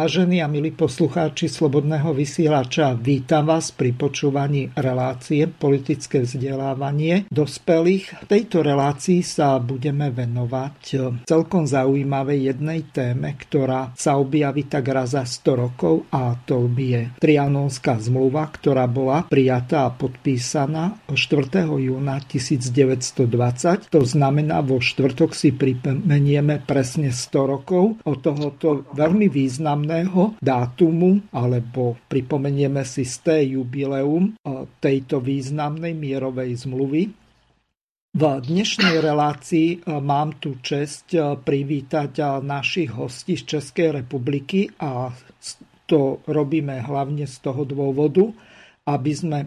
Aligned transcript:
Vážení 0.00 0.40
a 0.40 0.48
milí 0.48 0.72
poslucháči 0.72 1.44
Slobodného 1.52 2.16
vysielača, 2.16 2.96
vítam 2.96 3.52
vás 3.52 3.68
pri 3.68 3.92
počúvaní 3.92 4.72
relácie 4.72 5.44
Politické 5.44 6.24
vzdelávanie 6.24 7.28
dospelých. 7.28 8.24
V 8.24 8.26
tejto 8.32 8.64
relácii 8.64 9.20
sa 9.20 9.60
budeme 9.60 10.08
venovať 10.08 10.76
celkom 11.28 11.68
zaujímavej 11.68 12.48
jednej 12.48 12.88
téme, 12.88 13.36
ktorá 13.36 13.92
sa 13.92 14.16
objaví 14.16 14.72
tak 14.72 14.88
raz 14.88 15.12
za 15.12 15.28
100 15.28 15.68
rokov 15.68 16.08
a 16.08 16.32
to 16.48 16.64
je 16.80 17.20
Trianonská 17.20 18.00
zmluva, 18.00 18.48
ktorá 18.56 18.88
bola 18.88 19.28
prijatá 19.28 19.84
a 19.84 19.92
podpísaná 19.92 20.96
4. 21.12 21.60
júna 21.76 22.24
1920. 22.24 23.92
To 23.92 24.00
znamená, 24.00 24.64
vo 24.64 24.80
štvrtok 24.80 25.36
si 25.36 25.52
pripomenieme 25.52 26.64
presne 26.64 27.12
100 27.12 27.52
rokov 27.52 28.00
od 28.08 28.16
tohoto 28.24 28.88
veľmi 28.96 29.28
významného 29.28 29.88
významného 30.00 30.40
dátumu, 30.40 31.20
alebo 31.32 31.96
pripomenieme 32.08 32.84
si 32.88 33.04
z 33.04 33.16
té 33.20 33.36
jubileum 33.52 34.32
tejto 34.80 35.20
významnej 35.20 35.92
mierovej 35.92 36.64
zmluvy. 36.64 37.02
V 38.10 38.22
dnešnej 38.26 38.98
relácii 38.98 39.86
mám 40.02 40.34
tu 40.42 40.58
čest 40.58 41.14
privítať 41.46 42.42
našich 42.42 42.90
hostí 42.90 43.38
z 43.38 43.44
Českej 43.56 44.02
republiky 44.02 44.66
a 44.82 45.14
to 45.86 46.18
robíme 46.26 46.74
hlavne 46.82 47.22
z 47.28 47.36
toho 47.38 47.62
dôvodu, 47.62 48.26
aby 48.88 49.12
sme 49.14 49.38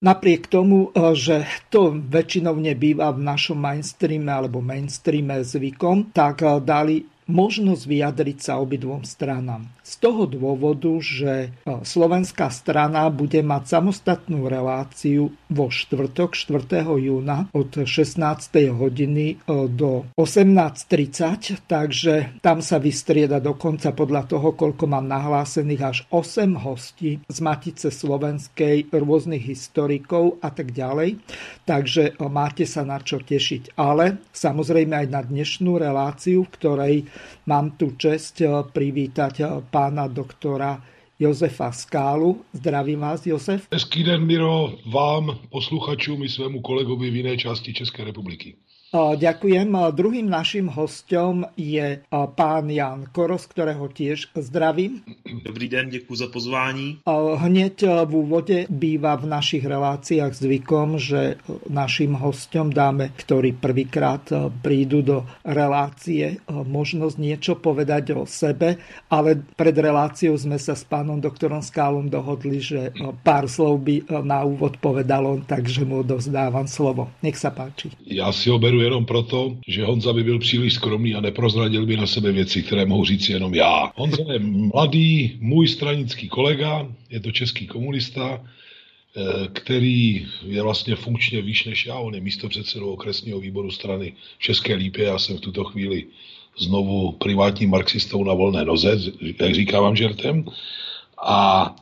Napriek 0.00 0.48
tomu, 0.48 0.96
že 1.12 1.44
to 1.68 1.92
väčšinou 1.92 2.56
nebýva 2.56 3.12
v 3.12 3.20
našom 3.20 3.60
mainstreame 3.60 4.32
alebo 4.32 4.64
mainstreame 4.64 5.44
zvykom, 5.44 6.16
tak 6.16 6.40
dali 6.64 7.04
možnosť 7.30 7.86
vyjadriť 7.86 8.38
sa 8.42 8.58
obidvom 8.58 9.06
stranám. 9.06 9.70
Z 9.90 9.98
toho 9.98 10.22
dôvodu, 10.22 10.86
že 11.02 11.50
e, 11.50 11.82
slovenská 11.82 12.46
strana 12.54 13.10
bude 13.10 13.42
mať 13.42 13.74
samostatnú 13.74 14.46
reláciu 14.46 15.34
vo 15.50 15.66
štvrtok 15.66 16.38
4. 16.38 16.86
júna 16.94 17.50
od 17.50 17.74
16. 17.74 18.22
hodiny 18.70 19.34
e, 19.34 19.66
do 19.66 20.06
18.30, 20.14 21.66
takže 21.66 22.38
tam 22.38 22.62
sa 22.62 22.78
vystrieda 22.78 23.42
dokonca 23.42 23.90
podľa 23.90 24.30
toho, 24.30 24.54
koľko 24.54 24.86
mám 24.86 25.10
nahlásených 25.10 25.82
až 25.82 25.98
8 26.14 26.54
hostí 26.62 27.18
z 27.26 27.38
Matice 27.42 27.90
Slovenskej, 27.90 28.94
rôznych 28.94 29.42
historikov 29.42 30.38
a 30.38 30.54
tak 30.54 30.70
ďalej. 30.70 31.18
Takže 31.66 32.14
e, 32.14 32.30
máte 32.30 32.62
sa 32.62 32.86
na 32.86 33.02
čo 33.02 33.18
tešiť. 33.18 33.74
Ale 33.74 34.22
samozrejme 34.30 35.02
aj 35.02 35.08
na 35.10 35.26
dnešnú 35.26 35.82
reláciu, 35.82 36.46
v 36.46 36.54
ktorej 36.54 36.94
mám 37.50 37.74
tu 37.74 37.98
čest 37.98 38.38
privítať 38.70 39.66
pána 39.74 40.06
doktora 40.06 40.78
Josefa 41.18 41.74
Skálu. 41.74 42.46
Zdravím 42.54 43.00
vás, 43.02 43.26
Josef. 43.26 43.66
Hezký 43.72 44.04
den, 44.04 44.22
Miro, 44.22 44.78
vám, 44.86 45.38
posluchačům 45.50 46.22
i 46.22 46.28
svému 46.28 46.60
kolegovi 46.60 47.10
v 47.10 47.16
jiné 47.16 47.36
části 47.36 47.74
České 47.74 48.04
republiky. 48.04 48.54
Ďakujem. 48.90 49.70
Druhým 49.94 50.26
našim 50.26 50.66
hostom 50.66 51.46
je 51.54 52.02
pán 52.10 52.66
Jan 52.66 53.06
Koros, 53.14 53.46
ktorého 53.46 53.86
tiež 53.86 54.34
zdravím. 54.34 55.06
Dobrý 55.46 55.70
den, 55.70 55.94
děkuji 55.94 56.14
za 56.14 56.26
pozvání. 56.26 56.98
Hneď 57.38 57.86
v 57.86 58.12
úvode 58.14 58.66
býva 58.66 59.14
v 59.14 59.30
našich 59.30 59.62
reláciách 59.62 60.34
zvykom, 60.34 60.98
že 60.98 61.38
našim 61.70 62.18
hostom 62.18 62.74
dáme, 62.74 63.14
ktorí 63.14 63.54
prvýkrát 63.54 64.26
prídu 64.58 65.06
do 65.06 65.22
relácie, 65.46 66.42
možnosť 66.50 67.14
niečo 67.14 67.54
povedať 67.62 68.18
o 68.18 68.26
sebe, 68.26 68.74
ale 69.06 69.38
pred 69.54 69.78
reláciou 69.78 70.34
sme 70.34 70.58
sa 70.58 70.74
s 70.74 70.82
pánom 70.82 71.22
doktorom 71.22 71.62
Skálom 71.62 72.10
dohodli, 72.10 72.58
že 72.58 72.90
pár 73.22 73.46
slov 73.46 73.86
by 73.86 74.26
na 74.26 74.42
úvod 74.42 74.82
povedal 74.82 75.30
on, 75.30 75.46
takže 75.46 75.86
mu 75.86 76.02
dozdávam 76.02 76.66
slovo. 76.66 77.14
Nech 77.22 77.38
sa 77.38 77.54
páči. 77.54 77.94
Ja 78.02 78.34
si 78.34 78.50
ho 78.50 78.58
beru 78.58 78.79
jenom 78.82 79.04
proto, 79.04 79.56
že 79.66 79.84
Honza 79.84 80.12
by 80.12 80.24
byl 80.24 80.38
příliš 80.38 80.74
skromný 80.74 81.14
a 81.14 81.20
neprozradil 81.20 81.86
by 81.86 81.96
na 81.96 82.06
sebe 82.06 82.32
věci, 82.32 82.62
které 82.62 82.86
mohu 82.86 83.04
říct 83.04 83.28
jenom 83.28 83.54
já. 83.54 83.92
Honza 83.96 84.32
je 84.32 84.38
mladý, 84.38 85.38
můj 85.40 85.68
stranický 85.68 86.28
kolega, 86.28 86.88
je 87.10 87.20
to 87.20 87.32
český 87.32 87.66
komunista, 87.66 88.44
eh, 89.16 89.48
který 89.52 90.26
je 90.46 90.62
vlastně 90.62 90.96
funkčně 90.96 91.42
výš 91.42 91.64
než 91.64 91.86
já. 91.86 91.98
On 91.98 92.14
je 92.14 92.20
místo 92.20 92.48
předsedou 92.48 92.92
okresního 92.92 93.40
výboru 93.40 93.70
strany 93.70 94.12
České 94.38 94.74
Lípě. 94.74 95.04
Já 95.04 95.18
jsem 95.18 95.36
v 95.36 95.40
tuto 95.40 95.64
chvíli 95.64 96.04
znovu 96.58 97.12
privátním 97.12 97.70
marxistou 97.70 98.24
na 98.24 98.34
volné 98.34 98.64
noze, 98.64 99.00
jak 99.40 99.54
říkávám 99.54 99.96
žertem. 99.96 100.44
A 101.26 101.76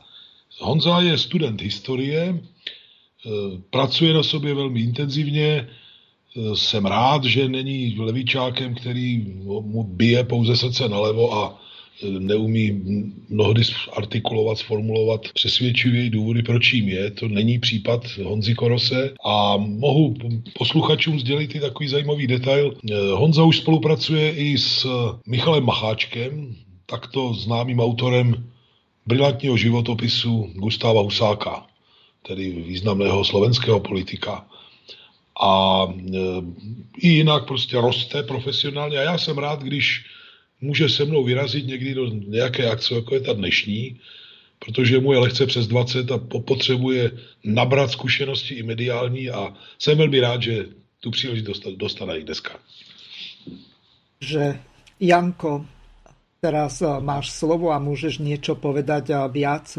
Honza 0.59 1.01
je 1.01 1.17
student 1.17 1.61
historie, 1.61 2.39
eh, 2.39 3.29
pracuje 3.69 4.13
na 4.13 4.23
sobě 4.23 4.53
velmi 4.53 4.79
intenzivně, 4.79 5.69
jsem 6.53 6.85
rád, 6.85 7.23
že 7.23 7.49
není 7.49 7.95
levičákem, 7.99 8.75
který 8.75 9.17
mu 9.45 9.83
bije 9.83 10.23
pouze 10.23 10.55
srdce 10.55 10.89
nalevo 10.89 11.33
a 11.33 11.61
neumí 12.19 12.81
mnohdy 13.29 13.61
artikulovat, 13.93 14.57
sformulovat 14.57 15.21
přesvědčivě 15.33 16.09
důvody, 16.09 16.43
proč 16.43 16.73
jim 16.73 16.89
je. 16.89 17.11
To 17.11 17.27
není 17.27 17.59
případ 17.59 18.05
Honzy 18.23 18.55
Korose 18.55 19.13
a 19.25 19.57
mohu 19.57 20.15
posluchačům 20.57 21.19
sdělit 21.19 21.55
i 21.55 21.59
takový 21.59 21.89
zajímavý 21.89 22.27
detail. 22.27 22.73
Honza 23.13 23.43
už 23.43 23.57
spolupracuje 23.57 24.31
i 24.31 24.57
s 24.57 24.87
Michalem 25.27 25.65
Macháčkem, 25.65 26.55
takto 26.85 27.33
známým 27.33 27.79
autorem 27.79 28.49
brilantního 29.05 29.57
životopisu 29.57 30.51
Gustáva 30.55 31.01
Husáka, 31.01 31.65
tedy 32.27 32.49
významného 32.49 33.25
slovenského 33.25 33.79
politika 33.79 34.45
a 35.39 35.83
e, 35.89 36.19
i 36.97 37.07
jinak 37.07 37.47
prostě 37.47 37.77
roste 37.77 38.23
profesionálně 38.23 38.97
a 38.97 39.01
já 39.01 39.17
jsem 39.17 39.37
rád, 39.37 39.63
když 39.63 40.05
může 40.61 40.89
se 40.89 41.05
mnou 41.05 41.23
vyrazit 41.23 41.67
někdy 41.67 41.93
do 41.93 42.07
nějaké 42.07 42.69
akce, 42.69 42.95
jako 42.95 43.15
je 43.15 43.21
ta 43.21 43.33
dnešní, 43.33 43.99
protože 44.65 44.99
mu 44.99 45.13
je 45.13 45.19
lehce 45.19 45.45
přes 45.45 45.67
20 45.67 46.11
a 46.11 46.17
potřebuje 46.45 47.11
nabrat 47.43 47.91
zkušenosti 47.91 48.55
i 48.55 48.63
mediální 48.63 49.29
a 49.29 49.53
jsem 49.79 49.97
velmi 49.97 50.19
rád, 50.19 50.41
že 50.41 50.65
tu 50.99 51.11
příležitost 51.11 51.67
dostane 51.67 52.17
i 52.17 52.23
dneska. 52.23 52.59
Že 54.19 54.59
Janko, 54.99 55.65
teraz 56.41 56.81
e, 56.81 56.85
máš 56.99 57.29
slovo 57.31 57.71
a 57.71 57.79
můžeš 57.79 58.17
něco 58.17 58.55
povedať 58.55 59.11
viac, 59.31 59.77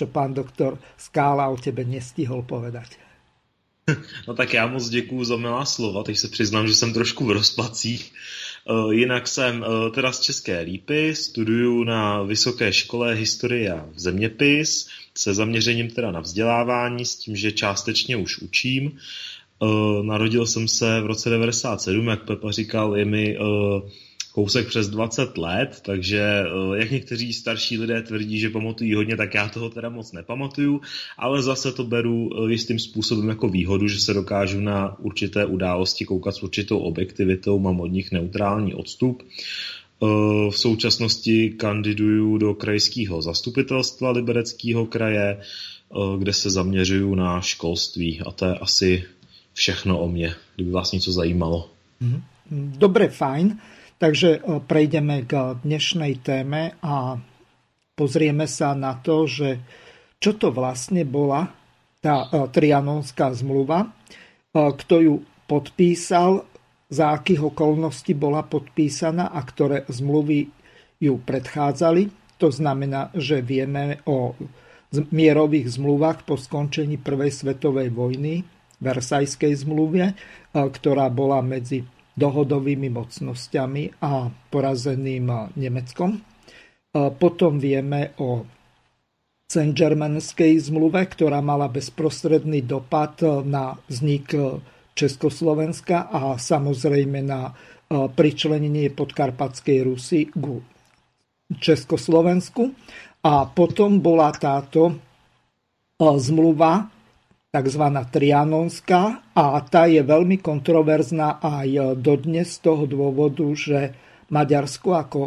čo 0.00 0.08
pán 0.08 0.32
doktor 0.32 0.80
Skála 0.96 1.52
o 1.52 1.60
tebe 1.60 1.84
nestihol 1.84 2.40
povedať. 2.48 3.09
No 4.28 4.34
tak 4.34 4.54
já 4.54 4.66
moc 4.66 4.88
děkuju 4.88 5.24
za 5.24 5.36
milá 5.36 5.64
slova, 5.64 6.02
teď 6.02 6.18
se 6.18 6.28
přiznám, 6.28 6.68
že 6.68 6.74
jsem 6.74 6.92
trošku 6.92 7.24
v 7.26 7.30
rozpacích. 7.30 8.12
Eh, 8.68 8.94
jinak 8.94 9.28
jsem 9.28 9.64
eh, 9.64 9.90
teda 9.90 10.12
z 10.12 10.20
České 10.20 10.60
Lípy, 10.60 11.14
studuju 11.14 11.84
na 11.84 12.22
Vysoké 12.22 12.72
škole 12.72 13.14
historie 13.14 13.72
a 13.72 13.88
zeměpis 13.96 14.88
se 15.14 15.34
zaměřením 15.34 15.90
teda 15.90 16.10
na 16.10 16.20
vzdělávání 16.20 17.04
s 17.04 17.16
tím, 17.16 17.36
že 17.36 17.52
částečně 17.52 18.16
už 18.16 18.38
učím. 18.38 18.98
Eh, 19.62 19.66
narodil 20.02 20.46
jsem 20.46 20.68
se 20.68 21.00
v 21.00 21.06
roce 21.06 21.30
97, 21.30 22.08
jak 22.08 22.24
Pepa 22.24 22.50
říkal, 22.50 22.96
je 22.96 23.04
mi 23.04 23.38
kousek 24.32 24.66
přes 24.66 24.88
20 24.88 25.38
let, 25.38 25.80
takže 25.84 26.20
eh, 26.20 26.78
jak 26.78 26.90
někteří 26.90 27.32
starší 27.32 27.78
lidé 27.78 28.02
tvrdí, 28.02 28.38
že 28.38 28.50
pamatují 28.50 28.94
hodně, 28.94 29.16
tak 29.16 29.34
já 29.34 29.48
toho 29.48 29.70
teda 29.70 29.88
moc 29.88 30.12
nepamatuju, 30.12 30.80
ale 31.18 31.42
zase 31.42 31.72
to 31.72 31.84
beru 31.84 32.30
eh, 32.32 32.52
jistým 32.52 32.78
způsobem 32.78 33.28
jako 33.28 33.48
výhodu, 33.48 33.88
že 33.88 34.00
se 34.00 34.14
dokážu 34.14 34.60
na 34.60 34.98
určité 34.98 35.46
události 35.46 36.04
koukat 36.04 36.34
s 36.34 36.42
určitou 36.42 36.78
objektivitou, 36.78 37.58
mám 37.58 37.80
od 37.80 37.86
nich 37.86 38.12
neutrální 38.12 38.74
odstup. 38.74 39.22
Eh, 39.22 40.06
v 40.50 40.58
současnosti 40.58 41.50
kandiduju 41.50 42.38
do 42.38 42.54
krajského 42.54 43.22
zastupitelstva 43.22 44.10
Libereckého 44.10 44.86
kraje, 44.86 45.40
kde 46.18 46.32
se 46.32 46.50
zaměřuju 46.50 47.14
na 47.14 47.40
školství 47.40 48.20
a 48.20 48.30
to 48.30 48.44
je 48.44 48.54
asi 48.54 49.04
všechno 49.52 50.00
o 50.00 50.08
mě, 50.08 50.34
kdyby 50.54 50.70
vás 50.70 50.92
něco 50.92 51.12
zajímalo. 51.12 51.70
Mhm. 52.00 52.22
Dobre, 52.78 53.08
fajn. 53.08 53.58
Takže 54.00 54.40
prejdeme 54.64 55.28
k 55.28 55.60
dnešnej 55.60 56.24
téme 56.24 56.72
a 56.80 57.20
pozrieme 57.92 58.48
sa 58.48 58.72
na 58.72 58.96
to, 58.96 59.28
že 59.28 59.60
čo 60.16 60.40
to 60.40 60.48
vlastne 60.48 61.04
bola 61.04 61.52
tá 62.00 62.24
trianonská 62.32 63.36
zmluva, 63.36 63.92
kto 64.56 64.94
ju 65.04 65.14
podpísal, 65.44 66.48
za 66.88 67.12
akých 67.12 67.52
okolností 67.52 68.16
bola 68.16 68.40
podpísaná 68.40 69.36
a 69.36 69.40
ktoré 69.44 69.84
zmluvy 69.92 70.48
ju 70.96 71.20
predchádzali. 71.20 72.08
To 72.40 72.48
znamená, 72.48 73.12
že 73.12 73.44
vieme 73.44 74.00
o 74.08 74.32
mierových 75.12 75.76
zmluvách 75.76 76.24
po 76.24 76.40
skončení 76.40 76.96
Prvej 76.96 77.36
svetovej 77.36 77.92
vojny, 77.92 78.48
Versajskej 78.80 79.60
zmluve, 79.60 80.16
ktorá 80.56 81.12
bola 81.12 81.44
medzi 81.44 81.84
dohodovými 82.20 82.92
mocnosťami 82.92 84.04
a 84.04 84.28
porazeným 84.28 85.56
Nemeckom. 85.56 86.20
Potom 86.92 87.56
vieme 87.56 88.12
o 88.20 88.44
Saint-Germainskej 89.48 90.60
zmluve, 90.68 91.00
ktorá 91.08 91.40
mala 91.40 91.72
bezprostredný 91.72 92.62
dopad 92.68 93.24
na 93.48 93.74
vznik 93.88 94.36
Československa 94.92 96.12
a 96.12 96.36
samozrejme 96.36 97.18
na 97.24 97.50
pričlenenie 97.90 98.92
podkarpatskej 98.92 99.78
Rusy 99.88 100.28
ku 100.30 100.62
Československu. 101.50 102.70
A 103.26 103.48
potom 103.50 103.98
bola 103.98 104.30
táto 104.30 104.94
zmluva 105.98 106.99
tzv. 107.50 107.84
trianonská 108.10 109.02
a 109.34 109.44
tá 109.66 109.90
je 109.90 110.02
veľmi 110.06 110.38
kontroverzná 110.38 111.42
aj 111.42 111.98
dodnes 111.98 112.46
z 112.46 112.58
toho 112.62 112.86
dôvodu, 112.86 113.46
že 113.58 113.94
Maďarsko 114.30 114.90
ako 114.94 115.20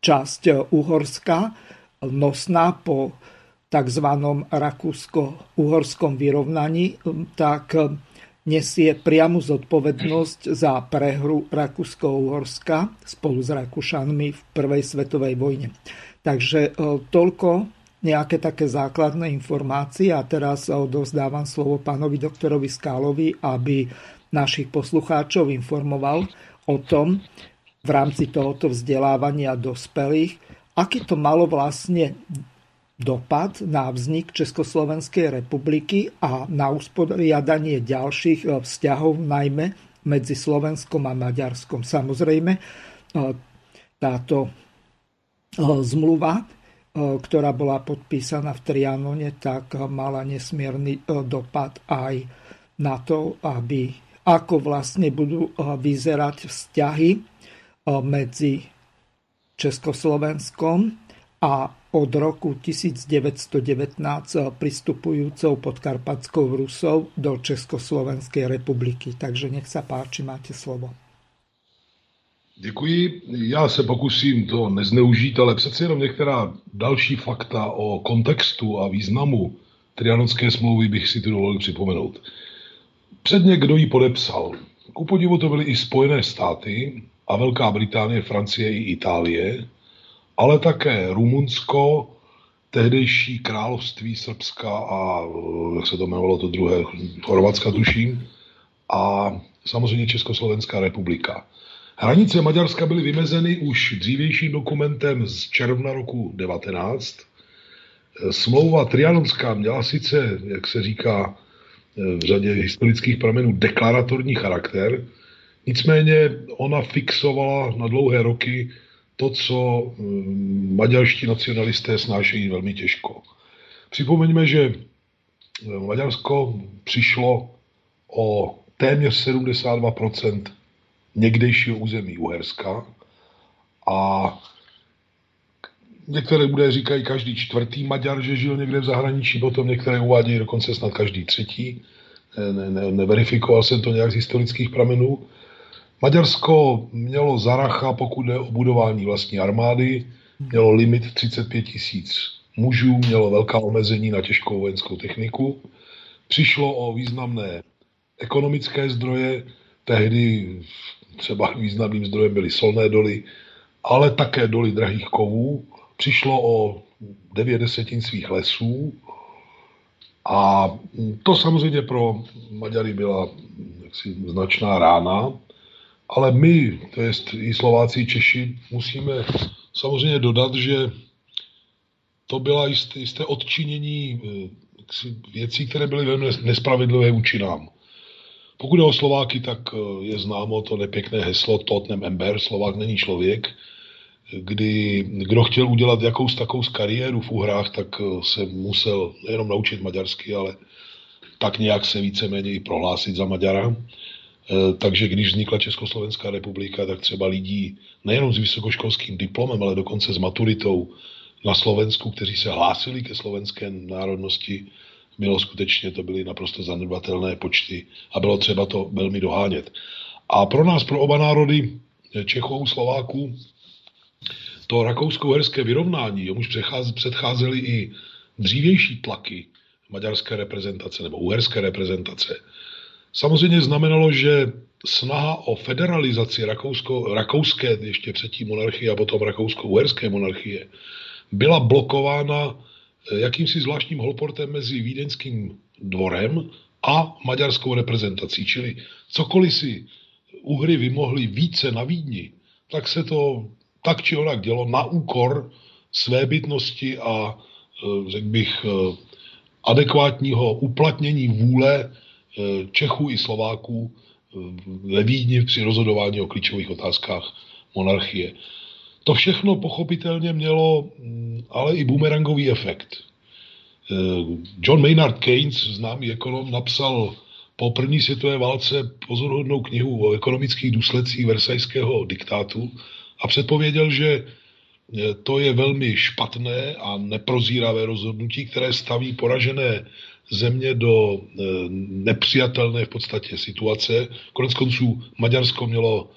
časť 0.00 0.72
Uhorska 0.72 1.52
nosná 2.08 2.72
po 2.72 3.12
tzv. 3.68 4.08
rakúsko-uhorskom 4.48 6.16
vyrovnaní, 6.16 6.96
tak 7.36 7.76
nesie 8.48 8.96
priamu 8.96 9.44
zodpovednosť 9.44 10.56
za 10.56 10.80
prehru 10.88 11.44
Rakúsko-Uhorska 11.52 13.04
spolu 13.04 13.44
s 13.44 13.52
Rakúšanmi 13.52 14.28
v 14.32 14.40
prvej 14.56 14.80
svetovej 14.80 15.36
vojne. 15.36 15.76
Takže 16.24 16.72
e, 16.72 16.80
toľko 17.12 17.77
nejaké 17.98 18.38
také 18.38 18.70
základné 18.70 19.30
informácie 19.34 20.14
a 20.14 20.22
teraz 20.22 20.70
odovzdávam 20.70 21.42
slovo 21.42 21.82
pánovi 21.82 22.18
doktorovi 22.22 22.70
Skálovi, 22.70 23.34
aby 23.42 23.90
našich 24.30 24.70
poslucháčov 24.70 25.50
informoval 25.50 26.28
o 26.68 26.76
tom 26.78 27.18
v 27.82 27.90
rámci 27.90 28.28
tohoto 28.28 28.70
vzdelávania 28.70 29.56
dospelých, 29.58 30.36
aký 30.78 31.02
to 31.02 31.18
malo 31.18 31.48
vlastne 31.48 32.14
dopad 32.98 33.62
na 33.62 33.88
vznik 33.94 34.34
Československej 34.34 35.42
republiky 35.42 36.10
a 36.18 36.50
na 36.50 36.74
usporiadanie 36.74 37.78
ďalších 37.78 38.42
e, 38.42 38.48
vzťahov, 38.58 39.22
najmä 39.22 39.70
medzi 40.02 40.34
Slovenskom 40.34 41.06
a 41.06 41.14
Maďarskom. 41.14 41.86
Samozrejme, 41.86 42.58
e, 42.58 42.60
táto 44.02 44.50
zmluva, 45.94 46.57
ktorá 46.98 47.54
bola 47.54 47.78
podpísaná 47.80 48.50
v 48.58 48.64
Trianone, 48.66 49.30
tak 49.38 49.78
mala 49.86 50.26
nesmierny 50.26 51.06
dopad 51.06 51.78
aj 51.86 52.26
na 52.82 52.98
to, 53.02 53.38
aby 53.46 53.94
ako 54.26 54.60
vlastne 54.60 55.08
budú 55.14 55.54
vyzerať 55.56 56.50
vzťahy 56.50 57.10
medzi 58.04 58.66
Československom 59.56 60.92
a 61.40 61.72
od 61.88 62.10
roku 62.12 62.60
1919 62.60 63.96
pristupujúcou 64.60 65.52
podkarpatskou 65.56 66.44
Rusou 66.60 67.08
do 67.16 67.40
Československej 67.40 68.44
republiky. 68.44 69.16
Takže 69.16 69.48
nech 69.48 69.64
sa 69.64 69.80
páči, 69.80 70.20
máte 70.20 70.52
slovo. 70.52 70.92
Děkuji. 72.60 73.22
Já 73.28 73.68
se 73.68 73.82
pokusím 73.82 74.46
to 74.46 74.68
nezneužít, 74.68 75.38
ale 75.38 75.54
přece 75.54 75.84
jenom 75.84 75.98
některá 75.98 76.52
další 76.74 77.16
fakta 77.16 77.66
o 77.66 77.98
kontextu 77.98 78.80
a 78.80 78.88
významu 78.88 79.56
Trianonské 79.94 80.50
smlouvy 80.50 80.88
bych 80.88 81.08
si 81.08 81.20
tu 81.20 81.30
dovolil 81.30 81.58
připomenout. 81.58 82.20
Předně 83.22 83.56
kdo 83.56 83.76
ji 83.76 83.86
podepsal? 83.86 84.52
Ku 84.92 85.04
podivu 85.04 85.38
to 85.38 85.48
byly 85.48 85.64
i 85.64 85.76
Spojené 85.76 86.22
státy 86.22 87.02
a 87.28 87.36
Velká 87.36 87.70
Británie, 87.70 88.22
Francie 88.22 88.72
i 88.72 88.82
Itálie, 88.82 89.66
ale 90.36 90.58
také 90.58 91.06
Rumunsko, 91.10 92.10
tehdejší 92.70 93.38
království 93.38 94.16
Srbska 94.16 94.78
a 94.78 95.22
jak 95.76 95.86
se 95.86 95.96
to 95.96 96.04
jmenovalo 96.04 96.38
to 96.38 96.48
druhé, 96.48 96.84
Chorvatska 97.22 97.70
tuším, 97.70 98.28
a 98.92 99.32
samozřejmě 99.66 100.06
Československá 100.06 100.80
republika. 100.80 101.46
Hranice 102.00 102.42
Maďarska 102.42 102.86
byly 102.86 103.02
vymezeny 103.02 103.56
už 103.56 103.94
dřívějším 103.98 104.52
dokumentem 104.52 105.26
z 105.26 105.50
června 105.50 105.92
roku 105.92 106.32
19. 106.34 107.18
Smlouva 108.30 108.84
Trianonská 108.84 109.54
měla 109.54 109.82
sice, 109.82 110.38
jak 110.44 110.66
se 110.66 110.82
říká 110.82 111.38
v 111.96 112.20
řadě 112.20 112.52
historických 112.52 113.16
pramenů, 113.16 113.52
deklaratorní 113.52 114.34
charakter, 114.34 115.04
nicméně 115.66 116.30
ona 116.56 116.82
fixovala 116.82 117.74
na 117.76 117.88
dlouhé 117.88 118.22
roky 118.22 118.70
to, 119.16 119.30
co 119.30 119.92
mm, 119.98 120.76
maďarští 120.76 121.26
nacionalisté 121.26 121.98
snášejí 121.98 122.48
velmi 122.48 122.74
těžko. 122.74 123.22
Připomeňme, 123.90 124.46
že 124.46 124.74
Maďarsko 125.78 126.60
přišlo 126.84 127.50
o 128.16 128.58
téměř 128.76 129.16
72 129.16 129.90
někdejšího 131.18 131.76
území 131.76 132.18
Uherska 132.18 132.86
a 133.88 133.98
některé 136.08 136.44
údaje 136.44 136.72
říkají 136.72 137.04
každý 137.04 137.36
čtvrtý 137.36 137.84
Maďar, 137.84 138.22
že 138.22 138.36
žil 138.36 138.56
někde 138.56 138.80
v 138.80 138.84
zahraničí, 138.84 139.38
potom 139.38 139.68
některé 139.68 140.00
uvádějí 140.00 140.38
dokonce 140.38 140.74
snad 140.74 140.92
každý 140.92 141.24
třetí. 141.24 141.82
Ne, 142.52 142.70
ne, 142.70 142.92
neverifikoval 142.92 143.62
jsem 143.62 143.80
to 143.82 143.90
nějak 143.90 144.10
z 144.10 144.14
historických 144.14 144.70
pramenů. 144.70 145.26
Maďarsko 146.02 146.88
mělo 146.92 147.38
zaracha, 147.38 147.92
pokud 147.92 148.22
jde 148.22 148.38
o 148.38 148.50
budování 148.52 149.04
vlastní 149.04 149.38
armády, 149.38 150.06
mělo 150.38 150.72
limit 150.72 151.14
35 151.14 151.62
tisíc 151.62 152.38
mužů, 152.56 152.98
mělo 152.98 153.30
velká 153.30 153.58
omezení 153.58 154.10
na 154.10 154.20
těžkou 154.20 154.60
vojenskou 154.60 154.96
techniku. 154.96 155.62
Přišlo 156.28 156.74
o 156.74 156.92
významné 156.92 157.62
ekonomické 158.20 158.90
zdroje, 158.90 159.44
tehdy 159.84 160.60
třeba 161.18 161.52
významným 161.52 162.06
zdrojem 162.06 162.34
byly 162.34 162.50
solné 162.50 162.88
doly, 162.88 163.24
ale 163.84 164.10
také 164.10 164.48
doly 164.48 164.72
drahých 164.72 165.04
kovů. 165.04 165.64
Přišlo 165.96 166.42
o 166.42 166.82
9 167.34 167.58
desetin 167.58 168.02
svých 168.02 168.30
lesů 168.30 168.92
a 170.28 170.70
to 171.22 171.36
samozřejmě 171.36 171.82
pro 171.82 172.22
Maďary 172.50 172.92
byla 172.94 173.28
jaksi 173.84 174.16
značná 174.26 174.78
rána, 174.78 175.32
ale 176.08 176.32
my, 176.32 176.80
to 176.94 177.00
je 177.00 177.12
i 177.32 177.54
Slováci, 177.54 178.06
Češi, 178.06 178.58
musíme 178.70 179.12
samozřejmě 179.74 180.18
dodat, 180.18 180.54
že 180.54 180.90
to 182.26 182.38
byla 182.38 182.66
jisté, 182.66 183.00
jisté 183.00 183.24
odčinění 183.24 184.20
eh, 184.24 185.08
věcí, 185.32 185.66
které 185.66 185.86
byly 185.86 186.06
velmi 186.06 186.30
nespravedlivé 186.42 187.10
vůči 187.10 187.38
nám. 187.38 187.68
Pokud 188.60 188.76
je 188.76 188.84
o 188.84 188.92
Slováky, 188.92 189.40
tak 189.40 189.58
eh, 189.72 190.04
je 190.04 190.18
známo 190.18 190.62
to 190.62 190.76
nepěkné 190.76 191.24
heslo 191.24 191.58
Totnem 191.58 192.04
Ember, 192.04 192.38
Slovák 192.38 192.76
není 192.76 192.96
člověk, 192.96 193.48
kdy 194.32 195.04
kdo 195.08 195.44
chtěl 195.44 195.68
udělat 195.68 196.02
jakous 196.02 196.34
takovou 196.34 196.62
kariéru 196.72 197.20
v 197.20 197.30
úhrách, 197.30 197.70
tak 197.70 197.86
eh, 198.00 198.04
se 198.22 198.46
musel 198.46 199.14
nejenom 199.24 199.48
naučit 199.48 199.82
maďarsky, 199.82 200.34
ale 200.34 200.56
tak 201.38 201.58
nějak 201.58 201.84
se 201.84 202.00
víceméně 202.00 202.52
i 202.52 202.60
prohlásit 202.60 203.16
za 203.16 203.24
Maďara. 203.24 203.76
Eh, 204.50 204.74
takže 204.78 205.08
když 205.08 205.28
vznikla 205.28 205.58
Československá 205.58 206.30
republika, 206.30 206.86
tak 206.86 207.00
třeba 207.00 207.26
lidí 207.26 207.76
nejenom 208.04 208.32
s 208.32 208.38
vysokoškolským 208.38 209.18
diplomem, 209.18 209.62
ale 209.62 209.74
dokonce 209.74 210.12
s 210.12 210.18
maturitou 210.18 210.88
na 211.44 211.54
Slovensku, 211.54 212.10
kteří 212.10 212.36
se 212.36 212.50
hlásili 212.50 213.02
ke 213.02 213.14
slovenské 213.14 213.70
národnosti, 213.70 214.66
bylo 215.18 215.40
skutečně, 215.40 215.90
to 215.90 216.02
byly 216.02 216.24
naprosto 216.24 216.62
zanedbatelné 216.62 217.36
počty 217.36 217.86
a 218.12 218.20
bylo 218.20 218.38
třeba 218.38 218.66
to 218.66 218.90
velmi 218.92 219.20
dohánět. 219.20 219.72
A 220.28 220.46
pro 220.46 220.64
nás, 220.64 220.84
pro 220.84 221.00
oba 221.00 221.18
národy, 221.18 221.80
Čechů, 222.24 222.66
Slováků, 222.66 223.36
to 224.66 224.82
rakousko-uherské 224.82 225.64
vyrovnání, 225.64 226.26
jemuž 226.26 226.58
předcházely 226.94 227.58
i 227.58 227.92
dřívější 228.38 228.96
tlaky 228.96 229.46
maďarské 229.90 230.36
reprezentace 230.36 231.02
nebo 231.02 231.16
uherské 231.16 231.60
reprezentace, 231.60 232.36
samozřejmě 233.12 233.60
znamenalo, 233.60 234.12
že 234.12 234.52
snaha 234.86 235.34
o 235.34 235.54
federalizaci 235.54 236.44
Rakousko, 236.44 237.14
rakouské 237.14 237.78
ještě 237.80 238.12
třetí 238.12 238.44
monarchie 238.44 238.90
a 238.90 238.96
potom 238.96 239.22
rakousko-uherské 239.22 240.10
monarchie 240.10 240.66
byla 241.32 241.60
blokována 241.60 242.54
jakýmsi 243.12 243.60
zvláštním 243.60 243.98
holportem 243.98 244.52
mezi 244.52 244.82
vídeňským 244.82 245.58
dvorem 245.82 246.50
a 246.82 247.16
maďarskou 247.24 247.74
reprezentací. 247.74 248.46
Čili 248.46 248.76
cokoliv 249.10 249.54
si 249.54 249.86
Uhry 250.42 250.76
vymohli 250.76 251.26
více 251.26 251.72
na 251.72 251.84
Vídni, 251.84 252.32
tak 252.70 252.88
se 252.88 253.04
to 253.04 253.48
tak 253.84 254.02
či 254.02 254.16
onak 254.16 254.40
dělo 254.40 254.64
na 254.64 254.84
úkor 254.84 255.50
své 255.92 256.26
bytnosti 256.26 256.98
a 256.98 257.38
eh, 257.38 258.10
řekl 258.10 258.28
bych 258.28 258.64
eh, 258.64 258.96
adekvátního 259.64 260.54
uplatnění 260.54 261.28
vůle 261.28 261.92
Čechů 262.72 263.10
i 263.10 263.18
Slováků 263.18 263.90
ve 264.84 265.02
Vídni 265.02 265.44
při 265.44 265.62
rozhodování 265.62 266.20
o 266.20 266.26
klíčových 266.26 266.70
otázkách 266.70 267.34
monarchie. 267.74 268.32
To 269.08 269.14
všechno 269.14 269.56
pochopitelně 269.56 270.32
mělo 270.32 270.88
mm, 270.98 271.44
ale 271.50 271.76
i 271.76 271.84
bumerangový 271.84 272.50
efekt. 272.50 272.96
Eh, 273.90 273.94
John 274.60 274.80
Maynard 274.80 275.18
Keynes, 275.18 275.64
známý 275.64 276.12
ekonom, 276.12 276.50
napsal 276.50 277.16
po 277.56 277.70
první 277.70 278.00
světové 278.00 278.38
válce 278.38 278.90
pozoruhodnou 279.08 279.60
knihu 279.60 280.06
o 280.06 280.12
ekonomických 280.12 280.70
důsledcích 280.70 281.26
versajského 281.26 282.04
diktátu 282.04 282.70
a 283.20 283.28
předpověděl, 283.28 283.90
že 283.90 284.08
eh, 284.18 285.14
to 285.14 285.38
je 285.38 285.52
velmi 285.52 285.96
špatné 285.96 286.74
a 286.74 286.98
neprozíravé 286.98 287.86
rozhodnutí, 287.86 288.46
které 288.46 288.72
staví 288.72 289.12
poražené 289.12 289.88
země 290.30 290.74
do 290.74 291.16
eh, 291.16 291.42
nepřijatelné 291.88 292.84
v 292.84 292.88
podstatě 292.88 293.38
situace. 293.38 294.08
Konec 294.32 294.54
konců 294.54 295.02
Maďarsko 295.18 295.66
mělo 295.66 296.10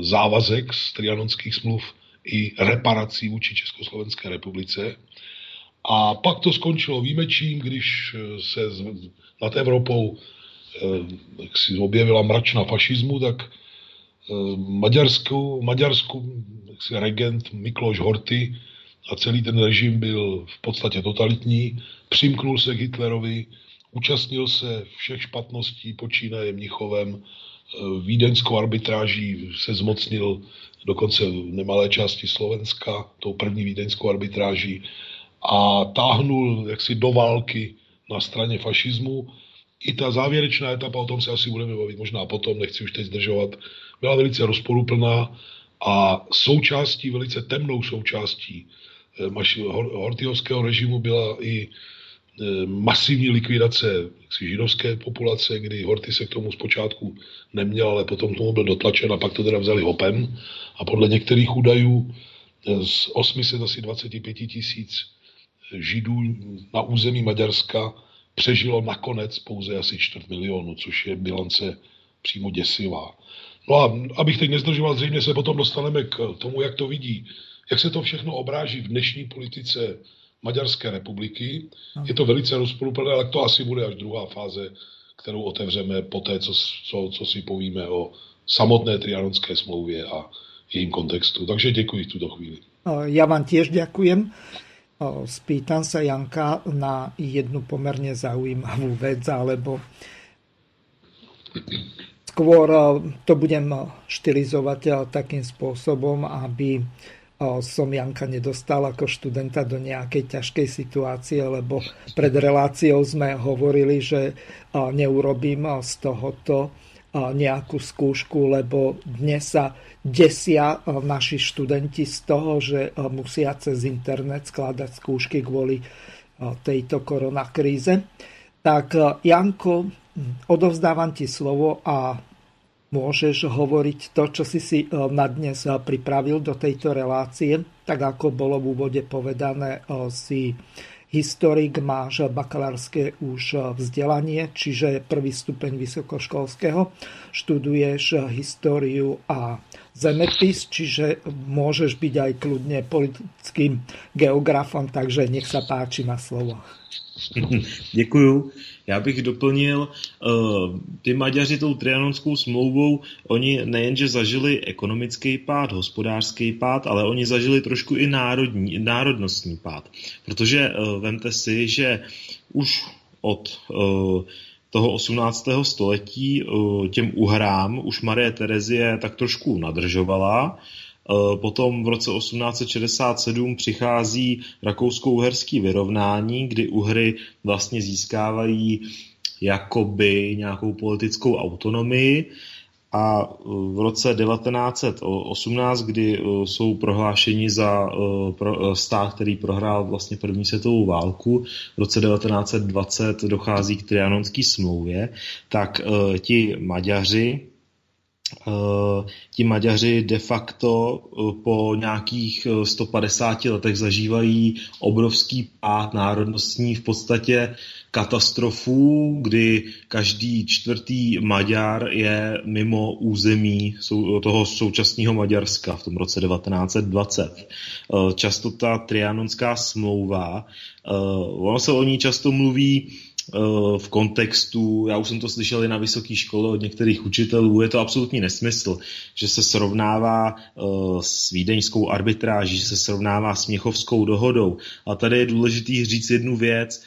závazek 0.00 0.74
z 0.74 0.92
trianonských 0.92 1.54
smluv 1.54 1.82
i 2.24 2.54
reparací 2.58 3.28
vůči 3.28 3.54
Československé 3.54 4.28
republice. 4.28 4.96
A 5.84 6.14
pak 6.14 6.40
to 6.40 6.52
skončilo 6.52 7.00
výjimečím, 7.00 7.58
když 7.58 8.14
eh, 8.14 8.40
se 8.40 8.60
nad 9.42 9.56
Evropou 9.56 10.16
eh, 10.16 10.86
jak 11.42 11.58
si 11.58 11.78
objevila 11.78 12.22
mračna 12.22 12.64
fašismu, 12.64 13.20
tak 13.20 13.42
eh, 13.42 14.34
Maďarsku, 14.56 15.62
Maďarsku 15.62 16.44
jak 16.70 16.82
si 16.82 16.98
regent 16.98 17.52
Mikloš 17.52 17.98
Horty 17.98 18.56
a 19.10 19.16
celý 19.16 19.42
ten 19.42 19.64
režim 19.64 20.00
byl 20.00 20.46
v 20.48 20.60
podstatě 20.60 21.02
totalitní, 21.02 21.82
přimknul 22.08 22.58
se 22.58 22.74
k 22.74 22.80
Hitlerovi, 22.80 23.46
účastnil 23.90 24.48
se 24.48 24.84
všech 24.96 25.22
špatností, 25.22 25.92
počínaje 25.92 26.52
Mnichovem, 26.52 27.22
vídeňskou 28.04 28.58
arbitráží 28.58 29.52
se 29.56 29.74
zmocnil 29.74 30.42
dokonce 30.86 31.24
v 31.24 31.32
nemalé 31.32 31.88
části 31.88 32.28
Slovenska, 32.28 33.10
tou 33.18 33.32
první 33.32 33.64
vídeňskou 33.64 34.10
arbitráží 34.10 34.82
a 35.42 35.84
táhnul 35.84 36.66
jaksi 36.70 36.94
do 36.94 37.12
války 37.12 37.74
na 38.10 38.20
straně 38.20 38.58
fašismu. 38.58 39.28
I 39.84 39.92
ta 39.92 40.10
závěrečná 40.10 40.70
etapa, 40.70 40.98
o 40.98 41.04
tom 41.04 41.20
se 41.20 41.30
asi 41.30 41.50
budeme 41.50 41.76
bavit 41.76 41.98
možná 41.98 42.26
potom, 42.26 42.58
nechci 42.58 42.84
už 42.84 42.92
teď 42.92 43.06
zdržovat, 43.06 43.50
byla 44.00 44.16
velice 44.16 44.46
rozporuplná 44.46 45.38
a 45.86 46.26
součástí, 46.32 47.10
velice 47.10 47.42
temnou 47.42 47.82
součástí 47.82 48.66
eh, 49.20 49.62
Hortyhovského 49.92 50.62
režimu 50.62 50.98
byla 50.98 51.36
i 51.40 51.68
masivní 52.66 53.30
likvidace 53.30 54.10
židovské 54.40 54.96
populace, 54.96 55.58
kdy 55.58 55.82
Horty 55.82 56.12
se 56.12 56.26
k 56.26 56.30
tomu 56.30 56.52
zpočátku 56.52 57.16
neměl, 57.52 57.88
ale 57.88 58.04
potom 58.04 58.34
k 58.34 58.36
tomu 58.36 58.52
byl 58.52 58.64
dotlačen 58.64 59.12
a 59.12 59.16
pak 59.16 59.32
to 59.32 59.44
teda 59.44 59.58
vzali 59.58 59.82
hopem. 59.82 60.38
A 60.76 60.84
podle 60.84 61.08
některých 61.08 61.56
údajů 61.56 62.14
eh, 62.66 62.86
z 62.86 63.10
825 63.12 64.34
tisíc 64.34 65.06
židů 65.78 66.20
na 66.74 66.82
území 66.82 67.22
Maďarska 67.22 67.94
přežilo 68.34 68.80
nakonec 68.80 69.38
pouze 69.38 69.78
asi 69.78 69.98
čtvrt 69.98 70.28
milionu, 70.28 70.74
což 70.74 71.06
je 71.06 71.16
bilance 71.16 71.78
přímo 72.22 72.50
děsivá. 72.50 73.18
No 73.68 73.76
a 73.76 73.98
abych 74.16 74.38
teď 74.38 74.50
nezdržoval, 74.50 74.94
zřejmě 74.94 75.22
se 75.22 75.34
potom 75.34 75.56
dostaneme 75.56 76.04
k 76.04 76.16
tomu, 76.38 76.62
jak 76.62 76.74
to 76.74 76.88
vidí, 76.88 77.26
jak 77.70 77.80
se 77.80 77.90
to 77.90 78.02
všechno 78.02 78.34
obráží 78.34 78.80
v 78.80 78.88
dnešní 78.88 79.24
politice 79.24 79.98
Maďarské 80.42 80.90
republiky. 80.90 81.70
Je 82.04 82.14
to 82.14 82.26
velice 82.26 82.58
rozporuplné, 82.58 83.12
ale 83.12 83.30
to 83.30 83.46
asi 83.46 83.64
bude 83.64 83.86
až 83.86 83.94
druhá 83.94 84.26
fáze, 84.26 84.70
kterou 85.22 85.42
otevřeme 85.42 86.02
po 86.02 86.20
té, 86.20 86.38
co, 86.38 86.52
co, 86.90 87.10
co 87.12 87.22
si 87.26 87.42
povíme 87.42 87.88
o 87.88 88.12
samotné 88.46 88.98
trianonské 88.98 89.56
smlouvě 89.56 90.04
a 90.04 90.30
jejím 90.74 90.90
kontextu. 90.90 91.46
Takže 91.46 91.72
děkuji 91.72 92.04
v 92.04 92.12
tuto 92.12 92.28
chvíli. 92.28 92.58
Ja 93.06 93.30
vám 93.30 93.46
tiež 93.46 93.70
ďakujem. 93.70 94.34
Spýtam 95.22 95.86
sa 95.86 96.02
Janka 96.02 96.66
na 96.66 97.14
jednu 97.14 97.62
pomerne 97.62 98.10
zaujímavú 98.10 98.98
vec, 98.98 99.22
alebo 99.30 99.78
skôr 102.26 102.66
to 103.22 103.38
budem 103.38 103.70
štilizovať 104.10 105.10
takým 105.14 105.46
spôsobom, 105.46 106.26
aby 106.26 106.82
som 107.62 107.88
Janka 107.90 108.30
nedostal 108.30 108.86
ako 108.86 109.10
študenta 109.10 109.66
do 109.66 109.82
nejakej 109.82 110.38
ťažkej 110.38 110.66
situácie, 110.70 111.42
lebo 111.42 111.82
pred 112.14 112.30
reláciou 112.30 113.02
sme 113.02 113.34
hovorili, 113.34 113.98
že 113.98 114.32
neurobím 114.72 115.66
z 115.82 115.92
tohoto 115.98 116.70
nejakú 117.12 117.76
skúšku, 117.76 118.56
lebo 118.56 118.96
dnes 119.04 119.52
sa 119.52 119.76
desia 120.00 120.80
naši 120.86 121.36
študenti 121.36 122.08
z 122.08 122.16
toho, 122.24 122.56
že 122.56 122.96
musia 123.12 123.52
cez 123.60 123.84
internet 123.84 124.48
skladať 124.48 124.90
skúšky 124.96 125.44
kvôli 125.44 125.82
tejto 126.40 127.04
koronakríze. 127.04 128.00
Tak 128.64 129.20
Janko, 129.20 129.92
odovzdávam 130.48 131.12
ti 131.12 131.28
slovo 131.28 131.84
a 131.84 132.16
môžeš 132.92 133.48
hovoriť 133.48 134.12
to, 134.12 134.24
čo 134.28 134.42
si 134.44 134.60
si 134.60 134.84
na 134.92 135.26
dnes 135.26 135.64
pripravil 135.64 136.44
do 136.44 136.52
tejto 136.54 136.92
relácie. 136.92 137.58
Tak 137.88 137.98
ako 137.98 138.30
bolo 138.30 138.60
v 138.60 138.76
úvode 138.76 139.02
povedané, 139.02 139.82
si 140.12 140.54
historik, 141.12 141.76
máš 141.84 142.24
bakalárske 142.32 143.20
už 143.20 143.76
vzdelanie, 143.76 144.48
čiže 144.56 145.04
prvý 145.04 145.28
stupeň 145.28 145.76
vysokoškolského, 145.76 146.88
študuješ 147.36 148.32
históriu 148.32 149.20
a 149.28 149.60
zemepis, 149.92 150.72
čiže 150.72 151.20
môžeš 151.28 152.00
byť 152.00 152.14
aj 152.16 152.32
kľudne 152.40 152.80
politickým 152.88 153.84
geografom, 154.16 154.88
takže 154.88 155.28
nech 155.28 155.44
sa 155.44 155.60
páči 155.68 156.08
na 156.08 156.16
slovo. 156.16 156.56
Děkuju. 157.92 158.50
Já 158.86 159.00
bych 159.00 159.22
doplnil, 159.22 159.88
uh, 159.88 160.80
ty 161.02 161.14
Maďaři 161.14 161.58
tou 161.58 161.74
trianonskou 161.74 162.36
smlouvou, 162.36 163.00
oni 163.28 163.60
nejenže 163.64 164.08
zažili 164.08 164.64
ekonomický 164.64 165.38
pád, 165.38 165.72
hospodářský 165.72 166.52
pád, 166.52 166.86
ale 166.86 167.04
oni 167.04 167.26
zažili 167.26 167.60
trošku 167.60 167.96
i 167.96 168.06
národní, 168.06 168.78
národnostní 168.78 169.56
pád. 169.56 169.90
Protože 170.24 170.70
uh, 170.70 171.02
vemte 171.02 171.32
si, 171.32 171.68
že 171.68 172.02
už 172.52 172.84
od 173.20 173.60
uh, 173.68 174.22
toho 174.70 174.92
18. 174.92 175.48
století 175.62 176.44
těm 176.90 177.12
uhrám 177.14 177.86
už 177.86 178.02
Marie 178.02 178.32
Terezie 178.32 178.98
tak 178.98 179.16
trošku 179.16 179.58
nadržovala, 179.58 180.58
Eh, 180.58 180.81
potom 181.40 181.84
v 181.84 181.88
roce 181.88 182.10
1867 182.10 183.56
přichází 183.56 184.42
rakousko-uherský 184.62 185.60
vyrovnání, 185.60 186.48
kdy 186.48 186.68
Uhry 186.68 187.14
vlastně 187.44 187.82
získávají 187.82 188.80
jakoby 189.40 190.34
nějakou 190.38 190.72
politickou 190.72 191.36
autonomii. 191.36 192.30
A 192.94 193.22
eh, 193.22 193.44
v 193.46 193.80
roce 193.80 194.14
1918, 194.14 195.82
kdy 195.82 196.18
eh, 196.18 196.46
jsou 196.46 196.74
prohlášeni 196.74 197.50
za 197.50 197.88
stát, 198.72 199.14
který 199.14 199.36
prohrál 199.36 199.84
vlastně 199.84 200.16
první 200.16 200.44
světovou 200.44 200.86
válku, 200.86 201.44
v 201.76 201.78
roce 201.78 202.00
1920 202.00 203.24
dochází 203.24 203.76
k 203.76 203.88
trianonské 203.88 204.42
smlouvě, 204.42 205.08
tak 205.48 205.80
ti 206.20 206.56
Maďaři 206.60 207.40
Eh, 207.48 207.51
ti 209.30 209.44
Maďaři 209.44 210.02
de 210.02 210.18
facto 210.18 211.02
eh, 211.04 211.42
po 211.44 211.74
nějakých 211.74 212.46
150 212.64 213.46
eh, 213.46 213.50
letech 213.50 213.76
zažívají 213.76 214.54
obrovský 214.80 215.50
pád 215.60 215.94
národnostní 215.94 216.74
v 216.74 216.80
podstatě 216.80 217.56
katastrofu, 217.90 219.18
kdy 219.22 219.64
každý 219.88 220.46
čtvrtý 220.46 221.18
Maďar 221.18 221.88
je 221.90 222.40
mimo 222.44 222.92
území 222.92 223.76
toho 224.22 224.46
současného 224.46 225.14
Maďarska 225.14 225.76
v 225.76 225.82
tom 225.82 225.96
roce 225.96 226.20
1920. 226.20 227.48
Často 228.14 228.50
ta 228.50 228.78
trianonská 228.78 229.56
smlouva, 229.56 230.46
ono 231.36 231.58
se 231.58 231.72
o 231.72 231.82
ní 231.82 231.98
často 231.98 232.32
mluví 232.32 232.92
v 233.78 233.88
kontextu, 233.88 234.86
já 234.88 234.96
už 234.96 235.08
jsem 235.08 235.20
to 235.20 235.28
slyšel 235.28 235.64
i 235.64 235.68
na 235.68 235.76
vysoké 235.76 236.16
škole 236.16 236.50
od 236.50 236.60
některých 236.60 237.06
učitelů, 237.06 237.60
je 237.60 237.68
to 237.68 237.80
absolutní 237.80 238.20
nesmysl, 238.20 238.78
že 239.14 239.28
se 239.28 239.42
srovnává 239.42 240.36
s 241.00 241.30
vídeňskou 241.30 241.90
arbitráží, 241.90 242.58
že 242.58 242.64
se 242.64 242.76
srovnává 242.76 243.34
s 243.34 243.46
Měchovskou 243.46 244.04
dohodou. 244.04 244.56
A 244.86 244.94
tady 244.94 245.18
je 245.18 245.26
důležitý 245.26 245.84
říct 245.84 246.10
jednu 246.10 246.36
věc, 246.36 246.82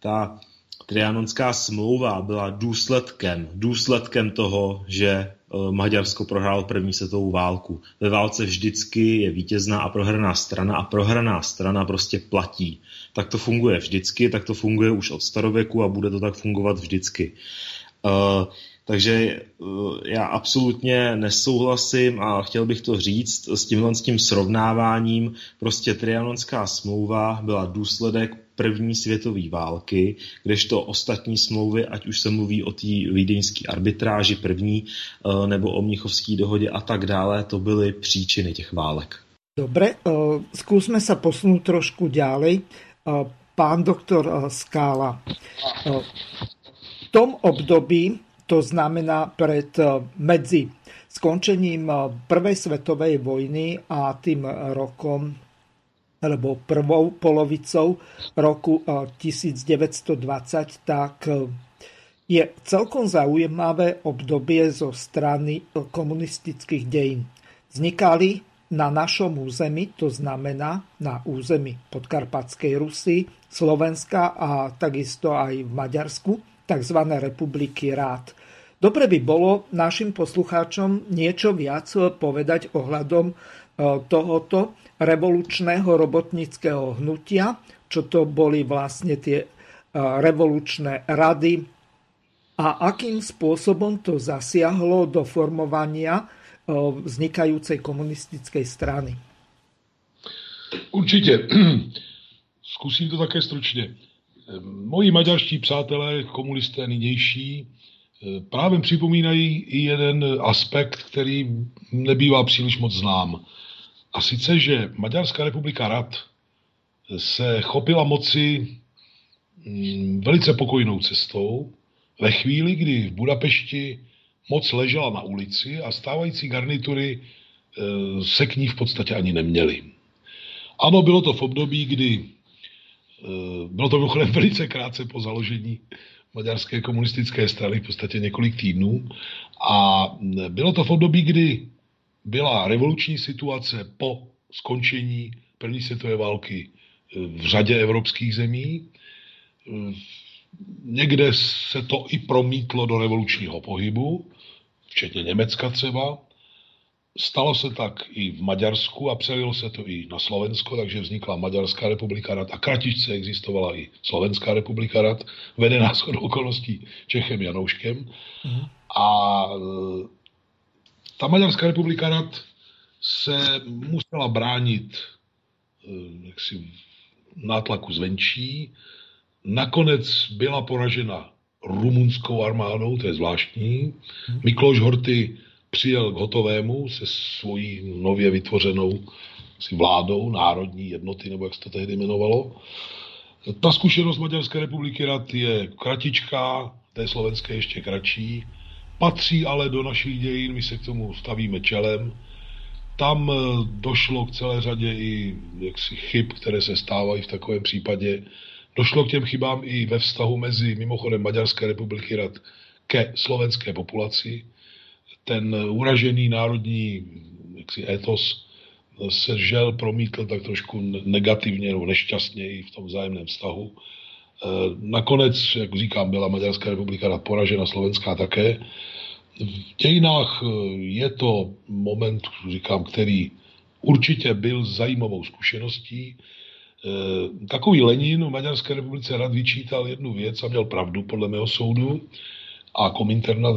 ta 0.00 0.40
Trianonská 0.86 1.52
smlouva 1.52 2.22
byla 2.22 2.50
důsledkem, 2.50 3.48
důsledkem 3.54 4.30
toho, 4.30 4.84
že 4.88 5.08
eh, 5.08 5.34
Maďarsko 5.70 6.24
prohrálo 6.24 6.64
první 6.64 6.92
světovou 6.92 7.30
válku. 7.30 7.80
Ve 8.00 8.10
válce 8.10 8.44
vždycky 8.44 9.16
je 9.16 9.30
vítězná 9.30 9.80
a 9.80 9.88
prohraná 9.88 10.34
strana 10.34 10.76
a 10.76 10.82
prohraná 10.82 11.42
strana 11.42 11.84
prostě 11.84 12.18
platí. 12.18 12.80
Tak 13.12 13.28
to 13.28 13.38
funguje 13.38 13.78
vždycky, 13.78 14.28
tak 14.28 14.44
to 14.44 14.54
funguje 14.54 14.90
už 14.90 15.10
od 15.10 15.22
starověku 15.22 15.82
a 15.82 15.88
bude 15.88 16.10
to 16.10 16.20
tak 16.20 16.34
fungovat 16.34 16.78
vždycky. 16.78 17.32
Uh, 18.02 18.52
takže 18.84 19.42
uh, 19.58 19.98
já 20.04 20.24
absolutně 20.24 21.16
nesouhlasím 21.16 22.20
a 22.20 22.42
chtěl 22.42 22.66
bych 22.66 22.80
to 22.80 23.00
říct 23.00 23.48
s 23.48 23.64
tímhle 23.64 23.94
s 23.94 24.02
tím 24.02 24.18
srovnáváním. 24.18 25.34
Prostě 25.60 25.94
Trianonská 25.94 26.66
smlouva 26.66 27.40
byla 27.42 27.64
důsledek 27.64 28.41
první 28.56 28.94
světové 28.94 29.48
války, 29.48 30.16
kdežto 30.44 30.82
ostatní 30.82 31.38
smlouvy, 31.38 31.86
ať 31.86 32.06
už 32.06 32.20
se 32.20 32.30
mluví 32.30 32.62
o 32.62 32.72
té 32.72 32.86
vídeňské 32.86 33.66
arbitráži 33.68 34.36
první, 34.36 34.84
eh, 34.86 35.46
nebo 35.46 35.72
o 35.72 35.82
Mnichovské 35.82 36.36
dohodě 36.36 36.70
a 36.70 36.80
tak 36.80 37.06
dále, 37.06 37.44
to 37.44 37.58
byly 37.58 37.92
příčiny 37.92 38.52
těch 38.52 38.72
válek. 38.72 39.16
Dobre, 39.56 40.00
eh, 40.00 40.10
skúsme 40.56 40.96
sa 41.00 41.20
posunúť 41.20 41.62
trošku 41.62 42.08
ďalej. 42.08 42.60
Eh, 42.60 43.24
pán 43.52 43.84
doktor 43.84 44.48
Skála, 44.48 45.20
v 47.04 47.08
tom 47.12 47.36
období, 47.44 48.16
to 48.48 48.64
znamená 48.64 49.28
pred 49.28 49.68
medzi 50.16 50.72
skončením 51.08 51.92
prvej 52.24 52.56
svetovej 52.56 53.20
vojny 53.20 53.76
a 53.92 54.16
tým 54.16 54.48
rokom 54.72 55.36
alebo 56.22 56.62
prvou 56.62 57.10
polovicou 57.10 57.98
roku 58.38 58.86
1920, 58.86 60.14
eh, 60.14 60.80
tak 60.86 61.26
eh, 61.26 61.50
je 62.30 62.42
celkom 62.62 63.10
zaujímavé 63.10 64.06
obdobie 64.06 64.70
zo 64.70 64.94
strany 64.94 65.58
eh, 65.58 65.82
komunistických 65.90 66.84
dejín. 66.86 67.26
Vznikali 67.74 68.40
na 68.72 68.88
našom 68.88 69.36
území, 69.36 69.92
to 69.98 70.08
znamená 70.08 70.80
na 71.02 71.20
území 71.28 71.76
Podkarpatskej 71.92 72.72
Rusy, 72.80 73.28
Slovenska 73.52 74.32
a 74.32 74.72
takisto 74.72 75.36
aj 75.36 75.60
v 75.60 75.68
Maďarsku, 75.68 76.32
tzv. 76.64 76.98
republiky 77.20 77.92
rád. 77.92 78.32
Dobre 78.80 79.06
by 79.12 79.18
bolo 79.20 79.68
našim 79.76 80.16
poslucháčom 80.16 81.12
niečo 81.12 81.52
viac 81.52 81.92
povedať 82.16 82.72
ohľadom 82.72 83.36
tohoto 84.08 84.74
revolučného 85.04 85.96
robotnického 85.96 86.98
hnutia, 87.02 87.58
čo 87.90 88.06
to 88.08 88.24
boli 88.24 88.62
vlastne 88.62 89.18
tie 89.18 89.44
revolučné 89.94 91.04
rady 91.04 91.60
a 92.56 92.88
akým 92.88 93.20
spôsobom 93.20 94.00
to 94.00 94.16
zasiahlo 94.16 95.04
do 95.04 95.24
formovania 95.24 96.24
vznikajúcej 97.04 97.78
komunistickej 97.82 98.64
strany. 98.64 99.12
Určitě. 100.90 101.48
Zkusím 102.62 103.08
to 103.10 103.18
také 103.18 103.42
stručně. 103.42 103.94
Moji 104.64 105.10
maďarští 105.10 105.58
přátelé, 105.58 106.24
komunisté 106.24 106.86
nynější, 106.86 107.66
právě 108.50 108.80
připomínají 108.80 109.56
i 109.56 109.78
jeden 109.78 110.24
aspekt, 110.40 111.02
který 111.02 111.48
nebývá 111.92 112.44
příliš 112.44 112.78
moc 112.78 112.92
znám. 112.92 113.44
A 114.12 114.20
sice, 114.20 114.58
že 114.58 114.92
Maďarská 114.96 115.44
republika 115.44 115.88
rad 115.88 116.16
se 117.16 117.60
chopila 117.62 118.04
moci 118.04 118.76
mm, 119.64 120.20
velice 120.20 120.54
pokojnou 120.54 121.00
cestou 121.00 121.72
ve 122.20 122.32
chvíli, 122.32 122.74
kdy 122.74 123.08
v 123.08 123.12
Budapešti 123.12 123.98
moc 124.50 124.72
ležela 124.72 125.10
na 125.10 125.22
ulici 125.22 125.80
a 125.80 125.92
stávající 125.92 126.48
garnitury 126.48 127.20
e, 127.20 128.24
se 128.24 128.46
k 128.46 128.56
ní 128.56 128.66
v 128.68 128.74
podstatě 128.74 129.14
ani 129.14 129.32
neměly. 129.32 129.82
Ano, 130.80 131.02
bylo 131.02 131.22
to 131.22 131.32
v 131.32 131.42
období, 131.42 131.84
kdy 131.84 132.10
e, 132.14 132.28
bylo 133.68 133.88
to 133.88 133.96
mimochodem 133.96 134.32
velice 134.38 134.66
krátce 134.66 135.04
po 135.04 135.20
založení 135.20 135.80
maďarské 136.34 136.80
komunistické 136.80 137.48
strany, 137.48 137.80
v 137.80 137.86
podstatě 137.86 138.18
několik 138.18 138.56
týdnů. 138.56 139.08
A 139.70 140.06
bylo 140.48 140.72
to 140.72 140.84
v 140.84 140.90
období, 140.90 141.22
kdy 141.22 141.66
byla 142.24 142.68
revoluční 142.68 143.18
situace 143.18 143.94
po 143.96 144.22
skončení 144.52 145.30
první 145.58 145.80
světové 145.82 146.16
války 146.16 146.68
eh, 146.68 147.20
v 147.20 147.46
řadě 147.46 147.80
evropských 147.80 148.34
zemí. 148.34 148.88
Eh, 149.68 149.94
někde 150.84 151.32
se 151.34 151.82
to 151.82 152.06
i 152.08 152.18
promítlo 152.18 152.86
do 152.86 152.98
revolučního 152.98 153.60
pohybu, 153.60 154.30
včetně 154.86 155.22
Německa 155.22 155.70
třeba. 155.70 156.18
Stalo 157.18 157.54
se 157.54 157.70
tak 157.70 158.04
i 158.10 158.30
v 158.30 158.42
Maďarsku 158.42 159.10
a 159.10 159.14
přelilo 159.14 159.54
se 159.54 159.70
to 159.70 159.88
i 159.88 160.06
na 160.10 160.18
Slovensko, 160.18 160.76
takže 160.76 161.00
vznikla 161.00 161.36
Maďarská 161.36 161.88
republika 161.88 162.34
rad 162.34 162.48
a 162.52 162.58
kratičce 162.58 163.12
existovala 163.12 163.76
i 163.76 163.88
Slovenská 164.02 164.54
republika 164.54 165.02
rad, 165.02 165.24
vedená 165.58 165.94
shodou 165.94 166.20
okolností 166.20 166.86
Čechem 167.06 167.42
Janouškem. 167.42 168.10
Mm. 168.44 168.64
A 168.96 169.46
eh, 169.56 170.21
ta 171.22 171.28
Maďarská 171.28 171.66
republika 171.66 172.08
rad 172.08 172.44
se 173.00 173.62
musela 173.64 174.28
bránit 174.28 174.98
eh, 174.98 175.90
jaksi, 176.26 176.70
nátlaku 177.36 177.92
zvenčí. 177.92 178.72
Nakonec 179.44 180.30
byla 180.30 180.62
poražena 180.62 181.30
rumunskou 181.64 182.42
armádou, 182.44 182.96
to 182.98 183.06
je 183.06 183.14
zvláštní. 183.14 183.94
Mikloš 184.44 184.80
Horty 184.80 185.38
přijel 185.70 186.12
k 186.12 186.16
hotovému 186.16 186.88
se 186.88 187.06
svojí 187.06 188.02
nově 188.02 188.30
vytvořenou 188.30 189.04
si 189.60 189.76
vládou 189.76 190.30
národní 190.30 190.90
jednoty, 190.90 191.30
nebo 191.30 191.44
jak 191.44 191.54
se 191.54 191.60
to 191.60 191.70
tehdy 191.70 191.92
jmenovalo. 191.92 192.56
Ta 193.60 193.72
zkušenost 193.72 194.18
Maďarské 194.18 194.60
republiky 194.60 195.04
rad 195.04 195.34
je 195.34 195.66
kratičká, 195.66 196.74
té 196.92 197.08
slovenské 197.08 197.54
ještě 197.54 197.80
kratší 197.80 198.44
patří 199.02 199.46
ale 199.46 199.68
do 199.68 199.82
našich 199.82 200.20
dějin, 200.20 200.52
my 200.52 200.62
se 200.62 200.78
k 200.78 200.84
tomu 200.84 201.14
stavíme 201.14 201.60
čelem. 201.60 202.14
Tam 202.96 203.30
eh, 203.30 203.34
došlo 203.70 204.26
k 204.26 204.30
celé 204.30 204.60
řadě 204.60 204.92
i 204.92 205.36
jaksi 205.58 205.96
chyb, 205.96 206.32
které 206.32 206.62
se 206.62 206.76
stávají 206.76 207.22
v 207.22 207.26
takovém 207.26 207.62
případě. 207.62 208.22
Došlo 208.76 209.04
k 209.04 209.10
těm 209.10 209.24
chybám 209.24 209.60
i 209.64 209.86
ve 209.86 209.98
vztahu 209.98 210.36
mezi 210.36 210.74
mimochodem 210.74 211.22
Maďarské 211.22 211.66
republiky 211.66 212.16
rad 212.16 212.32
ke 212.86 213.12
slovenské 213.14 213.72
populaci. 213.72 214.44
Ten 215.24 215.54
uražený 215.54 216.28
národní 216.28 217.06
jaksi 217.54 217.90
etos 217.90 218.46
se 219.08 219.38
žel 219.38 219.72
promítl 219.72 220.26
tak 220.26 220.42
trošku 220.42 220.80
negativně 221.04 221.68
nebo 221.68 221.86
nešťastně 221.86 222.50
i 222.50 222.62
v 222.62 222.70
tom 222.70 222.86
vzájemném 222.86 223.26
vztahu. 223.26 223.74
Eh, 224.42 224.48
nakonec, 224.80 225.56
jak 225.56 225.76
říkám, 225.76 226.10
byla 226.10 226.28
Maďarská 226.28 226.70
republika 226.70 227.18
poražena, 227.18 227.66
slovenská 227.66 228.14
také. 228.14 228.58
V 229.40 229.76
dějinách 229.78 230.42
eh, 230.42 230.46
je 230.76 231.10
to 231.10 231.50
moment, 231.68 232.22
říkám, 232.50 232.84
který 232.84 233.30
určitě 233.82 234.34
byl 234.34 234.64
zajímavou 234.64 235.24
zkušeností. 235.24 236.16
Eh, 236.16 237.46
takový 237.46 237.82
Lenin 237.82 238.24
v 238.24 238.30
Maďarské 238.30 238.74
republice 238.74 239.16
rad 239.16 239.32
vyčítal 239.32 239.88
jednu 239.88 240.12
věc 240.12 240.42
a 240.42 240.48
měl 240.48 240.64
pravdu 240.64 241.02
podle 241.02 241.28
mého 241.28 241.46
soudu 241.46 242.02
a 242.74 242.90
kominterna 242.90 243.50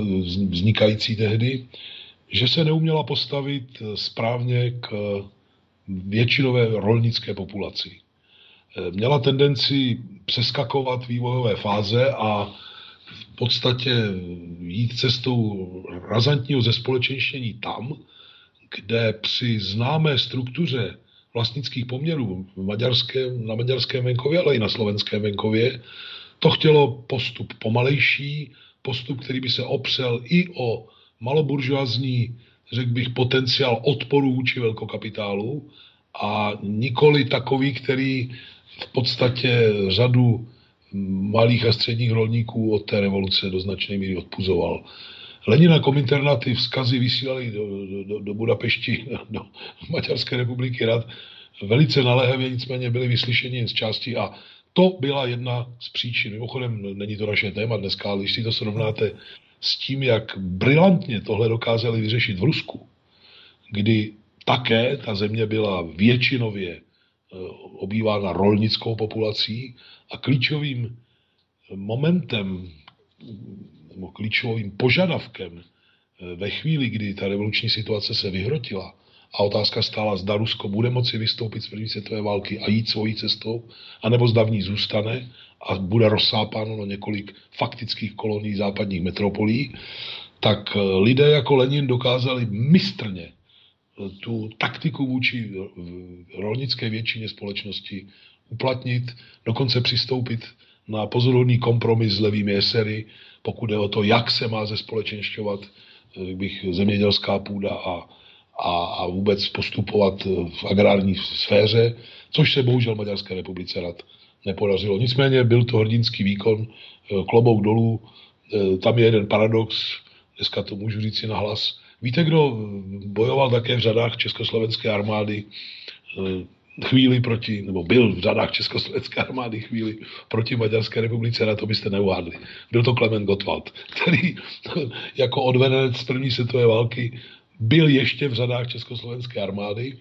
vznikající 0.50 1.16
tehdy, 1.16 1.66
že 2.30 2.48
se 2.48 2.64
neuměla 2.64 3.04
postavit 3.04 3.82
správně 3.96 4.72
k 4.80 4.90
většinové 5.88 6.68
rolnické 6.68 7.34
populaci. 7.34 8.05
Měla 8.92 9.20
tendenci 9.20 10.00
přeskakovat 10.26 11.08
vývojové 11.08 11.56
fáze 11.56 12.10
a 12.10 12.54
v 13.06 13.36
podstatě 13.36 13.92
jít 14.60 15.00
cestou 15.00 15.70
razantního 16.10 16.62
zespolečenštění 16.62 17.54
tam, 17.54 17.94
kde 18.76 19.14
při 19.14 19.60
známé 19.60 20.18
struktuře 20.18 20.98
vlastnických 21.34 21.86
poměrů 21.86 22.46
v 22.56 22.64
maďarském, 22.66 23.48
na 23.48 23.56
maďarském 23.56 24.06
venkově, 24.06 24.40
ale 24.40 24.56
i 24.56 24.60
na 24.60 24.70
slovenském 24.70 25.22
venkově, 25.22 25.82
to 26.40 26.50
chtělo 26.50 27.04
postup 27.08 27.54
pomalejší, 27.54 28.52
postup, 28.82 29.22
který 29.22 29.40
by 29.40 29.50
se 29.50 29.64
opřel 29.64 30.22
i 30.24 30.48
o 30.56 30.88
maloburžoazní, 31.20 32.40
řekl 32.72 32.92
bych, 32.92 33.10
potenciál 33.10 33.82
odporu 33.84 34.34
vůči 34.34 34.60
velkokapitálu 34.60 35.70
a 36.22 36.54
nikoli 36.64 37.26
takový, 37.26 37.74
který 37.74 38.32
v 38.80 38.92
podstatě 38.92 39.74
řadu 39.88 40.48
malých 41.32 41.66
a 41.66 41.74
středních 41.74 42.12
rolníků 42.12 42.72
od 42.72 42.80
té 42.80 43.00
revoluce 43.00 43.50
do 43.50 43.60
značné 43.60 43.98
míry 43.98 44.18
odpuzoval. 44.18 44.84
Lenina 45.48 45.80
Kominternat 45.80 46.44
ty 46.44 46.54
vzkazy 46.54 47.00
vysílali 47.00 47.52
do, 47.52 47.86
do, 48.04 48.20
do 48.20 48.34
Budapešti, 48.34 49.06
do 49.30 49.42
Maďarské 49.90 50.38
republiky 50.38 50.86
rad, 50.86 51.08
velice 51.64 52.04
naléhavě, 52.04 52.50
nicméně 52.50 52.90
byli 52.90 53.08
vyslyšeni 53.08 53.58
jen 53.58 53.68
z 53.68 53.74
části 53.74 54.16
a 54.16 54.32
to 54.74 54.98
byla 55.00 55.26
jedna 55.26 55.68
z 55.80 55.90
příčin. 55.90 56.32
Mimochodem, 56.32 56.98
není 56.98 57.18
to 57.18 57.26
naše 57.26 57.52
téma 57.52 57.78
dneska, 57.78 58.10
ale 58.10 58.20
když 58.20 58.34
si 58.34 58.44
to 58.44 58.52
srovnáte 58.52 59.12
s 59.62 59.78
tím, 59.78 60.04
jak 60.04 60.38
brilantně 60.38 61.22
tohle 61.22 61.50
dokázali 61.50 62.02
vyřešit 62.02 62.40
v 62.40 62.44
Rusku, 62.44 62.88
kdy 63.72 64.12
také 64.46 64.98
ta 64.98 65.16
země 65.16 65.46
byla 65.46 65.82
většinově 65.82 66.82
obývána 67.80 68.34
rolnickou 68.34 68.96
populací 68.96 69.76
a 70.12 70.18
klíčovým 70.18 70.98
momentem 71.76 72.70
nebo 73.96 74.12
klíčovým 74.12 74.72
požadavkem 74.72 75.64
eh, 75.64 76.36
ve 76.36 76.50
chvíli, 76.50 76.90
kdy 76.90 77.14
ta 77.14 77.28
revoluční 77.28 77.70
situace 77.70 78.16
se 78.16 78.30
vyhrotila 78.30 78.96
a 79.34 79.44
otázka 79.44 79.82
stála, 79.82 80.16
zda 80.16 80.38
Rusko 80.38 80.68
bude 80.70 80.90
moci 80.90 81.18
vystoupit 81.18 81.62
z 81.62 81.70
první 81.70 81.90
světové 81.90 82.22
války 82.22 82.60
a 82.60 82.70
jít 82.70 82.90
svojí 82.90 83.16
cestou, 83.16 83.64
anebo 84.04 84.28
zda 84.28 84.44
v 84.44 84.52
ní 84.52 84.62
zůstane 84.62 85.32
a 85.62 85.76
bude 85.76 86.10
rozsápáno 86.10 86.78
na 86.78 86.86
několik 86.86 87.36
faktických 87.52 88.16
kolonií 88.16 88.56
západních 88.56 89.02
metropolí, 89.02 89.76
tak 90.40 90.76
eh, 90.76 90.80
lidé 90.80 91.30
jako 91.30 91.56
Lenin 91.56 91.88
dokázali 91.88 92.46
mistrně 92.50 93.28
eh, 93.28 93.34
tu 94.20 94.50
taktiku 94.58 95.08
vůči 95.08 95.52
rolnické 96.38 96.90
většině 96.90 97.30
společnosti 97.30 98.08
uplatnit, 98.50 99.04
dokonce 99.46 99.82
přistoupit 99.82 100.46
na 100.88 101.06
pozorovný 101.06 101.60
kompromis 101.60 102.14
s 102.14 102.20
levými 102.20 102.56
esery, 102.56 103.06
pokud 103.42 103.70
je 103.70 103.78
o 103.78 103.88
to, 103.88 104.04
jak 104.04 104.32
se 104.32 104.48
má 104.48 104.66
zespolečenšťovat 104.66 105.60
eh, 105.64 106.36
bych, 106.36 106.66
zemědělská 106.72 107.40
půda 107.40 107.70
a, 107.70 108.10
a, 108.60 108.86
a 108.86 109.08
vůbec 109.08 109.50
postupovat 109.50 110.24
v 110.26 110.66
agrární 110.66 111.16
sféře, 111.16 111.96
což 112.32 112.54
se 112.54 112.64
bohužel 112.64 112.96
Maďarské 112.96 113.36
republice 113.36 113.82
rad 113.82 114.04
nepodařilo. 114.46 114.98
Nicméně 114.98 115.44
byl 115.44 115.64
to 115.64 115.78
hrdinský 115.78 116.24
výkon, 116.24 116.68
eh, 116.68 117.24
klobouk 117.30 117.64
dolů, 117.64 118.02
eh, 118.54 118.78
tam 118.78 119.00
je 119.00 119.06
jeden 119.06 119.28
paradox, 119.28 119.76
dneska 120.38 120.64
to 120.64 120.76
můžu 120.76 121.02
říct 121.02 121.18
si 121.18 121.28
nahlas. 121.28 121.85
Víte, 122.06 122.24
kdo 122.24 122.58
bojoval 123.06 123.50
také 123.50 123.76
v 123.76 123.80
řadách 123.80 124.18
Československé 124.18 124.90
armády 124.92 125.44
chvíli 126.86 127.22
proti, 127.22 127.62
nebo 127.62 127.84
byl 127.84 128.16
v 128.16 128.20
řadách 128.20 128.52
Československé 128.52 129.22
armády 129.22 129.62
chvíli 129.62 129.98
proti 130.30 130.56
Maďarské 130.56 131.02
republice, 131.02 131.46
na 131.46 131.56
to 131.56 131.66
byste 131.66 131.90
neuhádli. 131.90 132.38
Byl 132.72 132.84
to 132.84 132.94
Klement 132.94 133.26
Gottwald, 133.26 133.70
který 133.70 134.36
jako 135.18 135.44
odvedenec 135.44 136.04
první 136.04 136.32
světové 136.32 136.68
války 136.68 137.20
byl 137.60 137.88
ještě 137.88 138.28
v 138.28 138.34
řadách 138.34 138.68
Československé 138.68 139.42
armády 139.42 139.98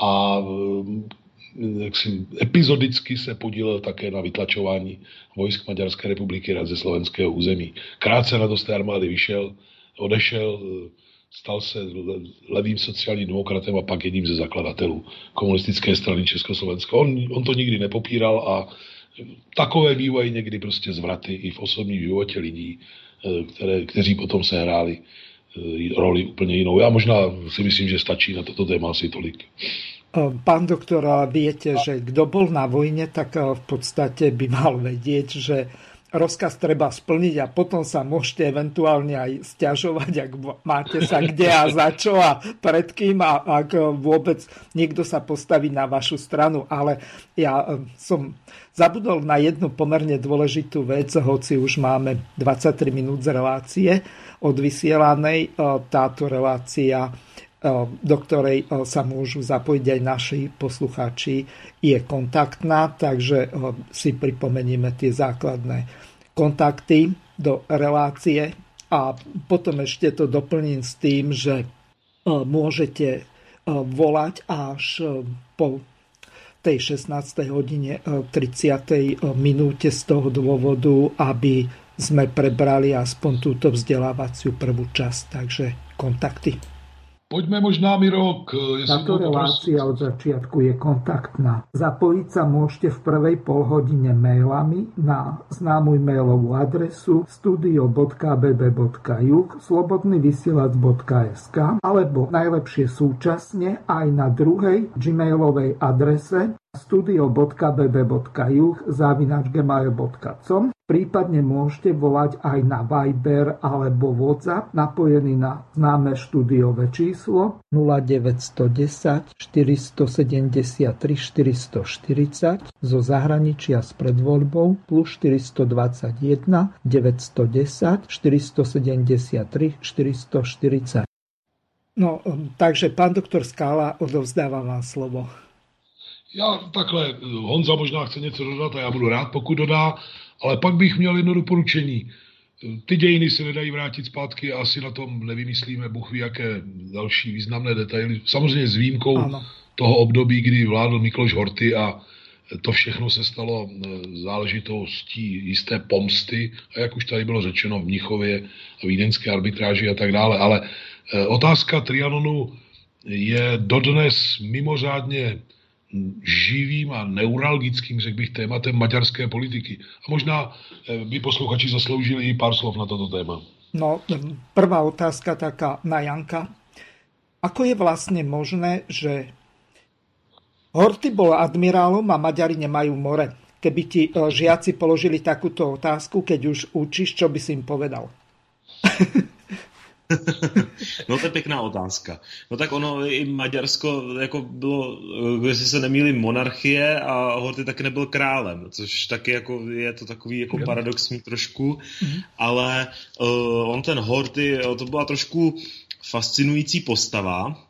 a 0.00 0.38
eh, 0.42 1.84
jaksi, 1.84 2.26
epizodicky 2.42 3.18
se 3.18 3.34
podílel 3.34 3.80
také 3.80 4.10
na 4.10 4.20
vytlačování 4.20 4.98
vojsk 5.36 5.68
Maďarské 5.68 6.08
republiky 6.08 6.56
ze 6.62 6.76
slovenského 6.76 7.30
území. 7.30 7.74
Krátce 7.98 8.38
na 8.38 8.48
to 8.48 8.56
z 8.56 8.64
té 8.64 8.74
armády 8.74 9.08
vyšel, 9.08 9.54
odešel, 9.98 10.60
eh, 10.62 11.08
stal 11.30 11.60
se 11.60 11.78
levým 12.48 12.78
sociálním 12.78 13.26
demokratem 13.28 13.76
a 13.76 13.82
pak 13.82 14.04
jedním 14.04 14.26
ze 14.26 14.34
zakladatelů 14.34 15.04
komunistické 15.34 15.96
strany 15.96 16.24
Československa. 16.24 16.96
On, 16.96 17.26
on 17.32 17.44
to 17.44 17.54
nikdy 17.54 17.78
nepopíral 17.78 18.48
a 18.48 18.68
takové 19.56 19.94
bývají 19.94 20.30
někdy 20.30 20.58
prostě 20.58 20.92
zvraty 20.92 21.34
i 21.34 21.50
v 21.50 21.58
osobním 21.58 22.00
životě 22.00 22.40
lidí, 22.40 22.78
eh, 22.78 23.44
které, 23.44 23.84
kteří 23.84 24.14
potom 24.14 24.44
sehráli 24.44 24.98
eh, 24.98 25.94
roli 25.96 26.24
úplně 26.24 26.56
jinou. 26.56 26.80
Já 26.80 26.88
možná 26.88 27.14
si 27.48 27.62
myslím, 27.62 27.88
že 27.88 27.98
stačí 27.98 28.34
na 28.34 28.42
toto 28.42 28.64
téma 28.64 28.90
asi 28.90 29.08
tolik. 29.08 29.44
Eh, 30.16 30.20
pán 30.44 30.66
doktor, 30.66 31.04
viete, 31.28 31.76
že 31.84 32.00
kdo 32.00 32.26
bol 32.26 32.48
na 32.48 32.66
vojne, 32.66 33.06
tak 33.12 33.36
v 33.36 33.62
podstate 33.68 34.32
by 34.32 34.48
mal 34.48 34.80
vedieť, 34.80 35.28
že 35.36 35.68
rozkaz 36.08 36.56
treba 36.56 36.88
splniť 36.88 37.34
a 37.44 37.46
potom 37.52 37.84
sa 37.84 38.00
môžete 38.00 38.48
eventuálne 38.48 39.12
aj 39.12 39.44
stiažovať, 39.44 40.12
ak 40.24 40.32
máte 40.64 41.04
sa 41.04 41.20
kde 41.20 41.48
a 41.52 41.68
za 41.68 41.88
čo 41.92 42.16
a 42.16 42.40
pred 42.40 42.88
kým 42.96 43.20
a 43.20 43.44
ak 43.64 43.76
vôbec 44.00 44.40
niekto 44.72 45.04
sa 45.04 45.20
postaví 45.20 45.68
na 45.68 45.84
vašu 45.84 46.16
stranu. 46.16 46.64
Ale 46.72 47.00
ja 47.36 47.60
eh, 47.64 47.84
som 48.00 48.32
zabudol 48.72 49.20
na 49.20 49.36
jednu 49.36 49.68
pomerne 49.68 50.16
dôležitú 50.16 50.88
vec, 50.88 51.12
hoci 51.12 51.60
už 51.60 51.76
máme 51.76 52.32
23 52.40 52.88
minút 52.88 53.20
z 53.20 53.28
relácie 53.36 53.92
od 54.40 54.56
vysielanej. 54.56 55.52
Eh, 55.52 55.78
táto 55.92 56.24
relácia 56.24 57.12
do 58.02 58.16
ktorej 58.22 58.70
sa 58.86 59.02
môžu 59.02 59.42
zapojiť 59.42 59.84
aj 59.98 60.00
naši 60.00 60.40
poslucháči, 60.46 61.42
je 61.82 61.98
kontaktná, 62.06 62.94
takže 62.94 63.50
si 63.90 64.14
pripomenieme 64.14 64.94
tie 64.94 65.10
základné 65.10 65.90
kontakty 66.38 67.10
do 67.34 67.66
relácie 67.66 68.54
a 68.94 69.10
potom 69.50 69.82
ešte 69.82 70.14
to 70.14 70.30
doplním 70.30 70.86
s 70.86 70.94
tým, 71.02 71.34
že 71.34 71.66
môžete 72.26 73.26
volať 73.68 74.46
až 74.46 75.02
po 75.58 75.82
tej 76.62 76.94
16. 76.94 77.10
hodine 77.50 77.98
30. 78.06 79.18
minúte 79.34 79.90
z 79.90 80.00
toho 80.06 80.30
dôvodu, 80.30 81.10
aby 81.18 81.66
sme 81.98 82.30
prebrali 82.30 82.94
aspoň 82.94 83.32
túto 83.42 83.74
vzdelávaciu 83.74 84.54
prvú 84.54 84.86
časť. 84.94 85.22
Takže 85.34 85.66
kontakty. 85.98 86.77
Poďme 87.28 87.60
možná, 87.60 88.00
Miro, 88.00 88.48
k... 88.48 88.56
Táto 88.88 89.20
relácia 89.20 89.84
od 89.84 90.00
začiatku 90.00 90.64
je 90.64 90.72
kontaktná. 90.80 91.68
Zapojiť 91.76 92.26
sa 92.32 92.48
môžete 92.48 92.88
v 92.88 93.04
prvej 93.04 93.36
polhodine 93.44 94.16
mailami 94.16 94.88
na 94.96 95.36
známu 95.52 96.00
mailovú 96.00 96.56
adresu 96.56 97.28
studio.bb.juh 97.28 98.00
slobodnyvysielac.sk 99.60 101.84
alebo 101.84 102.32
najlepšie 102.32 102.88
súčasne 102.88 103.84
aj 103.84 104.06
na 104.08 104.32
druhej 104.32 104.88
gmailovej 104.96 105.76
adrese 105.84 106.56
studio.bb.juh 106.76 108.76
zavinačgmail.com 108.86 110.70
Prípadne 110.88 111.44
môžete 111.44 111.92
volať 111.92 112.40
aj 112.40 112.64
na 112.64 112.80
Viber 112.80 113.60
alebo 113.60 114.08
WhatsApp 114.16 114.72
napojený 114.72 115.36
na 115.36 115.68
známe 115.76 116.16
štúdiové 116.16 116.88
číslo 116.88 117.60
0910 117.68 119.36
473 119.36 120.96
440 120.96 122.72
zo 122.80 122.98
zahraničia 123.04 123.84
s 123.84 123.92
predvoľbou 124.00 124.88
plus 124.88 125.12
421 125.20 126.72
910 126.88 128.08
473 128.08 129.76
440. 129.84 131.04
No, 131.98 132.22
takže 132.56 132.94
pán 132.96 133.12
doktor 133.12 133.44
Skála, 133.44 134.00
odovzdávam 134.00 134.72
vám 134.72 134.86
slovo. 134.86 135.47
Já 136.34 136.58
takhle, 136.58 137.14
Honza 137.22 137.74
možná 137.74 138.04
chce 138.04 138.20
něco 138.20 138.44
dodat 138.44 138.76
a 138.76 138.80
já 138.80 138.90
budu 138.90 139.08
rád, 139.08 139.24
pokud 139.24 139.54
dodá, 139.54 139.94
ale 140.42 140.56
pak 140.56 140.74
bych 140.74 140.98
měl 140.98 141.16
jedno 141.16 141.34
doporučení. 141.34 142.10
Ty 142.86 142.96
dějiny 142.96 143.30
se 143.30 143.44
nedají 143.44 143.70
vrátit 143.70 144.06
zpátky 144.06 144.52
a 144.52 144.60
asi 144.60 144.80
na 144.80 144.90
tom 144.90 145.26
nevymyslíme, 145.26 145.88
Bůh 145.88 146.12
ví, 146.12 146.18
jaké 146.18 146.62
další 146.92 147.32
významné 147.32 147.74
detaily. 147.74 148.20
Samozřejmě 148.24 148.68
s 148.68 148.76
výjimkou 148.76 149.18
ano. 149.18 149.46
toho 149.74 149.96
období, 149.96 150.40
kdy 150.40 150.66
vládl 150.66 150.98
Mikloš 150.98 151.34
Horty 151.34 151.74
a 151.74 152.00
to 152.62 152.72
všechno 152.72 153.10
se 153.10 153.24
stalo 153.24 153.70
e, 153.70 153.88
záležitostí 154.18 155.46
jisté 155.46 155.78
pomsty, 155.78 156.52
a 156.76 156.80
jak 156.80 156.96
už 156.96 157.04
tady 157.04 157.24
bylo 157.24 157.42
řečeno 157.42 157.80
v 157.80 157.84
Mnichově, 157.84 158.42
vídeňské 158.84 159.30
arbitráži 159.30 159.88
a 159.88 159.94
tak 159.94 160.12
dále. 160.12 160.38
Ale 160.38 160.68
e, 161.12 161.26
otázka 161.26 161.80
Trianonu 161.80 162.52
je 163.04 163.52
dodnes 163.56 164.38
mimořádně 164.38 165.38
živým 166.20 166.92
a 166.92 167.04
neuralgickým, 167.04 168.00
řekl 168.00 168.16
bych, 168.16 168.30
tématem 168.30 168.76
maďarské 168.76 169.28
politiky. 169.28 169.80
A 169.80 170.06
možná 170.10 170.52
eh, 170.52 171.04
by 171.04 171.20
posluchači 171.20 171.68
zasloužili 171.68 172.28
i 172.28 172.34
pár 172.36 172.54
slov 172.54 172.76
na 172.76 172.86
toto 172.86 173.08
téma. 173.08 173.40
No, 173.72 174.00
prvá 174.56 174.80
otázka 174.80 175.36
taká 175.36 175.80
na 175.84 176.00
Janka. 176.00 176.48
Ako 177.44 177.68
je 177.68 177.74
vlastne 177.76 178.24
možné, 178.24 178.88
že 178.88 179.32
Horty 180.72 181.12
bol 181.12 181.32
admirálom 181.32 182.04
a 182.12 182.20
Maďari 182.20 182.56
nemajú 182.60 182.92
more? 182.92 183.32
Keby 183.58 183.82
ti 183.88 184.02
eh, 184.08 184.12
žiaci 184.12 184.76
položili 184.76 185.24
takúto 185.24 185.72
otázku, 185.72 186.20
keď 186.20 186.40
už 186.52 186.58
učíš, 186.76 187.16
čo 187.16 187.32
by 187.32 187.40
si 187.40 187.56
im 187.56 187.64
povedal? 187.64 188.12
no 191.08 191.18
to 191.18 191.26
je 191.26 191.30
pěkná 191.30 191.60
otázka. 191.60 192.20
No 192.50 192.56
tak 192.56 192.72
ono 192.72 193.06
i 193.06 193.24
Maďarsko 193.24 194.04
jako 194.20 194.42
bylo, 194.42 195.00
jestli 195.46 195.66
se 195.66 195.80
nemýlí, 195.80 196.12
monarchie 196.12 197.00
a 197.00 197.38
Horty 197.38 197.64
taky 197.64 197.82
nebyl 197.82 198.06
králem, 198.06 198.66
což 198.70 199.06
taky 199.06 199.30
jako 199.30 199.70
je 199.70 199.92
to 199.92 200.06
takový 200.06 200.38
jako 200.40 200.58
paradoxní 200.64 201.20
trošku, 201.20 201.72
mm-hmm. 201.72 202.22
ale 202.38 202.86
uh, 203.20 203.70
on 203.70 203.82
ten 203.82 203.98
Horty, 203.98 204.58
to 204.78 204.84
byla 204.84 205.04
trošku 205.04 205.56
fascinující 206.02 206.80
postava, 206.80 207.68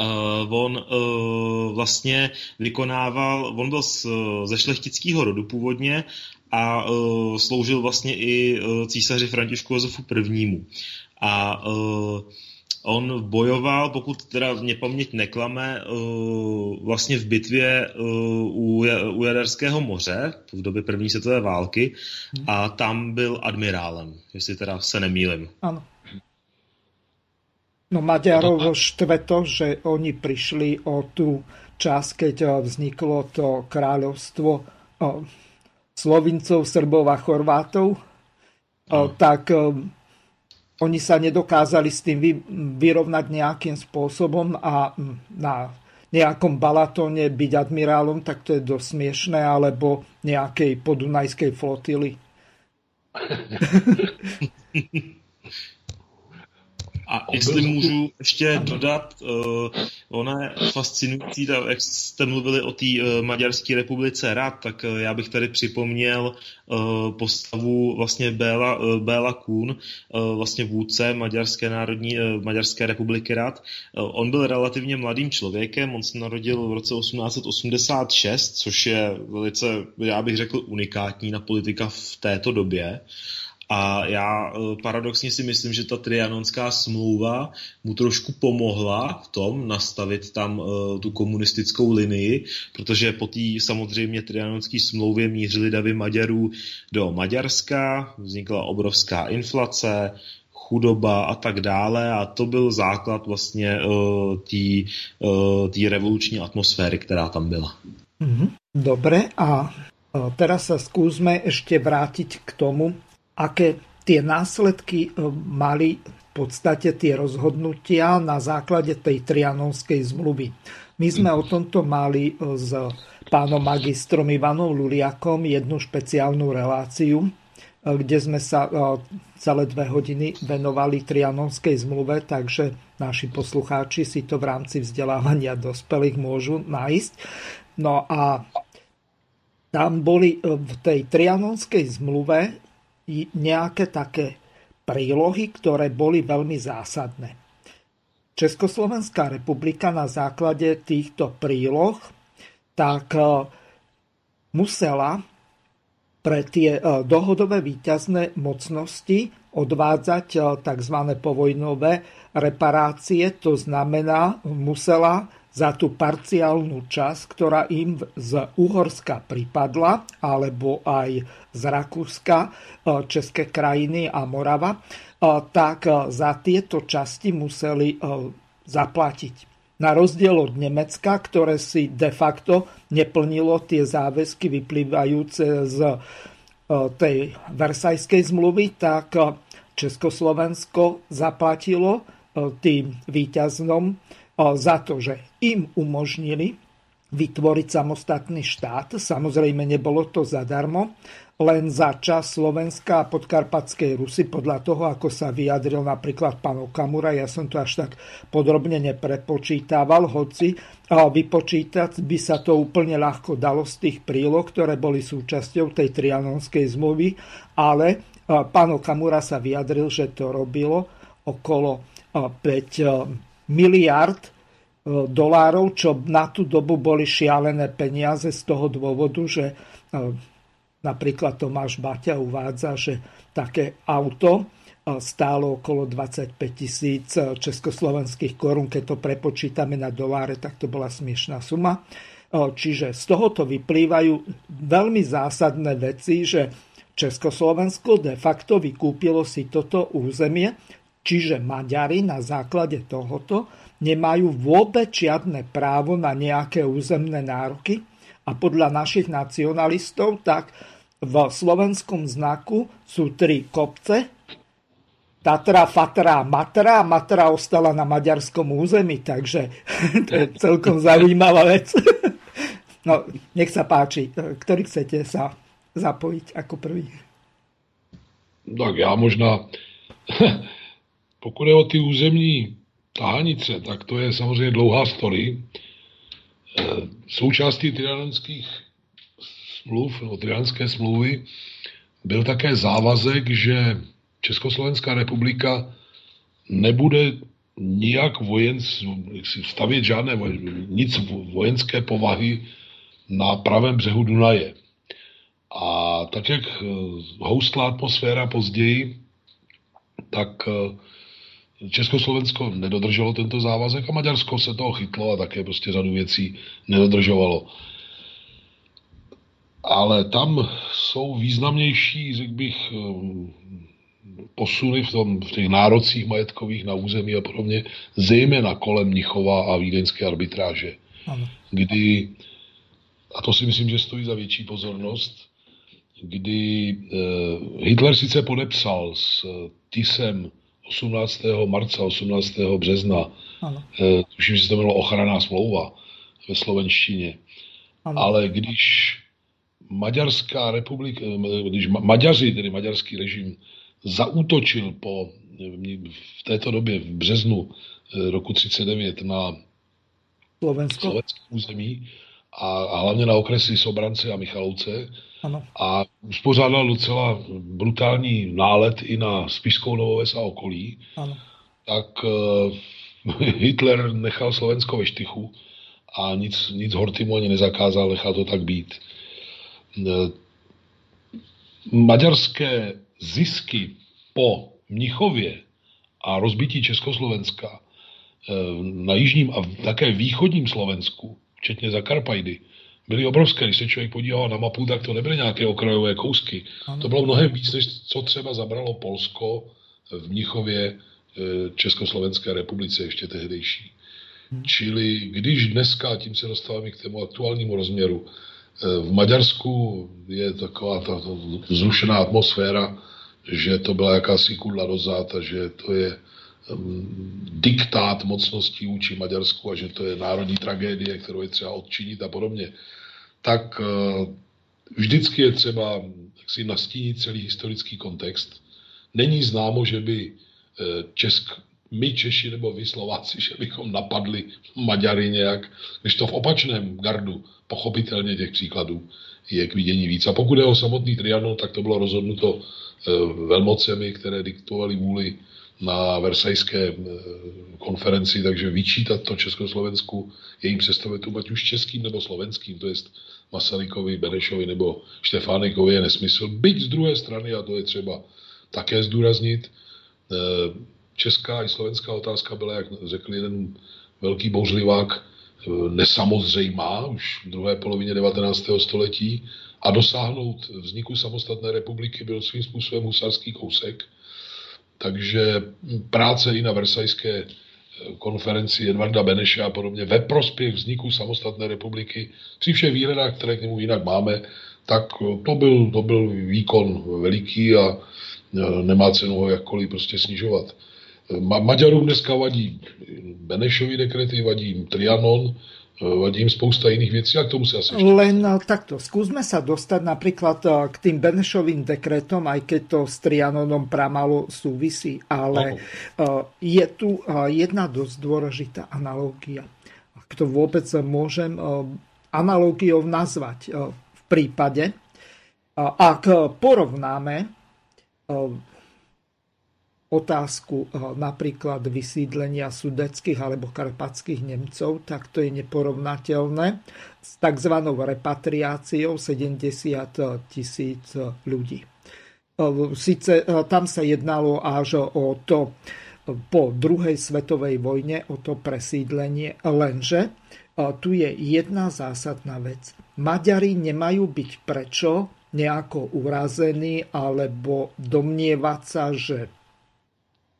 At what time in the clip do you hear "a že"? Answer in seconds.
415.14-415.48, 419.50-419.68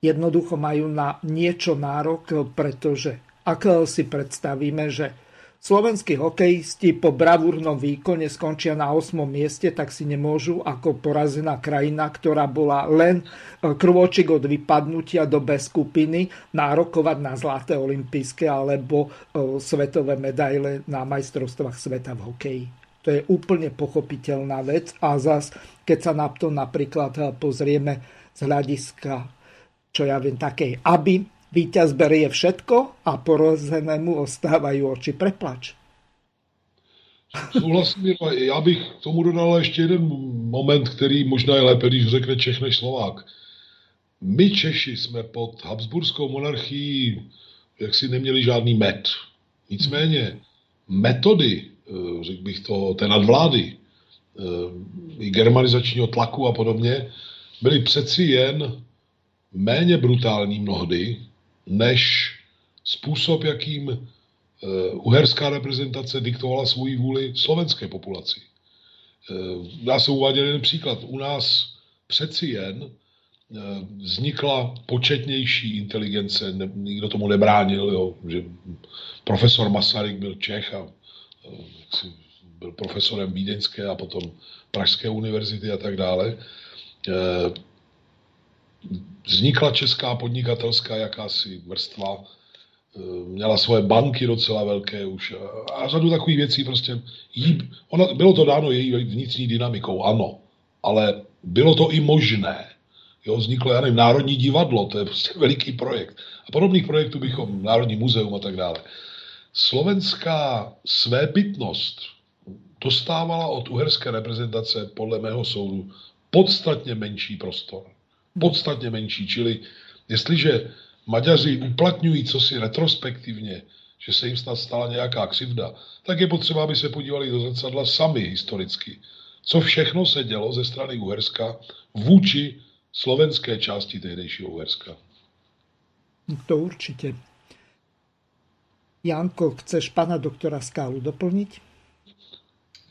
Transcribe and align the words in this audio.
jednoducho 0.02 0.58
majú 0.58 0.90
na 0.90 1.22
niečo 1.22 1.78
nárok, 1.78 2.50
pretože 2.52 3.22
ak 3.46 3.86
si 3.86 4.02
predstavíme, 4.02 4.90
že 4.90 5.14
slovenskí 5.62 6.18
hokejisti 6.18 6.90
po 6.98 7.14
bravúrnom 7.14 7.78
výkone 7.78 8.26
skončia 8.26 8.74
na 8.74 8.90
8. 8.90 9.14
mieste, 9.30 9.70
tak 9.70 9.94
si 9.94 10.02
nemôžu 10.02 10.58
ako 10.58 10.98
porazená 10.98 11.62
krajina, 11.62 12.10
ktorá 12.10 12.50
bola 12.50 12.82
len 12.90 13.22
krôčik 13.62 14.26
od 14.34 14.42
vypadnutia 14.42 15.22
do 15.22 15.38
B 15.38 15.54
skupiny, 15.54 16.26
nárokovať 16.50 17.16
na 17.22 17.38
zlaté 17.38 17.78
olympijské 17.78 18.50
alebo 18.50 19.06
svetové 19.62 20.18
medaile 20.18 20.82
na 20.90 21.06
majstrovstvách 21.06 21.78
sveta 21.78 22.18
v 22.18 22.26
hokeji. 22.26 22.64
To 23.06 23.10
je 23.10 23.22
úplne 23.30 23.70
pochopiteľná 23.70 24.66
vec 24.66 24.94
a 24.98 25.14
zas, 25.18 25.54
keď 25.86 25.98
sa 25.98 26.12
na 26.14 26.26
to 26.30 26.50
napríklad 26.50 27.38
pozrieme 27.38 28.02
z 28.34 28.50
hľadiska 28.50 29.41
čo 29.92 30.08
ja 30.08 30.16
viem, 30.16 30.40
takej, 30.40 30.80
aby 30.80 31.28
víťaz 31.52 31.92
berie 31.92 32.32
všetko 32.32 33.04
a 33.04 33.12
porozenému 33.20 34.24
ostávajú 34.24 34.96
oči 34.96 35.12
preplač. 35.12 35.76
Souhlasím, 37.52 38.16
já 38.32 38.60
bych 38.60 38.78
tomu 39.00 39.22
dodal 39.22 39.58
ještě 39.58 39.82
jeden 39.82 40.02
moment, 40.50 40.88
který 40.88 41.24
možná 41.24 41.54
je 41.54 41.62
lépe, 41.62 41.86
když 41.88 42.06
řekne 42.06 42.36
Čech 42.36 42.60
než 42.60 42.76
Slovák. 42.76 43.24
My 44.20 44.50
Češi 44.50 44.96
jsme 44.96 45.22
pod 45.22 45.64
Habsburskou 45.64 46.28
monarchií 46.28 47.30
jaksi 47.80 48.08
neměli 48.08 48.42
žádný 48.42 48.74
med. 48.74 49.08
Nicméně 49.70 50.38
metody, 50.88 51.64
eh, 51.88 52.24
řekl 52.24 52.42
bych 52.42 52.60
to, 52.60 52.94
té 52.94 53.08
nadvlády, 53.08 53.76
eh, 54.38 54.42
i 55.18 55.30
germanizačního 55.30 56.06
tlaku 56.06 56.46
a 56.46 56.52
podobně, 56.52 57.12
byly 57.62 57.80
přeci 57.80 58.22
jen 58.22 58.82
méně 59.52 59.96
brutální 59.96 60.60
mnohdy, 60.60 61.20
než 61.66 62.32
způsob, 62.84 63.44
jakým 63.44 63.90
eh, 63.90 64.90
uherská 64.90 65.50
reprezentace 65.50 66.20
diktovala 66.20 66.66
svoji 66.66 66.96
vůli 66.96 67.32
slovenské 67.36 67.88
populaci. 67.88 68.40
Dá 69.82 69.98
se 69.98 70.10
uvádět 70.10 70.46
jeden 70.46 70.60
příklad. 70.60 70.98
U 71.02 71.18
nás 71.18 71.74
přeci 72.06 72.46
jen 72.46 72.90
vznikla 73.96 74.74
početnější 74.86 75.76
inteligence, 75.76 76.54
nikdo 76.74 77.08
tomu 77.08 77.28
nebránil, 77.28 77.90
jo, 77.90 78.14
že 78.28 78.44
profesor 79.24 79.68
Masaryk 79.68 80.16
byl 80.16 80.34
Čech 80.34 80.74
a 80.74 80.88
byl 82.58 82.72
profesorem 82.72 83.32
Vídeňské 83.32 83.86
a 83.86 83.94
potom 83.94 84.22
Pražské 84.70 85.08
univerzity 85.08 85.70
a 85.70 85.76
tak 85.76 85.96
dále. 85.96 86.38
Eh, 88.84 88.96
vznikla 89.26 89.70
česká 89.70 90.14
podnikatelská 90.14 90.96
jakási 90.96 91.62
vrstva, 91.66 92.24
eh, 92.96 93.00
měla 93.26 93.56
svoje 93.56 93.82
banky 93.82 94.26
docela 94.26 94.64
velké 94.64 95.06
už 95.06 95.32
a, 95.32 95.72
a 95.72 95.88
řadu 95.88 96.10
takových 96.10 96.36
věcí 96.36 96.64
prostě. 96.64 97.02
Jí, 97.34 97.70
ona, 97.88 98.14
bylo 98.14 98.32
to 98.32 98.44
dáno 98.44 98.70
její 98.70 99.04
vnitřní 99.04 99.46
dynamikou, 99.46 100.02
ano, 100.02 100.38
ale 100.82 101.22
bylo 101.42 101.74
to 101.74 101.90
i 101.90 102.00
možné. 102.00 102.68
Jo, 103.26 103.36
vzniklo, 103.36 103.72
já 103.72 103.80
nevím, 103.80 103.96
Národní 103.96 104.36
divadlo, 104.36 104.86
to 104.86 104.98
je 104.98 105.04
prostě 105.04 105.30
veliký 105.38 105.72
projekt. 105.72 106.16
A 106.48 106.52
podobných 106.52 106.86
projektů 106.86 107.18
bychom, 107.18 107.62
Národní 107.62 107.96
muzeum 107.96 108.34
a 108.34 108.38
tak 108.38 108.56
dále. 108.56 108.76
Slovenská 109.52 110.72
svébytnost 110.86 112.00
dostávala 112.80 113.46
od 113.46 113.68
uherské 113.68 114.10
reprezentace 114.10 114.90
podle 114.94 115.18
mého 115.18 115.44
soudu 115.44 115.90
podstatně 116.30 116.94
menší 116.94 117.36
prostor. 117.36 117.82
Podstatně 118.40 118.90
menší. 118.90 119.26
Čili 119.26 119.60
jestliže 120.08 120.72
Maďaři 121.06 121.56
uplatňují 121.56 122.24
cosi 122.24 122.58
retrospektivně, 122.58 123.62
že 123.98 124.12
se 124.12 124.26
jim 124.26 124.36
snad 124.36 124.56
stala 124.56 124.92
nějaká 124.92 125.26
křivda, 125.26 125.74
tak 126.06 126.20
je 126.20 126.26
potřeba, 126.26 126.64
aby 126.64 126.76
se 126.76 126.88
podívali 126.88 127.30
do 127.30 127.40
zrcadla 127.40 127.86
sami 127.86 128.20
historicky. 128.20 128.98
Co 129.42 129.60
všechno 129.60 130.06
se 130.06 130.24
dělo 130.24 130.52
ze 130.52 130.64
strany 130.64 130.98
Uherska 130.98 131.56
vůči 131.94 132.60
slovenské 132.92 133.58
části 133.58 134.00
tehdejšího 134.00 134.48
Uherska. 134.48 134.96
To 136.46 136.56
určitě. 136.56 137.14
Janko, 139.04 139.50
chceš 139.50 139.88
pana 139.88 140.16
doktora 140.16 140.60
Skálu 140.60 141.00
doplnit? 141.00 141.48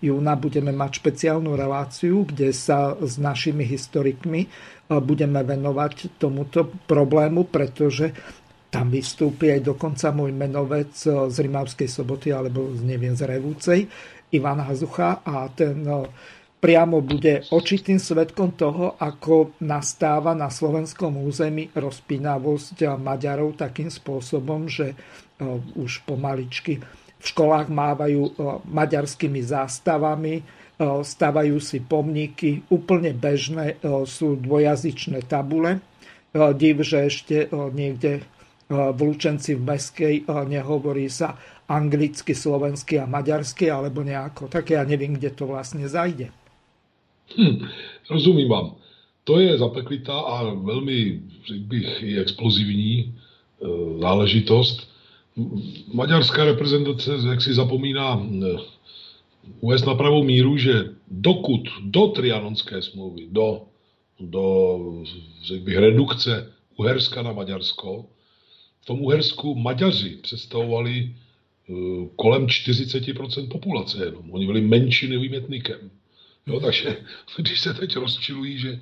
júna, 0.00 0.32
budeme 0.40 0.72
mať 0.72 1.04
špeciálnu 1.04 1.52
reláciu, 1.52 2.24
kde 2.24 2.48
sa 2.56 2.96
s 2.96 3.20
našimi 3.20 3.60
historikmi 3.60 4.48
budeme 4.88 5.44
venovať 5.44 6.16
tomuto 6.16 6.72
problému, 6.88 7.44
pretože 7.52 8.16
tam 8.72 8.88
vystúpi 8.88 9.52
aj 9.52 9.68
dokonca 9.68 10.16
môj 10.16 10.32
menovec 10.32 10.96
z 11.04 11.36
Rimavskej 11.36 11.92
soboty 11.92 12.32
alebo 12.32 12.72
neviem, 12.80 13.12
z 13.12 13.28
Revúcej, 13.28 13.84
Ivan 14.32 14.64
Hazucha 14.64 15.20
a 15.20 15.46
ten 15.52 15.84
priamo 16.56 17.04
bude 17.04 17.46
očitým 17.52 18.00
svetkom 18.00 18.56
toho, 18.56 18.96
ako 18.98 19.54
nastáva 19.62 20.32
na 20.34 20.50
slovenskom 20.50 21.20
území 21.20 21.70
rozpínavosť 21.76 22.96
Maďarov 22.96 23.60
takým 23.60 23.92
spôsobom, 23.92 24.66
že 24.66 24.96
už 25.76 26.02
pomaličky 26.08 26.80
v 27.16 27.24
školách 27.24 27.68
mávajú 27.68 28.22
maďarskými 28.66 29.40
zástavami, 29.44 30.40
stavajú 31.04 31.56
si 31.60 31.80
pomníky, 31.80 32.64
úplne 32.72 33.12
bežné 33.16 33.80
sú 34.04 34.36
dvojazyčné 34.36 35.24
tabule. 35.24 35.80
Div, 36.36 36.84
že 36.84 37.08
ešte 37.08 37.48
niekde 37.52 38.24
v 38.68 38.98
Lučenci 39.00 39.56
v 39.56 39.62
Meskej 39.62 40.14
nehovorí 40.28 41.08
sa 41.08 41.36
anglicky, 41.66 42.34
slovensky 42.36 43.00
a 43.00 43.08
maďarsky, 43.08 43.70
alebo 43.72 44.04
nejako. 44.04 44.52
Tak 44.52 44.70
ja 44.70 44.84
nevím, 44.84 45.14
kde 45.16 45.30
to 45.30 45.46
vlastně 45.46 45.88
zajde. 45.88 46.45
Hm, 47.38 47.66
rozumím 48.10 48.48
vám. 48.48 48.74
To 49.24 49.40
je 49.40 49.58
zapeklitá 49.58 50.18
a 50.18 50.54
velmi, 50.54 51.22
řekl 51.46 51.60
bych, 51.60 52.02
i 52.02 52.18
explozivní 52.18 52.98
e, 52.98 53.10
záležitost. 54.00 54.88
Maďarská 55.92 56.44
reprezentace 56.44 57.10
jak 57.28 57.42
si 57.42 57.54
zapomíná 57.54 58.20
e, 58.22 58.56
uvést 59.60 59.86
na 59.86 59.94
pravou 59.94 60.24
míru, 60.24 60.56
že 60.56 60.84
dokud 61.10 61.68
do 61.80 62.06
trianonské 62.06 62.82
smlouvy, 62.82 63.26
do, 63.30 63.62
do 64.20 64.78
řekl 65.42 65.64
bych, 65.64 65.76
redukce 65.76 66.52
Uherska 66.76 67.22
na 67.22 67.32
Maďarsko, 67.32 68.06
v 68.80 68.86
tom 68.86 69.00
Uhersku 69.00 69.54
Maďaři 69.54 70.16
představovali 70.22 71.10
eh, 71.10 71.72
kolem 72.16 72.46
40% 72.46 73.48
populace 73.48 74.04
jenom. 74.04 74.30
Oni 74.30 74.46
byli 74.46 74.60
menšinovým 74.60 75.34
etnikem. 75.34 75.90
Jo, 76.46 76.60
takže 76.60 76.96
když 77.36 77.60
se 77.60 77.74
teď 77.74 77.96
rozčilují, 77.96 78.58
že, 78.58 78.80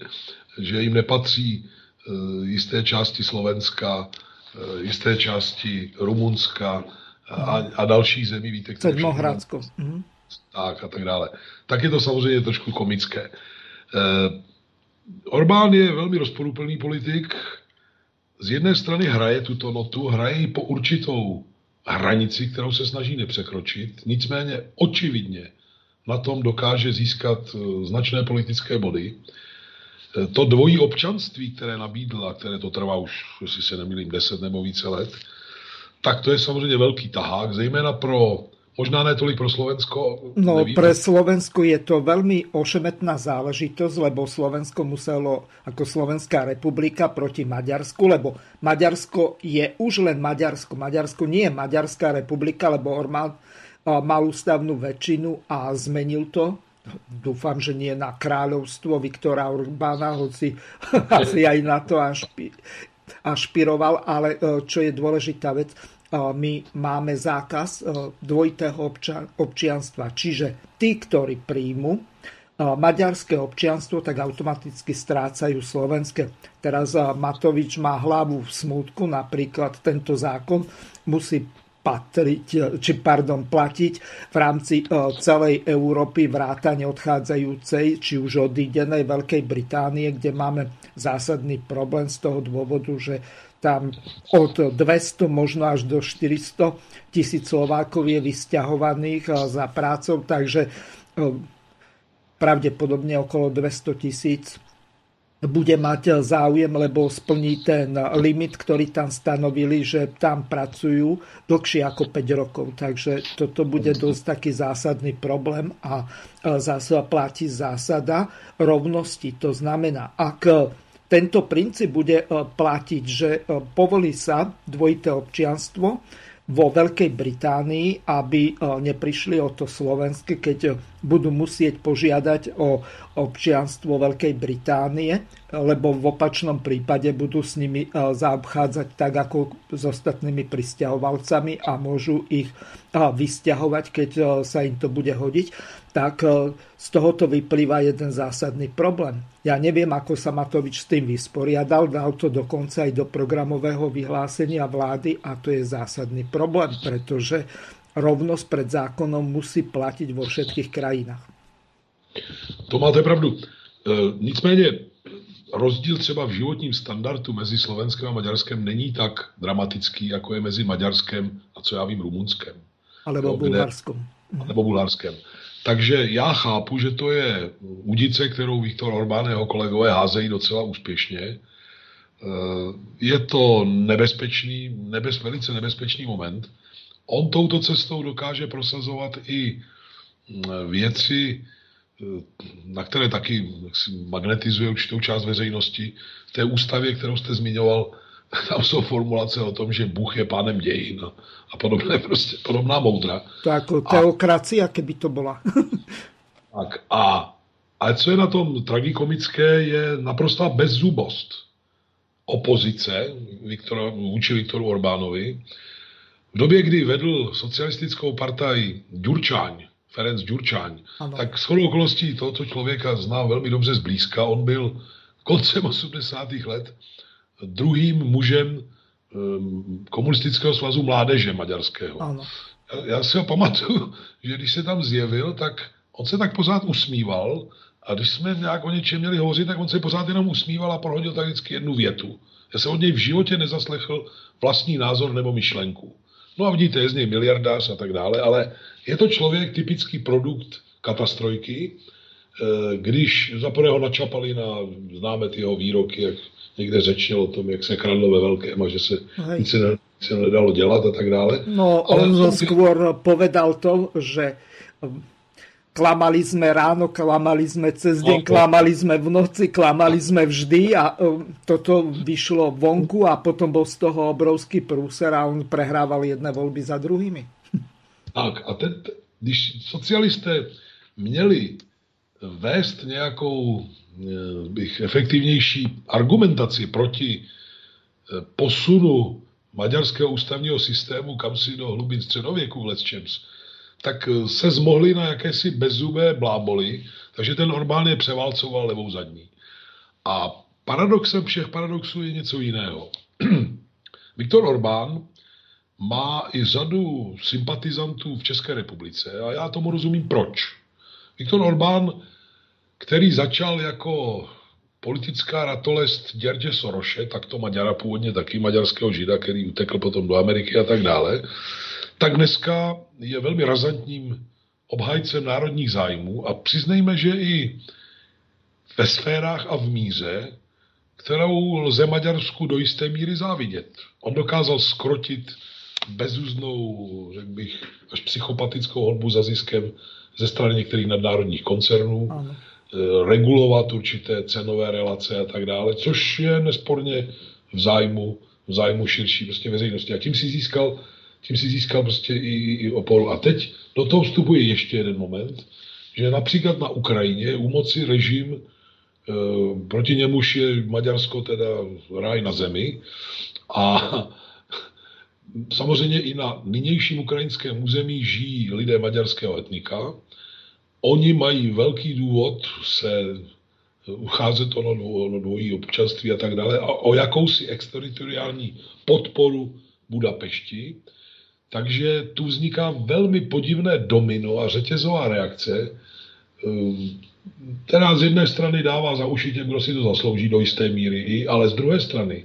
že 0.59 0.83
jim 0.83 0.95
nepatří 0.95 1.71
uh, 2.09 2.49
jisté 2.49 2.83
části 2.83 3.25
Slovenska, 3.25 3.99
uh, 3.99 4.81
jisté 4.83 5.17
části 5.17 5.93
Rumunska 5.99 6.85
a, 7.29 7.59
a 7.75 7.85
dalších 7.85 8.29
zemí, 8.29 8.51
víte, 8.51 8.75
které... 8.75 8.95
Sedmohradsko. 8.95 9.61
Mhm. 9.79 10.05
Tak 10.53 10.85
a 10.85 10.89
tak 10.89 11.05
dále. 11.05 11.29
Tak 11.67 11.83
je 11.83 11.91
to 11.91 12.01
samozřejmě 12.01 12.41
trošku 12.41 12.73
komické. 12.73 13.31
Orbán 15.25 15.75
je 15.75 15.93
velmi 15.93 16.19
rozporuplný 16.19 16.77
politik, 16.77 17.35
z 18.41 18.51
jedné 18.51 18.75
strany 18.75 19.05
hraje 19.05 19.41
tuto 19.41 19.73
notu, 19.73 20.09
hraje 20.09 20.39
ji 20.39 20.47
po 20.47 20.63
určitou 20.63 21.45
hranici, 21.87 22.51
kterou 22.51 22.73
se 22.73 22.87
snaží 22.87 23.17
nepřekročit, 23.17 24.07
nicméně 24.07 24.63
očividně 24.75 25.51
na 26.07 26.19
tom 26.19 26.43
dokáže 26.43 26.93
získat 26.93 27.41
eh, 27.55 27.59
značné 27.87 28.23
politické 28.23 28.79
body. 28.79 29.15
Eh, 29.15 30.27
to 30.27 30.45
dvojí 30.45 30.79
občanství, 30.79 31.51
které 31.51 31.79
nabídla, 31.79 32.35
které 32.35 32.59
to 32.59 32.71
trvá 32.71 32.97
už, 32.97 33.13
jestli 33.41 33.63
se 33.63 33.77
nemýlím, 33.77 34.09
10 34.09 34.41
nebo 34.41 34.63
více 34.63 34.89
let, 34.89 35.11
tak 36.01 36.21
to 36.21 36.33
je 36.33 36.39
samozřejmě 36.39 36.77
velký 36.77 37.09
tahák, 37.09 37.55
zejména 37.55 37.93
pro 37.93 38.45
Možná 38.75 39.07
ne 39.07 39.15
tolik 39.15 39.39
pro 39.39 39.47
Slovensko. 39.47 40.35
No 40.35 40.59
nevím. 40.59 40.75
pre 40.75 40.91
Slovensko 40.99 41.63
je 41.63 41.79
to 41.79 42.03
veľmi 42.03 42.51
ošemetná 42.51 43.15
záležitosť, 43.15 43.97
lebo 44.03 44.27
Slovensko 44.27 44.83
muselo 44.83 45.47
ako 45.63 45.87
Slovenská 45.87 46.43
republika 46.43 47.07
proti 47.07 47.47
Maďarsku, 47.47 48.03
lebo 48.11 48.35
Maďarsko 48.67 49.39
je 49.47 49.79
už 49.79 50.11
len 50.11 50.19
Maďarsko. 50.19 50.75
Maďarsko 50.75 51.23
nie 51.31 51.47
je 51.47 51.55
Maďarská 51.55 52.19
republika, 52.19 52.67
lebo 52.67 52.91
Ormán 52.91 53.39
mal 53.85 54.23
ústavnú 54.25 54.81
väčšinu 54.81 55.49
a 55.49 55.73
zmenil 55.77 56.33
to. 56.33 56.57
Dúfam, 57.09 57.57
že 57.57 57.73
nie 57.73 57.93
na 57.97 58.13
kráľovstvo 58.17 59.01
Viktora 59.01 59.49
Orbána, 59.49 60.17
hoci 60.21 60.53
asi 61.21 61.49
aj 61.49 61.59
na 61.65 61.81
to 61.81 61.97
ašpiroval, 63.25 64.05
ale 64.05 64.37
e, 64.37 64.65
čo 64.69 64.85
je 64.85 64.93
dôležitá 64.93 65.57
vec, 65.57 65.73
my 66.15 66.63
máme 66.79 67.19
zákaz 67.19 67.83
dvojitého 68.23 68.79
občianstva. 69.35 70.15
Čiže 70.15 70.79
tí, 70.79 70.95
ktorí 71.03 71.43
príjmu 71.43 71.93
maďarské 72.55 73.35
občianstvo, 73.35 73.99
tak 73.99 74.23
automaticky 74.23 74.95
strácajú 74.95 75.59
slovenské. 75.59 76.31
Teraz 76.63 76.95
Matovič 76.95 77.83
má 77.83 77.99
hlavu 77.99 78.47
v 78.47 78.51
smútku, 78.51 79.11
napríklad 79.11 79.83
tento 79.83 80.15
zákon 80.15 80.63
musí 81.11 81.43
patriť, 81.85 82.81
či 82.81 82.93
pardon, 83.05 83.45
platiť 83.45 83.95
v 84.33 84.37
rámci 84.41 84.89
celej 85.21 85.69
Európy 85.69 86.33
vrátane 86.33 86.89
odchádzajúcej, 86.89 88.01
či 88.01 88.17
už 88.17 88.49
odídenej 88.49 89.05
Veľkej 89.05 89.45
Británie, 89.45 90.09
kde 90.17 90.33
máme 90.33 90.73
zásadný 90.97 91.61
problém 91.61 92.09
z 92.09 92.25
toho 92.25 92.41
dôvodu, 92.41 92.97
že 92.97 93.21
tam 93.65 93.89
od 94.37 94.77
200 94.77 95.25
možno 95.25 95.73
až 95.73 95.89
do 95.89 96.05
400 96.05 96.77
tisíc 97.09 97.49
Slovákov 97.49 98.05
je 98.05 98.21
vysťahovaných 98.21 99.25
eh, 99.33 99.37
za 99.49 99.65
prácou, 99.73 100.21
takže 100.21 100.69
eh, 100.69 101.33
pravdepodobne 102.37 103.17
okolo 103.17 103.49
200 103.49 104.03
tisíc 104.05 104.61
bude 105.45 105.77
mať 105.77 106.25
záujem, 106.25 106.73
lebo 106.73 107.13
splní 107.13 107.61
ten 107.61 107.93
limit, 108.17 108.57
ktorý 108.57 108.89
tam 108.89 109.13
stanovili, 109.13 109.85
že 109.85 110.17
tam 110.17 110.49
pracujú 110.49 111.21
dlhšie 111.45 111.81
ako 111.85 112.09
5 112.09 112.41
rokov. 112.41 112.67
Takže 112.77 113.37
toto 113.37 113.69
bude 113.69 113.93
dosť 113.93 114.21
taký 114.25 114.51
zásadný 114.57 115.13
problém 115.17 115.71
a 115.85 116.09
zase 116.41 116.97
platí 117.09 117.49
zásada 117.49 118.29
rovnosti. 118.57 119.37
To 119.41 119.53
znamená, 119.53 120.17
ak 120.17 120.41
tento 121.05 121.45
princíp 121.45 121.93
bude 121.93 122.25
platiť, 122.31 123.03
že 123.05 123.45
povolí 123.77 124.17
sa 124.17 124.49
dvojité 124.65 125.13
občianstvo, 125.13 126.01
vo 126.45 126.69
Veľkej 126.69 127.09
Británii, 127.17 128.05
aby 128.05 128.53
neprišli 128.61 129.41
o 129.41 129.49
to 129.57 129.65
slovenské, 129.65 130.45
keď 130.45 130.77
budú 131.01 131.33
musieť 131.33 131.81
požiadať 131.81 132.61
o 132.61 132.85
občianstvo 133.17 133.97
Veľkej 133.97 134.37
Británie, 134.37 135.25
lebo 135.49 135.97
v 135.97 136.13
opačnom 136.13 136.61
prípade 136.61 137.09
budú 137.17 137.41
s 137.41 137.57
nimi 137.57 137.89
zaobchádzať 137.93 138.89
tak 138.93 139.15
ako 139.25 139.57
s 139.73 139.89
ostatnými 139.89 140.45
pristahovalcami 140.45 141.65
a 141.65 141.81
môžu 141.81 142.29
ich 142.29 142.53
vysťahovať, 142.93 143.85
keď 143.89 144.11
sa 144.45 144.69
im 144.69 144.77
to 144.77 144.93
bude 144.93 145.17
hodiť 145.17 145.49
tak 145.95 146.27
e, 146.27 146.51
z 146.75 146.87
tohoto 146.91 147.31
vyplýva 147.31 147.87
jeden 147.87 148.11
zásadný 148.11 148.67
problém. 148.75 149.23
Ja 149.47 149.55
neviem, 149.63 149.87
ako 149.95 150.19
sa 150.19 150.35
Matovič 150.35 150.83
s 150.83 150.91
tým 150.91 151.07
vysporiadal, 151.07 151.87
dal 151.87 152.19
to 152.19 152.27
dokonca 152.27 152.83
aj 152.83 152.93
do 152.93 153.07
programového 153.07 153.87
vyhlásenia 153.95 154.67
vlády 154.67 155.23
a 155.23 155.39
to 155.39 155.55
je 155.55 155.63
zásadný 155.63 156.27
problém, 156.27 156.75
pretože 156.83 157.47
rovnosť 157.95 158.45
pred 158.51 158.67
zákonom 158.67 159.23
musí 159.23 159.63
platiť 159.63 160.09
vo 160.11 160.27
všetkých 160.27 160.69
krajinách. 160.75 161.23
To 162.75 162.83
máte 162.83 163.03
pravdu. 163.07 163.39
E, 163.39 163.41
nicméně 164.19 164.91
rozdíl 165.55 165.99
třeba 165.99 166.25
v 166.27 166.31
životním 166.31 166.75
standardu 166.75 167.33
mezi 167.33 167.59
Slovenskem 167.59 168.09
a 168.09 168.13
Maďarskem 168.13 168.65
není 168.65 168.93
tak 168.93 169.31
dramatický, 169.39 170.09
jako 170.09 170.35
je 170.35 170.41
mezi 170.41 170.65
Maďarskem 170.65 171.41
a 171.57 171.63
co 171.63 171.77
já 171.77 171.85
vím 171.85 172.01
Rumunskem. 172.01 172.57
Alebo 173.07 173.29
no, 173.29 173.37
Bulharskem. 173.37 174.07
Nebo 174.47 174.63
Bulharskem. 174.63 175.15
Takže 175.65 176.07
já 176.11 176.33
chápu, 176.33 176.79
že 176.79 176.91
to 176.91 177.11
je 177.11 177.51
udice, 177.61 178.29
kterou 178.29 178.61
Viktor 178.61 178.95
Orbán 178.95 179.27
a 179.27 179.31
jeho 179.31 179.47
kolegové 179.47 179.91
házejí 179.91 180.29
docela 180.29 180.63
úspěšně. 180.63 181.21
Eh, 181.21 181.39
je 183.01 183.19
to 183.19 183.65
nebezpečný, 183.65 184.69
nebez, 184.69 185.23
velice 185.23 185.53
nebezpečný 185.53 186.07
moment. 186.07 186.51
On 187.07 187.31
touto 187.31 187.61
cestou 187.61 188.03
dokáže 188.03 188.47
prosazovat 188.47 189.19
i 189.27 189.63
mm, 190.29 190.71
věci, 190.71 191.45
eh, 192.01 192.05
na 192.65 192.85
které 192.85 193.09
taky 193.09 193.49
magnetizuje 194.07 194.71
určitou 194.71 195.01
část 195.01 195.25
veřejnosti. 195.25 195.93
V 196.27 196.33
té 196.33 196.45
ústavě, 196.45 196.95
kterou 196.95 197.17
jste 197.17 197.35
zmiňoval, 197.35 197.91
tam 198.49 198.65
jsou 198.65 198.81
formulace 198.81 199.41
o 199.41 199.53
tom, 199.53 199.73
že 199.73 199.87
Bůh 199.87 200.17
je 200.17 200.25
pánem 200.25 200.59
dějin 200.59 201.01
a 201.51 201.57
podobné, 201.57 201.99
prostě 202.09 202.37
podobná 202.43 202.81
moudra. 202.81 203.23
To 203.43 203.51
jako 203.51 203.81
teokracie, 203.81 204.69
keby 204.69 204.95
to 204.95 205.09
byla. 205.09 205.41
tak 206.55 206.81
a, 206.91 207.37
ale 207.81 207.95
co 207.95 208.11
je 208.11 208.17
na 208.17 208.27
tom 208.27 208.65
tragikomické, 208.65 209.63
je 209.63 209.83
naprostá 210.01 210.49
bezzubost 210.49 211.35
opozice 212.27 213.07
Viktora, 213.43 213.91
vůči 213.91 214.35
Viktoru 214.35 214.67
Orbánovi. 214.67 215.41
V 216.35 216.39
době, 216.39 216.63
kdy 216.63 216.85
vedl 216.85 217.35
socialistickou 217.35 218.13
partaj 218.13 218.81
Ďurčáň, 218.91 219.67
Ferenc 219.91 220.23
Ďurčáň, 220.23 220.79
ano. 220.99 221.17
tak 221.17 221.39
s 221.39 221.51
okolností 221.51 222.17
tohoto 222.17 222.45
člověka 222.45 222.97
znám 222.97 223.29
velmi 223.29 223.51
dobře 223.51 223.75
zblízka. 223.75 224.25
On 224.25 224.45
byl 224.45 224.81
koncem 225.23 225.67
80. 225.67 226.33
let 226.33 226.75
druhým 227.43 227.97
mužem 227.97 228.63
ehm, 229.15 229.85
komunistického 229.91 230.55
svazu 230.55 230.83
mládeže 230.83 231.33
maďarského. 231.33 232.03
Ano. 232.03 232.23
Já, 232.73 232.87
já 232.87 233.03
si 233.03 233.19
ho 233.19 233.25
pamatuju, 233.25 233.95
že 234.23 234.35
když 234.35 234.53
se 234.53 234.63
tam 234.63 234.83
zjevil, 234.83 235.33
tak 235.33 235.71
on 235.93 236.07
se 236.07 236.19
tak 236.19 236.37
pořád 236.37 236.65
usmíval 236.65 237.49
a 237.83 237.95
když 237.95 238.11
jsme 238.11 238.35
nějak 238.35 238.65
o 238.65 238.71
něčem 238.71 239.01
měli 239.01 239.19
hovořit, 239.19 239.47
tak 239.47 239.59
on 239.59 239.69
se 239.69 239.81
pořád 239.81 240.09
jenom 240.09 240.29
usmíval 240.29 240.73
a 240.73 240.79
prohodil 240.79 241.13
tak 241.13 241.27
vždycky 241.27 241.55
jednu 241.55 241.75
větu. 241.75 242.19
Já 242.55 242.61
jsem 242.61 242.73
od 242.73 242.81
něj 242.81 242.93
v 242.93 242.97
životě 242.97 243.37
nezaslechl 243.37 244.07
vlastní 244.43 244.79
názor 244.79 245.13
nebo 245.13 245.33
myšlenku. 245.33 245.97
No 246.39 246.47
a 246.47 246.51
vidíte, 246.51 246.81
je 246.81 246.89
z 246.89 246.95
něj 246.95 247.07
miliardář 247.07 247.71
a 247.71 247.77
tak 247.77 247.93
dále, 247.93 248.21
ale 248.21 248.53
je 248.87 248.97
to 248.97 249.09
člověk 249.09 249.55
typický 249.55 249.99
produkt 249.99 250.61
katastrojky, 250.81 251.73
eh, 251.73 252.77
když 252.77 253.35
za 253.37 253.53
ho 253.71 253.79
načapali 253.79 254.35
na, 254.35 254.47
známe 254.99 255.29
ty 255.29 255.41
jeho 255.41 255.57
výroky, 255.57 256.03
jak 256.03 256.15
někde 256.59 256.81
řečil 256.81 257.23
o 257.23 257.27
tom, 257.27 257.51
jak 257.51 257.65
se 257.65 257.77
kradlo 257.77 258.11
ve 258.11 258.21
velkém 258.21 258.63
a 258.63 258.69
že 258.69 258.79
se 258.79 258.95
Hej. 259.15 259.39
nic 259.39 259.51
se, 259.51 259.59
se 260.01 260.17
nedalo 260.17 260.53
dělat 260.53 260.87
a 260.87 260.91
tak 260.91 261.11
dále. 261.11 261.41
No, 261.47 261.83
on 261.83 262.01
Ale... 262.01 262.33
skôr 262.33 262.95
povedal 263.03 263.55
to, 263.55 263.91
že 263.99 264.37
klamali 265.75 266.23
sme 266.23 266.55
ráno, 266.55 266.87
klamali 266.87 267.45
sme 267.51 267.75
cez 267.75 267.99
deň, 267.99 268.23
no, 268.23 268.27
klamali 268.27 268.71
sme 268.71 268.95
v 268.95 269.09
noci, 269.11 269.51
klamali 269.51 269.99
sme 269.99 270.23
vždy 270.23 270.71
a 270.79 270.95
um, 271.03 271.27
toto 271.43 271.83
vyšlo 271.91 272.55
vonku 272.55 273.11
a 273.11 273.19
potom 273.19 273.51
bol 273.51 273.67
z 273.67 273.83
toho 273.83 274.15
obrovský 274.15 274.63
prúser 274.63 275.11
a 275.11 275.27
on 275.27 275.43
prehrával 275.43 276.07
jedné 276.07 276.31
volby 276.31 276.63
za 276.63 276.79
druhými. 276.79 277.27
Tak 278.15 278.47
a 278.47 278.55
ten, 278.55 278.83
když 279.21 279.67
socialisté 279.67 280.47
měli 280.97 281.59
vést 282.23 282.87
nějakou 282.87 283.67
bych 284.49 284.81
efektivnější 284.81 285.83
argumentaci 285.89 286.67
proti 286.67 287.23
eh, 287.23 288.25
posunu 288.37 289.23
maďarského 289.53 290.11
ústavního 290.11 290.59
systému 290.59 291.17
kam 291.17 291.37
si 291.37 291.57
do 291.57 291.67
hlubin 291.67 292.03
středověku 292.03 292.63
v 292.63 292.67
Lesčems, 292.67 293.21
tak 293.83 294.09
eh, 294.09 294.29
se 294.29 294.51
zmohli 294.51 294.95
na 294.95 295.05
jakési 295.05 295.51
bezzubé 295.51 296.15
bláboli, 296.15 296.85
takže 297.17 297.35
ten 297.35 297.53
Orbán 297.53 297.87
je 297.87 297.97
převálcoval 297.97 298.67
levou 298.67 298.91
zadní. 298.91 299.29
A 300.05 300.31
paradoxem 300.65 301.25
všech 301.25 301.49
paradoxů 301.49 302.03
je 302.03 302.13
něco 302.13 302.41
jiného. 302.41 302.91
Viktor 304.17 304.45
Orbán 304.45 305.07
má 305.79 306.29
i 306.35 306.45
řadu 306.45 307.17
sympatizantů 307.23 308.17
v 308.17 308.23
České 308.23 308.55
republice 308.55 309.21
a 309.21 309.33
já 309.33 309.49
tomu 309.49 309.71
rozumím 309.71 310.09
proč. 310.09 310.57
Viktor 311.19 311.41
Orbán 311.41 311.93
který 312.79 313.13
začal 313.13 313.61
jako 313.61 314.27
politická 314.81 315.45
ratolest 315.45 316.17
Děrdě 316.17 316.53
Soroše, 316.53 317.07
tak 317.07 317.27
to 317.27 317.39
Maďara 317.39 317.75
původně 317.75 318.13
taky, 318.13 318.39
maďarského 318.39 318.93
žida, 318.93 319.19
který 319.19 319.47
utekl 319.47 319.79
potom 319.79 320.09
do 320.09 320.17
Ameriky 320.17 320.59
a 320.59 320.65
tak 320.65 320.83
dále, 320.83 321.23
tak 321.99 322.17
dneska 322.17 322.77
je 322.99 323.21
velmi 323.21 323.45
razantním 323.45 324.27
obhajcem 324.67 325.25
národních 325.25 325.71
zájmů 325.71 326.29
a 326.29 326.35
přiznejme, 326.35 326.97
že 326.97 327.11
i 327.11 327.61
ve 328.79 328.87
sférách 328.87 329.47
a 329.49 329.57
v 329.57 329.69
míře, 329.69 330.33
kterou 330.97 331.59
lze 331.59 331.87
Maďarsku 331.87 332.47
do 332.47 332.59
jisté 332.59 332.89
míry 332.89 333.17
závidět. 333.17 333.69
On 334.01 334.15
dokázal 334.15 334.59
skrotit 334.59 335.33
bezúznou, 335.89 337.11
řekl 337.15 337.27
bych, 337.27 337.63
až 337.93 338.01
psychopatickou 338.01 338.81
holbu 338.81 339.11
za 339.11 339.23
ziskem 339.23 339.73
ze 340.19 340.29
strany 340.29 340.55
některých 340.55 340.87
nadnárodních 340.87 341.43
koncernů. 341.43 342.09
Ano 342.11 342.37
regulovat 343.05 343.73
určité 343.73 344.23
cenové 344.23 344.71
relace 344.71 345.19
a 345.19 345.25
tak 345.25 345.47
dále, 345.47 345.75
což 345.75 346.19
je 346.19 346.41
nesporně 346.41 347.09
v 347.53 347.61
zájmu, 347.61 348.19
v 348.49 348.55
zájmu 348.55 348.87
širší 348.87 349.25
prostě 349.25 349.51
veřejnosti. 349.51 349.95
A 349.95 349.99
tím 349.99 350.15
si 350.15 350.29
získal, 350.29 350.79
tím 351.21 351.37
si 351.37 351.49
získal 351.49 351.83
prostě 351.83 352.15
i, 352.15 352.55
i 352.55 352.71
oporu. 352.71 353.11
A 353.11 353.17
teď 353.17 353.53
do 353.77 353.85
toho 353.85 354.03
vstupuje 354.03 354.43
ještě 354.43 354.77
jeden 354.77 354.99
moment, 354.99 355.47
že 355.97 356.11
například 356.11 356.59
na 356.59 356.69
Ukrajině 356.69 357.37
u 357.37 357.49
moci 357.49 357.85
režim, 357.85 358.35
e, 358.35 358.41
proti 359.69 359.97
němuž 359.97 360.37
je 360.37 360.63
Maďarsko 360.67 361.21
teda 361.21 361.47
ráj 362.01 362.23
na 362.23 362.33
zemi 362.33 362.81
a 363.55 363.93
samozřejmě 365.53 366.01
i 366.01 366.15
na 366.15 366.43
nynějším 366.45 366.99
ukrajinském 366.99 367.63
území 367.63 368.05
žijí 368.05 368.55
lidé 368.55 368.79
maďarského 368.79 369.39
etnika, 369.39 369.95
Oni 370.85 371.13
mají 371.13 371.51
velký 371.51 371.95
důvod 371.95 372.43
se 372.63 373.05
ucházet 373.87 374.57
o 374.57 374.61
ono 374.61 375.21
dvojí 375.21 375.55
občanství 375.55 376.13
a 376.13 376.17
tak 376.17 376.37
dále 376.37 376.59
a 376.59 376.67
o 376.67 376.95
jakousi 376.95 377.47
exteritoriální 377.47 378.55
podporu 378.85 379.55
Budapešti. 379.89 380.77
Takže 381.51 382.09
tu 382.15 382.25
vzniká 382.25 382.71
velmi 382.71 383.21
podivné 383.21 383.79
domino 383.79 384.39
a 384.39 384.49
řetězová 384.49 385.09
reakce, 385.09 385.71
ehm, 386.47 387.01
která 387.67 387.97
z 387.97 388.03
jedné 388.03 388.27
strany 388.27 388.63
dává 388.63 388.97
za 388.97 389.07
uši 389.07 389.33
těm, 389.33 389.47
kdo 389.47 389.61
si 389.61 389.75
to 389.75 389.83
zaslouží 389.83 390.29
do 390.29 390.41
jisté 390.41 390.69
míry, 390.69 391.27
ale 391.27 391.49
z 391.49 391.55
druhé 391.55 391.81
strany 391.81 392.25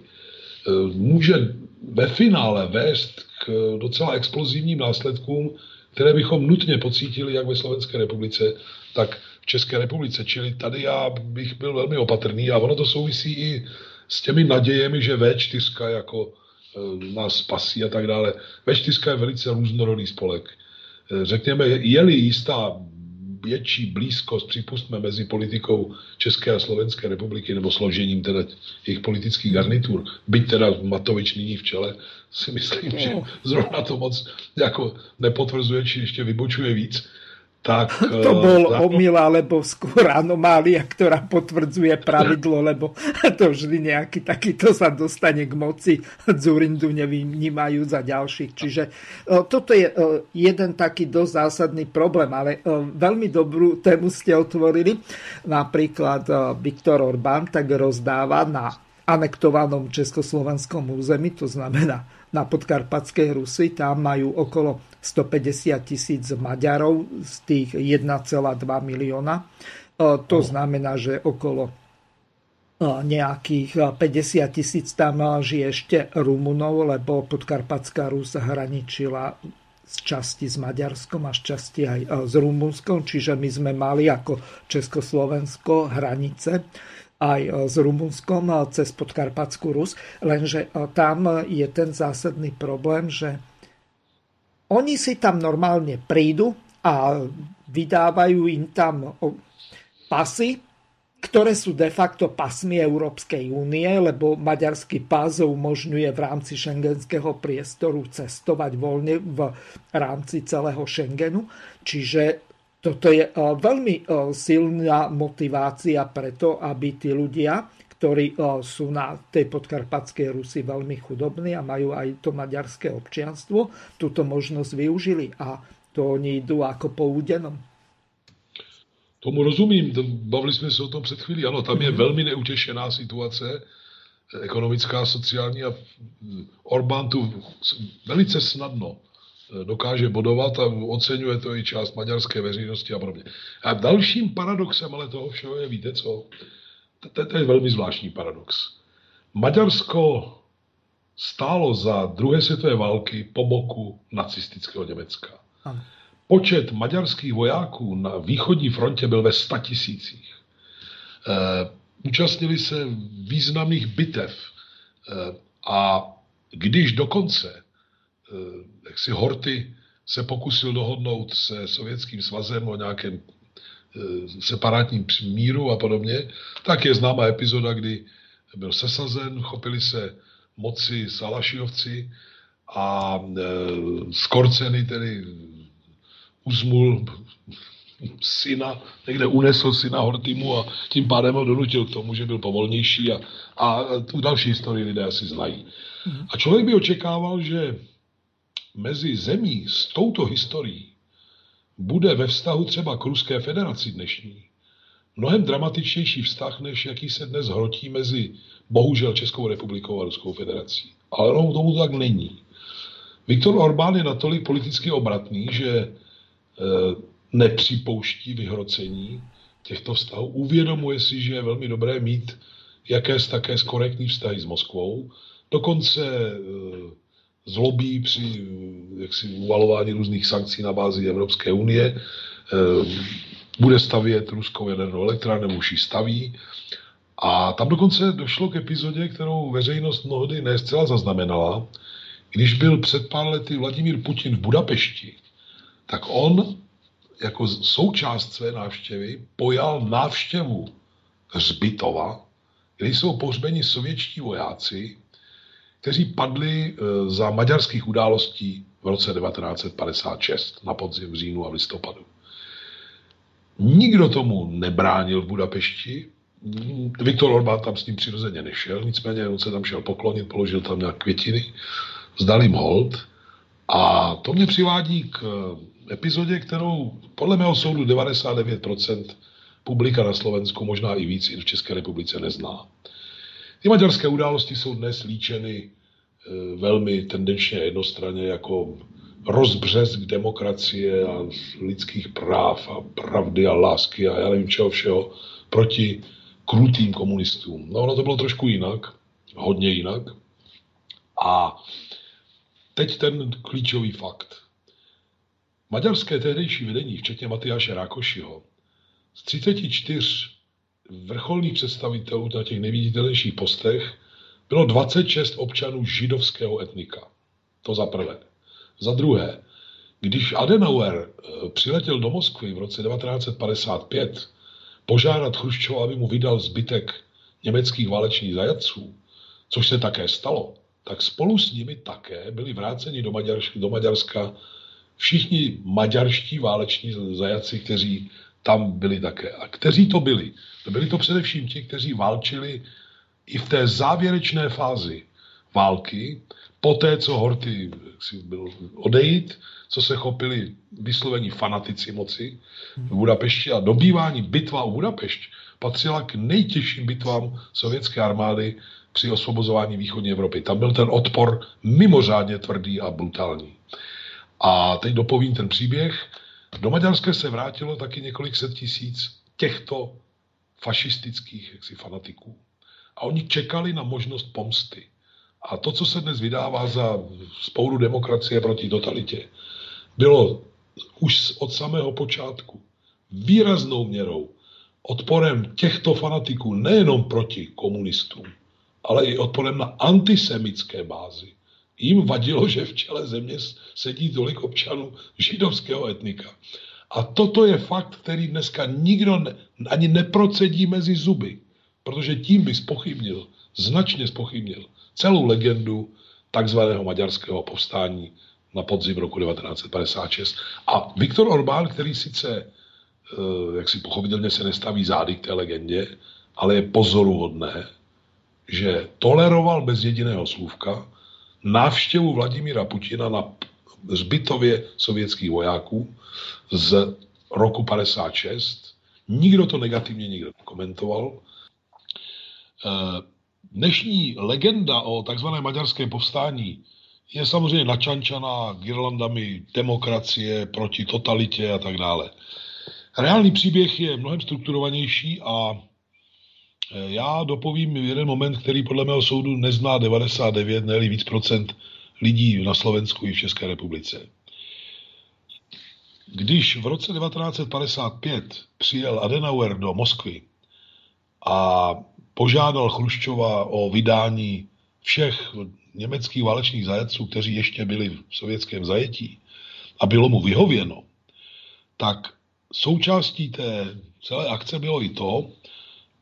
ehm, 0.68 0.92
může 0.96 1.56
ve 1.92 2.08
finále 2.08 2.68
vést 2.68 3.24
k 3.46 3.78
docela 3.80 4.12
explozivním 4.12 4.80
následkům, 4.80 5.56
které 6.00 6.14
bychom 6.14 6.48
nutně 6.48 6.78
pocítili 6.78 7.34
jak 7.34 7.48
ve 7.48 7.56
Slovenské 7.56 7.98
republice, 7.98 8.54
tak 8.94 9.20
v 9.42 9.46
České 9.46 9.78
republice. 9.78 10.26
Čili 10.26 10.54
tady 10.54 10.82
já 10.82 11.10
bych 11.10 11.58
byl 11.58 11.74
velmi 11.74 11.98
opatrný 11.98 12.52
a 12.52 12.58
ono 12.58 12.76
to 12.76 12.86
souvisí 12.86 13.34
i 13.34 13.68
s 14.08 14.22
těmi 14.22 14.44
nadějemi, 14.44 15.02
že 15.02 15.18
V4 15.18 15.90
jako 15.90 16.32
e, 16.32 17.14
nás 17.14 17.36
spasí 17.36 17.84
a 17.84 17.90
tak 17.90 18.08
dále. 18.08 18.34
V4 18.68 19.10
je 19.10 19.16
velice 19.16 19.50
různorodý 19.50 20.08
spolek. 20.08 20.50
E, 21.12 21.26
řekněme, 21.26 21.68
je-li 21.68 22.14
jistá 22.14 22.80
větší 23.44 23.86
blízkost, 23.86 24.48
připustme, 24.48 25.00
mezi 25.00 25.26
politikou 25.26 25.96
České 26.18 26.52
a 26.52 26.60
Slovenské 26.60 27.08
republiky 27.08 27.54
nebo 27.54 27.72
složením 27.72 28.22
teda 28.22 28.40
jejich 28.88 29.00
politických 29.00 29.54
garnitur, 29.54 30.04
byť 30.28 30.50
teda 30.50 30.68
Matovič 30.82 31.36
nyní 31.36 31.58
v 31.58 31.64
čele, 31.64 31.96
si 32.32 32.52
myslím, 32.52 33.00
že 33.00 33.12
zrovna 33.44 33.82
to 33.82 33.98
moc 33.98 34.28
jako 34.56 34.96
nepotvrzuje, 35.20 35.86
či 35.86 36.00
ještě 36.00 36.24
vybočuje 36.24 36.74
víc 36.74 37.10
tak... 37.60 37.92
To 38.26 38.32
eh, 38.32 38.40
bol 38.40 38.64
uh, 38.72 38.84
omyl, 38.84 39.16
alebo 39.20 39.60
skôr 39.64 40.08
anomália, 40.08 40.84
ktorá 40.84 41.24
potvrdzuje 41.24 41.96
pravidlo, 42.04 42.64
lebo 42.64 42.96
to 43.40 43.52
vždy 43.52 43.92
nejaký 43.92 44.24
takýto 44.24 44.72
sa 44.72 44.92
dostane 44.92 45.46
k 45.48 45.54
moci, 45.56 45.94
Zurindu 46.28 46.92
nevnímajú 46.92 47.82
za 47.88 48.00
ďalších. 48.04 48.52
Čiže 48.56 48.84
uh, 48.88 49.44
toto 49.48 49.76
je 49.76 49.88
uh, 49.88 50.24
jeden 50.32 50.76
taký 50.76 51.08
dosť 51.08 51.32
zásadný 51.36 51.86
problém, 51.88 52.32
ale 52.32 52.64
veľmi 52.96 53.28
dobrú 53.32 53.80
tému 53.84 54.08
ste 54.08 54.36
otvorili. 54.36 55.00
Napríklad 55.48 56.28
Viktor 56.60 57.04
Orbán 57.04 57.52
tak 57.52 57.70
rozdáva 57.72 58.44
na 58.48 58.72
anektovanom 59.10 59.90
československom 59.90 60.94
území, 60.94 61.34
to 61.34 61.50
znamená 61.50 62.06
na 62.30 62.46
podkarpatskej 62.46 63.42
Rusy, 63.42 63.74
tam 63.74 64.06
majú 64.06 64.38
okolo 64.38 64.89
150 65.00 65.80
tisíc 65.88 66.28
Maďarov 66.36 67.24
z 67.24 67.34
tých 67.48 67.70
1,2 67.80 68.04
milióna. 68.84 69.36
E, 69.40 69.44
to 70.28 70.40
znamená, 70.44 71.00
že 71.00 71.24
okolo 71.24 71.72
e, 71.72 71.72
nejakých 72.84 73.96
50 73.96 74.44
tisíc 74.52 74.92
tam 75.00 75.24
žije 75.40 75.66
ešte 75.72 75.98
Rumunov, 76.20 76.92
lebo 76.92 77.24
podkarpatská 77.24 78.12
Rus 78.12 78.36
hraničila 78.36 79.40
z 79.90 79.96
časti 80.06 80.46
s 80.46 80.60
Maďarskom 80.60 81.26
a 81.26 81.34
z 81.34 81.40
časti 81.56 81.82
aj 81.88 82.02
e, 82.04 82.08
s 82.28 82.34
Rumunskom, 82.36 83.08
čiže 83.08 83.40
my 83.40 83.50
sme 83.50 83.72
mali 83.72 84.12
ako 84.12 84.68
Československo 84.68 85.96
hranice 85.96 86.68
aj 87.20 87.68
s 87.68 87.76
Rumunskom 87.76 88.48
cez 88.72 88.96
Podkarpatskú 88.96 89.76
Rus, 89.76 90.00
lenže 90.24 90.72
tam 90.96 91.44
je 91.52 91.68
ten 91.68 91.92
zásadný 91.92 92.56
problém, 92.56 93.12
že 93.12 93.44
oni 94.70 94.96
si 95.02 95.18
tam 95.18 95.42
normálne 95.42 95.98
prídu 95.98 96.54
a 96.86 97.26
vydávajú 97.70 98.42
im 98.50 98.70
tam 98.70 99.18
pasy, 100.08 100.62
ktoré 101.20 101.52
sú 101.52 101.76
de 101.76 101.92
facto 101.92 102.32
pasmi 102.32 102.80
Európskej 102.80 103.52
únie, 103.52 103.90
lebo 103.92 104.40
maďarský 104.40 105.04
pás 105.04 105.44
umožňuje 105.44 106.10
v 106.16 106.20
rámci 106.24 106.56
šengenského 106.56 107.36
priestoru 107.44 108.08
cestovať 108.08 108.72
voľne 108.80 109.20
v 109.20 109.52
rámci 109.92 110.48
celého 110.48 110.80
Schengenu. 110.88 111.44
Čiže 111.84 112.48
toto 112.80 113.12
je 113.12 113.28
veľmi 113.36 114.08
silná 114.32 115.12
motivácia 115.12 116.08
preto, 116.08 116.64
aby 116.64 116.96
tí 116.96 117.12
ľudia 117.12 117.68
ktorí 118.00 118.40
sú 118.64 118.96
na 118.96 119.20
tej 119.28 119.52
podkarpatskej 119.52 120.32
Rusi 120.32 120.64
veľmi 120.64 121.04
chudobní 121.04 121.52
a 121.52 121.60
majú 121.60 121.92
aj 121.92 122.24
to 122.24 122.32
maďarské 122.32 122.88
občianstvo, 122.96 123.68
túto 124.00 124.24
možnosť 124.24 124.72
využili 124.72 125.36
a 125.36 125.60
to 125.92 126.16
oni 126.16 126.40
idú 126.40 126.64
ako 126.64 126.96
po 126.96 127.12
údenom. 127.12 127.60
Tomu 129.20 129.44
rozumím, 129.44 129.92
bavili 130.32 130.54
jsme 130.54 130.72
se 130.72 130.84
o 130.84 130.88
tom 130.88 131.04
před 131.04 131.22
chvílí. 131.22 131.46
Ano, 131.46 131.62
tam 131.62 131.82
je 131.82 131.92
velmi 131.92 132.24
neutěšená 132.24 132.92
situace, 132.92 133.64
ekonomická, 134.42 135.06
sociální 135.06 135.64
a 135.64 135.74
Orbán 136.64 137.10
tu 137.10 137.44
velice 138.08 138.42
snadno 138.42 138.96
eh, 138.96 139.66
dokáže 139.66 140.10
bodovat 140.10 140.60
a 140.60 140.66
oceňuje 140.66 141.38
to 141.38 141.56
i 141.56 141.64
část 141.64 141.96
maďarské 141.96 142.42
veřejnosti 142.42 142.94
a 142.94 143.00
podobně. 143.00 143.24
A 143.64 143.74
dalším 143.74 144.30
paradoxem 144.30 144.96
ale 144.96 145.08
toho 145.08 145.30
všeho 145.30 145.56
je, 145.56 145.68
víte 145.68 145.94
co, 145.94 146.26
to, 147.00 147.26
to 147.26 147.38
je 147.38 147.44
velmi 147.44 147.70
zvláštní 147.70 148.10
paradox. 148.10 148.80
Maďarsko 149.34 150.36
stálo 151.16 151.74
za 151.74 152.06
druhé 152.06 152.42
světové 152.42 152.76
války 152.76 153.24
po 153.34 153.46
boku 153.46 154.00
nacistického 154.12 154.86
Německa. 154.86 155.28
Počet 156.28 156.72
maďarských 156.72 157.34
vojáků 157.34 157.96
na 157.96 158.18
východní 158.18 158.70
frontě 158.70 159.08
byl 159.08 159.22
ve 159.22 159.34
sta 159.34 159.58
tisících. 159.58 160.36
E, 161.28 161.36
účastnili 162.04 162.58
se 162.58 162.86
významných 163.28 163.88
bitev 163.88 164.32
e, 164.32 165.14
a 165.68 166.08
když 166.52 166.92
dokonce 166.92 167.50
e, 167.50 167.64
jak 168.86 169.00
si 169.00 169.12
Horty 169.12 169.76
se 170.06 170.24
pokusil 170.24 170.74
dohodnout 170.74 171.34
se 171.34 171.68
Sovětským 171.68 172.22
svazem 172.22 172.68
o 172.68 172.76
nějakém 172.76 173.22
separátním 174.40 175.06
míru 175.24 175.72
a 175.72 175.78
podobně, 175.78 176.28
tak 176.64 176.86
je 176.86 176.96
známá 176.96 177.26
epizoda, 177.26 177.74
kdy 177.74 178.06
byl 178.56 178.74
sesazen, 178.74 179.42
chopili 179.42 179.82
se 179.82 180.16
moci 180.58 181.10
Salašiovci 181.10 182.12
a 182.76 183.20
e, 183.20 183.42
skorceny 184.12 184.86
tedy 184.86 185.26
uzmul 186.44 187.06
syna, 188.22 188.82
někde 189.08 189.26
unesl 189.26 189.74
syna 189.74 190.00
Hortimu 190.00 190.58
a 190.58 190.74
tím 190.90 191.08
pádem 191.08 191.36
ho 191.36 191.46
donutil 191.46 191.86
k 191.86 191.94
tomu, 191.94 192.14
že 192.14 192.26
byl 192.26 192.38
povolnější 192.40 193.12
a, 193.12 193.20
a 193.58 194.00
tu 194.00 194.22
další 194.22 194.50
historii 194.50 194.86
lidé 194.86 195.04
asi 195.04 195.26
znají. 195.26 195.66
A 196.30 196.38
člověk 196.38 196.66
by 196.66 196.74
očekával, 196.74 197.42
že 197.42 197.76
mezi 198.76 199.16
zemí 199.16 199.66
s 199.68 199.86
touto 199.86 200.26
historií 200.26 200.90
bude 201.80 202.16
ve 202.16 202.28
vztahu 202.28 202.66
třeba 202.66 202.98
k 202.98 203.06
Ruské 203.06 203.40
federaci 203.40 203.92
dnešní 203.92 204.50
mnohem 205.20 205.44
dramatičtější 205.44 206.22
vztah, 206.22 206.62
než 206.62 206.86
jaký 206.86 207.10
se 207.10 207.26
dnes 207.26 207.48
hrotí 207.48 207.90
mezi 207.90 208.32
bohužel 208.70 209.14
Českou 209.14 209.48
republikou 209.48 210.02
a 210.02 210.06
Ruskou 210.06 210.34
federací. 210.34 210.92
Ale 211.12 211.32
ono 211.32 211.54
tomu 211.54 211.78
tak 211.78 211.92
není. 211.92 212.40
Viktor 213.28 213.56
Orbán 213.58 213.96
je 213.96 214.04
natolik 214.04 214.46
politicky 214.46 214.92
obratný, 214.92 215.48
že 215.52 215.70
e, 215.70 215.88
nepřipouští 217.34 218.34
vyhrocení 218.34 219.22
těchto 219.64 219.94
vztahů. 219.94 220.28
Uvědomuje 220.28 221.00
si, 221.00 221.22
že 221.22 221.34
je 221.34 221.42
velmi 221.42 221.68
dobré 221.68 222.00
mít 222.00 222.38
jaké 222.90 223.20
také 223.20 223.56
korektní 223.66 224.08
vztahy 224.08 224.40
s 224.40 224.46
Moskvou. 224.46 225.12
Dokonce 225.52 226.06
e, 226.08 226.34
zlobí 227.50 228.00
při 228.00 228.46
jaksi, 228.98 229.28
uvalování 229.28 229.92
různých 229.92 230.26
sankcí 230.26 230.64
na 230.64 230.74
bázi 230.74 231.08
Evropské 231.08 231.52
unie, 231.52 231.96
eh, 231.96 232.86
bude 233.60 233.80
stavět 233.80 234.30
ruskou 234.30 234.70
jadernou 234.70 235.04
elektrárnu, 235.04 235.58
už 235.58 235.72
ji 235.72 235.78
staví. 235.78 236.34
A 237.18 237.54
tam 237.54 237.70
dokonce 237.70 238.12
došlo 238.12 238.50
k 238.50 238.56
epizodě, 238.56 239.08
kterou 239.08 239.52
veřejnost 239.52 240.06
mnohdy 240.06 240.42
ne 240.42 240.58
zcela 240.58 240.86
zaznamenala. 240.86 241.68
Když 242.32 242.54
byl 242.54 242.78
před 242.78 243.10
pár 243.10 243.28
lety 243.28 243.58
Vladimír 243.58 244.02
Putin 244.02 244.36
v 244.36 244.40
Budapešti, 244.40 245.14
tak 245.86 246.02
on 246.08 246.56
jako 247.24 247.48
součást 247.48 248.34
své 248.34 248.52
návštěvy 248.52 249.22
pojal 249.36 249.82
návštěvu 249.82 250.68
Hřbitova, 251.28 252.26
kde 252.78 252.90
jsou 252.90 253.18
pohřbeni 253.18 253.64
sovětští 253.64 254.22
vojáci, 254.22 254.98
kteří 255.82 256.06
padli 256.06 256.74
eh, 256.74 257.10
za 257.10 257.30
maďarských 257.30 257.88
událostí 257.88 258.66
v 258.84 258.88
roce 258.88 259.14
1956 259.14 260.64
na 260.64 260.74
podzim 260.74 261.12
v 261.12 261.16
říjnu 261.16 261.46
a 261.46 261.50
v 261.50 261.54
listopadu. 261.54 262.02
Nikdo 263.60 264.10
tomu 264.10 264.48
nebránil 264.52 265.22
v 265.22 265.28
Budapešti. 265.28 266.08
Viktor 267.00 267.32
Orbán 267.32 267.60
tam 267.60 267.78
s 267.78 267.86
ním 267.86 267.96
přirozeně 267.96 268.42
nešel, 268.42 268.84
nicméně 268.84 269.28
on 269.28 269.40
se 269.40 269.52
tam 269.52 269.64
šel 269.64 269.82
poklonit, 269.82 270.28
položil 270.28 270.62
tam 270.62 270.80
nějak 270.80 270.98
květiny, 270.98 271.54
vzdal 272.20 272.44
jim 272.44 272.54
hold 272.54 272.96
a 273.68 274.16
to 274.16 274.34
mě 274.34 274.48
přivádí 274.48 275.04
k 275.04 275.24
eh, 275.24 275.94
epizodě, 275.94 276.40
kterou 276.40 276.94
podle 277.16 277.38
mého 277.38 277.56
soudu 277.56 277.84
99% 277.84 279.06
publika 279.64 280.04
na 280.04 280.14
Slovensku, 280.14 280.66
možná 280.66 280.94
i 280.94 281.06
víc, 281.06 281.30
i 281.30 281.36
v 281.36 281.46
České 281.46 281.74
republice 281.74 282.20
nezná. 282.20 282.68
Ty 283.62 283.70
maďarské 283.70 284.08
události 284.08 284.56
jsou 284.56 284.76
dnes 284.76 285.04
líčeny 285.04 285.70
e, 285.70 286.56
velmi 286.56 287.02
tendenčně 287.02 287.60
jednostranně 287.60 288.28
jako 288.28 288.78
rozbřesk 289.28 290.00
demokracie 290.00 291.08
a 291.08 291.28
lidských 291.62 292.08
práv 292.08 292.70
a 292.70 292.82
pravdy 292.82 293.48
a 293.48 293.54
lásky 293.54 294.08
a 294.08 294.20
já 294.20 294.30
nevím 294.30 294.50
čeho 294.50 294.70
všeho 294.70 295.14
proti 295.50 296.04
krutým 296.46 296.94
komunistům. 296.94 297.70
No 297.70 297.80
ono 297.80 297.96
to 297.96 298.04
bylo 298.04 298.18
trošku 298.18 298.48
jinak, 298.48 298.96
hodně 299.36 299.70
jinak. 299.70 300.02
A 301.26 301.64
teď 302.74 302.98
ten 302.98 303.32
klíčový 303.42 303.92
fakt. 303.92 304.36
Maďarské 305.70 306.20
tehdejší 306.20 306.66
vedení, 306.66 306.98
včetně 306.98 307.28
Matyáše 307.28 307.74
Rákošiho, 307.74 308.44
z 309.14 309.24
34 309.24 309.70
vrcholných 310.90 311.54
představitelů 311.54 312.30
na 312.36 312.44
těch 312.44 312.60
nejviditelnějších 312.60 313.34
postech 313.34 313.94
bylo 314.50 314.66
26 314.66 315.34
občanů 315.38 315.86
židovského 315.86 316.62
etnika. 316.62 317.08
To 317.62 317.76
za 317.76 317.86
prvé. 317.86 318.18
Za 318.80 318.94
druhé, 318.94 319.40
když 320.02 320.34
Adenauer 320.34 321.10
eh, 321.10 321.50
přiletěl 321.50 322.00
do 322.00 322.10
Moskvy 322.10 322.54
v 322.54 322.58
roce 322.58 322.84
1955 322.84 324.30
požádat 324.86 325.38
Chruščova, 325.38 325.84
aby 325.84 325.96
mu 325.96 326.08
vydal 326.08 326.40
zbytek 326.40 326.94
německých 327.44 327.90
válečných 327.90 328.34
zajatců, 328.34 328.96
což 329.50 329.68
se 329.68 329.78
také 329.78 330.08
stalo, 330.08 330.54
tak 330.84 331.02
spolu 331.02 331.38
s 331.38 331.54
nimi 331.54 331.76
také 331.76 332.32
byli 332.32 332.54
vráceni 332.54 333.02
do, 333.02 333.12
Maďarska, 333.12 333.60
do 333.60 333.70
Maďarska 333.70 334.34
všichni 334.98 335.58
maďarští 335.64 336.40
váleční 336.40 337.16
zajaci, 337.16 337.60
kteří 337.60 338.12
tam 338.44 338.80
byli 338.80 339.00
také. 339.00 339.32
A 339.32 339.48
kteří 339.48 339.88
to 339.88 340.00
byli? 340.00 340.32
Byli 340.70 340.88
to 340.88 340.98
především 340.98 341.48
ti, 341.48 341.64
kteří 341.64 341.94
válčili 341.94 342.62
i 343.26 343.38
v 343.38 343.50
té 343.50 343.68
závěrečné 343.68 344.50
fázi 344.50 345.04
války, 345.56 346.22
po 346.62 346.74
té, 346.74 346.98
co 346.98 347.18
Horty 347.18 347.72
byl 348.24 348.46
odejít, 348.76 349.40
co 349.70 349.82
se 349.82 349.96
chopili 349.96 350.56
vyslovení 350.82 351.30
fanatici 351.30 351.92
moci 351.92 352.40
v 352.78 352.96
Budapešti 352.96 353.52
a 353.52 353.60
dobývání 353.60 354.22
bitva 354.22 354.64
o 354.64 354.72
Budapešť 354.72 355.22
patřila 355.60 356.02
k 356.02 356.16
nejtěžším 356.16 356.86
bitvám 356.86 357.42
sovětské 357.54 358.02
armády 358.02 358.56
při 358.94 359.12
osvobozování 359.12 359.78
východní 359.78 360.12
Evropy. 360.12 360.42
Tam 360.42 360.60
byl 360.60 360.74
ten 360.74 360.88
odpor 360.92 361.42
mimořádně 361.64 362.38
tvrdý 362.38 362.82
a 362.82 362.92
brutální. 362.92 363.54
A 364.40 364.78
teď 364.78 364.94
dopovím 364.94 365.34
ten 365.34 365.50
příběh. 365.50 366.08
Do 366.60 366.70
Maďarska 366.70 367.14
se 367.14 367.30
vrátilo 367.30 367.76
taky 367.76 368.02
několik 368.02 368.36
set 368.36 368.54
tisíc 368.54 369.20
těchto 369.38 369.96
fašistických 370.62 371.54
jaksi, 371.54 371.76
fanatiků. 371.76 372.38
A 372.96 373.02
oni 373.02 373.28
čekali 373.28 373.74
na 373.74 373.84
možnost 373.84 374.24
pomsty. 374.24 374.88
A 375.42 375.58
to, 375.58 375.72
co 375.72 375.86
se 375.86 376.02
dnes 376.02 376.20
vydává 376.20 376.68
za 376.68 376.98
spouru 377.42 377.78
demokracie 377.78 378.42
proti 378.42 378.70
totalitě, 378.70 379.30
bylo 379.98 380.42
už 381.00 381.34
od 381.40 381.54
samého 381.54 381.92
počátku 381.92 382.62
výraznou 383.12 383.86
měrou 383.86 384.30
odporem 384.82 385.56
těchto 385.56 385.94
fanatiků 385.94 386.54
nejenom 386.54 387.04
proti 387.04 387.46
komunistům, 387.46 388.26
ale 388.84 389.06
i 389.06 389.18
odporem 389.18 389.58
na 389.58 389.66
antisemické 389.66 390.84
bázi. 390.84 391.34
Jím 391.80 392.06
vadilo, 392.06 392.48
že 392.48 392.66
v 392.66 392.76
čele 392.76 393.08
země 393.08 393.38
sedí 393.76 394.10
tolik 394.10 394.44
občanů 394.44 394.94
židovského 395.18 395.88
etnika. 395.88 396.30
A 396.92 397.04
toto 397.04 397.46
je 397.46 397.58
fakt, 397.58 397.96
který 397.96 398.28
dneska 398.28 398.66
nikdo 398.66 399.20
ne, 399.20 399.36
ani 399.70 399.88
neprocedí 399.88 400.66
mezi 400.66 400.96
zuby, 400.96 401.40
protože 401.84 402.16
tím 402.16 402.42
by 402.42 402.56
spochybnil, 402.56 403.28
značně 403.56 404.08
spochybnil 404.08 404.66
celou 404.96 405.26
legendu 405.26 405.90
takzvaného 406.32 406.84
maďarského 406.84 407.44
povstání 407.44 408.12
na 408.56 408.64
podzim 408.64 408.98
roku 408.98 409.20
1956. 409.20 410.36
A 410.68 410.94
Viktor 410.98 411.28
Orbán, 411.28 411.68
který 411.68 411.96
sice, 411.96 412.30
eh, 412.44 413.58
jak 413.58 413.70
si 413.70 413.80
pochopitelně 413.80 414.30
se 414.30 414.44
nestaví 414.44 414.86
zády 414.86 415.16
k 415.16 415.28
té 415.28 415.34
legendě, 415.34 415.88
ale 416.36 416.56
je 416.56 416.62
pozoruhodné, 416.62 417.68
že 418.48 418.88
toleroval 419.00 419.62
bez 419.62 419.84
jediného 419.84 420.28
slůvka 420.28 420.88
návštěvu 421.44 422.14
Vladimíra 422.14 422.66
Putina 422.66 423.10
na 423.10 423.24
zbytově 423.88 424.64
sovětských 424.78 425.32
vojáků 425.32 425.96
z 426.52 426.96
roku 427.32 427.64
56. 427.64 428.76
Nikdo 429.08 429.46
to 429.46 429.58
negativně 429.58 430.08
nikdo 430.08 430.32
komentoval. 430.44 431.20
Eh, 432.66 433.02
dnešní 433.52 434.16
legenda 434.18 434.82
o 434.82 435.04
takzvaném 435.04 435.44
maďarském 435.44 435.90
povstání 435.90 436.64
je 437.14 437.26
samozřejmě 437.26 437.66
načančaná 437.66 438.54
girlandami 438.54 439.44
demokracie 439.54 440.46
proti 440.46 440.86
totalitě 440.86 441.52
a 441.52 441.58
tak 441.58 441.78
dále. 441.78 442.10
Reálný 442.98 443.32
příběh 443.32 443.80
je 443.80 443.98
mnohem 443.98 444.22
strukturovanější 444.22 445.22
a 445.22 445.62
já 446.72 447.24
dopovím 447.24 447.78
jeden 447.78 448.08
moment, 448.08 448.38
který 448.38 448.64
podle 448.64 448.86
mého 448.86 449.02
soudu 449.02 449.36
nezná 449.38 449.78
99, 449.78 450.66
ne 450.66 450.80
víc 450.80 451.04
procent 451.04 451.56
lidí 452.02 452.44
na 452.44 452.54
Slovensku 452.54 453.06
i 453.08 453.14
v 453.14 453.18
České 453.18 453.48
republice. 453.48 454.10
Když 456.06 456.58
v 456.58 456.66
roce 456.66 456.94
1955 456.94 458.42
přijel 458.58 459.00
Adenauer 459.00 459.58
do 459.58 459.74
Moskvy 459.74 460.22
a 461.26 461.76
požádal 462.14 462.70
Chruščova 462.70 463.46
o 463.46 463.70
vydání 463.70 464.48
všech 464.82 465.36
německých 465.76 466.24
válečných 466.24 466.66
zajatců, 466.66 467.06
kteří 467.06 467.36
ještě 467.36 467.66
byli 467.66 467.90
v 467.90 468.16
sovětském 468.16 468.66
zajetí 468.66 469.20
a 469.80 469.86
bylo 469.86 470.10
mu 470.10 470.22
vyhověno, 470.22 470.84
tak 471.78 472.14
součástí 472.54 473.30
té 473.30 473.78
celé 474.02 474.28
akce 474.28 474.60
bylo 474.60 474.84
i 474.84 474.90
to, 474.90 475.32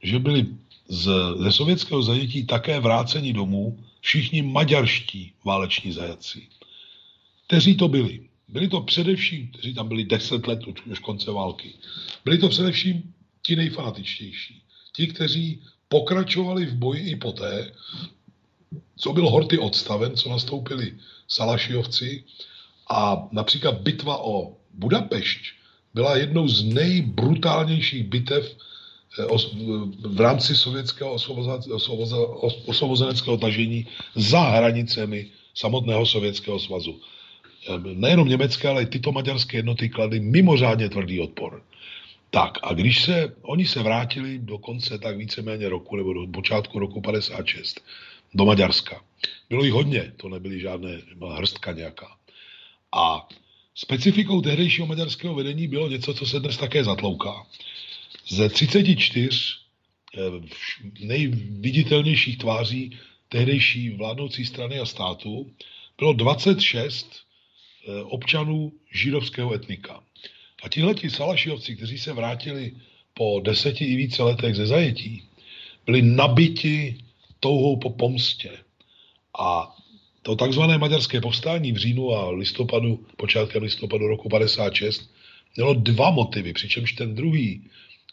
že 0.04 0.20
byli 0.20 0.45
z, 0.88 1.10
ze 1.38 1.52
sovětského 1.52 2.04
zajetí 2.04 2.45
také 2.45 2.80
vráceni 2.80 3.34
domů 3.34 3.80
všichni 4.02 4.41
maďarští 4.41 5.34
váleční 5.45 5.91
zajatci. 5.91 6.48
Kteří 7.48 7.76
to 7.76 7.88
byli? 7.88 8.20
Byli 8.48 8.68
to 8.68 8.82
především, 8.82 9.48
kteří 9.48 9.74
tam 9.74 9.88
byli 9.88 10.04
deset 10.04 10.48
let 10.48 10.60
už 10.68 11.00
konce 11.00 11.32
války. 11.32 11.74
Byli 12.26 12.38
to 12.38 12.50
především 12.50 13.14
ti 13.41 13.56
nejfanatičtější. 13.56 14.62
Ti, 14.93 15.08
kteří 15.08 15.62
pokračovali 15.88 16.66
v 16.66 16.76
boji 16.76 17.10
i 17.10 17.16
poté, 17.16 17.72
co 18.98 19.14
byl 19.14 19.30
Horty 19.30 19.58
odstaven, 19.58 20.16
co 20.16 20.30
nastoupili 20.30 20.93
Salašiovci 21.28 22.24
a 22.89 23.28
například 23.32 23.82
bitva 23.82 24.24
o 24.24 24.58
Budapešť 24.74 25.39
byla 25.93 26.18
jednou 26.18 26.48
z 26.48 26.64
nejbrutálnějších 26.64 28.04
bitev 28.04 28.58
v 29.99 30.22
rámci 30.22 30.55
sovětského 30.55 31.18
osvobozeneckého 32.65 33.38
tažení 33.38 33.88
za 34.15 34.39
hranicemi 34.39 35.28
samotného 35.55 36.05
sovětského 36.05 36.59
svazu. 36.59 36.99
Eh, 37.70 37.80
nejenom 37.93 38.28
německé, 38.28 38.68
ale 38.68 38.84
i 38.84 38.86
tyto 38.86 39.11
maďarské 39.11 39.57
jednoty 39.57 39.89
kladly 39.89 40.20
mimořádně 40.20 40.89
tvrdý 40.89 41.22
odpor. 41.22 41.63
Tak 42.30 42.57
a 42.63 42.74
když 42.74 43.01
se, 43.01 43.36
oni 43.41 43.65
se 43.65 43.84
vrátili 43.84 44.39
do 44.39 44.57
konce 44.57 44.97
tak 44.97 45.18
víceméně 45.18 45.70
roku, 45.70 45.95
nebo 45.95 46.13
do 46.13 46.28
počátku 46.28 46.80
roku 46.80 47.01
56, 47.01 47.82
do 48.34 48.45
Maďarska. 48.45 49.01
Bylo 49.49 49.63
jich 49.63 49.74
hodně, 49.74 50.13
to 50.18 50.30
nebyly 50.30 50.59
žádné, 50.59 51.01
byla 51.15 51.36
hrstka 51.36 51.72
nějaká. 51.72 52.07
A 52.95 53.28
specifikou 53.76 54.41
tehdejšího 54.41 54.88
maďarského 54.88 55.36
vedení 55.36 55.68
bylo 55.68 55.89
něco, 55.89 56.13
co 56.13 56.26
se 56.26 56.39
dnes 56.39 56.57
také 56.57 56.84
zatlouká. 56.84 57.45
Ze 58.30 58.50
34 58.50 59.30
eh, 60.18 60.20
nejviditelnějších 61.00 62.38
tváří 62.38 62.98
tehdejší 63.30 63.90
vládnoucí 63.90 64.46
strany 64.46 64.80
a 64.80 64.86
státu 64.86 65.52
bylo 65.98 66.14
26 66.14 67.08
eh, 67.88 68.02
občanů 68.04 68.72
židovského 68.92 69.54
etnika. 69.54 70.04
A 70.64 70.70
tihleti 70.70 71.10
salašiovci, 71.10 71.76
kteří 71.76 71.98
se 71.98 72.14
vrátili 72.14 72.72
po 73.14 73.42
deseti 73.44 73.86
i 73.86 73.96
více 73.96 74.24
letech 74.24 74.56
ze 74.56 74.68
zajetí, 74.68 75.24
byli 75.86 76.02
nabiti 76.02 76.98
touhou 77.40 77.76
po 77.76 77.90
pomstě. 77.90 78.52
A 79.40 79.76
to 80.22 80.36
takzvané 80.36 80.78
maďarské 80.78 81.22
povstání 81.22 81.72
v 81.72 81.78
říjnu 81.78 82.12
a 82.12 82.30
listopadu, 82.30 83.06
počátkem 83.18 83.64
listopadu 83.64 84.08
roku 84.08 84.30
56, 84.30 85.14
mělo 85.56 85.74
dva 85.74 86.12
motivy, 86.12 86.54
přičemž 86.54 86.94
ten 86.94 87.16
druhý 87.16 87.64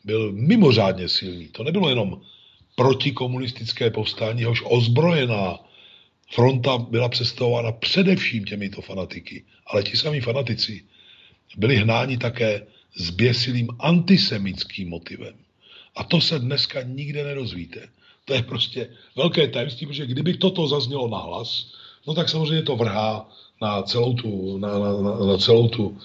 byl 0.05 0.33
mimořádně 0.33 1.09
silný. 1.09 1.49
To 1.49 1.65
nebylo 1.65 1.89
jenom 1.89 2.21
protikomunistické 2.75 3.91
povstání, 3.91 4.41
jehož 4.41 4.63
ozbrojená 4.65 5.59
fronta 6.35 6.79
byla 6.79 7.09
představována 7.09 7.73
především 7.73 8.45
těmito 8.45 8.83
fanatiky. 8.83 9.45
Ale 9.67 9.83
ti 9.83 9.97
samí 9.97 10.21
fanatici 10.21 10.85
byli 11.57 11.77
hnáni 11.77 12.19
také 12.19 12.67
zběsilým 12.97 13.69
antisemickým 13.79 14.89
motivem. 14.89 15.35
A 15.97 16.05
to 16.05 16.21
se 16.21 16.39
dneska 16.39 16.83
nikde 16.83 17.25
nedozvíte. 17.25 17.89
To 18.25 18.35
je 18.35 18.43
prostě 18.43 18.89
velké 19.17 19.49
tajemství, 19.49 19.87
protože 19.87 20.07
kdyby 20.07 20.35
toto 20.35 20.69
zaznělo 20.69 21.09
na 21.09 21.19
hlas, 21.19 21.73
no 22.07 22.15
tak 22.15 22.29
samozřejmě 22.29 22.63
to 22.63 22.77
vrhá 22.77 23.31
na 23.63 23.83
celou 23.83 24.15
tu, 24.15 24.59
na, 24.59 24.79
na, 24.79 24.93
na 25.27 25.39
celou 25.39 25.69
tu 25.69 25.99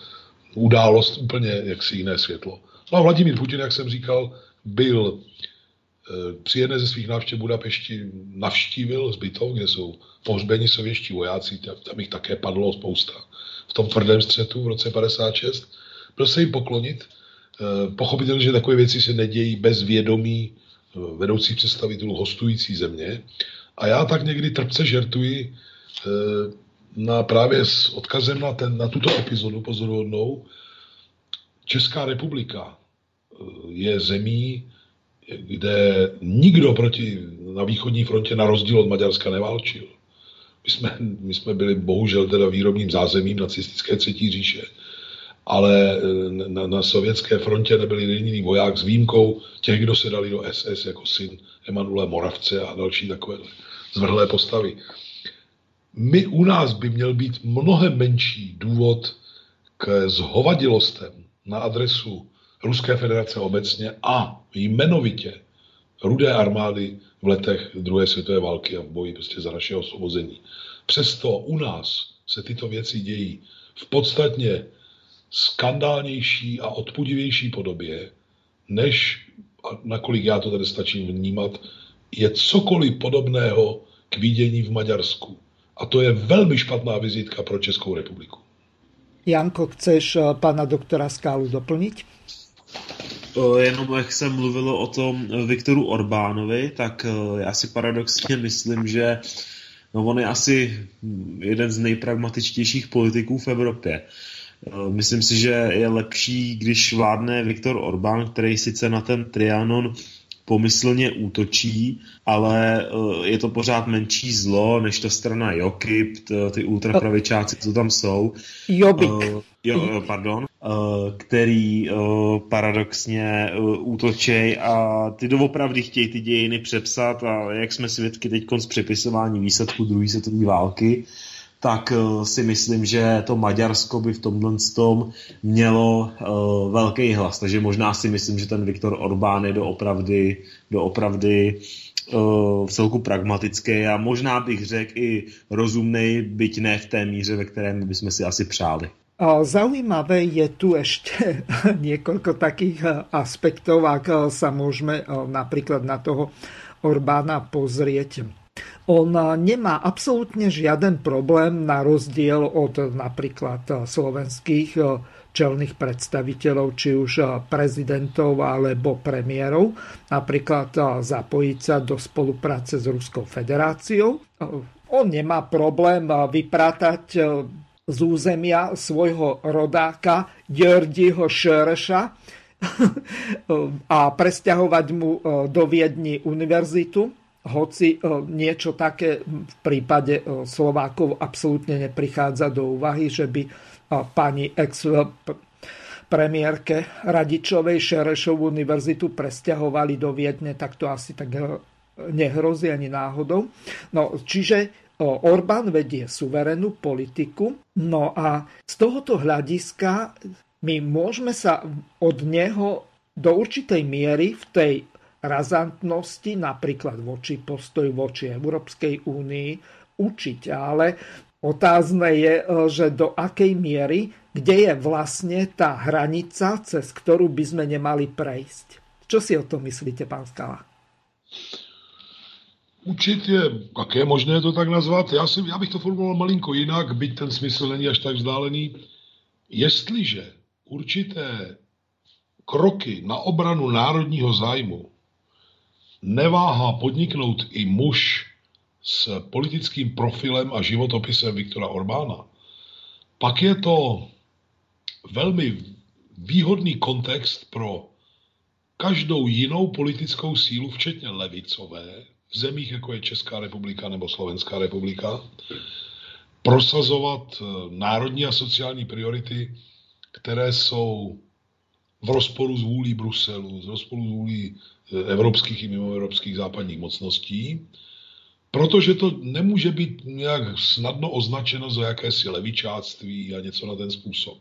událost 0.56 1.18
úplně 1.18 1.62
jaksi 1.64 1.98
jiné 1.98 2.18
světlo. 2.18 2.60
No 2.92 2.98
a 2.98 3.02
Vladimír 3.02 3.38
Putin, 3.38 3.60
jak 3.60 3.72
jsem 3.72 3.90
říkal, 3.90 4.40
byl 4.66 5.20
e, 5.20 6.34
při 6.44 6.60
jedné 6.60 6.80
ze 6.80 6.88
svých 6.88 7.08
návštěv 7.08 7.40
Budapešti 7.40 8.06
navštívil 8.34 9.12
zbytov, 9.12 9.54
kde 9.54 9.68
jsou 9.68 9.96
pohřbeni 10.24 10.68
sovětští 10.68 11.14
vojáci, 11.14 11.58
tam 11.58 12.00
jich 12.00 12.10
také 12.10 12.36
padlo 12.36 12.74
spousta 12.74 13.14
v 13.68 13.74
tom 13.74 13.88
tvrdém 13.88 14.22
střetu 14.22 14.64
v 14.64 14.68
roce 14.68 14.92
56. 14.92 15.72
Byl 16.18 16.28
se 16.28 16.40
jim 16.40 16.52
poklonit, 16.52 17.06
Pochopitelně, 17.96 18.44
že 18.44 18.52
takové 18.52 18.76
věci 18.76 19.02
se 19.02 19.14
nedějí 19.14 19.56
bez 19.56 19.84
vědomí 19.84 20.54
vedoucích 21.18 21.58
představitelů 21.58 22.16
hostující 22.16 22.76
země. 22.76 23.24
A 23.78 23.88
já 23.88 24.06
tak 24.06 24.24
někdy 24.24 24.52
trpce 24.52 24.86
žertuji 24.86 25.56
na 26.96 27.24
právě 27.24 27.66
s 27.66 27.90
odkazem 27.90 28.40
na, 28.40 28.54
ten, 28.54 28.78
na 28.78 28.88
tuto 28.88 29.20
epizodu 29.20 29.62
pozoruhodnou. 29.62 30.46
Česká 31.66 32.06
republika 32.06 32.78
je 33.68 34.00
zemí, 34.00 34.64
kde 35.38 36.12
nikdo 36.22 36.74
proti, 36.74 37.20
na 37.54 37.64
východní 37.64 38.04
frontě 38.04 38.36
na 38.36 38.46
rozdíl 38.46 38.80
od 38.80 38.88
Maďarska 38.88 39.30
neválčil. 39.30 39.84
My 40.64 40.70
jsme, 40.70 40.98
my 41.00 41.34
jsme 41.34 41.54
byli 41.54 41.76
bohužel 41.76 42.28
teda 42.28 42.50
výrobním 42.50 42.92
zázemím 42.92 43.40
nacistické 43.40 43.96
třetí 43.96 44.32
říše, 44.32 44.62
ale 45.46 45.98
eh, 45.98 46.30
na, 46.48 46.68
na 46.68 46.82
sovětské 46.82 47.38
frontě 47.38 47.78
nebyli 47.78 48.04
jediný 48.04 48.42
voják 48.42 48.78
s 48.78 48.84
výjimkou 48.84 49.42
těch, 49.62 49.82
kdo 49.82 49.96
se 49.96 50.10
dali 50.10 50.30
do 50.30 50.44
SS 50.52 50.86
jako 50.86 51.06
syn 51.06 51.38
Emanuele 51.68 52.08
Moravce 52.08 52.62
a 52.62 52.76
další 52.76 53.08
takové 53.08 53.38
zvrhlé 53.94 54.28
postavy. 54.28 54.78
My 55.94 56.26
u 56.26 56.46
nás 56.46 56.74
by 56.74 56.90
měl 56.90 57.14
být 57.14 57.44
mnohem 57.44 57.98
menší 57.98 58.56
důvod 58.58 59.16
k 59.78 60.10
zhovadilostem 60.10 61.12
na 61.46 61.60
adresu 61.60 62.29
Ruské 62.64 62.98
federace 62.98 63.40
obecně 63.40 63.92
a 64.04 64.44
jmenovitě 64.54 65.34
rudé 66.04 66.34
armády 66.34 67.00
v 67.22 67.28
letech 67.28 67.72
druhé 67.76 68.08
světové 68.08 68.40
války 68.40 68.78
a 68.78 68.82
v 68.82 68.88
boji 68.88 69.14
prostě 69.14 69.42
za 69.42 69.52
naše 69.52 69.76
osvobození. 69.76 70.40
Přesto 70.86 71.38
u 71.38 71.58
nás 71.58 72.14
se 72.28 72.44
tyto 72.44 72.68
věci 72.68 73.00
dějí 73.00 73.40
v 73.76 73.86
podstatně 73.86 74.66
skandálnější 75.30 76.60
a 76.60 76.68
odpudivější 76.68 77.50
podobě, 77.50 78.12
než, 78.70 79.26
nakolik 79.84 80.24
já 80.24 80.40
to 80.40 80.52
tady 80.52 80.66
stačím 80.66 81.08
vnímat, 81.08 81.62
je 82.12 82.32
cokoliv 82.32 82.96
podobného 83.00 83.82
k 84.10 84.18
vidění 84.18 84.62
v 84.62 84.72
Maďarsku. 84.72 85.38
A 85.78 85.86
to 85.86 86.02
je 86.02 86.12
velmi 86.12 86.58
špatná 86.58 86.98
vizitka 86.98 87.44
pro 87.44 87.60
Českou 87.60 87.96
republiku. 87.96 88.40
Janko, 89.26 89.68
chceš 89.68 90.16
eh, 90.16 90.22
pana 90.34 90.66
doktora 90.66 91.10
Skálu 91.10 91.48
doplnit? 91.48 91.94
Jenom 93.60 93.94
jak 93.98 94.12
se 94.12 94.30
mluvilo 94.30 94.80
o 94.80 94.88
tom 94.88 95.28
Viktoru 95.46 95.86
Orbánovi, 95.86 96.72
tak 96.76 97.06
eh, 97.06 97.42
já 97.42 97.54
si 97.54 97.68
paradoxně 97.68 98.38
myslím, 98.38 98.88
že 98.88 99.20
no 99.94 100.06
on 100.06 100.20
je 100.20 100.26
asi 100.26 100.80
jeden 101.40 101.72
z 101.72 101.78
nejpragmatičtějších 101.78 102.88
politiků 102.88 103.38
v 103.38 103.48
Evropě. 103.48 104.02
Eh, 104.68 104.72
myslím 104.90 105.22
si, 105.22 105.38
že 105.38 105.50
je 105.50 105.88
lepší, 105.88 106.56
když 106.56 106.94
vládne 106.94 107.44
Viktor 107.44 107.78
Orbán, 107.82 108.30
který 108.30 108.58
sice 108.58 108.90
na 108.90 109.02
ten 109.02 109.26
Trianon 109.26 109.94
pomyslně 110.46 111.12
útočí, 111.12 112.02
ale 112.26 112.86
eh, 112.86 113.28
je 113.28 113.38
to 113.38 113.50
pořád 113.50 113.88
menší 113.88 114.34
zlo, 114.34 114.80
než 114.82 115.00
ta 115.00 115.10
strana 115.10 115.52
Jokip, 115.52 116.18
ty 116.52 116.64
ultrapravičáci, 116.64 117.56
co 117.56 117.74
tam 117.74 117.90
jsou. 117.90 118.34
Jobik. 118.68 119.10
Jo, 119.64 120.04
pardon. 120.08 120.49
Uh, 120.66 121.12
který 121.18 121.90
uh, 121.90 122.40
paradoxně 122.40 123.52
uh, 123.60 123.94
útočej 123.94 124.58
a 124.62 125.10
ty 125.10 125.28
doopravdy 125.28 125.82
chtějí 125.82 126.08
ty 126.08 126.20
dějiny 126.20 126.60
přepsat 126.60 127.24
a 127.24 127.54
jak 127.54 127.72
jsme 127.74 127.90
svědky 127.90 128.30
teď 128.30 128.44
z 128.58 128.66
přepisování 128.66 129.40
výsledku 129.40 129.86
druhé 129.86 130.08
světové 130.08 130.46
války, 130.46 131.04
tak 131.60 131.94
si 132.24 132.44
myslím, 132.44 132.86
že 132.86 133.24
to 133.28 133.36
Maďarsko 133.36 134.00
by 134.02 134.14
v 134.14 134.20
tomhle 134.20 134.58
tom 134.76 135.12
mělo 135.44 136.12
velký 136.72 137.14
hlas. 137.14 137.40
Takže 137.40 137.60
možná 137.60 137.94
si 137.94 138.10
myslím, 138.10 138.40
že 138.40 138.48
ten 138.48 138.66
Viktor 138.66 138.98
Orbán 139.00 139.46
je 139.46 139.54
doopravdy, 139.54 140.38
doopravdy 140.72 141.60
v 142.66 142.70
celku 142.70 143.00
pragmatický 143.00 143.86
a 143.86 143.98
možná 143.98 144.40
bych 144.40 144.66
řekl 144.66 144.92
i 144.96 145.24
rozumný, 145.50 146.22
byť 146.22 146.60
ne 146.60 146.78
v 146.78 146.86
té 146.86 147.06
míře, 147.06 147.36
ve 147.36 147.46
kterém 147.46 147.88
bychom 147.88 148.12
si 148.12 148.24
asi 148.24 148.46
přáli. 148.46 148.90
Zaujímavé 149.20 150.24
je 150.32 150.48
tu 150.56 150.80
ešte 150.80 151.44
niekoľko 151.86 152.40
takých 152.40 152.80
eh, 152.88 152.92
aspektov, 153.12 153.84
ak 153.84 154.06
eh, 154.08 154.18
sa 154.32 154.48
môžeme 154.50 155.04
eh, 155.04 155.06
napríklad 155.28 155.84
na 155.84 156.00
toho 156.00 156.32
Orbána 156.80 157.44
pozrieť. 157.44 158.24
On 158.88 159.12
nemá 159.38 159.84
absolútne 159.84 160.48
žiaden 160.50 161.04
problém 161.04 161.68
na 161.68 161.84
rozdiel 161.84 162.42
od 162.42 162.80
napríklad 162.96 163.86
slovenských 163.86 164.80
čelných 165.30 165.78
predstaviteľov, 165.78 166.68
či 166.74 166.98
už 166.98 167.46
prezidentov 167.52 168.42
alebo 168.42 168.98
premiérov, 168.98 169.78
napríklad 170.10 170.74
zapojiť 171.06 171.60
sa 171.62 171.78
do 171.84 172.02
spolupráce 172.02 172.82
s 172.82 172.90
Ruskou 172.90 173.30
federáciou. 173.30 174.26
On 174.90 175.06
nemá 175.06 175.46
problém 175.46 176.10
vyprátať 176.10 177.22
z 177.90 178.00
územia 178.06 178.78
svojho 178.78 179.42
rodáka 179.42 180.30
Jordiho 180.46 181.26
Šereša 181.26 182.02
a 183.98 184.00
presťahovať 184.14 184.88
mu 184.94 185.12
e, 185.18 185.20
do 185.50 185.64
Viedni 185.66 186.22
univerzitu, 186.22 187.08
hoci 187.50 187.96
e, 187.96 187.98
niečo 188.30 188.76
také 188.76 189.24
v 189.26 189.56
prípade 189.64 190.22
e, 190.22 190.44
Slovákov 190.46 191.18
absolútne 191.18 191.90
neprichádza 191.90 192.52
do 192.54 192.78
úvahy, 192.78 193.10
že 193.10 193.26
by 193.26 193.42
pani 193.90 194.54
ex 194.54 194.86
premiérke 196.06 197.02
Radičovej 197.10 197.82
Šerešovú 197.82 198.54
univerzitu 198.54 199.18
presťahovali 199.18 199.98
do 199.98 200.14
Viedne, 200.14 200.54
tak 200.54 200.78
to 200.78 200.86
asi 200.94 201.18
tak 201.18 201.34
nehrozí 202.14 202.70
ani 202.70 202.86
náhodou. 202.86 203.50
No, 203.98 204.14
čiže 204.22 204.89
Orbán 205.00 205.72
vedie 205.72 206.12
suverénnu 206.12 206.76
politiku, 206.76 207.56
no 207.80 208.12
a 208.12 208.44
z 208.68 208.74
tohoto 208.76 209.16
hľadiska 209.16 210.12
my 210.68 210.84
môžeme 210.84 211.32
sa 211.32 211.64
od 212.04 212.18
neho 212.28 212.84
do 213.16 213.32
určitej 213.32 213.80
miery 213.88 214.36
v 214.36 214.44
tej 214.52 214.74
razantnosti, 215.24 216.36
napríklad 216.36 217.00
voči 217.00 217.40
postoj 217.40 217.88
voči 217.96 218.28
Európskej 218.32 219.08
únii, 219.08 219.52
učiť. 220.00 220.42
Ale 220.52 220.96
otázne 221.44 222.10
je, 222.16 222.34
že 222.68 222.92
do 222.92 223.16
akej 223.16 223.56
miery, 223.56 224.12
kde 224.36 224.68
je 224.68 224.74
vlastne 224.80 225.48
tá 225.52 225.80
hranica, 225.80 226.60
cez 226.64 226.92
ktorú 226.92 227.32
by 227.32 227.44
sme 227.44 227.64
nemali 227.68 228.08
prejsť. 228.08 228.68
Čo 229.08 229.20
si 229.24 229.36
o 229.40 229.48
tom 229.48 229.64
myslíte, 229.64 230.04
pán 230.08 230.28
Skala? 230.28 230.60
Učit 232.84 233.28
je 233.30 233.42
také 233.76 234.06
možné 234.06 234.42
to 234.42 234.52
tak 234.52 234.70
nazvat. 234.70 235.14
Já, 235.14 235.28
si, 235.28 235.44
já 235.48 235.58
bych 235.58 235.70
to 235.70 235.80
formuloval 235.80 236.16
malinko 236.16 236.54
jinak, 236.54 236.96
byť 236.96 237.20
ten 237.20 237.32
smysl 237.32 237.70
není 237.70 237.88
až 237.88 238.00
tak 238.00 238.16
vzdálený. 238.16 238.76
Jestliže 239.50 240.34
určité 240.66 241.58
kroky 242.46 243.02
na 243.06 243.18
obranu 243.18 243.70
národního 243.70 244.34
zájmu 244.34 244.92
neváhá 246.02 246.74
podniknout 246.74 247.46
i 247.52 247.66
muž 247.66 248.26
s 248.82 249.20
politickým 249.20 249.96
profilem 249.96 250.54
a 250.54 250.62
životopisem 250.62 251.36
Viktora 251.36 251.68
Orbána, 251.68 252.26
pak 253.18 253.42
je 253.42 253.56
to 253.56 254.08
velmi 255.12 255.58
výhodný 256.18 256.76
kontext 256.76 257.52
pro 257.52 257.90
každou 258.78 259.28
jinou 259.28 259.68
politickou 259.68 260.36
sílu, 260.36 260.70
včetně 260.70 261.10
levicové, 261.10 262.06
v 262.32 262.38
zemích, 262.38 262.72
jako 262.72 262.94
je 262.94 263.00
Česká 263.00 263.40
republika 263.40 263.90
nebo 263.90 264.10
Slovenská 264.10 264.60
republika, 264.60 265.22
prosazovat 266.44 267.42
eh, 267.42 267.46
národní 267.70 268.26
a 268.26 268.32
sociální 268.32 268.86
priority, 268.86 269.56
které 270.12 270.54
jsou 270.54 271.20
v 272.02 272.10
rozporu 272.10 272.58
s 272.58 272.62
vůlí 272.62 272.94
Bruselu, 272.94 273.62
z 273.62 273.68
rozporu 273.68 274.04
s 274.04 274.10
vůlí 274.10 274.56
eh, 274.94 275.12
evropských 275.12 275.64
i 275.64 275.68
mimoevropských 275.68 276.36
západních 276.36 276.80
mocností, 276.80 277.68
protože 278.52 278.94
to 278.94 279.12
nemůže 279.22 279.72
být 279.72 280.02
nějak 280.06 280.60
snadno 280.60 281.10
označeno 281.10 281.70
za 281.70 281.88
jakési 281.88 282.30
levičáctví 282.30 283.36
a 283.36 283.40
něco 283.40 283.66
na 283.66 283.76
ten 283.76 283.92
způsob. 283.92 284.38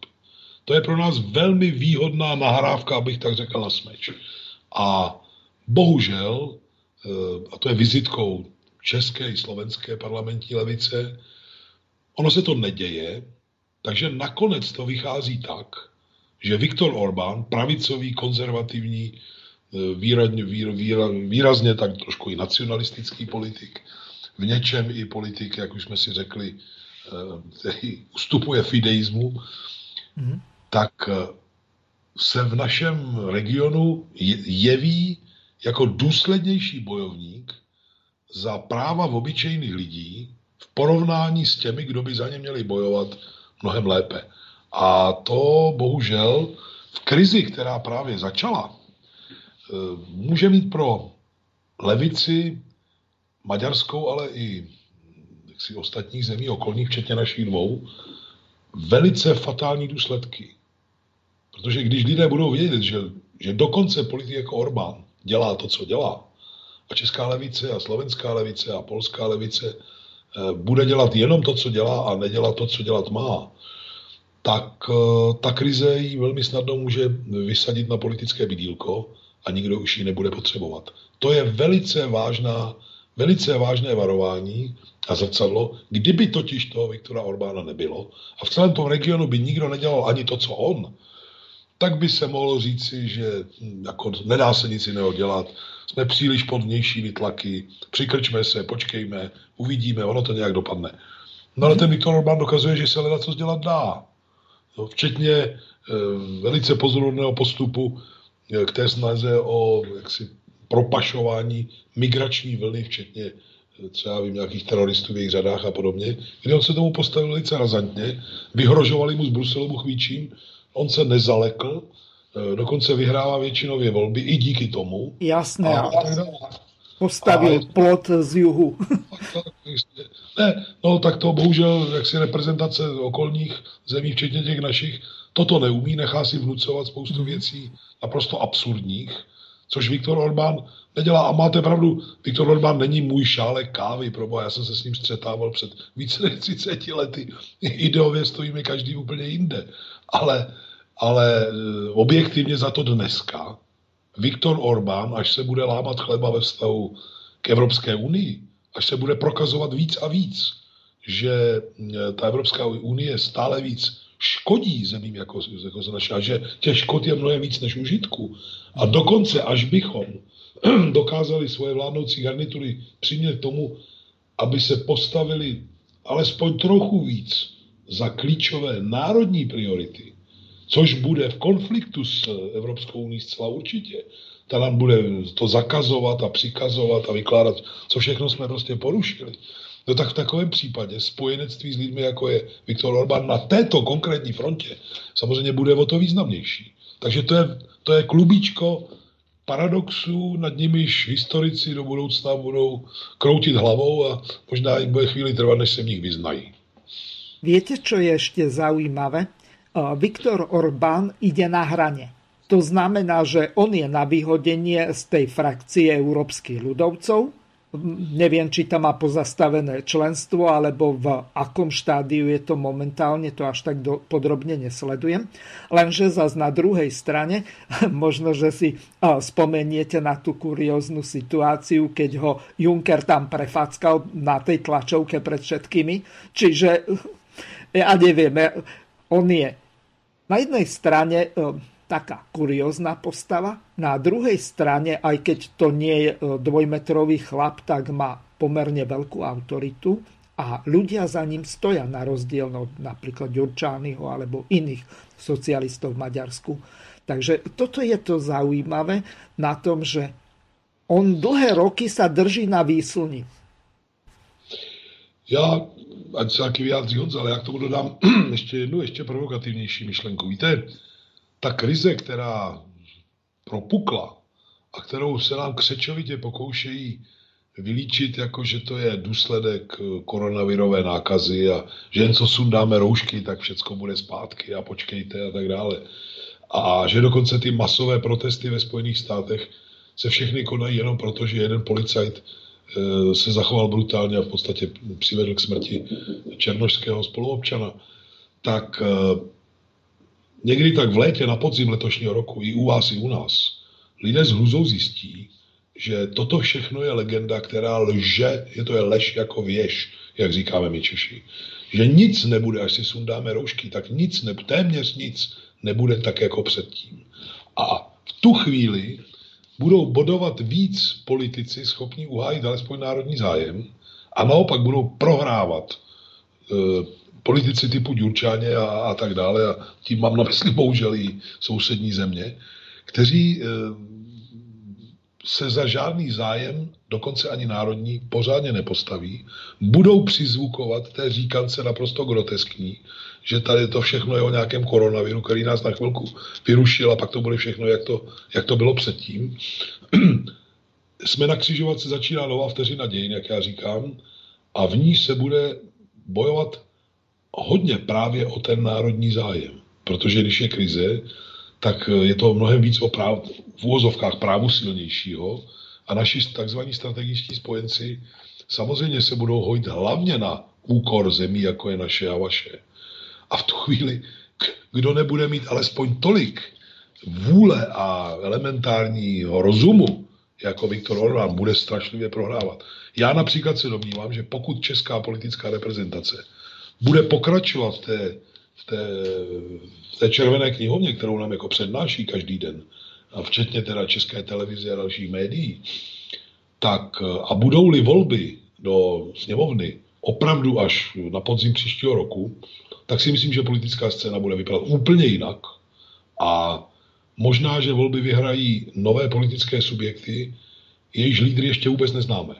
To 0.64 0.74
je 0.74 0.80
pro 0.80 0.96
nás 0.96 1.18
velmi 1.18 1.70
výhodná 1.70 2.34
nahrávka, 2.34 2.96
abych 2.96 3.18
tak 3.18 3.36
řekl, 3.36 3.60
na 3.60 3.70
smeč. 3.70 4.10
A 4.76 5.20
bohužel 5.66 6.58
a 7.52 7.58
to 7.58 7.68
je 7.68 7.74
vizitkou 7.74 8.46
české 8.82 9.30
i 9.30 9.36
slovenské 9.36 9.96
parlamentní 9.96 10.56
levice, 10.56 11.20
ono 12.14 12.30
se 12.30 12.42
to 12.42 12.54
neděje, 12.54 13.22
takže 13.82 14.10
nakonec 14.10 14.72
to 14.72 14.86
vychází 14.86 15.38
tak, 15.38 15.76
že 16.40 16.56
Viktor 16.56 16.92
Orbán, 16.94 17.44
pravicový, 17.44 18.14
konzervativní, 18.14 19.12
eh, 19.14 19.94
výrazně, 19.94 20.44
výrazně 21.28 21.74
tak 21.74 21.96
trošku 21.96 22.30
i 22.30 22.36
nacionalistický 22.36 23.26
politik, 23.26 23.80
v 24.38 24.46
něčem 24.46 24.90
i 24.90 25.04
politik, 25.04 25.58
jak 25.58 25.74
už 25.74 25.82
jsme 25.82 25.96
si 25.96 26.12
řekli, 26.12 26.54
eh, 26.54 27.10
který 27.60 28.06
ustupuje 28.14 28.62
fideismu, 28.62 29.30
mm-hmm. 30.18 30.40
tak 30.70 30.92
se 32.18 32.44
v 32.44 32.54
našem 32.54 33.16
regionu 33.30 34.08
jeví 34.44 35.18
jako 35.64 35.86
důslednější 35.86 36.80
bojovník 36.80 37.54
za 38.34 38.58
práva 38.58 39.06
v 39.06 39.14
obyčejných 39.14 39.74
lidí 39.74 40.34
v 40.58 40.66
porovnání 40.74 41.46
s 41.46 41.56
těmi, 41.56 41.84
kdo 41.84 42.02
by 42.02 42.14
za 42.14 42.28
ně 42.28 42.38
měli 42.38 42.64
bojovat 42.64 43.18
mnohem 43.62 43.86
lépe. 43.86 44.22
A 44.72 45.12
to 45.12 45.72
bohužel 45.76 46.48
v 46.92 47.00
krizi, 47.00 47.42
která 47.42 47.78
právě 47.78 48.18
začala, 48.18 48.76
eh, 48.76 49.74
může 50.08 50.48
mít 50.48 50.70
pro 50.70 51.10
levici 51.78 52.62
maďarskou, 53.44 54.08
ale 54.08 54.28
i 54.28 54.68
jaksi 55.46 55.74
ostatních 55.74 56.26
zemí 56.26 56.48
okolních, 56.48 56.88
včetně 56.88 57.14
našich 57.14 57.44
dvou, 57.44 57.88
velice 58.74 59.34
fatální 59.34 59.88
důsledky. 59.88 60.54
Protože 61.50 61.82
když 61.82 62.04
lidé 62.04 62.28
budou 62.28 62.50
vědět, 62.50 62.82
že, 62.82 62.98
že 63.40 63.52
dokonce 63.52 64.02
politik 64.02 64.34
jako 64.34 64.56
Orbán 64.56 65.07
dělá 65.24 65.54
to, 65.54 65.68
co 65.68 65.84
dělá, 65.84 66.24
a 66.90 66.94
česká 66.94 67.28
levice 67.28 67.70
a 67.70 67.80
slovenská 67.80 68.34
levice 68.34 68.72
a 68.72 68.82
polská 68.82 69.26
levice 69.26 69.76
eh, 69.76 70.52
bude 70.52 70.86
dělat 70.86 71.16
jenom 71.16 71.42
to, 71.42 71.54
co 71.54 71.70
dělá 71.70 72.00
a 72.02 72.16
nedělat 72.16 72.56
to, 72.56 72.66
co 72.66 72.82
dělat 72.82 73.10
má, 73.10 73.50
tak 74.42 74.72
eh, 74.90 74.94
ta 75.40 75.52
krize 75.52 75.98
ji 75.98 76.18
velmi 76.18 76.44
snadno 76.44 76.76
může 76.76 77.08
vysadit 77.46 77.88
na 77.88 77.96
politické 77.96 78.46
bydílko 78.46 79.10
a 79.44 79.50
nikdo 79.50 79.80
už 79.80 79.98
ji 79.98 80.04
nebude 80.04 80.30
potřebovat. 80.30 80.90
To 81.18 81.32
je 81.32 81.44
velice 81.44 82.06
vážná, 82.06 82.76
velice 83.16 83.58
vážné 83.58 83.94
varování 83.94 84.76
a 85.08 85.14
zrcadlo, 85.14 85.76
kdyby 85.90 86.26
totiž 86.26 86.64
toho 86.64 86.88
Viktora 86.88 87.22
Orbána 87.22 87.62
nebylo 87.62 88.10
a 88.42 88.44
v 88.44 88.50
celém 88.50 88.72
tom 88.72 88.86
regionu 88.86 89.26
by 89.26 89.38
nikdo 89.38 89.68
nedělal 89.68 90.06
ani 90.06 90.24
to, 90.24 90.36
co 90.36 90.54
on, 90.54 90.94
tak 91.78 91.96
by 91.96 92.08
se 92.08 92.26
mohlo 92.26 92.60
říci, 92.60 93.08
že 93.08 93.32
jako 93.86 94.12
nedá 94.24 94.54
se 94.54 94.68
nic 94.68 94.86
jiného 94.86 95.12
dělat, 95.12 95.46
jsme 95.92 96.04
příliš 96.04 96.42
pod 96.42 96.62
vnějšími 96.62 97.12
tlaky, 97.12 97.64
přikrčme 97.90 98.44
se, 98.44 98.62
počkejme, 98.62 99.30
uvidíme, 99.56 100.04
ono 100.04 100.22
to 100.22 100.32
nějak 100.32 100.52
dopadne. 100.52 100.98
No 101.56 101.66
ale 101.66 101.76
ten 101.76 101.90
Viktor 101.90 102.14
Orbán 102.14 102.38
dokazuje, 102.38 102.76
že 102.76 102.86
se 102.86 103.00
hledat 103.00 103.22
co 103.22 103.34
dělat 103.34 103.60
dá. 103.60 104.04
No, 104.78 104.86
včetně 104.86 105.32
e, 105.32 105.56
velice 106.42 106.74
pozorovného 106.74 107.32
postupu 107.34 108.00
e, 108.52 108.64
k 108.64 108.72
té 108.72 108.88
snaze 108.88 109.40
o 109.40 109.82
jaksi, 109.96 110.28
propašování 110.68 111.68
migrační 111.96 112.56
vlny, 112.56 112.84
včetně 112.84 113.24
eh, 113.84 113.88
třeba 113.88 114.20
vím, 114.20 114.34
nějakých 114.34 114.64
teroristů 114.64 115.12
v 115.12 115.16
jejich 115.16 115.30
řadách 115.30 115.64
a 115.64 115.70
podobně, 115.70 116.16
kdy 116.42 116.54
on 116.54 116.62
se 116.62 116.74
tomu 116.74 116.92
postavil 116.92 117.28
velice 117.28 117.58
razantně, 117.58 118.24
vyhrožovali 118.54 119.16
mu 119.16 119.24
z 119.24 119.28
Bruselu 119.28 119.68
buchvíčím, 119.68 120.32
on 120.78 120.88
se 120.88 121.04
nezalekl, 121.04 121.82
Eh, 122.36 122.56
dokonce 122.56 122.94
vyhrává 122.94 123.38
většinově 123.38 123.90
volby 123.90 124.20
i 124.20 124.36
díky 124.36 124.68
tomu. 124.68 125.16
Jasné. 125.20 125.74
A, 125.74 125.80
a 125.80 125.90
postavil 126.98 127.60
a, 127.62 127.72
plot 127.72 128.10
z 128.20 128.36
juhu. 128.36 128.76
ne, 130.38 130.66
no 130.84 130.98
tak 130.98 131.16
to 131.16 131.32
bohužel, 131.32 131.88
jak 131.94 132.06
si 132.06 132.18
reprezentace 132.18 132.90
okolních 132.90 133.54
zemí, 133.86 134.12
včetně 134.12 134.42
těch 134.42 134.58
našich, 134.58 135.00
toto 135.32 135.58
neumí, 135.58 135.96
nechá 135.96 136.24
si 136.24 136.38
vnucovat 136.38 136.86
spoustu 136.86 137.14
mhm. 137.14 137.24
věcí 137.24 137.72
naprosto 138.02 138.42
absurdních, 138.42 139.12
což 139.68 139.88
Viktor 139.88 140.18
Orbán 140.18 140.64
nedělá. 140.96 141.28
A 141.28 141.32
máte 141.32 141.62
pravdu, 141.62 142.02
Viktor 142.24 142.50
Orbán 142.50 142.78
není 142.78 143.00
můj 143.00 143.24
šálek 143.24 143.72
kávy, 143.72 144.10
proboha, 144.10 144.42
já 144.42 144.50
jsem 144.50 144.64
se 144.64 144.76
s 144.76 144.84
ním 144.84 144.94
střetával 144.94 145.50
před 145.50 145.70
více 145.96 146.22
než 146.22 146.38
30 146.40 146.88
lety. 146.88 147.28
Ideově 147.60 148.24
stojíme 148.24 148.62
každý 148.62 148.96
úplně 148.96 149.24
jinde. 149.24 149.68
Ale 150.08 150.46
ale 150.98 151.46
e, 151.46 151.50
objektivně 151.90 152.56
za 152.56 152.70
to 152.70 152.82
dneska 152.82 153.58
Viktor 154.18 154.58
Orbán, 154.60 155.14
až 155.16 155.32
se 155.32 155.44
bude 155.44 155.64
lámat 155.64 156.00
chleba 156.00 156.30
ve 156.30 156.40
vztahu 156.40 156.94
k 157.40 157.50
Evropské 157.50 157.94
unii, 157.94 158.40
až 158.74 158.86
se 158.86 158.96
bude 158.96 159.14
prokazovat 159.14 159.74
víc 159.74 159.96
a 159.96 160.08
víc, 160.08 160.52
že 161.06 161.32
e, 161.32 162.12
ta 162.12 162.26
Evropská 162.26 162.66
unie 162.66 163.18
stále 163.18 163.60
víc 163.60 164.00
škodí 164.18 164.84
zemím 164.84 165.16
jako, 165.16 165.40
jako 165.64 165.82
za 165.82 165.92
naše, 165.92 166.14
a 166.14 166.20
že 166.20 166.42
těch 166.60 166.78
škod 166.78 167.06
je 167.06 167.14
mnohem 167.14 167.40
víc 167.40 167.60
než 167.60 167.76
užitku. 167.76 168.36
A 168.74 168.86
dokonce, 168.86 169.42
až 169.42 169.64
bychom 169.64 170.06
dokázali 170.92 171.48
svoje 171.48 171.74
vládnoucí 171.74 172.22
garnitury 172.22 172.80
přimět 173.00 173.40
tomu, 173.40 173.76
aby 174.38 174.60
se 174.60 174.76
postavili 174.76 175.62
alespoň 176.04 176.58
trochu 176.58 177.04
víc 177.04 177.54
za 177.88 178.08
klíčové 178.08 178.76
národní 178.80 179.44
priority, 179.44 180.12
což 180.68 180.94
bude 180.94 181.28
v 181.28 181.38
konfliktu 181.38 182.04
s 182.04 182.28
Evropskou 182.54 183.02
unii 183.02 183.20
zcela 183.20 183.48
určitě. 183.48 184.02
Ta 184.48 184.58
nám 184.58 184.78
bude 184.78 185.02
to 185.34 185.48
zakazovat 185.48 186.22
a 186.22 186.28
přikazovat 186.28 187.08
a 187.08 187.12
vykládat, 187.12 187.56
co 187.88 187.98
všechno 187.98 188.30
jsme 188.30 188.48
prostě 188.48 188.76
porušili. 188.76 189.32
No 189.88 189.94
tak 189.94 190.08
v 190.08 190.12
takovém 190.14 190.50
případě 190.50 191.00
spojenectví 191.00 191.72
s 191.72 191.78
lidmi, 191.78 192.00
jako 192.00 192.28
je 192.28 192.48
Viktor 192.66 192.94
Orbán 192.94 193.26
na 193.26 193.38
této 193.38 193.82
konkrétní 193.82 194.32
frontě, 194.32 194.76
samozřejmě 195.14 195.52
bude 195.52 195.74
o 195.74 195.86
to 195.86 195.98
významnější. 195.98 196.72
Takže 196.98 197.22
to 197.22 197.34
je, 197.34 197.44
to 197.82 197.92
je 197.92 198.02
klubíčko 198.02 198.88
paradoxů, 199.44 200.36
nad 200.36 200.56
nimiž 200.56 201.08
historici 201.08 201.74
do 201.74 201.84
budoucna 201.84 202.36
budou 202.36 202.84
kroutit 203.18 203.56
hlavou 203.56 204.06
a 204.06 204.22
možná 204.50 204.78
jim 204.78 204.92
bude 204.92 205.06
chvíli 205.06 205.34
trvat, 205.34 205.58
než 205.58 205.70
se 205.70 205.82
v 205.82 205.86
nich 205.86 206.00
vyznají. 206.00 206.52
Víte, 207.42 207.74
co 207.84 207.96
je 207.96 208.10
ještě 208.10 208.50
zaujímavé? 208.50 209.26
Viktor 209.94 210.48
Orbán 210.50 211.14
ide 211.22 211.46
na 211.46 211.62
hrane. 211.62 212.18
To 212.48 212.64
znamená, 212.64 213.28
že 213.28 213.52
on 213.60 213.76
je 213.76 213.84
na 213.84 214.08
vyhodenie 214.08 214.88
z 214.96 215.00
tej 215.12 215.24
frakcie 215.28 215.92
európskych 215.92 216.64
ľudovcov. 216.64 217.36
Neviem, 218.16 218.48
či 218.48 218.64
tam 218.64 218.88
má 218.88 218.96
pozastavené 218.96 219.84
členstvo, 219.84 220.48
alebo 220.48 220.96
v 220.96 221.28
akom 221.36 221.68
štádiu 221.68 222.32
je 222.32 222.40
to 222.40 222.56
momentálne, 222.56 223.28
to 223.36 223.44
až 223.44 223.68
tak 223.68 223.84
podrobne 224.08 224.56
nesledujem. 224.56 225.28
Lenže 225.68 226.08
zas 226.08 226.32
na 226.32 226.48
druhej 226.48 226.88
strane, 226.88 227.44
možno, 227.92 228.32
že 228.32 228.48
si 228.48 228.68
spomeniete 229.04 230.00
na 230.00 230.16
tú 230.16 230.40
kurióznu 230.40 231.04
situáciu, 231.04 231.92
keď 231.92 232.10
ho 232.24 232.40
Juncker 232.56 233.04
tam 233.04 233.28
prefackal 233.28 234.08
na 234.16 234.40
tej 234.40 234.64
tlačovke 234.64 235.20
pred 235.20 235.44
všetkými. 235.44 235.94
Čiže 236.32 236.88
ja 237.84 237.92
neviem, 238.00 238.64
on 239.12 239.28
je 239.28 239.67
na 240.28 240.36
jednej 240.36 240.64
strane 240.68 241.18
e, 241.24 241.28
taká 241.88 242.28
kuriózna 242.30 243.00
postava, 243.00 243.56
na 243.80 243.96
druhej 243.96 244.36
strane, 244.36 245.00
aj 245.00 245.24
keď 245.24 245.38
to 245.56 245.72
nie 245.72 245.96
je 246.04 246.10
e, 246.14 246.16
dvojmetrový 246.36 247.18
chlap, 247.24 247.64
tak 247.64 247.88
má 247.88 248.20
pomerne 248.36 248.84
veľkú 248.84 249.24
autoritu 249.24 249.98
a 250.38 250.62
ľudia 250.68 251.08
za 251.10 251.26
ním 251.26 251.42
stoja 251.42 251.82
na 251.82 252.06
rozdiel 252.06 252.52
od 252.54 252.78
napríklad 252.78 253.34
Ďurčányho 253.34 254.06
alebo 254.06 254.46
iných 254.46 254.86
socialistov 255.18 255.98
v 255.98 256.02
Maďarsku. 256.06 256.52
Takže 257.08 257.56
toto 257.56 257.82
je 257.82 257.96
to 257.98 258.22
zaujímavé 258.22 259.02
na 259.40 259.58
tom, 259.58 259.82
že 259.82 260.12
on 260.86 261.18
dlhé 261.18 261.56
roky 261.56 261.90
sa 261.90 262.06
drží 262.06 262.46
na 262.46 262.62
výslni. 262.62 263.24
Já 265.30 265.60
ať 266.16 266.32
se 266.32 266.38
taky 266.38 266.62
vyjádří 266.62 266.96
Honza, 266.96 267.20
ale 267.20 267.30
já 267.30 267.38
k 267.38 267.42
tomu 267.42 267.58
dodám 267.58 267.98
ještě 268.30 268.58
jednu, 268.58 268.82
ještě 268.82 269.04
provokativnější 269.04 269.86
myšlenku. 269.86 270.28
Víte, 270.28 270.62
ta 271.40 271.52
krize, 271.52 271.94
která 271.94 272.62
propukla 273.44 274.16
a 274.72 274.80
kterou 274.80 275.18
se 275.18 275.36
nám 275.36 275.54
křečovitě 275.54 276.16
pokoušejí 276.16 277.04
vylíčit, 277.58 278.18
jako 278.18 278.44
že 278.44 278.60
to 278.60 278.78
je 278.78 278.96
důsledek 278.96 279.76
koronavirové 280.04 280.82
nákazy 280.82 281.50
a 281.50 281.64
že 281.90 282.02
jen 282.02 282.14
co 282.14 282.26
sundáme 282.26 282.78
roušky, 282.78 283.20
tak 283.20 283.40
všecko 283.40 283.76
bude 283.76 283.96
zpátky 283.96 284.54
a 284.54 284.62
počkejte 284.62 285.28
a 285.28 285.30
tak 285.30 285.48
dále. 285.48 285.80
A 286.50 286.86
že 286.86 287.00
dokonce 287.00 287.38
ty 287.38 287.50
masové 287.50 287.98
protesty 287.98 288.50
ve 288.50 288.60
Spojených 288.60 288.98
státech 288.98 289.50
se 289.96 290.10
všechny 290.10 290.44
konají 290.44 290.76
jenom 290.76 290.98
proto, 290.98 291.26
že 291.26 291.42
jeden 291.42 291.64
policajt 291.64 292.24
se 293.12 293.32
zachoval 293.32 293.68
brutálně 293.68 294.16
a 294.16 294.20
v 294.20 294.28
podstatě 294.28 294.70
přivedl 294.98 295.34
k 295.34 295.40
smrti 295.40 295.84
černožského 296.36 297.04
spoluobčana, 297.04 297.72
tak 298.42 298.82
eh, 298.84 299.20
někdy 300.44 300.72
tak 300.72 300.92
v 300.92 300.98
létě, 300.98 301.26
na 301.26 301.36
podzim 301.36 301.68
letošního 301.68 302.12
roku, 302.12 302.42
i 302.42 302.54
u 302.54 302.64
vás, 302.64 302.92
i 302.92 302.96
u 302.96 303.08
nás, 303.08 303.62
lidé 304.02 304.24
s 304.24 304.30
hruzou 304.30 304.64
zjistí, 304.64 305.28
že 305.76 306.06
toto 306.06 306.38
všechno 306.38 306.82
je 306.82 306.92
legenda, 306.92 307.40
která 307.40 307.78
lže, 307.78 308.46
je 308.54 308.64
to 308.64 308.74
je 308.74 308.80
lež 308.80 309.16
jako 309.16 309.42
věž, 309.42 309.92
jak 310.18 310.32
říkáme 310.32 310.68
my 310.70 310.80
Češi. 310.82 311.22
Že 311.72 311.86
nic 311.86 312.24
nebude, 312.24 312.60
až 312.60 312.72
si 312.72 312.84
sundáme 312.84 313.32
roušky, 313.32 313.70
tak 313.70 313.90
nic, 313.90 314.22
ne, 314.22 314.34
téměř 314.34 314.96
nic 314.96 315.36
nebude 315.62 315.96
tak 315.96 316.20
jako 316.20 316.42
předtím. 316.42 317.04
A 317.56 317.94
v 318.08 318.12
tu 318.20 318.34
chvíli 318.34 318.98
budou 319.58 319.86
bodovat 319.86 320.40
víc 320.40 320.92
politici 321.04 321.66
schopní 321.66 322.06
uhájit 322.06 322.44
alespoň 322.44 322.80
národní 322.80 323.16
zájem 323.16 323.64
a 324.12 324.24
naopak 324.24 324.60
budou 324.60 324.88
prohrávat 324.98 325.72
e, 325.72 326.54
politici 327.22 327.68
typu 327.68 327.94
Ďurčáně 327.94 328.56
a, 328.56 328.64
a 328.66 328.94
tak 328.94 329.14
dále, 329.14 329.46
a 329.46 329.56
tím 329.82 330.00
mám 330.00 330.16
na 330.16 330.24
mysli 330.24 330.50
bohužel 330.50 330.94
i 330.94 331.18
sousední 331.40 331.92
země, 331.92 332.36
kteří 332.84 333.42
se 335.28 335.50
za 335.50 335.66
žádný 335.66 336.10
zájem, 336.10 336.70
dokonce 336.90 337.28
ani 337.28 337.46
národní, 337.46 338.00
pořádně 338.08 338.52
nepostaví, 338.52 339.26
budou 339.60 340.04
přizvukovat 340.04 340.92
té 340.92 341.10
říkance 341.10 341.64
naprosto 341.64 342.04
groteskní, 342.04 342.78
že 343.28 343.40
tady 343.40 343.68
to 343.68 343.80
všechno 343.80 344.16
je 344.16 344.22
o 344.22 344.30
nějakém 344.30 344.64
koronaviru, 344.64 345.20
který 345.20 345.44
nás 345.44 345.62
na 345.62 345.70
chvilku 345.70 346.04
vyrušil 346.46 346.92
a 346.92 346.96
pak 346.96 347.10
to 347.10 347.20
bude 347.20 347.36
všechno, 347.36 347.66
jak 347.66 347.84
to, 347.84 348.04
jak 348.34 348.44
to 348.44 348.56
bylo 348.56 348.74
předtím. 348.74 349.36
Jsme 351.04 351.26
na 351.26 351.36
křižovatce, 351.36 351.88
začíná 351.88 352.26
nová 352.26 352.48
vteřina 352.48 352.86
dějin, 352.86 353.12
jak 353.12 353.28
já 353.28 353.40
říkám, 353.40 353.96
a 354.54 354.66
v 354.66 354.76
ní 354.76 354.96
se 354.96 355.14
bude 355.14 355.56
bojovat 356.06 356.62
hodně 357.32 357.78
právě 357.78 358.26
o 358.26 358.40
ten 358.40 358.62
národní 358.62 359.12
zájem. 359.12 359.60
Protože 359.84 360.20
když 360.20 360.40
je 360.40 360.48
krize, 360.48 361.00
tak 361.60 361.90
je 362.02 362.14
to 362.14 362.34
mnohem 362.34 362.60
víc 362.60 362.80
o 362.80 362.88
práv, 362.88 363.18
v 363.60 363.64
úvozovkách 363.64 364.16
právu 364.16 364.48
silnějšího 364.48 365.44
a 365.88 365.94
naši 365.94 366.32
takzvaní 366.32 366.74
strategičtí 366.74 367.36
spojenci 367.36 368.00
samozřejmě 368.48 369.02
se 369.02 369.16
budou 369.16 369.40
hojit 369.40 369.66
hlavně 369.66 370.18
na 370.18 370.44
úkor 370.62 371.10
zemí, 371.10 371.42
jako 371.42 371.70
je 371.70 371.76
naše 371.76 372.08
a 372.08 372.16
vaše. 372.16 372.58
A 373.30 373.36
v 373.36 373.42
tu 373.42 373.56
chvíli, 373.56 374.02
kdo 374.72 374.94
nebude 374.94 375.28
mít 375.28 375.48
alespoň 375.48 375.96
tolik 376.00 376.42
vůle 377.06 377.66
a 377.66 378.16
elementárního 378.22 379.42
rozumu, 379.42 380.08
jako 380.44 380.68
Viktor 380.68 380.98
Orbán, 380.98 381.34
bude 381.34 381.54
strašlivě 381.54 382.08
prohrávat. 382.08 382.64
Já 382.96 383.12
například 383.12 383.58
se 383.58 383.68
domnívám, 383.68 384.12
že 384.12 384.22
pokud 384.22 384.60
česká 384.60 385.00
politická 385.00 385.50
reprezentace 385.50 386.24
bude 386.80 387.02
pokračovat 387.02 387.74
v 387.74 387.78
té, 387.78 388.14
v 388.56 388.64
té, 388.66 388.76
v 389.92 389.98
té 389.98 390.08
červené 390.08 390.50
knihovně, 390.50 390.92
kterou 390.92 391.18
nám 391.18 391.32
jako 391.32 391.48
přednáší 391.48 392.06
každý 392.06 392.38
den, 392.38 392.62
a 393.12 393.22
včetně 393.22 393.62
teda 393.62 393.86
české 393.86 394.22
televize 394.22 394.72
a 394.72 394.76
dalších 394.76 395.10
médií, 395.10 395.62
tak 396.58 397.02
a 397.28 397.34
budou-li 397.34 397.80
volby 397.80 398.38
do 398.58 399.06
sněmovny 399.16 399.78
opravdu 400.00 400.60
až 400.60 400.96
na 401.10 401.20
podzim 401.20 401.52
příštího 401.52 401.94
roku, 401.94 402.36
tak 402.88 403.00
si 403.00 403.12
myslím, 403.12 403.32
že 403.32 403.42
politická 403.42 403.90
scéna 403.90 404.18
bude 404.18 404.36
vypadat 404.36 404.62
úplně 404.64 405.04
jinak 405.04 405.36
a 406.20 406.62
možná, 407.16 407.60
že 407.60 407.72
volby 407.72 408.00
vyhrají 408.00 408.72
nové 408.74 409.08
politické 409.08 409.62
subjekty, 409.62 410.34
jejichž 410.94 411.20
lídry 411.20 411.46
ještě 411.46 411.68
vůbec 411.68 411.92
neznáme. 411.92 412.34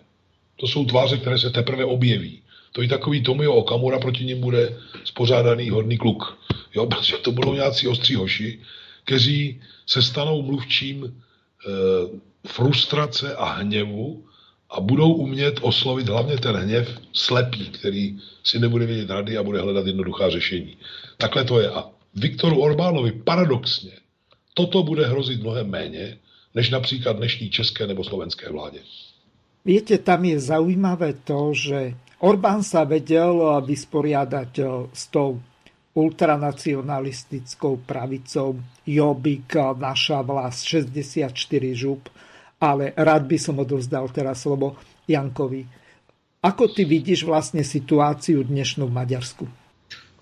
To 0.57 0.67
jsou 0.67 0.85
tváře, 0.85 1.17
které 1.17 1.39
se 1.39 1.51
teprve 1.51 1.85
objeví. 1.85 2.43
To 2.73 2.83
je 2.83 2.89
takový 2.89 3.23
Tomio 3.23 3.55
Okamura, 3.55 3.99
proti 3.99 4.25
ním 4.25 4.41
bude 4.41 4.77
spořádaný 5.05 5.71
hodný 5.71 5.99
kluk. 5.99 6.39
Jo, 6.75 6.87
protože 6.87 7.17
to 7.17 7.33
budou 7.33 7.55
nějací 7.55 7.89
ostří 7.89 8.15
hoši, 8.15 8.59
kteří 9.05 9.61
se 9.87 10.03
stanou 10.03 10.43
mluvčím 10.43 11.05
e, 11.05 11.11
frustrace 12.49 13.37
a 13.37 13.45
hněvu 13.45 14.25
a 14.71 14.81
budou 14.81 15.13
umět 15.13 15.59
oslovit 15.63 16.09
hlavně 16.09 16.37
ten 16.37 16.57
hněv 16.57 16.89
slepý, 17.13 17.71
který 17.71 18.19
si 18.45 18.59
nebude 18.59 18.87
vědět 18.87 19.11
rady 19.11 19.39
a 19.39 19.43
bude 19.43 19.61
hledat 19.61 19.87
jednoduchá 19.87 20.31
řešení. 20.31 20.77
Takhle 21.17 21.45
to 21.45 21.61
je. 21.61 21.71
A 21.71 21.91
Viktoru 22.15 22.61
Orbánovi 22.61 23.13
paradoxně 23.13 23.93
toto 24.55 24.83
bude 24.83 25.07
hrozit 25.07 25.41
mnohem 25.43 25.71
méně, 25.71 26.19
než 26.55 26.71
například 26.71 27.17
dnešní 27.17 27.51
české 27.51 27.87
nebo 27.87 28.05
slovenské 28.05 28.51
vládě. 28.51 28.79
Víte, 29.65 29.99
tam 29.99 30.25
je 30.25 30.41
zaujímavé 30.41 31.13
to, 31.13 31.55
že 31.55 31.95
Orbán 32.19 32.67
sa 32.67 32.83
vedel 32.83 33.63
vysporiadať 33.63 34.53
eh, 34.59 34.67
s 34.91 35.07
tou 35.07 35.39
ultranacionalistickou 35.95 37.83
pravicou 37.87 38.59
Jobbik, 38.87 39.55
naša 39.79 40.23
vlast, 40.23 40.63
64 40.67 41.75
žup, 41.75 42.09
ale 42.61 42.93
rád 42.99 43.23
by 43.27 43.39
som 43.39 43.59
odovzdal 43.59 44.11
teraz 44.11 44.43
slovo 44.43 44.77
Jankovi. 45.09 45.67
Ako 46.43 46.69
ty 46.69 46.85
vidíš 46.85 47.25
vlastně 47.25 47.65
situáciu 47.65 48.43
dnešnú 48.43 48.87
v 48.87 48.93
Maďarsku? 48.95 49.49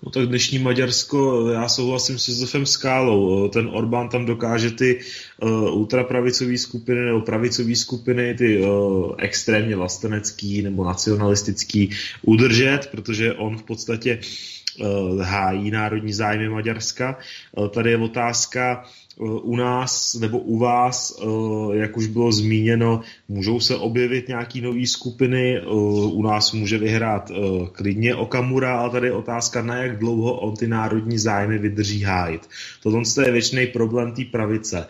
No 0.03 0.11
tak 0.11 0.27
dnešní 0.27 0.59
Maďarsko, 0.59 1.49
já 1.49 1.69
souhlasím 1.69 2.19
s 2.19 2.27
Josefem 2.27 2.65
Skálou. 2.65 3.47
Ten 3.49 3.69
Orbán 3.73 4.09
tam 4.09 4.25
dokáže 4.25 4.71
ty 4.71 4.99
uh, 5.41 5.49
ultrapravicové 5.77 6.57
skupiny 6.57 7.05
nebo 7.05 7.21
pravicové 7.21 7.75
skupiny, 7.75 8.33
ty 8.33 8.61
uh, 8.61 9.15
extrémně 9.17 9.75
vlastenecký 9.75 10.61
nebo 10.61 10.85
nacionalistický 10.85 11.89
udržet, 12.21 12.79
protože 12.91 13.33
on 13.33 13.57
v 13.57 13.63
podstatě 13.63 14.19
uh, 14.19 15.21
hájí 15.21 15.71
národní 15.71 16.13
zájmy 16.13 16.49
Maďarska. 16.49 17.17
Uh, 17.57 17.67
tady 17.67 17.91
je 17.91 17.97
otázka, 17.97 18.85
u 19.19 19.55
nás 19.55 20.13
nebo 20.13 20.39
u 20.39 20.57
vás, 20.57 21.19
eh, 21.21 21.77
jak 21.77 21.97
už 21.97 22.07
bylo 22.07 22.31
zmíněno, 22.31 23.01
můžou 23.27 23.59
se 23.59 23.75
objevit 23.75 24.27
nějaký 24.27 24.61
nové 24.61 24.87
skupiny, 24.87 25.57
eh, 25.57 25.65
u 26.11 26.21
nás 26.21 26.51
může 26.51 26.77
vyhrát 26.77 27.31
eh, 27.31 27.67
klidně 27.71 28.15
Okamura, 28.15 28.79
ale 28.79 28.89
tady 28.89 29.07
je 29.07 29.13
otázka, 29.13 29.61
na 29.61 29.75
jak 29.75 29.99
dlouho 29.99 30.33
on 30.33 30.55
ty 30.55 30.67
národní 30.67 31.17
zájmy 31.17 31.57
vydrží 31.57 32.03
hájit. 32.03 32.49
Tohle 32.83 33.01
je 33.25 33.31
věčný 33.31 33.67
problém 33.67 34.11
té 34.11 34.23
pravice. 34.25 34.87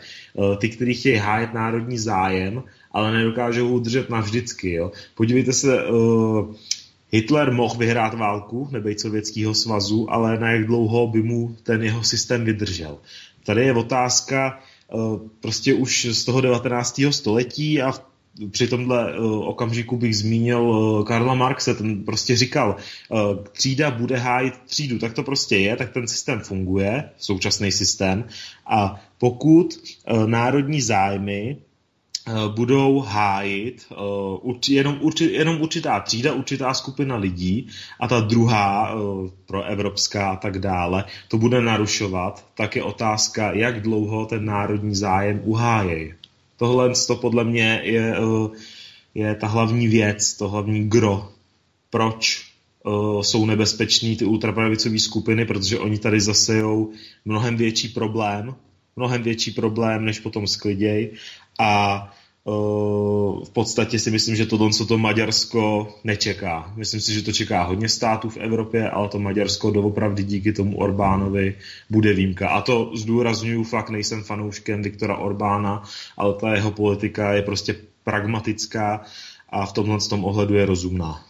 Ty, 0.57 0.69
kteří 0.69 0.93
chtějí 0.93 1.15
hájet 1.15 1.53
národní 1.53 1.97
zájem, 1.97 2.63
ale 2.91 3.13
nedokážou 3.13 3.67
ho 3.67 3.73
udržet 3.73 4.09
navždycky. 4.09 4.71
Jo. 4.71 4.91
Podívejte 5.15 5.53
se, 5.53 5.83
Hitler 7.11 7.51
mohl 7.51 7.77
vyhrát 7.77 8.13
válku, 8.13 8.69
nebejt 8.71 8.99
Sovětského 8.99 9.53
svazu, 9.53 10.11
ale 10.11 10.39
na 10.39 10.51
jak 10.51 10.65
dlouho 10.65 11.07
by 11.07 11.23
mu 11.23 11.55
ten 11.63 11.83
jeho 11.83 12.03
systém 12.03 12.45
vydržel. 12.45 12.97
Tady 13.47 13.65
je 13.65 13.73
otázka 13.73 14.59
eh, 14.59 14.95
prostě 15.39 15.73
už 15.73 16.05
z 16.05 16.25
toho 16.25 16.41
19. 16.41 17.01
století 17.11 17.81
a 17.81 17.93
při 18.51 18.67
tomhle 18.67 19.11
eh, 19.13 19.19
okamžiku 19.21 19.97
bych 19.97 20.17
zmínil 20.17 20.61
eh, 21.01 21.05
Karla 21.07 21.33
Marxe, 21.33 21.73
ten 21.73 22.03
prostě 22.03 22.35
říkal, 22.35 22.75
třída 23.51 23.91
bude 23.91 24.17
hájit 24.17 24.53
třídu, 24.65 24.99
tak 24.99 25.13
to 25.13 25.23
prostě 25.23 25.57
je, 25.57 25.75
tak 25.75 25.93
ten 25.93 26.07
systém 26.07 26.39
funguje, 26.39 27.09
současný 27.17 27.71
systém 27.71 28.25
a 28.65 29.01
pokud 29.17 29.79
národní 30.25 30.81
zájmy 30.81 31.57
budou 32.47 32.99
hájit 32.99 33.87
uh, 34.43 34.55
jenom, 34.69 34.97
určit, 35.01 35.31
jenom 35.31 35.61
určitá 35.61 35.99
třída, 35.99 36.33
určitá 36.33 36.73
skupina 36.73 37.15
lidí 37.15 37.67
a 37.99 38.07
ta 38.07 38.19
druhá, 38.19 38.95
uh, 38.95 39.29
pro 39.45 39.63
evropská 39.63 40.31
a 40.31 40.35
tak 40.35 40.59
dále, 40.59 41.03
to 41.27 41.37
bude 41.37 41.61
narušovat, 41.61 42.45
tak 42.55 42.75
je 42.75 42.83
otázka, 42.83 43.51
jak 43.51 43.81
dlouho 43.81 44.25
ten 44.25 44.45
národní 44.45 44.95
zájem 44.95 45.41
uhájí. 45.43 46.13
Tohle 46.57 46.93
to 47.07 47.15
podle 47.15 47.43
mě 47.43 47.81
je, 47.83 48.19
uh, 48.19 48.51
je 49.15 49.35
ta 49.35 49.47
hlavní 49.47 49.87
věc, 49.87 50.33
to 50.37 50.49
hlavní 50.49 50.89
gro, 50.89 51.29
proč 51.89 52.47
jsou 53.21 53.45
nebezpeční 53.45 54.15
ty 54.15 54.25
ultrapravicové 54.25 54.99
skupiny, 54.99 55.45
protože 55.45 55.79
oni 55.79 55.97
tady 55.97 56.21
zasejou 56.21 56.91
mnohem 57.25 57.57
větší 57.57 57.87
problém, 57.87 58.55
mnohem 58.95 59.23
větší 59.23 59.51
problém, 59.51 60.05
než 60.05 60.19
potom 60.19 60.47
skliděj 60.47 61.11
a 61.59 62.03
v 63.43 63.49
podstatě 63.53 63.99
si 63.99 64.11
myslím, 64.11 64.35
že 64.35 64.45
to, 64.45 64.69
co 64.69 64.85
to 64.85 64.97
Maďarsko 64.97 65.87
nečeká. 66.03 66.73
Myslím 66.75 67.01
si, 67.01 67.13
že 67.13 67.21
to 67.21 67.31
čeká 67.31 67.63
hodně 67.63 67.89
států 67.89 68.29
v 68.29 68.37
Evropě, 68.37 68.89
ale 68.89 69.09
to 69.09 69.19
Maďarsko 69.19 69.71
doopravdy 69.71 70.23
díky 70.23 70.53
tomu 70.53 70.77
Orbánovi 70.77 71.55
bude 71.89 72.13
výjimka. 72.13 72.49
A 72.49 72.61
to 72.61 72.91
zdůraznuju, 72.95 73.63
fakt 73.63 73.89
nejsem 73.89 74.23
fanouškem 74.23 74.81
Viktora 74.81 75.17
Orbána, 75.17 75.83
ale 76.17 76.33
ta 76.33 76.53
jeho 76.53 76.71
politika 76.71 77.33
je 77.33 77.41
prostě 77.41 77.75
pragmatická 78.03 79.03
a 79.49 79.65
v 79.65 79.73
tomhle 79.73 79.97
tom 80.09 80.25
ohledu 80.25 80.55
je 80.55 80.65
rozumná. 80.65 81.21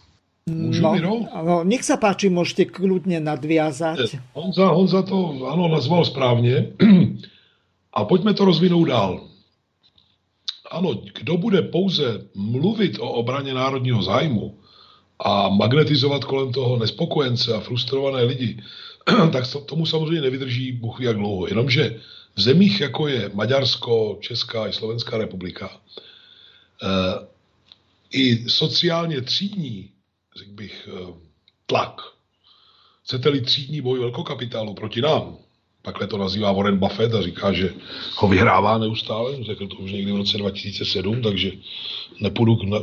Můžu, 0.48 0.82
no, 0.82 1.28
no, 1.44 1.60
nech 1.60 1.84
sa 1.84 2.00
páči, 2.00 2.32
môžete 2.32 2.72
kľudne 2.72 3.20
nadviazať. 3.20 4.32
Honza, 4.32 4.72
Honza 4.72 5.04
to 5.04 5.44
ano, 5.44 5.68
nazval 5.68 6.08
správně. 6.08 6.72
A 7.92 8.04
pojďme 8.04 8.34
to 8.34 8.44
rozvinout 8.44 8.88
dál 8.88 9.28
ano, 10.70 11.02
kdo 11.14 11.36
bude 11.36 11.62
pouze 11.62 12.28
mluvit 12.34 12.98
o 12.98 13.12
obraně 13.12 13.54
národního 13.54 14.02
zájmu 14.02 14.58
a 15.18 15.48
magnetizovat 15.48 16.24
kolem 16.24 16.52
toho 16.52 16.78
nespokojence 16.78 17.54
a 17.54 17.60
frustrované 17.60 18.22
lidi, 18.22 18.62
tak 19.32 19.44
tomu 19.66 19.86
samozřejmě 19.86 20.20
nevydrží 20.20 20.72
Bůh 20.72 21.00
jak 21.00 21.16
dlouho. 21.16 21.48
Jenomže 21.48 22.00
v 22.36 22.40
zemích, 22.40 22.80
jako 22.80 23.08
je 23.08 23.30
Maďarsko, 23.34 24.18
Česká 24.20 24.68
i 24.68 24.72
Slovenská 24.72 25.18
republika, 25.18 25.80
eh, 26.82 27.26
i 28.10 28.50
sociálně 28.50 29.20
třídní, 29.20 29.90
řekl 30.36 30.52
bych, 30.52 30.88
eh, 30.92 31.14
tlak, 31.66 32.00
chcete-li 33.04 33.40
třídní 33.40 33.80
boj 33.80 33.98
velkokapitálu 33.98 34.74
proti 34.74 35.00
nám, 35.00 35.36
takhle 35.82 36.06
to 36.06 36.18
nazývá 36.18 36.52
Warren 36.52 36.78
Buffett 36.78 37.14
a 37.14 37.22
říká, 37.22 37.52
že 37.52 37.74
ho 38.16 38.28
vyhrává 38.28 38.78
neustále, 38.78 39.44
řekl 39.44 39.66
to 39.66 39.76
už 39.76 39.92
někdy 39.92 40.12
v 40.12 40.16
roce 40.16 40.38
2007, 40.38 41.22
takže 41.22 41.52
nepůjdu 42.20 42.58
na, 42.64 42.78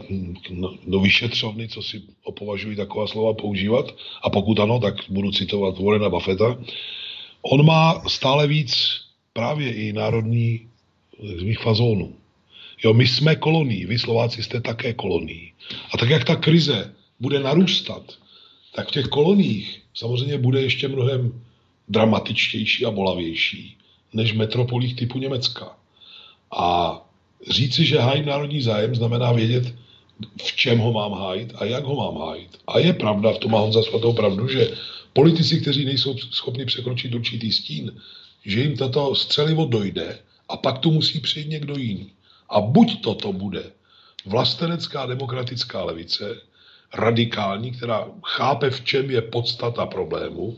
na, 0.50 0.70
do 0.88 1.00
vyšetřovny, 1.00 1.68
co 1.68 1.82
si 1.82 2.02
opovažují 2.24 2.76
taková 2.76 3.08
slova 3.08 3.34
používat 3.34 3.96
a 4.24 4.30
pokud 4.30 4.60
ano, 4.60 4.80
tak 4.80 4.96
budu 5.10 5.32
citovat 5.32 5.80
Warrena 5.80 6.10
Buffetta. 6.10 6.58
On 7.42 7.66
má 7.66 8.02
stále 8.08 8.48
víc 8.48 9.02
právě 9.34 9.74
i 9.74 9.94
národní 9.94 10.68
zmích 11.38 11.60
fazónů. 11.60 12.16
Jo, 12.84 12.94
my 12.94 13.08
jsme 13.08 13.36
kolonií, 13.36 13.86
vy 13.86 14.00
Slováci 14.00 14.44
jste 14.44 14.62
také 14.62 14.94
kolonií. 14.94 15.54
A 15.94 15.98
tak 15.98 16.10
jak 16.10 16.24
ta 16.24 16.36
krize 16.36 16.94
bude 17.20 17.40
narůstat, 17.40 18.04
tak 18.76 18.88
v 18.88 18.92
těch 18.92 19.06
koloniích 19.06 19.82
samozřejmě 19.94 20.38
bude 20.38 20.62
ještě 20.62 20.88
mnohem 20.88 21.45
dramatičtější 21.90 22.86
a 22.86 22.92
bolavější 22.92 23.78
než 24.14 24.34
v 24.34 24.38
metropolích 24.38 24.96
typu 24.96 25.20
Německa. 25.20 25.78
A 26.58 27.02
říci, 27.50 27.86
že 27.86 28.00
hájím 28.00 28.26
národní 28.26 28.62
zájem, 28.62 28.96
znamená 28.96 29.32
vědět, 29.32 29.74
v 30.44 30.56
čem 30.56 30.80
ho 30.80 30.94
mám 30.94 31.12
hájit 31.12 31.54
a 31.56 31.66
jak 31.66 31.84
ho 31.84 31.96
mám 31.96 32.28
hájit. 32.28 32.58
A 32.68 32.80
je 32.80 32.94
pravda, 32.94 33.34
v 33.34 33.38
tom 33.38 33.52
má 33.52 33.60
Honza 33.60 33.84
svatou 33.84 34.14
pravdu, 34.14 34.48
že 34.48 34.72
politici, 35.14 35.62
kteří 35.62 35.86
nejsou 35.86 36.18
schopni 36.18 36.66
překročit 36.66 37.16
určitý 37.16 37.52
stín, 37.52 38.02
že 38.46 38.62
jim 38.62 38.78
tato 38.78 39.16
střelivo 39.16 39.66
dojde 39.66 40.20
a 40.50 40.58
pak 40.58 40.80
tu 40.80 40.92
musí 40.92 41.20
přijít 41.20 41.50
někdo 41.50 41.78
jiný. 41.78 42.12
A 42.50 42.62
buď 42.62 43.02
toto 43.02 43.34
bude 43.34 43.64
vlastenecká 44.26 45.06
demokratická 45.06 45.84
levice, 45.84 46.42
radikální, 46.94 47.72
která 47.72 48.08
chápe, 48.24 48.70
v 48.70 48.86
čem 48.86 49.12
je 49.12 49.22
podstata 49.22 49.86
problému 49.86 50.58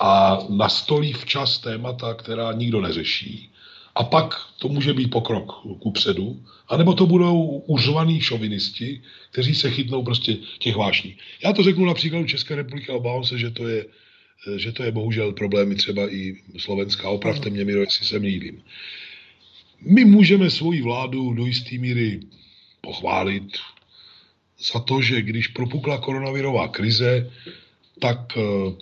a 0.00 0.38
nastolí 0.48 1.12
včas 1.12 1.58
témata, 1.58 2.14
která 2.14 2.52
nikdo 2.52 2.80
neřeší. 2.80 3.50
A 3.94 4.04
pak 4.04 4.34
to 4.58 4.68
může 4.68 4.92
být 4.92 5.10
pokrok 5.10 5.52
ku 5.78 5.90
předu, 5.90 6.42
anebo 6.68 6.94
to 6.94 7.06
budou 7.06 7.42
uřvaný 7.66 8.20
šovinisti, 8.20 9.02
kteří 9.30 9.54
se 9.54 9.70
chytnou 9.70 10.02
prostě 10.02 10.36
těch 10.58 10.76
vášní. 10.76 11.16
Já 11.44 11.52
to 11.52 11.62
řeknu 11.62 11.84
například 11.84 12.26
České 12.26 12.54
republiky 12.54 12.92
a 12.92 12.94
obávám 12.94 13.24
se, 13.24 13.38
že 13.38 13.50
to 13.50 13.68
je, 13.68 13.86
že 14.56 14.72
to 14.72 14.82
je 14.82 14.92
bohužel 14.92 15.32
problémy 15.32 15.74
třeba 15.74 16.12
i 16.12 16.36
Slovenská. 16.58 17.08
Opravte 17.08 17.50
mě, 17.50 17.64
Miro, 17.64 17.80
jestli 17.80 18.06
se 18.06 18.18
mýlím. 18.18 18.62
My 19.80 20.04
můžeme 20.04 20.50
svoji 20.50 20.82
vládu 20.82 21.34
do 21.34 21.46
jisté 21.46 21.78
míry 21.78 22.20
pochválit 22.80 23.48
za 24.72 24.80
to, 24.80 25.02
že 25.02 25.22
když 25.22 25.48
propukla 25.48 25.98
koronavirová 25.98 26.68
krize, 26.68 27.30
tak 28.04 28.36
eh, 28.36 28.40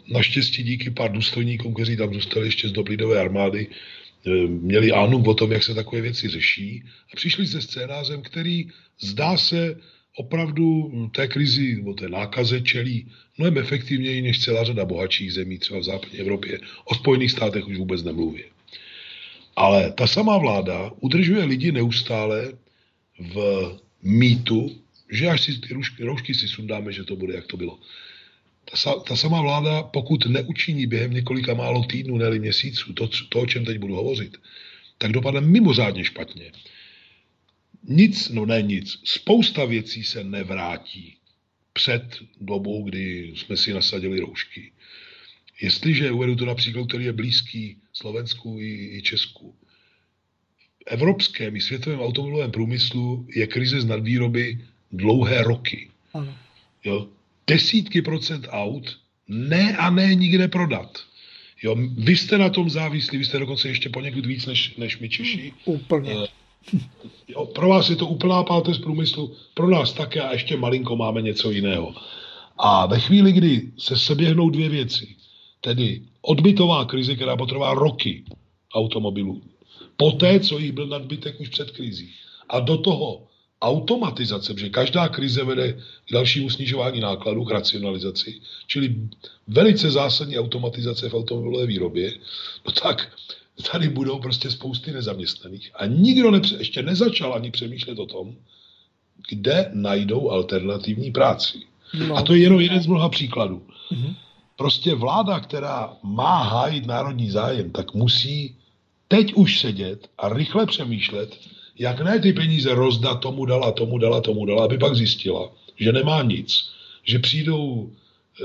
naštěstí 0.08 0.62
díky 0.62 0.90
pár 0.90 1.12
důstojníkům, 1.12 1.74
kteří 1.74 1.96
tam 1.96 2.14
zůstali 2.14 2.46
ještě 2.46 2.68
z 2.68 2.72
doby 2.72 2.96
armády, 3.20 3.66
eh, 3.70 4.30
měli 4.46 4.92
ánum 4.92 5.22
o 5.28 5.34
tom, 5.34 5.52
jak 5.52 5.62
se 5.62 5.74
takové 5.74 6.02
věci 6.02 6.28
řeší 6.28 6.82
a 7.12 7.16
přišli 7.16 7.46
se 7.46 7.62
scénářem, 7.62 8.22
který 8.22 8.66
zdá 9.00 9.36
se 9.36 9.78
opravdu 10.16 10.90
té 11.14 11.28
krizi 11.28 11.76
nebo 11.76 11.94
té 11.94 12.08
nákaze 12.08 12.60
čelí 12.60 13.06
mnohem 13.38 13.58
efektivněji 13.58 14.22
než 14.22 14.42
celá 14.42 14.64
řada 14.64 14.84
bohatších 14.84 15.32
zemí, 15.32 15.58
třeba 15.58 15.80
v 15.80 15.84
západní 15.84 16.18
Evropě. 16.18 16.58
O 16.84 16.94
Spojených 16.94 17.30
státech 17.30 17.66
už 17.66 17.78
vůbec 17.78 18.02
nemluvě. 18.02 18.44
Ale 19.56 19.92
ta 19.92 20.06
samá 20.06 20.38
vláda 20.38 20.90
udržuje 21.00 21.44
lidi 21.44 21.72
neustále 21.72 22.58
v 23.18 23.36
mýtu, 24.02 24.82
že 25.10 25.30
až 25.30 25.40
si 25.40 25.60
ty 25.62 25.74
roušky, 25.74 26.04
roušky 26.04 26.34
si 26.34 26.48
sundáme, 26.48 26.92
že 26.92 27.04
to 27.04 27.16
bude, 27.16 27.34
jak 27.34 27.46
to 27.46 27.56
bylo. 27.56 27.78
Ta, 28.64 28.94
ta 28.94 29.16
samá 29.16 29.42
vláda, 29.42 29.82
pokud 29.82 30.26
neučiní 30.26 30.86
během 30.86 31.10
několika 31.10 31.54
málo 31.54 31.84
týdnů, 31.84 32.18
ne 32.18 32.30
měsíců, 32.30 32.92
to, 32.92 33.08
to, 33.28 33.40
o 33.40 33.46
čem 33.46 33.64
teď 33.64 33.78
budu 33.78 33.94
hovořit, 33.94 34.36
tak 34.98 35.12
dopadne 35.12 35.40
mimořádně 35.40 36.04
špatně. 36.04 36.52
Nic, 37.88 38.28
no 38.28 38.46
ne 38.46 38.62
nic, 38.62 39.00
spousta 39.04 39.64
věcí 39.64 40.04
se 40.04 40.24
nevrátí 40.24 41.16
před 41.72 42.18
dobou, 42.40 42.82
kdy 42.82 43.32
jsme 43.36 43.56
si 43.56 43.72
nasadili 43.72 44.20
roušky. 44.20 44.72
Jestliže 45.60 46.10
uvedu 46.10 46.36
to 46.36 46.46
například, 46.46 46.88
který 46.88 47.04
je 47.04 47.12
blízký 47.12 47.76
Slovensku 47.92 48.58
i, 48.60 48.96
i 48.96 49.02
Česku, 49.02 49.54
v 50.82 50.86
evropském 50.86 51.56
i 51.56 51.60
světovém 51.60 52.00
automobilovém 52.00 52.50
průmyslu 52.50 53.26
je 53.34 53.46
krize 53.46 53.80
z 53.80 53.84
nadvýroby 53.84 54.58
dlouhé 54.92 55.42
roky. 55.42 55.90
Ano. 56.14 56.38
Jo? 56.84 57.08
Desítky 57.46 58.02
procent 58.02 58.46
aut 58.50 58.98
ne 59.28 59.76
a 59.76 59.90
ne 59.90 60.14
nikde 60.14 60.48
prodat. 60.48 60.98
Jo, 61.62 61.76
vy 61.96 62.16
jste 62.16 62.38
na 62.38 62.48
tom 62.48 62.70
závislí, 62.70 63.18
vy 63.18 63.24
jste 63.24 63.38
dokonce 63.38 63.68
ještě 63.68 63.88
poněkud 63.88 64.26
víc 64.26 64.46
než, 64.46 64.76
než 64.76 64.98
my 64.98 65.08
Češi. 65.08 65.52
Úplně. 65.64 66.14
Uh, 66.14 66.24
jo, 67.28 67.46
pro 67.46 67.68
vás 67.68 67.90
je 67.90 67.96
to 67.96 68.06
úplná 68.06 68.42
páteř 68.42 68.80
průmyslu, 68.80 69.36
pro 69.54 69.70
nás 69.70 69.92
také 69.92 70.20
a 70.20 70.32
ještě 70.32 70.56
malinko 70.56 70.96
máme 70.96 71.22
něco 71.22 71.50
jiného. 71.50 71.94
A 72.58 72.86
ve 72.86 73.00
chvíli, 73.00 73.32
kdy 73.32 73.72
se 73.78 73.96
seběhnou 73.96 74.50
dvě 74.50 74.68
věci, 74.68 75.16
tedy 75.60 76.02
odbytová 76.22 76.84
krize, 76.84 77.14
která 77.14 77.36
potrvá 77.36 77.74
roky 77.74 78.24
automobilů, 78.74 79.42
poté, 79.96 80.40
co 80.40 80.58
jich 80.58 80.72
byl 80.72 80.86
nadbytek 80.86 81.40
už 81.40 81.48
před 81.48 81.70
krizí, 81.70 82.10
a 82.48 82.60
do 82.60 82.78
toho 82.78 83.26
automatizace, 83.62 84.54
protože 84.54 84.68
každá 84.68 85.08
krize 85.08 85.44
vede 85.44 85.72
k 86.08 86.12
dalšímu 86.12 86.50
snižování 86.50 87.00
nákladů, 87.00 87.44
k 87.44 87.50
racionalizaci, 87.50 88.40
čili 88.66 88.96
velice 89.48 89.90
zásadní 89.90 90.38
automatizace 90.38 91.08
v 91.08 91.14
automobilové 91.14 91.66
výrobě, 91.66 92.12
no 92.66 92.72
tak 92.72 93.12
tady 93.70 93.88
budou 93.88 94.18
prostě 94.18 94.50
spousty 94.50 94.92
nezaměstnaných. 94.92 95.70
A 95.74 95.86
nikdo 95.86 96.30
nepře- 96.30 96.58
ještě 96.58 96.82
nezačal 96.82 97.34
ani 97.34 97.50
přemýšlet 97.50 97.98
o 97.98 98.06
tom, 98.06 98.34
kde 99.28 99.70
najdou 99.72 100.30
alternativní 100.30 101.10
práci. 101.10 101.58
No. 102.08 102.16
A 102.16 102.22
to 102.22 102.34
je 102.34 102.40
jenom 102.40 102.60
jeden 102.60 102.82
z 102.82 102.86
mnoha 102.86 103.08
příkladů. 103.08 103.62
Mm-hmm. 103.92 104.14
Prostě 104.56 104.94
vláda, 104.94 105.40
která 105.40 105.96
má 106.02 106.42
hájit 106.42 106.86
národní 106.86 107.30
zájem, 107.30 107.70
tak 107.70 107.94
musí 107.94 108.56
teď 109.08 109.34
už 109.34 109.60
sedět 109.60 110.08
a 110.18 110.28
rychle 110.28 110.66
přemýšlet, 110.66 111.38
jak 111.78 112.00
ne 112.00 112.20
ty 112.20 112.32
peníze 112.32 112.74
rozdat, 112.74 113.20
tomu 113.20 113.46
dala, 113.46 113.72
tomu 113.72 113.98
dala, 113.98 114.20
tomu 114.20 114.46
dala, 114.46 114.64
aby 114.64 114.78
pak 114.78 114.96
zjistila, 114.96 115.52
že 115.76 115.92
nemá 115.92 116.22
nic, 116.22 116.70
že 117.04 117.18
přijdou 117.18 117.90
e, 118.40 118.44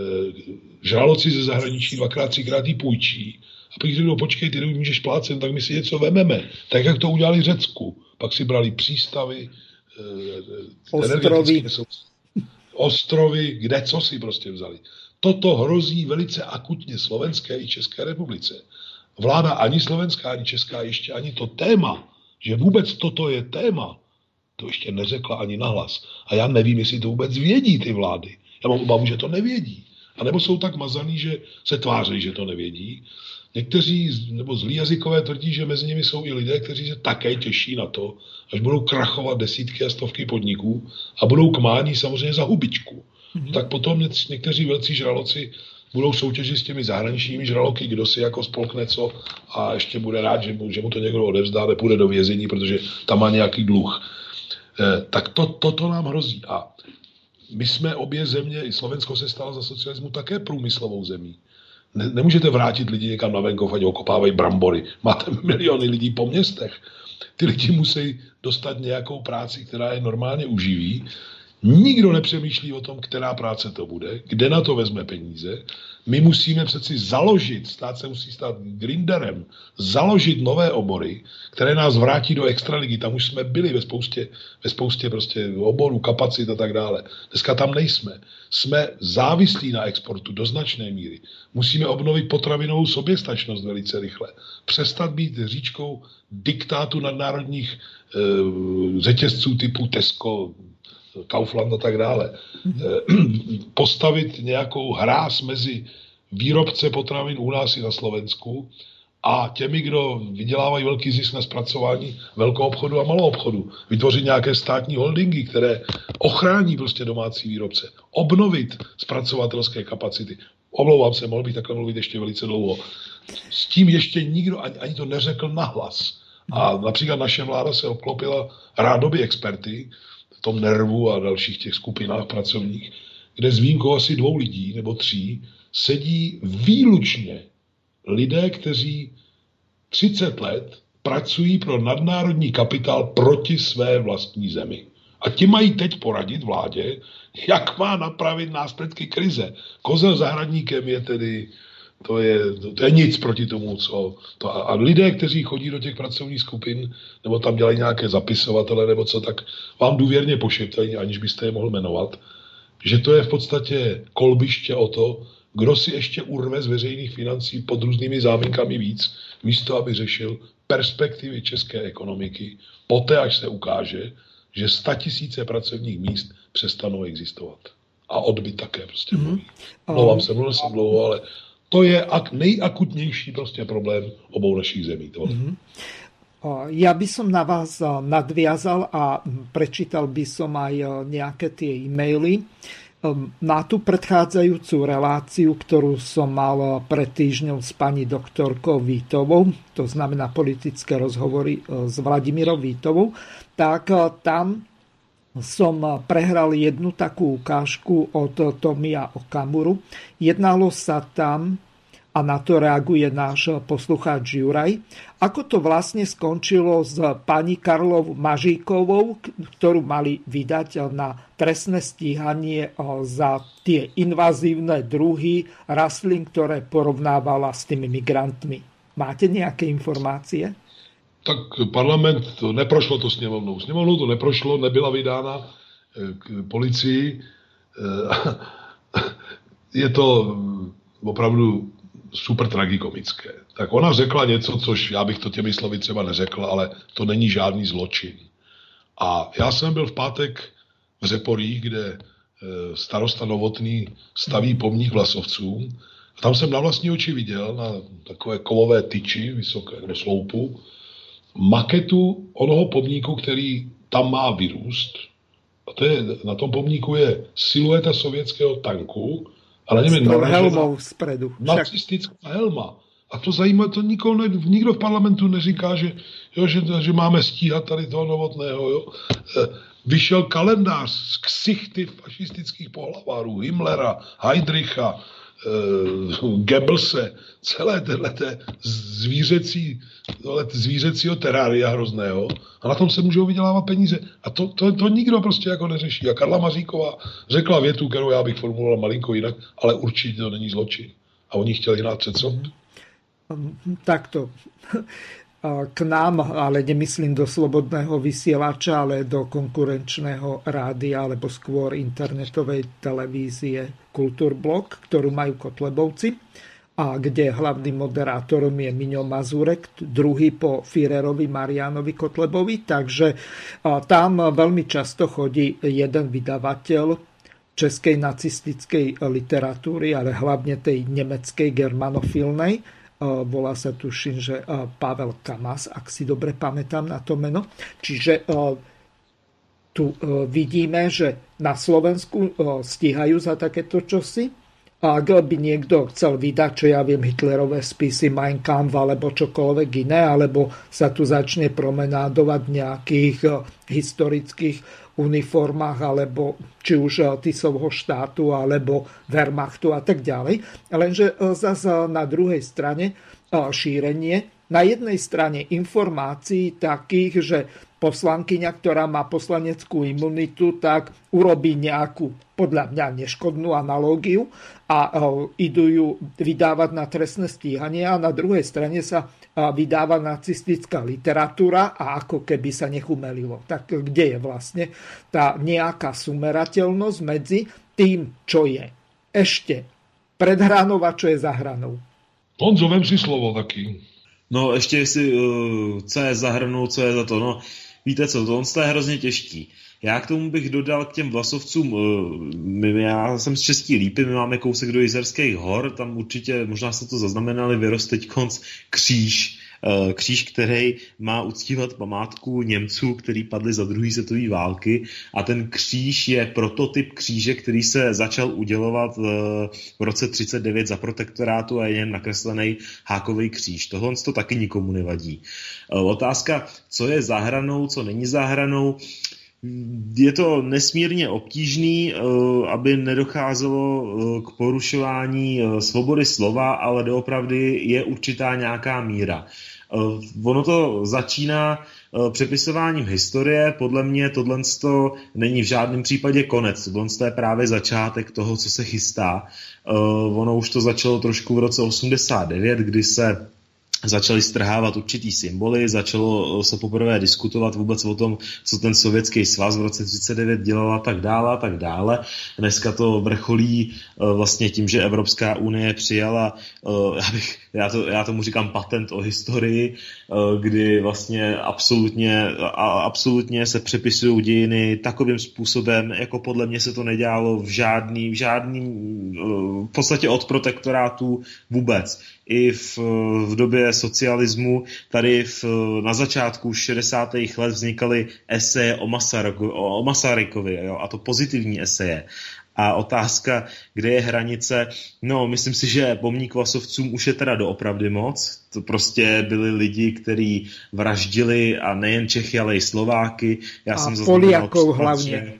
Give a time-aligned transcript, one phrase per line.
[0.82, 3.40] žraloci ze zahraničí dvakrát, třikrát jí půjčí
[3.72, 6.49] a pak řeknou, počkej, ty nemůžeš plácet, tak my si něco vememe.
[6.70, 7.98] Tak, jak to udělali v Řecku.
[8.18, 9.49] Pak si brali přístavy,
[9.99, 10.04] e,
[10.91, 11.64] ostrovy.
[12.74, 14.80] ostrovy, kde co si prostě vzali.
[15.20, 18.64] Toto hrozí velice akutně Slovenské i České republice.
[19.20, 24.00] Vláda ani slovenská, ani česká ještě ani to téma že vůbec toto je téma,
[24.56, 26.06] to ještě neřekla ani nahlas.
[26.28, 28.38] A já nevím, jestli to vůbec vědí ty vlády.
[28.64, 29.84] Já mám obavu, že to nevědí.
[30.18, 33.04] A nebo jsou tak mazaný, že se tváří, že to nevědí.
[33.56, 37.76] Někteří nebo zlí jazykové tvrdí, že mezi nimi jsou i lidé, kteří se také těší
[37.76, 38.18] na to,
[38.54, 40.90] až budou krachovat desítky a stovky podniků
[41.22, 43.06] a budou kmání samozřejmě za hubičku.
[43.36, 43.54] Mm-hmm.
[43.54, 44.00] Tak potom
[44.30, 45.52] někteří velcí žraloci
[45.94, 49.12] budou soutěžit s těmi zahraničními žraloky, kdo si jako spolkne co
[49.56, 52.80] a ještě bude rád, že mu, že mu to někdo odevzdá, nepůjde do vězení, protože
[53.06, 54.02] tam má nějaký dluh.
[54.80, 56.42] Eh, tak to, toto nám hrozí.
[56.48, 56.68] A
[57.56, 61.36] my jsme obě země, i Slovensko se stalo za socialismu také průmyslovou zemí.
[61.96, 64.84] Ne, nemůžete vrátit lidi někam na venkov, ať okopávají brambory.
[65.04, 66.74] Máte miliony lidí po městech.
[67.36, 71.06] Ty lidi musí dostat nějakou práci, která je normálně uživí
[71.64, 75.64] Nikdo nepřemýšlí o tom, která práce to bude, kde na to vezme peníze.
[76.06, 79.46] My musíme přeci založit, stát se musí stát grinderem,
[79.78, 82.98] založit nové obory, které nás vrátí do extraligy.
[82.98, 84.28] Tam už jsme byli ve spoustě,
[84.64, 87.04] ve spoustě prostě oborů, kapacit a tak dále.
[87.32, 88.22] Dneska tam nejsme.
[88.50, 91.20] Jsme závislí na exportu do značné míry.
[91.54, 94.28] Musíme obnovit potravinovou soběstačnost velice rychle.
[94.66, 98.20] Přestat být říčkou diktátu nadnárodních e,
[99.02, 100.54] řetězců typu Tesco,
[101.27, 103.14] Kaufland a tak dále, eh,
[103.73, 105.85] postavit nějakou hráz mezi
[106.31, 108.69] výrobce potravin u nás i na Slovensku
[109.23, 113.72] a těmi, kdo vydělávají velký zisk na zpracování velkou obchodu a malou obchodu.
[113.89, 115.81] Vytvořit nějaké státní holdingy, které
[116.19, 117.89] ochrání prostě domácí výrobce.
[118.11, 120.38] Obnovit zpracovatelské kapacity.
[120.72, 122.77] Omlouvám se, mohl bych takhle mluvit ještě velice dlouho.
[123.49, 126.22] S tím ještě nikdo ani, ani to neřekl nahlas.
[126.52, 129.89] A například naše vláda se obklopila rádoby experty,
[130.48, 132.91] tom nervu a dalších těch skupinách pracovních,
[133.36, 137.44] kde s výjimkou asi dvou lidí nebo tří sedí výlučně
[138.07, 139.11] lidé, kteří
[139.90, 144.88] 30 let pracují pro nadnárodní kapitál proti své vlastní zemi.
[145.22, 147.02] A ti mají teď poradit vládě,
[147.48, 149.53] jak má napravit následky krize.
[149.82, 151.48] Kozel zahradníkem je tedy
[152.03, 152.40] to je,
[152.76, 154.69] to je nic proti tomu, co to.
[154.69, 156.94] A lidé, kteří chodí do těch pracovních skupin,
[157.24, 159.41] nebo tam dělají nějaké zapisovatele, nebo co, tak
[159.80, 162.19] vám důvěrně pošeptají, aniž byste je mohl jmenovat,
[162.84, 167.61] že to je v podstatě kolbiště o to, kdo si ještě urve z veřejných financí
[167.61, 169.14] pod různými záminkami víc,
[169.44, 170.38] místo aby řešil
[170.68, 172.57] perspektivy české ekonomiky,
[172.88, 174.14] poté až se ukáže,
[174.52, 177.60] že sta tisíce pracovních míst přestanou existovat.
[178.10, 179.26] A odbyt také prostě mhm.
[179.26, 179.41] mluví.
[179.41, 179.94] Mm-hmm.
[179.94, 181.22] Mluvám se, mluvil jsem dlouho, ale
[181.69, 185.11] to je ak, nejakutnější prostě problém obou našich zemí.
[185.11, 185.56] Mm-hmm.
[186.69, 189.19] Ja by som na vás nadviazal a
[189.52, 192.45] prečítal by som aj nejaké tie e-maily.
[193.41, 200.30] Na tú predchádzajúcu reláciu, ktorú som mal pred týždňom s pani doktorkou Vítovou, to znamená
[200.31, 203.11] politické rozhovory s Vladimírou Vítovou,
[203.57, 203.91] tak
[204.23, 204.64] tam
[205.42, 209.82] som prehral jednu takú ukážku od Tomia Okamuru.
[210.22, 211.58] Jednalo sa tam,
[212.18, 214.82] a na to reaguje náš poslucháč Juraj,
[215.22, 216.98] ako to vlastne skončilo s
[217.30, 219.22] pani Karlov Mažíkovou,
[219.58, 222.74] ktorú mali vydať na trestné stíhanie
[223.06, 228.66] za tie invazívne druhy rastlín, ktoré porovnávala s tými migrantmi.
[228.98, 230.58] Máte nejaké informácie?
[231.28, 233.60] Tak parlament, to neprošlo to sněmovnou.
[233.60, 237.22] Sněmovnou to neprošlo, nebyla vydána eh, k policii.
[237.80, 238.36] Eh,
[239.74, 240.38] je to
[241.04, 241.72] opravdu
[242.14, 243.32] super tragikomické.
[243.58, 247.30] Tak ona řekla něco, což já bych to těmi slovy třeba neřekl, ale to není
[247.30, 248.14] žádný zločin.
[248.99, 250.44] A já jsem byl v pátek
[251.02, 255.70] v Řeporích, kde eh, starosta Novotný staví pomník vlasovcům.
[256.18, 257.72] A tam jsem na vlastní oči viděl, na
[258.08, 260.60] takové kovové tyči, vysoké nebo sloupu,
[261.38, 264.98] maketu onoho pomníku, který tam má vyrůst.
[265.68, 269.28] A to je, na tom pomníku je silueta sovětského tanku,
[269.68, 271.32] ale nevím, S helmou zpredu.
[271.40, 272.76] Nacistická helma.
[273.12, 275.92] A to zajímá, to nikoho ne, nikdo v parlamentu neříká, že,
[276.36, 278.70] jo, že, že máme stíhat tady toho novotného.
[278.70, 278.86] Jo.
[279.44, 279.48] E,
[279.86, 285.00] vyšel kalendář z ksichty fašistických pohlavárů, Himmlera, Heidricha,
[286.22, 288.14] Goebbelse, celé téhle
[288.64, 289.80] zvířecí,
[290.52, 292.28] zvířecího terária hrozného
[292.62, 294.00] a na tom se můžou vydělávat peníze.
[294.24, 296.10] A to, to, to nikdo prostě jako neřeší.
[296.10, 296.98] A Karla Maříková
[297.30, 300.92] řekla větu, kterou já bych formuloval malinko jinak, ale určitě to není zločin.
[301.30, 302.42] A oni chtěli hnát před soud.
[303.84, 304.30] Takto
[305.74, 313.90] k nám, ale nemyslím do slobodného vysielača, ale do konkurenčného rádia alebo skôr internetovej televízie
[313.94, 316.10] Kulturblok, ktorú majú Kotlebovci
[316.78, 323.07] a kde hlavným moderátorom je Miňo Mazurek, druhý po Firerovi Marianovi Kotlebovi, takže
[323.65, 326.88] tam veľmi často chodí jeden vydavateľ
[327.57, 332.61] českej nacistickej literatúry, ale hlavne tej nemeckej germanofilnej,
[333.02, 334.41] volá sa tuším, že
[334.82, 337.45] Pavel Kamas, ak si dobre pamätám na to meno.
[337.78, 338.26] Čiže
[339.74, 339.94] tu
[340.28, 342.34] vidíme, že na Slovensku
[342.65, 344.49] stíhajú za takéto čosi.
[344.78, 349.69] A ak by niekto chcel vydať, čo ja viem, Hitlerové spisy, Mein Kampf alebo čokoľvek
[349.90, 353.18] iné, alebo sa tu začne promenádovať v nejakých
[353.65, 354.57] historických
[354.98, 360.41] uniformách, alebo či už Tisovho štátu, alebo Wehrmachtu a tak ďalej.
[360.74, 362.98] Lenže zase na druhej strane
[363.32, 367.40] šírenie na jednej strane informácií takých, že
[367.78, 374.30] poslankyňa, ktorá má poslaneckú imunitu, tak urobí nejakú, podľa mňa, neškodnú analógiu
[374.66, 374.90] a
[375.38, 375.88] idú ju
[376.18, 382.49] vydávať na trestné stíhanie a na druhej strane sa vydáva nacistická literatúra a ako keby
[382.49, 383.45] sa nechumelilo.
[383.45, 384.66] Tak kde je vlastne
[385.14, 387.45] tá nejaká sumerateľnosť medzi
[387.78, 388.66] tým, čo je
[389.14, 389.62] ešte
[390.18, 391.78] pred hranou a čo je za hranou?
[392.41, 393.82] Honzo, vem si slovo taky.
[394.30, 397.40] No ještě jestli, uh, co je za hranou, co je za to, no
[397.88, 399.50] víte co, to je hrozně těžký.
[399.82, 401.82] Já k tomu bych dodal k těm vlasovcům, uh,
[402.36, 406.72] my, já jsem z Český Lípy, my máme kousek do Jizerských hor, tam určitě, možná
[406.72, 408.40] jste to zaznamenali, vyrost teď konc
[408.70, 409.37] kříž, Eh,
[409.94, 416.08] kříž, který má uctívat památku Němců, který padli za druhé světové války a ten kříž
[416.08, 419.02] je prototyp kříže, který se začal udělovat eh,
[419.80, 423.68] v roce 39 za protektorátu a je jen nakreslený hákový kříž.
[423.68, 425.22] Tohle to taky nikomu nevadí.
[425.72, 428.78] Eh, otázka, co je zahranou, co není zahranou,
[429.96, 431.94] je to nesmírně obtížný,
[432.48, 439.26] aby nedocházelo k porušování svobody slova, ale doopravdy je určitá nějaká míra.
[439.74, 443.56] Eh, ono to začíná eh, přepisováním historie.
[443.58, 444.42] Podle mě tohle
[445.16, 446.66] není v žádném případě konec.
[446.66, 449.24] Tohle je právě začátek toho, co se chystá.
[449.26, 449.72] Eh,
[450.14, 453.30] ono už to začalo trošku v roce 89, kdy se
[453.84, 459.58] začaly strhávat určitý symboly, začalo se poprvé diskutovat vůbec o tom, co ten sovětský svaz
[459.58, 461.99] v roce 39 dělal a tak dále a tak dále.
[462.40, 466.34] Dneska to vrcholí eh, vlastně tím, že Evropská unie přijala,
[466.68, 472.28] eh, já, bych, já, to, já tomu říkám patent o historii, eh, kdy vlastně absolutně,
[472.58, 478.14] absolutně se přepisují dějiny takovým způsobem, jako podle mě se to nedělalo v žádný, v
[478.14, 478.62] žádný,
[479.70, 482.78] v podstatě od protektorátů vůbec i v,
[483.26, 484.64] v době socialismu.
[484.90, 485.45] Tady v,
[485.84, 487.14] na začátku 60.
[487.38, 492.04] let vznikaly eseje o, Masaryku, o, o Masarykovi, jo, a to pozitivní eseje.
[492.56, 494.68] A otázka, kde je hranice,
[495.02, 498.41] no myslím si, že pomník Vasovcům už je teda doopravdy moc.
[498.54, 503.38] To prostě byli lidi, kteří vraždili a nejen Čechy, ale i Slováky.
[503.66, 505.34] Já a jsem Poliakou hlavně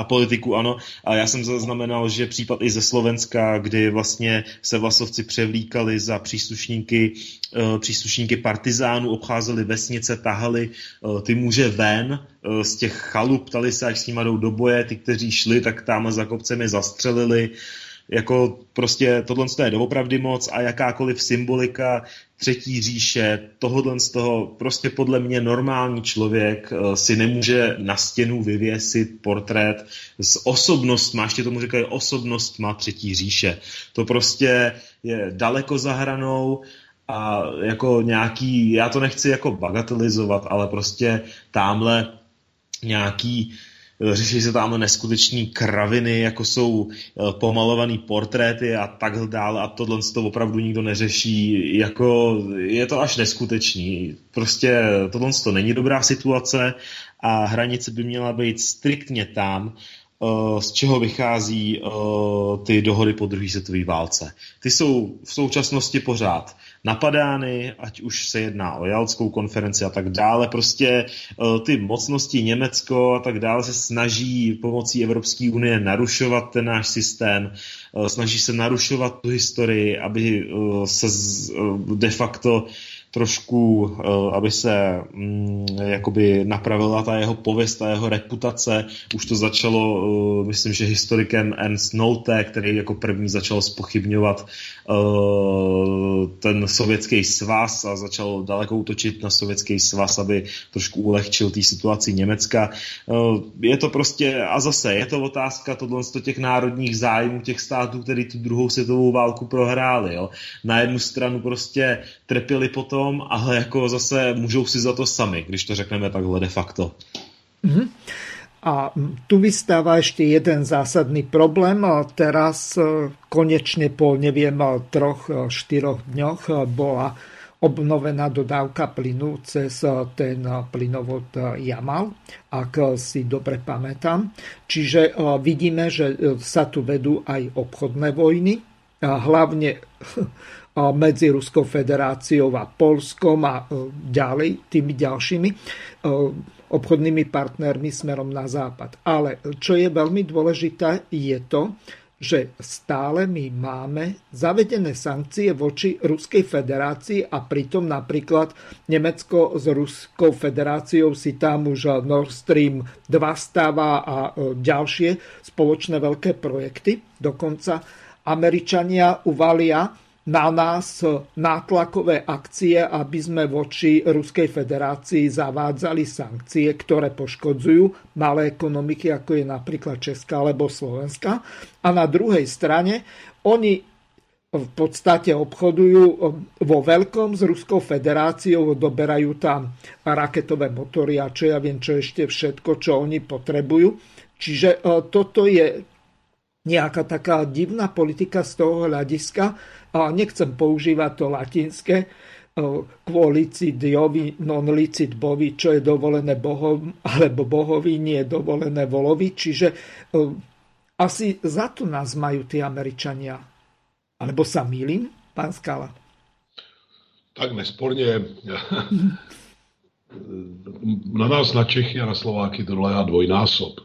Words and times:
a 0.00 0.04
politiku, 0.04 0.56
ano. 0.56 0.76
A 1.04 1.14
já 1.14 1.26
jsem 1.26 1.44
zaznamenal, 1.44 2.08
že 2.08 2.26
případ 2.26 2.62
i 2.62 2.70
ze 2.70 2.82
Slovenska, 2.82 3.58
kdy 3.58 3.90
vlastně 3.90 4.44
se 4.62 4.78
vlasovci 4.78 5.22
převlíkali 5.22 6.00
za 6.00 6.18
příslušníky, 6.18 7.12
uh, 7.12 7.78
příslušníky 7.78 8.36
partizánů, 8.36 9.10
obcházeli 9.10 9.64
vesnice, 9.64 10.16
tahali 10.16 10.70
uh, 11.00 11.20
ty 11.20 11.34
muže 11.34 11.68
ven 11.68 12.12
uh, 12.16 12.62
z 12.62 12.76
těch 12.76 12.92
chalup, 12.92 13.46
ptali 13.46 13.72
se, 13.72 13.86
až 13.86 13.98
s 13.98 14.06
nimi 14.06 14.20
jdou 14.24 14.36
do 14.36 14.50
boje, 14.50 14.84
ty, 14.84 14.96
kteří 14.96 15.30
šli, 15.30 15.60
tak 15.60 15.82
tam 15.82 16.12
za 16.12 16.24
kopcemi 16.24 16.68
zastřelili 16.68 17.50
jako 18.10 18.58
prostě 18.72 19.22
tohle 19.26 19.46
je 19.64 19.70
doopravdy 19.70 20.18
moc 20.18 20.48
a 20.52 20.60
jakákoliv 20.60 21.22
symbolika 21.22 22.02
třetí 22.40 22.82
říše, 22.82 23.38
tohohle 23.58 24.00
z 24.00 24.10
toho 24.10 24.46
prostě 24.46 24.90
podle 24.90 25.20
mě 25.20 25.40
normální 25.40 26.02
člověk 26.02 26.72
eh, 26.72 26.96
si 26.96 27.16
nemůže 27.16 27.76
na 27.78 27.96
stěnu 27.96 28.42
vyvěsit 28.42 29.22
portrét 29.22 29.84
s 30.18 30.46
osobnostma, 30.46 31.22
ještě 31.24 31.44
tomu 31.44 31.60
říkají 31.60 31.84
osobnost 31.84 32.58
má 32.58 32.74
třetí 32.74 33.14
říše. 33.14 33.58
To 33.92 34.04
prostě 34.04 34.72
je 35.02 35.30
daleko 35.30 35.78
za 35.78 35.92
hranou 35.92 36.60
a 37.08 37.42
jako 37.62 38.02
nějaký, 38.02 38.72
já 38.72 38.88
to 38.88 39.00
nechci 39.00 39.28
jako 39.28 39.50
bagatelizovat, 39.50 40.46
ale 40.50 40.66
prostě 40.66 41.20
tamhle 41.50 42.18
nějaký 42.82 43.54
řeší 44.12 44.40
se 44.40 44.52
tam 44.52 44.80
neskuteční 44.80 45.46
kraviny, 45.46 46.20
jako 46.20 46.44
jsou 46.44 46.88
eh, 46.90 47.32
pomalované 47.32 47.98
portréty 47.98 48.76
a 48.76 48.86
takhle 48.86 49.26
dále 49.26 49.62
a 49.62 49.68
tohle 49.68 49.98
to 50.14 50.22
opravdu 50.22 50.58
nikdo 50.58 50.82
neřeší. 50.82 51.78
Jako 51.78 52.38
je 52.56 52.86
to 52.86 53.00
až 53.00 53.16
neskutečný. 53.16 54.16
Prostě 54.30 54.80
tohle 55.12 55.30
to 55.44 55.52
není 55.52 55.74
dobrá 55.74 56.02
situace 56.02 56.74
a 57.20 57.44
hranice 57.44 57.90
by 57.90 58.04
měla 58.04 58.32
být 58.32 58.60
striktně 58.60 59.24
tam, 59.24 59.76
eh, 59.76 60.62
z 60.62 60.72
čeho 60.72 61.00
vychází 61.00 61.80
eh, 61.80 61.88
ty 62.66 62.82
dohody 62.82 63.12
po 63.12 63.26
druhé 63.26 63.48
světové 63.48 63.84
válce. 63.84 64.34
Ty 64.62 64.70
jsou 64.70 65.18
v 65.24 65.34
současnosti 65.34 66.00
pořád 66.00 66.56
napadány, 66.84 67.72
ať 67.78 68.00
už 68.00 68.28
se 68.28 68.40
jedná 68.40 68.74
o 68.76 68.86
Jalskou 68.86 69.30
konferenci 69.30 69.84
a 69.84 69.90
tak 69.90 70.10
dále. 70.10 70.48
Prostě 70.48 71.06
eh, 71.06 71.60
ty 71.66 71.76
mocnosti 71.76 72.42
Německo 72.42 73.14
a 73.14 73.18
tak 73.18 73.38
dále 73.38 73.64
se 73.64 73.74
snaží 73.74 74.52
pomocí 74.54 75.04
Evropské 75.04 75.50
unie 75.50 75.80
narušovat 75.80 76.50
ten 76.52 76.64
náš 76.64 76.88
systém, 76.88 77.52
eh, 77.52 78.08
snaží 78.08 78.38
se 78.38 78.52
narušovat 78.52 79.20
tu 79.20 79.28
historii, 79.28 79.98
aby 79.98 80.48
eh, 80.48 80.86
se 80.86 81.06
de 81.94 82.10
facto 82.10 82.66
trošku, 83.10 83.90
eh, 83.98 84.36
aby 84.36 84.50
se 84.50 85.00
mm, 85.12 85.66
jakoby 85.82 86.44
napravila 86.44 87.02
ta 87.02 87.16
jeho 87.16 87.34
pověst, 87.34 87.76
ta 87.76 87.90
jeho 87.90 88.08
reputace. 88.08 88.84
Už 89.14 89.26
to 89.26 89.36
začalo, 89.36 90.02
eh, 90.42 90.46
myslím, 90.46 90.72
že 90.72 90.84
historikem 90.84 91.54
Ernst 91.58 91.94
Nolte, 91.94 92.44
který 92.44 92.76
jako 92.76 92.94
první 92.94 93.28
začal 93.28 93.62
spochybňovat 93.62 94.46
eh, 94.46 94.94
ten 96.38 96.68
sovětský 96.68 97.24
svaz 97.24 97.84
a 97.84 97.96
začal 97.96 98.42
daleko 98.42 98.76
útočit 98.76 99.22
na 99.22 99.30
sovětský 99.30 99.80
svaz, 99.80 100.18
aby 100.18 100.44
trošku 100.70 101.02
ulehčil 101.02 101.50
té 101.50 101.62
situaci 101.62 102.12
Německa. 102.12 102.70
Je 103.60 103.76
to 103.76 103.88
prostě, 103.88 104.42
a 104.42 104.60
zase, 104.60 104.94
je 104.94 105.06
to 105.06 105.22
otázka 105.22 105.74
tohle 105.74 106.04
z 106.04 106.20
těch 106.20 106.38
národních 106.38 106.98
zájmů 106.98 107.40
těch 107.40 107.60
států, 107.60 108.02
který 108.02 108.24
tu 108.24 108.38
druhou 108.38 108.68
světovou 108.68 109.12
válku 109.12 109.46
prohráli. 109.46 110.14
Jo. 110.14 110.30
Na 110.64 110.80
jednu 110.80 110.98
stranu 110.98 111.40
prostě 111.40 111.98
trpěli 112.26 112.68
potom 112.68 112.99
tom, 113.00 113.24
ale 113.28 113.56
jako 113.56 113.88
zase 113.88 114.34
můžou 114.34 114.66
si 114.66 114.80
za 114.80 114.92
to 114.92 115.06
sami, 115.06 115.44
když 115.48 115.64
to 115.64 115.74
řekneme 115.74 116.10
takhle 116.10 116.40
de 116.40 116.48
facto. 116.48 116.92
Mm-hmm. 117.64 117.88
A 118.60 118.92
tu 119.24 119.40
vystáva 119.40 119.96
ešte 119.96 120.20
jeden 120.20 120.68
zásadný 120.68 121.24
problém. 121.24 121.80
Teraz 122.12 122.76
e, 122.76 123.08
konečne 123.32 123.88
po, 123.88 124.20
neviem, 124.20 124.60
troch, 124.92 125.32
e, 125.32 125.48
štyroch 125.48 126.04
dňoch 126.04 126.42
e, 126.44 126.68
bola 126.68 127.16
obnovená 127.64 128.28
dodávka 128.28 128.92
plynu 128.92 129.40
cez 129.44 129.84
ten 130.16 130.40
plynovod 130.72 131.28
Jamal, 131.60 132.08
ak 132.48 132.96
si 132.96 133.28
dobre 133.28 133.60
pamätám. 133.60 134.32
Čiže 134.64 135.12
vidíme, 135.44 135.92
že 135.92 136.16
sa 136.40 136.64
tu 136.72 136.80
vedú 136.80 137.20
aj 137.28 137.52
obchodné 137.52 138.16
vojny, 138.16 138.64
hlavne 139.04 139.76
medzi 140.88 141.28
Ruskou 141.28 141.68
federáciou 141.68 142.48
a 142.56 142.64
Polskom 142.64 143.44
a 143.44 143.68
e, 143.68 143.92
ďalej 143.92 144.72
tými 144.72 144.96
ďalšími 144.96 145.48
e, 145.52 145.54
obchodnými 146.70 147.28
partnermi 147.28 147.90
smerom 147.92 148.30
na 148.32 148.48
západ. 148.48 149.02
Ale 149.04 149.42
čo 149.60 149.76
je 149.76 149.90
veľmi 149.92 150.22
dôležité, 150.24 151.10
je 151.12 151.38
to, 151.50 151.76
že 152.20 152.52
stále 152.60 153.24
my 153.24 153.48
máme 153.48 154.28
zavedené 154.28 154.92
sankcie 154.92 155.56
voči 155.56 155.96
Ruskej 155.96 156.44
federácii 156.44 157.24
a 157.24 157.40
pritom 157.40 157.88
napríklad 157.88 158.52
Nemecko 158.92 159.56
s 159.56 159.64
Ruskou 159.72 160.28
federáciou 160.36 161.16
si 161.16 161.40
tam 161.40 161.72
už 161.72 162.04
Nord 162.04 162.28
Stream 162.28 162.84
2 163.08 163.16
stáva 163.40 164.04
a 164.04 164.16
e, 164.36 164.52
ďalšie 164.52 165.42
spoločné 165.48 165.96
veľké 165.96 166.36
projekty. 166.36 167.00
Dokonca 167.16 167.80
Američania 168.28 169.24
uvalia 169.24 169.88
na 170.30 170.46
nás 170.54 171.02
nátlakové 171.34 172.22
akcie, 172.22 172.78
aby 172.78 173.18
sme 173.18 173.42
voči 173.50 173.98
Ruskej 174.06 174.46
federácii 174.46 175.26
zavádzali 175.26 176.06
sankcie, 176.06 176.70
ktoré 176.78 177.10
poškodzujú 177.10 178.14
malé 178.14 178.54
ekonomiky, 178.54 179.10
ako 179.10 179.42
je 179.42 179.44
napríklad 179.44 179.98
Česká 179.98 180.38
alebo 180.38 180.70
Slovenska. 180.70 181.42
A 181.82 181.88
na 181.90 182.06
druhej 182.06 182.46
strane 182.46 183.02
oni 183.42 183.82
v 184.50 184.66
podstate 184.74 185.30
obchodujú 185.30 186.04
vo 186.58 186.78
veľkom 186.82 187.38
s 187.38 187.46
Ruskou 187.46 187.78
federáciou, 187.78 188.74
doberajú 188.74 189.38
tam 189.38 189.78
raketové 190.02 190.74
motory 190.74 191.22
a 191.22 191.30
čo 191.30 191.54
ja 191.54 191.62
viem, 191.62 191.78
čo 191.78 191.98
ešte 191.98 192.26
všetko, 192.26 192.82
čo 192.82 192.98
oni 192.98 193.22
potrebujú. 193.22 193.94
Čiže 194.34 194.82
e, 194.82 195.06
toto 195.06 195.46
je 195.46 195.86
nejaká 196.66 197.08
taká 197.08 197.44
divná 197.48 197.88
politika 197.88 198.44
z 198.44 198.52
toho 198.60 198.84
hľadiska, 198.88 199.44
a 199.90 200.10
nechcem 200.14 200.54
používať 200.54 201.12
to 201.18 201.26
latinské, 201.28 201.96
kvôli 203.06 203.48
diovi 203.78 204.34
non 204.42 204.66
licit 204.74 205.14
bovi, 205.14 205.56
čo 205.56 205.72
je 205.72 205.80
dovolené 205.80 206.34
bohom, 206.36 206.92
alebo 207.06 207.46
bohovi 207.46 207.98
nie 207.98 208.18
je 208.20 208.36
dovolené 208.36 208.84
volovi. 208.86 209.32
Čiže 209.32 209.72
asi 211.00 211.38
za 211.40 211.72
to 211.72 211.86
nás 211.86 212.14
majú 212.18 212.44
tí 212.44 212.60
Američania. 212.60 213.38
Alebo 214.20 214.44
sa 214.44 214.64
mýlim, 214.66 215.08
pán 215.32 215.52
Skala? 215.52 215.88
Tak 217.32 217.52
nesporně 217.52 218.04
na 221.12 221.28
nás, 221.28 221.54
na 221.54 221.64
Čechy 221.64 222.00
a 222.00 222.06
na 222.06 222.14
Slováky 222.14 222.64
to 222.64 222.74
dvojnásob. 222.74 223.80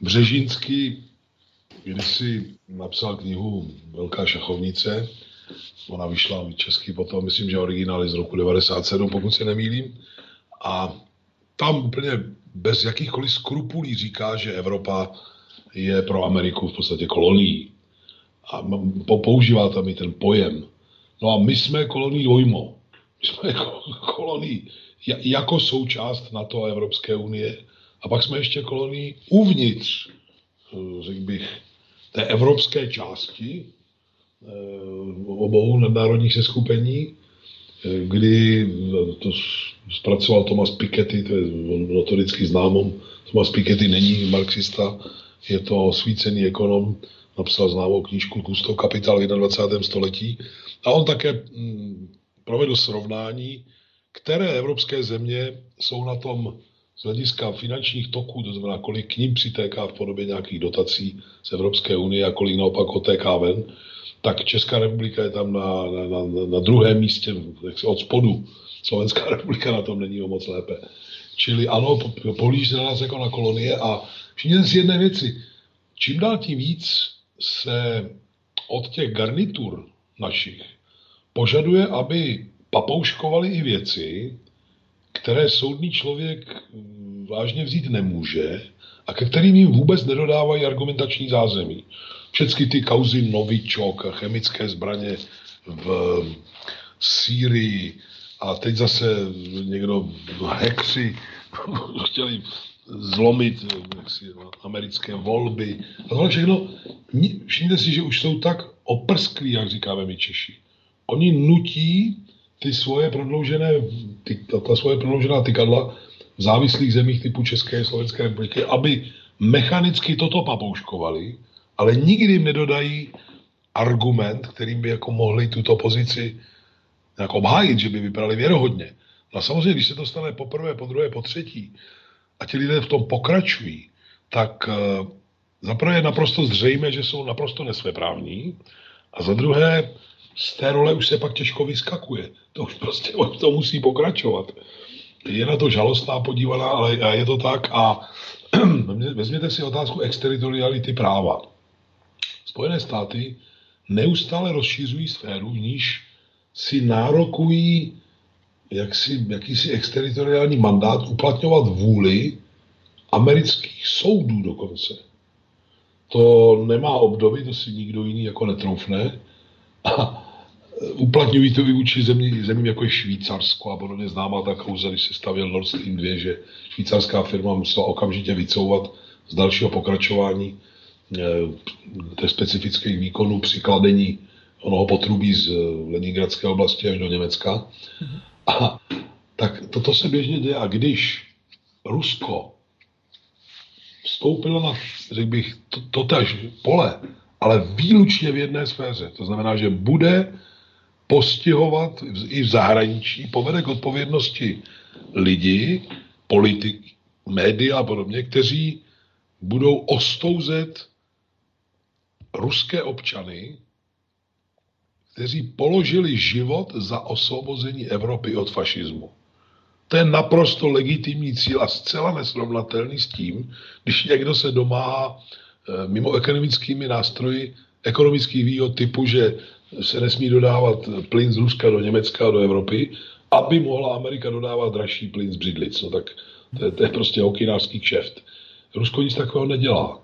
Břežínský 0.00 1.05
když 1.92 2.06
si 2.06 2.54
napsal 2.68 3.16
knihu 3.16 3.70
Velká 3.90 4.26
šachovnice, 4.26 5.08
ona 5.88 6.06
vyšla 6.06 6.50
česky 6.56 6.92
potom, 6.92 7.24
myslím, 7.24 7.50
že 7.50 7.58
originál 7.58 8.02
je 8.02 8.08
z 8.08 8.14
roku 8.14 8.36
97, 8.36 9.10
pokud 9.10 9.30
se 9.30 9.44
nemýlím. 9.44 9.98
A 10.64 10.96
tam 11.56 11.76
úplně 11.76 12.10
bez 12.54 12.84
jakýchkoliv 12.84 13.32
skrupulí 13.32 13.94
říká, 13.94 14.36
že 14.36 14.54
Evropa 14.54 15.12
je 15.74 16.02
pro 16.02 16.24
Ameriku 16.24 16.68
v 16.68 16.76
podstatě 16.76 17.06
kolonií. 17.06 17.70
A 18.50 18.66
používá 19.22 19.68
tam 19.68 19.88
i 19.88 19.94
ten 19.94 20.12
pojem. 20.12 20.66
No 21.22 21.30
a 21.30 21.38
my 21.38 21.56
jsme 21.56 21.84
kolonií 21.84 22.24
dvojmo. 22.24 22.78
My 23.22 23.28
jsme 23.28 23.54
kolonií 24.14 24.70
jako 25.06 25.60
součást 25.60 26.32
NATO 26.32 26.64
a 26.64 26.68
Evropské 26.68 27.16
unie. 27.16 27.58
A 28.02 28.08
pak 28.08 28.22
jsme 28.22 28.38
ještě 28.38 28.62
kolonií 28.62 29.14
uvnitř, 29.30 30.08
řekl 31.00 31.20
bych, 31.20 31.65
té 32.16 32.24
evropské 32.24 32.86
části 32.86 33.66
eh, 33.66 34.50
obou 35.26 35.78
nadnárodních 35.78 36.32
seskupení, 36.32 37.12
eh, 37.84 37.88
kdy 38.04 38.66
to 39.18 39.30
zpracoval 39.90 40.44
Thomas 40.44 40.70
Piketty, 40.70 41.22
to 41.22 41.36
je 41.36 41.46
notoricky 41.92 42.46
známom. 42.46 42.92
Thomas 43.30 43.50
Piketty 43.50 43.88
není 43.88 44.30
marxista, 44.30 44.98
je 45.48 45.58
to 45.60 45.86
osvícený 45.86 46.44
ekonom, 46.44 46.96
napsal 47.38 47.68
známou 47.68 48.02
knížku 48.02 48.42
Kusto 48.42 48.74
kapitál 48.74 49.20
v 49.20 49.26
21. 49.26 49.82
století. 49.82 50.38
A 50.84 50.92
on 50.92 51.04
také 51.04 51.32
mm, 51.32 52.16
provedl 52.44 52.76
srovnání, 52.76 53.64
které 54.12 54.52
evropské 54.52 55.02
země 55.02 55.52
jsou 55.80 56.04
na 56.04 56.16
tom 56.16 56.56
z 56.96 57.04
hlediska 57.04 57.52
finančních 57.52 58.08
toků, 58.08 58.42
to 58.42 58.52
znamená, 58.52 58.78
kolik 58.78 59.14
k 59.14 59.16
ním 59.16 59.34
přitéká 59.34 59.86
v 59.86 59.92
podobě 59.92 60.24
nějakých 60.24 60.58
dotací 60.58 61.20
z 61.42 61.52
Evropské 61.52 61.96
unie 61.96 62.24
a 62.24 62.32
kolik 62.32 62.56
naopak 62.56 62.88
otéká 62.88 63.36
ven, 63.36 63.64
tak 64.20 64.44
Česká 64.44 64.78
republika 64.78 65.22
je 65.22 65.30
tam 65.30 65.52
na, 65.52 65.84
na, 65.90 66.06
na, 66.08 66.46
na 66.46 66.60
druhém 66.60 67.00
místě, 67.00 67.34
od 67.84 68.00
spodu. 68.00 68.44
Slovenská 68.82 69.24
republika 69.30 69.72
na 69.72 69.82
tom 69.82 70.00
není 70.00 70.22
o 70.22 70.28
moc 70.28 70.46
lépe. 70.46 70.76
Čili 71.36 71.68
ano, 71.68 71.98
pohlíž 72.38 72.68
se 72.68 72.76
na 72.76 72.82
nás 72.82 73.00
jako 73.00 73.18
na 73.18 73.30
kolonie 73.30 73.76
a 73.76 74.02
všimněte 74.34 74.64
si 74.64 74.78
jedné 74.78 74.98
věci. 74.98 75.42
Čím 75.94 76.20
dál 76.20 76.38
tím 76.38 76.58
víc 76.58 77.10
se 77.40 78.10
od 78.68 78.88
těch 78.88 79.12
garnitur 79.12 79.86
našich 80.20 80.62
požaduje, 81.32 81.86
aby 81.86 82.46
papouškovali 82.70 83.48
i 83.48 83.62
věci, 83.62 84.38
které 85.16 85.48
soudný 85.48 85.90
člověk 85.90 86.62
mm, 86.74 87.26
vážně 87.30 87.64
vzít 87.64 87.90
nemůže 87.90 88.62
a 89.06 89.14
ke 89.14 89.24
kterým 89.24 89.56
jim 89.56 89.72
vůbec 89.72 90.04
nedodávají 90.04 90.66
argumentační 90.66 91.28
zázemí. 91.28 91.84
Všechny 92.32 92.66
ty 92.66 92.82
kauzy 92.82 93.22
Novičok 93.22 94.06
chemické 94.14 94.68
zbraně 94.68 95.16
v 95.66 95.88
Sýrii 97.00 97.98
a 98.40 98.54
teď 98.54 98.76
zase 98.76 99.06
někdo 99.64 100.08
hekři 100.46 101.16
chtěli 102.06 102.42
zlomit 102.86 103.74
jaksi, 103.96 104.24
americké 104.62 105.14
volby. 105.14 105.78
A 106.04 106.08
tohle 106.08 106.28
všechno, 106.28 106.68
všimněte 107.46 107.78
si, 107.82 107.92
že 107.92 108.02
už 108.02 108.20
jsou 108.20 108.38
tak 108.38 108.66
oprsklí, 108.84 109.52
jak 109.52 109.70
říkáme 109.70 110.06
my 110.06 110.16
Češi. 110.16 110.54
Oni 111.06 111.32
nutí 111.32 112.25
ty 112.58 112.74
svoje 112.74 113.10
prodloužené, 113.10 113.72
ty, 114.24 114.34
ta, 114.34 114.60
ta 114.60 114.76
svoje 114.76 114.96
prodloužená 114.96 115.42
tykadla 115.42 115.94
v 116.38 116.42
závislých 116.42 116.92
zemích 116.92 117.22
typu 117.22 117.42
České 117.42 117.80
a 117.80 117.84
Slovenské 117.84 118.22
republiky, 118.22 118.64
aby 118.64 119.12
mechanicky 119.40 120.16
toto 120.16 120.42
papouškovali, 120.42 121.36
ale 121.78 121.96
nikdy 121.96 122.32
jim 122.32 122.44
nedodají 122.44 123.08
argument, 123.74 124.46
kterým 124.46 124.80
by 124.80 124.88
jako 124.88 125.12
mohli 125.12 125.48
tuto 125.48 125.76
pozici 125.76 126.36
nějak 127.18 127.34
obhájit, 127.34 127.78
že 127.78 127.88
by 127.88 128.00
vypadali 128.00 128.36
věrohodně. 128.36 128.92
No 129.34 129.38
a 129.38 129.42
samozřejmě, 129.42 129.74
když 129.74 129.86
se 129.86 129.94
to 129.94 130.06
stane 130.06 130.32
poprvé, 130.32 130.74
po 130.74 130.86
druhé, 130.86 131.10
po 131.10 131.22
třetí 131.22 131.72
a 132.40 132.46
ti 132.46 132.56
lidé 132.56 132.80
v 132.80 132.86
tom 132.86 133.04
pokračují, 133.04 133.88
tak 134.28 134.68
uh, 134.68 135.06
zaprvé 135.62 135.96
je 135.96 136.02
naprosto 136.02 136.46
zřejmé, 136.46 136.92
že 136.92 137.02
jsou 137.02 137.24
naprosto 137.24 137.64
nesvéprávní 137.64 138.56
a 139.12 139.22
za 139.22 139.34
druhé 139.34 139.90
z 140.36 140.56
té 140.56 140.72
role 140.72 140.94
už 140.94 141.06
se 141.06 141.18
pak 141.18 141.32
těžko 141.34 141.64
vyskakuje. 141.64 142.30
To 142.52 142.62
už 142.62 142.74
prostě 142.74 143.12
to 143.40 143.50
musí 143.50 143.80
pokračovat. 143.80 144.52
Je 145.28 145.46
na 145.46 145.56
to 145.56 145.70
žalostná 145.70 146.20
podívaná, 146.20 146.66
ale 146.66 147.16
je 147.16 147.24
to 147.24 147.36
tak 147.36 147.68
a 147.72 148.10
vezměte 149.14 149.50
si 149.50 149.62
otázku 149.62 150.00
exteritoriality 150.00 150.92
práva. 150.92 151.42
Spojené 152.44 152.80
státy 152.80 153.36
neustále 153.88 154.52
rozšířují 154.52 155.08
sféru, 155.08 155.50
v 155.50 155.58
níž 155.58 156.02
si 156.54 156.80
nárokují 156.80 157.92
jaksi, 158.70 159.26
jakýsi 159.28 159.70
exteritoriální 159.70 160.56
mandát 160.56 161.08
uplatňovat 161.08 161.66
vůli 161.66 162.38
amerických 163.12 163.86
soudů 163.86 164.42
dokonce. 164.42 164.94
To 166.08 166.64
nemá 166.66 166.90
obdoby, 166.90 167.44
to 167.44 167.54
si 167.54 167.70
nikdo 167.70 168.04
jiný 168.04 168.24
jako 168.24 168.46
netroufne. 168.46 169.18
A 169.84 170.25
uplatňují 170.80 171.54
to 171.54 171.60
i 171.60 171.72
vůči 171.72 172.02
zemí, 172.02 172.42
zemím 172.42 172.66
jako 172.66 172.84
je 172.84 172.90
Švýcarsko 172.90 173.70
a 173.70 173.76
podobně 173.76 174.08
známá 174.08 174.42
ta 174.42 174.54
kauza, 174.54 174.88
když 174.88 175.02
se 175.02 175.14
stavěl 175.14 175.48
Nord 175.48 175.68
Stream 175.68 175.96
2, 175.96 176.16
že 176.16 176.38
švýcarská 176.70 177.22
firma 177.22 177.54
musela 177.54 177.86
okamžitě 177.86 178.34
vycouvat 178.34 178.92
z 179.28 179.34
dalšího 179.34 179.70
pokračování 179.70 180.58
eh, 181.18 181.22
té 182.20 182.28
specifických 182.28 182.98
výkonů 182.98 183.40
při 183.40 183.60
kladení 183.60 184.18
onoho 184.60 184.86
potrubí 184.86 185.34
z 185.34 185.48
Leningradské 185.92 186.46
oblasti 186.46 186.88
až 186.88 186.98
do 186.98 187.06
Německa. 187.06 187.66
A 188.46 188.78
tak 189.36 189.66
toto 189.70 189.94
se 189.94 190.08
běžně 190.08 190.38
děje. 190.38 190.56
A 190.56 190.66
když 190.66 191.26
Rusko 191.84 192.52
vstoupilo 194.04 194.62
na, 194.62 194.78
řekl 195.12 195.30
bych, 195.30 195.54
to, 195.90 196.06
pole, 196.62 197.00
ale 197.40 197.68
výlučně 197.74 198.32
v 198.32 198.36
jedné 198.36 198.66
sféře. 198.66 199.12
To 199.16 199.26
znamená, 199.26 199.56
že 199.56 199.70
bude 199.70 200.32
postihovat 201.06 202.02
i 202.28 202.42
v 202.42 202.48
zahraničí, 202.48 203.26
povede 203.26 203.62
k 203.62 203.68
odpovědnosti 203.68 204.62
lidi, 205.14 205.82
politik, 206.26 206.82
média 207.28 207.78
a 207.78 207.82
podobně, 207.82 208.22
kteří 208.22 208.80
budou 209.40 209.76
ostouzet 209.76 210.86
ruské 212.34 212.82
občany, 212.82 213.58
kteří 215.12 215.42
položili 215.42 216.16
život 216.16 216.72
za 216.74 217.00
osvobození 217.00 217.86
Evropy 217.86 218.36
od 218.36 218.50
fašismu. 218.50 219.10
To 219.88 219.96
je 219.96 220.04
naprosto 220.04 220.68
legitimní 220.68 221.34
cíl 221.34 221.62
a 221.62 221.68
zcela 221.68 222.12
nesrovnatelný 222.12 222.98
s 222.98 223.06
tím, 223.06 223.54
když 223.84 224.04
někdo 224.04 224.34
se 224.34 224.52
domáhá 224.52 225.18
eh, 225.18 225.88
mimo 225.88 226.14
ekonomickými 226.14 226.88
nástroji 226.88 227.54
ekonomický 227.86 228.42
výhod 228.42 228.74
typu, 228.74 229.06
že 229.06 229.38
se 229.80 230.00
nesmí 230.00 230.28
dodávat 230.28 230.78
plyn 231.08 231.32
z 231.32 231.36
Ruska 231.36 231.70
do 231.70 231.80
Německa 231.80 232.28
a 232.28 232.30
do 232.30 232.38
Evropy, 232.38 232.90
aby 233.30 233.60
mohla 233.60 233.96
Amerika 233.96 234.30
dodávat 234.30 234.72
dražší 234.72 235.08
plyn 235.08 235.32
z 235.32 235.36
břidlic. 235.36 235.82
No 235.82 235.90
tak 235.90 236.10
to 236.58 236.64
je, 236.64 236.70
to 236.70 236.82
je 236.82 236.88
prostě 236.88 237.22
okinářský 237.22 237.80
kšeft. 237.80 238.22
Rusko 238.74 239.02
nic 239.02 239.14
takového 239.14 239.46
nedělá. 239.46 240.00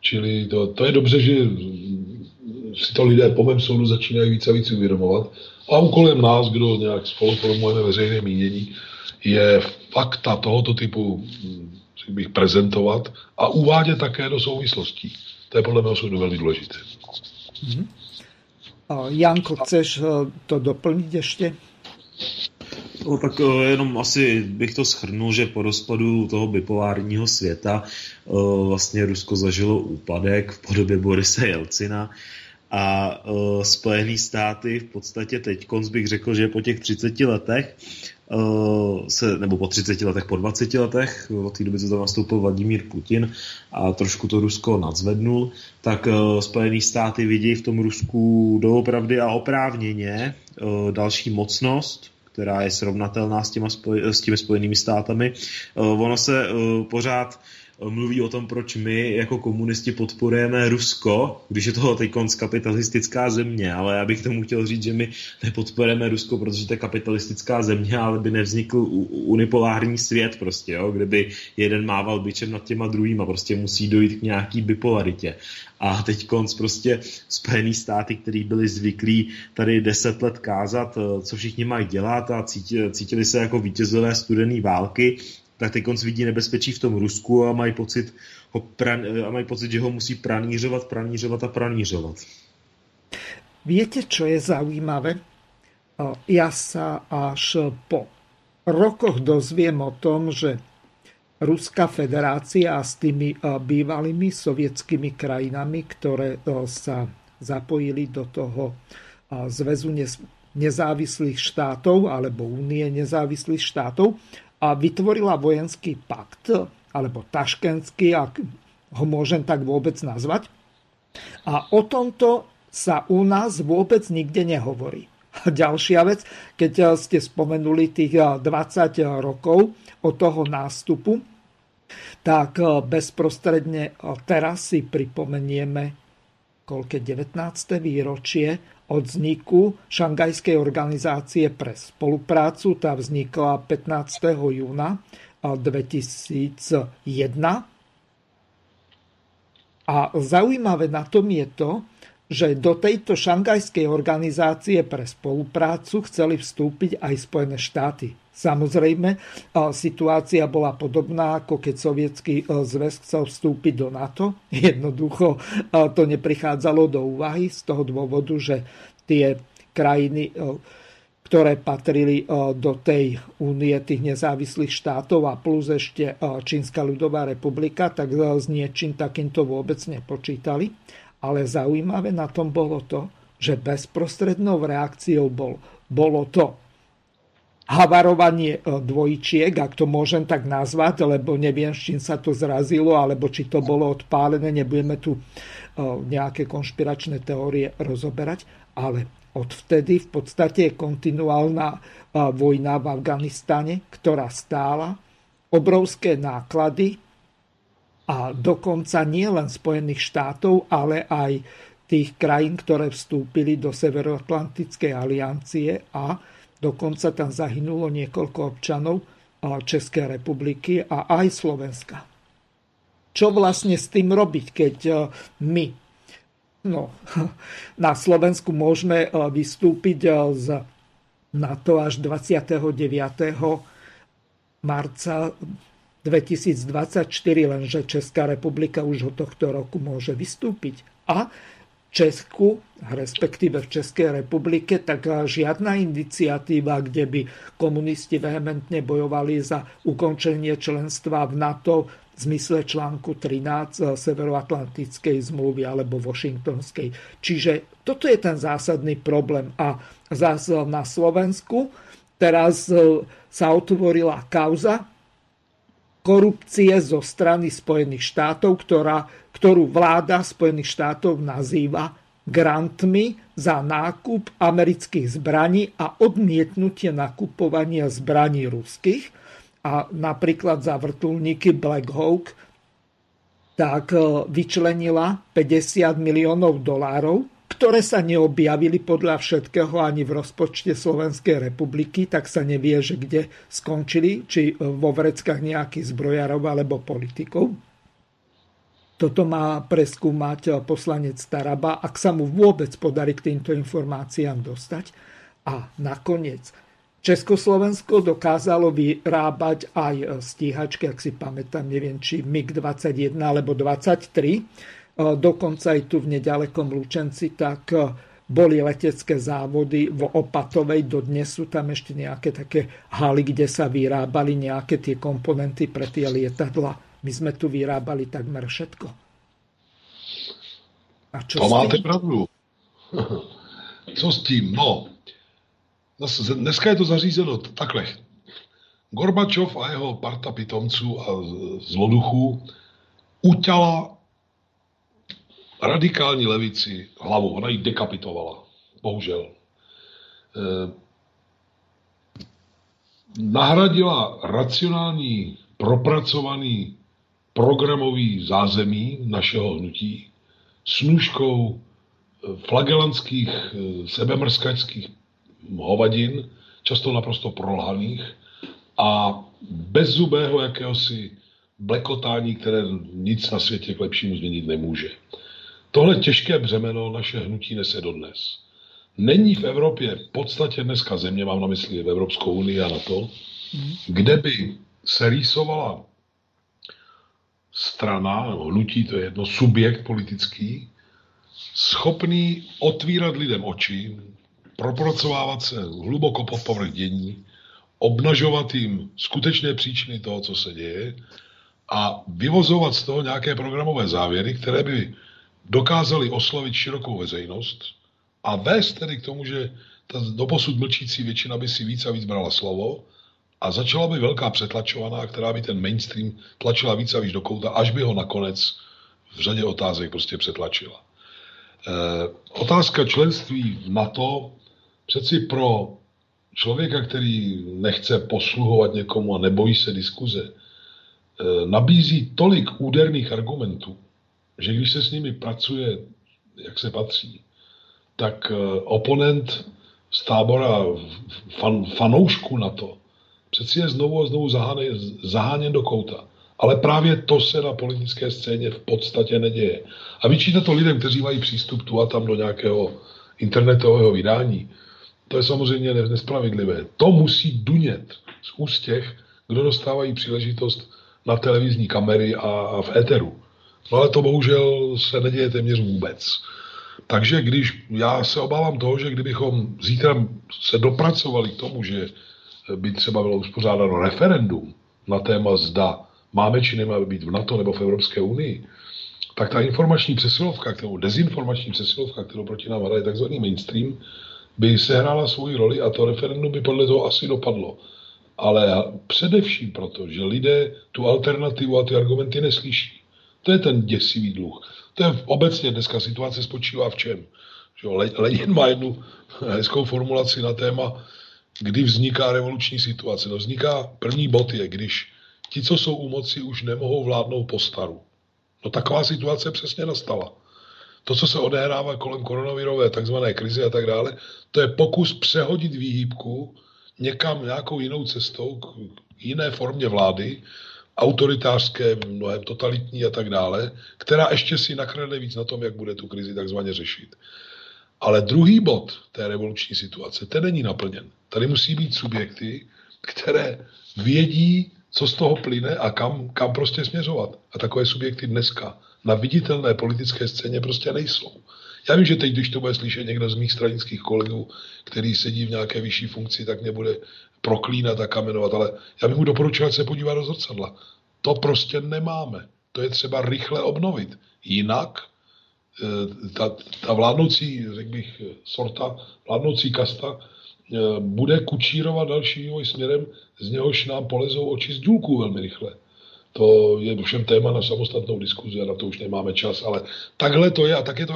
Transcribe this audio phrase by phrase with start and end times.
[0.00, 1.36] Čili to, to je dobře, že
[2.74, 5.32] si to lidé po mém soudu začínají více a víc uvědomovat.
[5.68, 8.74] A úkolem nás, kdo nějak spolu formujeme veřejné mínění,
[9.24, 9.60] je
[9.90, 11.24] fakta tohoto typu
[12.08, 15.12] bych prezentovat a uvádět také do souvislostí.
[15.48, 16.78] To je podle mého soudu velmi důležité.
[17.66, 17.86] Mm-hmm.
[19.08, 21.54] Janko, chceš eh, to doplnit ještě?
[23.06, 28.30] No, tak eh, jenom asi bych to schrnul, že po rozpadu toho bipolárního světa eh,
[28.66, 32.10] vlastně Rusko zažilo úpadek v podobě Borise Jelcina
[32.70, 33.14] a
[33.62, 37.76] Spojené státy v podstatě teď, bych řekl, že po těch 30 letech
[39.08, 42.82] se, nebo po 30 letech, po 20 letech, od té doby, co tam nastoupil Vladimír
[42.90, 43.32] Putin
[43.72, 45.50] a trošku to Rusko nadzvednul,
[45.80, 46.08] tak
[46.40, 50.34] Spojené státy vidí v tom Rusku doopravdy a oprávněně
[50.90, 55.32] další mocnost, která je srovnatelná s, těma spoj- s těmi spojenými státami.
[55.74, 56.46] Ono se
[56.90, 57.40] pořád
[57.84, 63.74] mluví o tom, proč my jako komunisti podporujeme Rusko, když je to teď kapitalistická země,
[63.74, 65.10] ale já bych tomu chtěl říct, že my
[65.44, 71.06] nepodporujeme Rusko, protože to je kapitalistická země, ale by nevznikl unipolární svět prostě, jo, kde
[71.06, 75.34] by jeden mával byčem nad těma druhýma, prostě musí dojít k nějaký bipolaritě.
[75.80, 81.64] A teď konc prostě Spojený státy, který byli zvyklí tady deset let kázat, co všichni
[81.64, 82.44] mají dělat a
[82.90, 85.18] cítili se jako vítězové studené války,
[85.56, 88.14] tak teď vidí nebezpečí v tom Rusku a mají pocit,
[88.52, 92.16] ho pran, a mají pocit, že ho musí pranířovat, pranířovat a pranířovat.
[93.66, 95.18] Viete, čo je zaujímavé?
[96.28, 98.06] Ja sa až po
[98.68, 100.60] rokoch dozviem o tom, že
[101.36, 107.04] Ruská federácia a s tými bývalými sovietskými krajinami, ktoré sa
[107.44, 108.72] zapojili do toho
[109.50, 109.92] zväzu
[110.56, 114.16] nezávislých štátov alebo únie nezávislých štátov,
[114.62, 116.48] a vytvorila vojenský pakt,
[116.96, 118.40] alebo taškenský, ak
[118.96, 120.48] ho môžem tak vôbec nazvať.
[121.44, 125.08] A o tomto sa u nás vôbec nikde nehovorí.
[125.44, 126.24] A ďalšia vec,
[126.56, 128.40] keď ste spomenuli tých 20
[129.20, 131.20] rokov od toho nástupu,
[132.24, 132.56] tak
[132.88, 135.92] bezprostredne teraz si pripomenieme
[136.66, 137.36] koľké 19.
[137.78, 142.78] výročie od vzniku Šangajskej organizácie pre spoluprácu.
[142.78, 144.34] Tá vznikla 15.
[144.62, 145.02] júna
[145.42, 146.98] 2001.
[149.86, 151.86] A zaujímavé na tom je to,
[152.26, 158.18] že do tejto šangajskej organizácie pre spoluprácu chceli vstúpiť aj Spojené štáty.
[158.36, 159.16] Samozrejme,
[159.72, 164.24] situácia bola podobná, ako keď sovietský zväz chcel vstúpiť do NATO.
[164.52, 165.40] Jednoducho
[165.72, 168.60] to neprichádzalo do úvahy z toho dôvodu, že
[169.08, 169.40] tie
[169.72, 170.36] krajiny,
[171.24, 172.28] ktoré patrili
[172.60, 179.00] do tej únie tých nezávislých štátov a plus ešte Čínska ľudová republika, tak s niečím
[179.00, 180.76] takýmto vôbec nepočítali.
[181.26, 183.10] Ale zaujímavé na tom bolo to,
[183.42, 185.58] že bezprostrednou reakciou bol,
[185.90, 186.54] bolo to
[187.66, 192.94] havarovanie e, dvojčiek, ak to môžem tak nazvať, lebo neviem, s čím sa to zrazilo,
[192.94, 195.20] alebo či to bolo odpálené, nebudeme tu e,
[195.82, 198.46] nejaké konšpiračné teórie rozoberať,
[198.78, 201.78] ale odvtedy v podstate je kontinuálna e,
[202.32, 204.94] vojna v Afganistane, ktorá stála
[205.50, 207.02] obrovské náklady
[208.06, 211.42] a dokonca nie len Spojených štátov, ale aj
[211.86, 216.18] tých krajín, ktoré vstúpili do Severoatlantickej aliancie a
[216.56, 219.04] Dokonca tam zahynulo niekoľko občanov
[219.44, 222.02] Českej republiky a aj Slovenska.
[223.12, 224.92] Čo vlastne s tým robiť, keď e,
[225.44, 225.66] my
[226.68, 226.92] no,
[227.86, 230.46] na Slovensku môžeme e, vystúpiť e, z
[231.36, 232.60] NATO až 29.
[234.64, 235.16] marca
[236.06, 237.10] 2024,
[237.50, 240.86] lenže Česká republika už od tohto roku môže vystúpiť.
[241.10, 241.26] A
[241.96, 242.60] Česku,
[242.92, 247.20] respektíve v Českej republike, tak žiadna iniciatíva, kde by
[247.56, 255.96] komunisti vehementne bojovali za ukončenie členstva v NATO v zmysle článku 13 Severoatlantickej zmluvy alebo
[256.00, 256.92] Washingtonskej.
[257.24, 259.52] Čiže toto je ten zásadný problém.
[259.56, 259.80] A
[260.12, 261.72] zase na Slovensku
[262.16, 264.84] teraz e, sa otvorila kauza
[266.06, 271.92] korupcie zo strany Spojených štátov, ktorá ktorú vláda Spojených štátov nazýva
[272.24, 279.12] grantmi za nákup amerických zbraní a odmietnutie nakupovania zbraní ruských.
[279.60, 282.32] A napríklad za vrtulníky Black Hawk
[283.60, 283.92] tak
[284.30, 292.26] vyčlenila 50 miliónov dolárov ktoré sa neobjavili podľa všetkého ani v rozpočte Slovenskej republiky, tak
[292.26, 297.54] sa nevie, že kde skončili, či vo vreckách nejakých zbrojárov alebo politikov.
[298.96, 304.90] Toto má preskúmať poslanec Taraba, ak sa mu vôbec podarí k týmto informáciám dostať.
[305.46, 306.50] A nakoniec,
[307.04, 314.10] Československo dokázalo vyrábať aj stíhačky, ak si pamätám, neviem, či MiG-21 alebo 23,
[314.96, 317.72] dokonca aj tu v nedalekom Lučenci, tak
[318.26, 324.34] boli letecké závody v Opatovej, dodnes sú tam ešte nejaké také haly, kde sa vyrábali
[324.34, 326.74] nejaké tie komponenty pre tie lietadla.
[327.06, 328.86] My sme tu vyrábali takmer všetko.
[331.14, 332.26] A čo to máte pravdu.
[333.98, 334.50] Co s tím?
[334.52, 334.90] No,
[336.34, 337.86] dneska je to zařízeno takhle.
[338.90, 341.06] Gorbačov a jeho parta pitomců a
[341.60, 342.42] zloduchů
[343.22, 343.95] uťala
[345.62, 347.28] radikální levici hlavu.
[347.28, 348.44] Ona ji dekapitovala.
[348.82, 349.26] Bohužel.
[350.36, 350.72] Eh,
[353.18, 356.76] nahradila racionální, propracovaný
[357.32, 360.08] programový zázemí našeho hnutí
[360.64, 364.88] snůžkou eh, flagelantských, eh, sebemrskačských
[365.56, 366.30] hovadin,
[366.62, 368.02] často naprosto prolhaných
[368.78, 369.20] a
[369.50, 371.10] bezzubého jakéhosi
[371.58, 372.62] blekotání, které
[372.92, 374.90] nic na světě k lepšímu změnit nemůže.
[375.76, 378.38] Tohle těžké břemeno naše hnutí nese dodnes.
[378.98, 382.78] Není v Evropě v podstatě dneska země, mám na mysli v Evropskou unii a na
[382.78, 383.10] to,
[383.86, 385.84] kde by se rýsovala
[387.52, 390.68] strana, hnutí, to je jedno, subjekt politický,
[391.54, 393.96] schopný otvírat lidem oči,
[394.56, 397.24] propracovávat se hluboko pod povrch dění,
[397.78, 400.96] obnažovat jim skutečné příčiny toho, co se děje
[401.72, 404.94] a vyvozovat z toho nějaké programové závěry, které by
[405.50, 407.64] dokázali oslovit širokou veřejnost
[408.24, 409.52] a vést tedy k tomu, že
[409.86, 412.84] ta doposud mlčící většina by si víc a víc brala slovo
[413.40, 417.50] a začala by velká přetlačovaná, která by ten mainstream tlačila víc a víc do kouta,
[417.50, 418.56] až by ho nakonec
[419.16, 420.84] v řadě otázek prostě přetlačila.
[421.66, 421.72] E,
[422.28, 424.32] otázka členství v NATO
[424.86, 425.76] přeci pro
[426.34, 433.76] člověka, který nechce posluhovat někomu a nebojí se diskuze, e, nabízí tolik úderných argumentů,
[434.38, 435.78] že když se s nimi pracuje,
[436.44, 437.20] jak se patří,
[437.96, 439.50] tak eh, oponent
[439.90, 440.64] z tábora
[441.40, 442.78] fan, fanoušku na to
[443.30, 446.04] přeci je znovu a znovu zaháněn, zaháněn do kouta.
[446.38, 449.60] Ale právě to se na politické scéně v podstatě neděje.
[450.00, 452.72] A vyčítat to lidem, kteří mají přístup tu a tam do nějakého
[453.18, 454.50] internetového vydání,
[455.08, 456.66] to je samozřejmě nespravedlivé.
[456.76, 458.96] To musí dunět z úst těch,
[459.28, 460.70] kdo dostávají příležitost
[461.06, 463.15] na televizní kamery a, a v éteru.
[463.72, 466.22] No ale to bohužel se neděje téměř vůbec.
[466.86, 470.06] Takže když já se obávám toho, že kdybychom zítra
[470.40, 471.88] se dopracovali k tomu, že
[472.56, 474.54] by třeba bylo uspořádáno referendum
[474.86, 475.80] na téma zda
[476.12, 478.44] máme či nemáme být v NATO nebo v Evropské unii,
[479.14, 483.78] tak ta informační přesilovka, kterou dezinformační přesilovka, kterou proti nám hraje takzvaný mainstream,
[484.38, 487.56] by sehrála svoji roli a to referendum by podle toho asi dopadlo.
[488.18, 492.80] Ale především proto, že lidé tu alternativu a ty argumenty neslyší.
[493.26, 494.54] To je ten děsivý dluh.
[494.74, 497.06] To je obecně dneska situace spočívá v čem?
[497.60, 498.84] Že Lenin má jednu
[499.28, 500.84] hezkou formulaci na téma,
[501.40, 503.08] kdy vzniká revoluční situace.
[503.08, 504.92] No vzniká, první bod je, když
[505.30, 507.80] ti, co jsou u moci, už nemohou vládnout po staru.
[508.44, 510.12] No taková situace přesně nastala.
[510.84, 513.96] To, co se odehrává kolem koronavirové takzvané krize a tak dále,
[514.30, 516.34] to je pokus přehodit výhybku
[516.78, 518.46] někam nějakou jinou cestou k
[518.98, 520.22] jiné formě vlády,
[520.76, 525.74] autoritářské, mnohem totalitní a tak dále, která ještě si nakradne víc na tom, jak bude
[525.74, 526.96] tu krizi takzvaně řešit.
[527.80, 530.90] Ale druhý bod té revoluční situace, ten není naplněn.
[531.08, 532.46] Tady musí být subjekty,
[532.80, 533.46] které
[533.76, 537.18] vědí, co z toho plyne a kam, kam prostě směřovat.
[537.32, 541.20] A takové subjekty dneska na viditelné politické scéně prostě nejsou.
[541.68, 544.28] Já vím, že teď, když to bude slyšet někdo z mých stranických kolegů,
[544.64, 546.76] který sedí v nějaké vyšší funkci, tak mě bude
[547.20, 548.52] proklínat a kamenovat, ale
[548.82, 550.54] já bych mu doporučil, se podívat do zrcadla.
[551.02, 552.28] To prostě nemáme.
[552.52, 553.98] To je třeba rychle obnovit.
[554.24, 554.78] Jinak
[555.62, 556.36] eh, ta,
[556.66, 558.76] ta vládnoucí, řekl bych, sorta,
[559.08, 562.86] vládnoucí kasta eh, bude kučírovat další vývoj směrem,
[563.20, 565.54] z něhož nám polezou oči z důlků velmi rychle.
[566.16, 569.62] To je všem téma na samostatnou diskuzi a na to už nemáme čas, ale
[569.96, 570.92] takhle to je a tak je to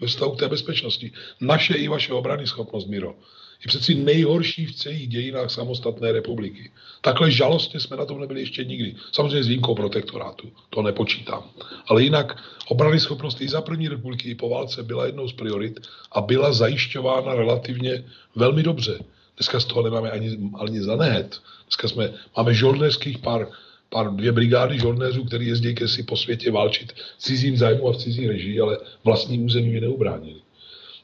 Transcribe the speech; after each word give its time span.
ve 0.00 0.06
vztahu 0.06 0.32
k 0.32 0.38
té 0.38 0.48
bezpečnosti. 0.48 1.12
Naše 1.40 1.74
i 1.74 1.88
vaše 1.88 2.12
obrany 2.12 2.46
schopnost, 2.46 2.86
Miro, 2.86 3.14
je 3.64 3.68
přeci 3.68 3.94
nejhorší 3.94 4.66
v 4.66 4.74
celých 4.74 5.08
dějinách 5.08 5.50
samostatné 5.50 6.12
republiky. 6.12 6.70
Takhle 7.00 7.30
žalostně 7.30 7.80
jsme 7.80 7.96
na 7.96 8.04
tom 8.04 8.20
nebyli 8.20 8.40
ještě 8.40 8.64
nikdy. 8.64 8.94
Samozřejmě 9.12 9.42
s 9.44 9.48
výjimkou 9.48 9.74
protektorátu, 9.74 10.52
to 10.70 10.82
nepočítám. 10.82 11.50
Ale 11.86 12.02
jinak 12.02 12.36
obrany 12.68 13.00
schopnost 13.00 13.40
i 13.40 13.48
za 13.48 13.60
první 13.60 13.88
republiky, 13.88 14.30
i 14.30 14.34
po 14.34 14.48
válce 14.48 14.82
byla 14.82 15.06
jednou 15.06 15.28
z 15.28 15.32
priorit 15.32 15.80
a 16.12 16.20
byla 16.20 16.52
zajišťována 16.52 17.34
relativně 17.34 18.04
velmi 18.36 18.62
dobře. 18.62 18.98
Dneska 19.36 19.60
z 19.60 19.64
toho 19.64 19.82
nemáme 19.82 20.10
ani, 20.10 20.38
ani 20.58 20.82
za 20.82 20.96
nehet. 20.96 21.40
Dneska 21.66 21.88
jsme, 21.88 22.12
máme 22.36 22.54
žoldnerských 22.54 23.18
pár, 23.18 23.48
pár 23.88 24.14
dvě 24.14 24.32
brigády 24.32 24.78
žoldnéřů, 24.78 25.24
který 25.24 25.46
jezdí 25.46 25.74
ke 25.74 25.88
si 25.88 26.02
po 26.02 26.16
světě 26.16 26.50
válčit 26.50 26.92
cizím 27.18 27.56
zájmu 27.56 27.88
a 27.88 27.92
v 27.92 27.96
cizí 27.96 28.28
režii, 28.28 28.60
ale 28.60 28.78
vlastní 29.04 29.38
území 29.38 29.80
neubránili. 29.80 30.40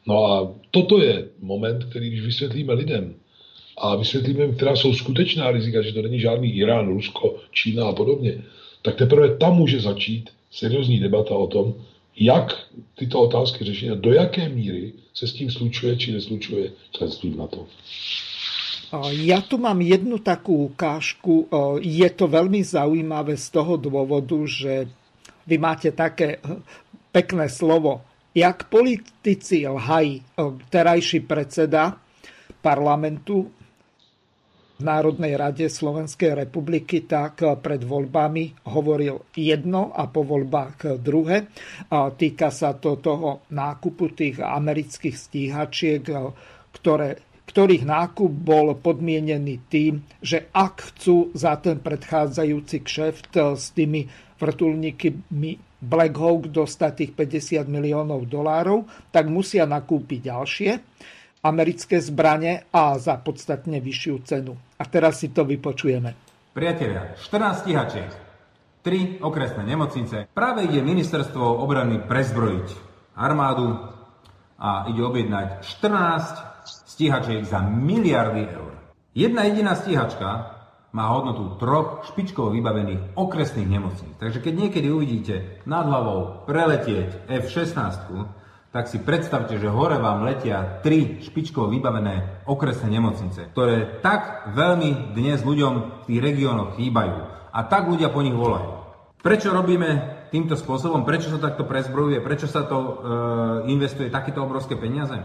No 0.07 0.25
a 0.25 0.55
toto 0.71 1.03
je 1.03 1.29
moment, 1.41 1.85
který 1.85 2.11
když 2.11 2.21
vysvětlíme 2.21 2.73
lidem 2.73 3.15
a 3.79 3.97
vysvětlíme, 3.97 4.49
která 4.49 4.77
jsou 4.77 4.95
skutečná 4.95 5.51
rizika, 5.51 5.83
že 5.83 5.93
to 5.93 6.03
není 6.03 6.21
žádný 6.21 6.57
Irán, 6.57 6.89
Rusko, 6.89 7.37
Čína 7.53 7.89
a 7.89 7.93
podobně, 7.93 8.43
tak 8.83 8.97
teprve 8.97 9.37
tam 9.37 9.57
může 9.57 9.81
začít 9.81 10.31
seriózní 10.51 11.01
debata 11.01 11.35
o 11.35 11.47
tom, 11.47 11.75
jak 12.17 12.55
tyto 12.95 13.21
otázky 13.21 13.65
řešit 13.65 13.91
a 13.91 13.95
do 13.95 14.13
jaké 14.13 14.49
míry 14.49 14.93
se 15.15 15.27
s 15.27 15.33
tím 15.33 15.51
slučuje 15.51 15.97
či 15.97 16.13
neslučuje 16.13 16.73
členství 16.93 17.31
v 17.31 17.37
NATO. 17.37 17.67
Ja 19.11 19.43
tu 19.43 19.59
mám 19.59 19.83
jednu 19.83 20.23
takú 20.23 20.71
ukážku. 20.71 21.51
Je 21.83 22.07
to 22.15 22.31
veľmi 22.31 22.63
zaujímavé 22.63 23.35
z 23.35 23.51
toho 23.51 23.75
dôvodu, 23.75 24.39
že 24.47 24.87
vy 25.51 25.59
máte 25.59 25.91
také 25.91 26.39
pekné 27.11 27.51
slovo. 27.51 28.07
Jak 28.35 28.67
politici 28.67 29.63
lhají, 29.63 30.23
terajší 30.71 31.23
predseda 31.23 31.95
parlamentu 32.59 33.47
v 34.75 34.83
Národnej 34.83 35.39
rade 35.39 35.71
Slovenskej 35.71 36.35
republiky, 36.35 37.07
tak 37.07 37.47
pred 37.63 37.87
voľbami 37.87 38.67
hovoril 38.75 39.31
jedno 39.39 39.95
a 39.95 40.11
po 40.11 40.27
voľbách 40.27 40.99
druhé. 40.99 41.47
Týka 41.95 42.51
sa 42.51 42.75
to 42.75 42.99
toho 42.99 43.47
nákupu 43.55 44.19
tých 44.19 44.43
amerických 44.43 45.15
stíhačiek, 45.15 46.03
ktoré 46.75 47.23
ktorých 47.45 47.85
nákup 47.85 48.33
bol 48.41 48.73
podmienený 48.81 49.69
tým, 49.69 50.01
že 50.25 50.49
ak 50.51 50.91
chcú 50.91 51.31
za 51.37 51.61
ten 51.61 51.77
predchádzajúci 51.77 52.83
kšeft 52.83 53.37
s 53.37 53.71
tými 53.77 54.09
vrtulníkmi 54.41 55.74
Black 55.85 56.17
Hawk 56.17 56.49
dostať 56.49 56.93
tých 56.97 57.13
50 57.13 57.69
miliónov 57.69 58.25
dolárov, 58.25 58.89
tak 59.13 59.29
musia 59.29 59.69
nakúpiť 59.69 60.21
ďalšie 60.33 60.71
americké 61.45 62.01
zbranie 62.01 62.65
a 62.73 62.97
za 62.97 63.21
podstatne 63.21 63.77
vyššiu 63.85 64.15
cenu. 64.25 64.57
A 64.81 64.83
teraz 64.89 65.21
si 65.21 65.29
to 65.29 65.45
vypočujeme. 65.45 66.17
Priatelia, 66.57 67.13
14 67.21 67.69
stíhačiek, 67.69 68.11
3 68.81 69.21
okresné 69.21 69.63
nemocnice. 69.69 70.17
Práve 70.33 70.65
ide 70.65 70.81
ministerstvo 70.81 71.61
obrany 71.61 72.01
prezbrojiť 72.01 72.69
armádu 73.21 73.77
a 74.57 74.89
ide 74.89 75.03
objednať 75.05 75.61
14 75.85 76.65
stíhačiek 76.95 77.45
za 77.45 77.61
miliardy 77.61 78.49
eur. 78.49 78.73
Jedna 79.13 79.45
jediná 79.45 79.77
stíhačka 79.77 80.54
má 80.95 81.11
hodnotu 81.11 81.59
troch 81.59 82.07
špičkovo 82.07 82.55
vybavených 82.55 83.19
okresných 83.19 83.67
nemocníc. 83.67 84.15
Takže 84.23 84.39
keď 84.39 84.55
niekedy 84.55 84.89
uvidíte 84.95 85.67
nad 85.67 85.91
hlavou 85.91 86.47
preletieť 86.47 87.27
F-16, 87.27 88.15
tak 88.71 88.91
si 88.91 88.99
predstavte, 89.03 89.59
že 89.59 89.71
hore 89.71 89.99
vám 89.99 90.27
letia 90.27 90.83
tri 90.83 91.23
špičkovo 91.23 91.71
vybavené 91.71 92.47
okresné 92.47 92.91
nemocnice, 92.95 93.51
ktoré 93.55 94.03
tak 94.03 94.55
veľmi 94.55 95.15
dnes 95.15 95.43
ľuďom 95.43 96.03
v 96.03 96.05
tých 96.11 96.21
regiónoch 96.23 96.79
chýbajú. 96.79 97.19
A 97.55 97.59
tak 97.71 97.87
ľudia 97.87 98.11
po 98.11 98.23
nich 98.23 98.35
volajú. 98.35 98.83
Prečo 99.23 99.55
robíme 99.55 100.27
týmto 100.35 100.59
spôsobom? 100.59 101.07
Prečo 101.07 101.31
sa 101.31 101.39
takto 101.39 101.63
prezbrojuje? 101.67 102.19
Prečo 102.19 102.51
sa 102.51 102.67
to 102.67 102.79
e, 102.79 102.91
investuje 103.71 104.11
takéto 104.11 104.43
obrovské 104.43 104.75
peniaze? 104.75 105.17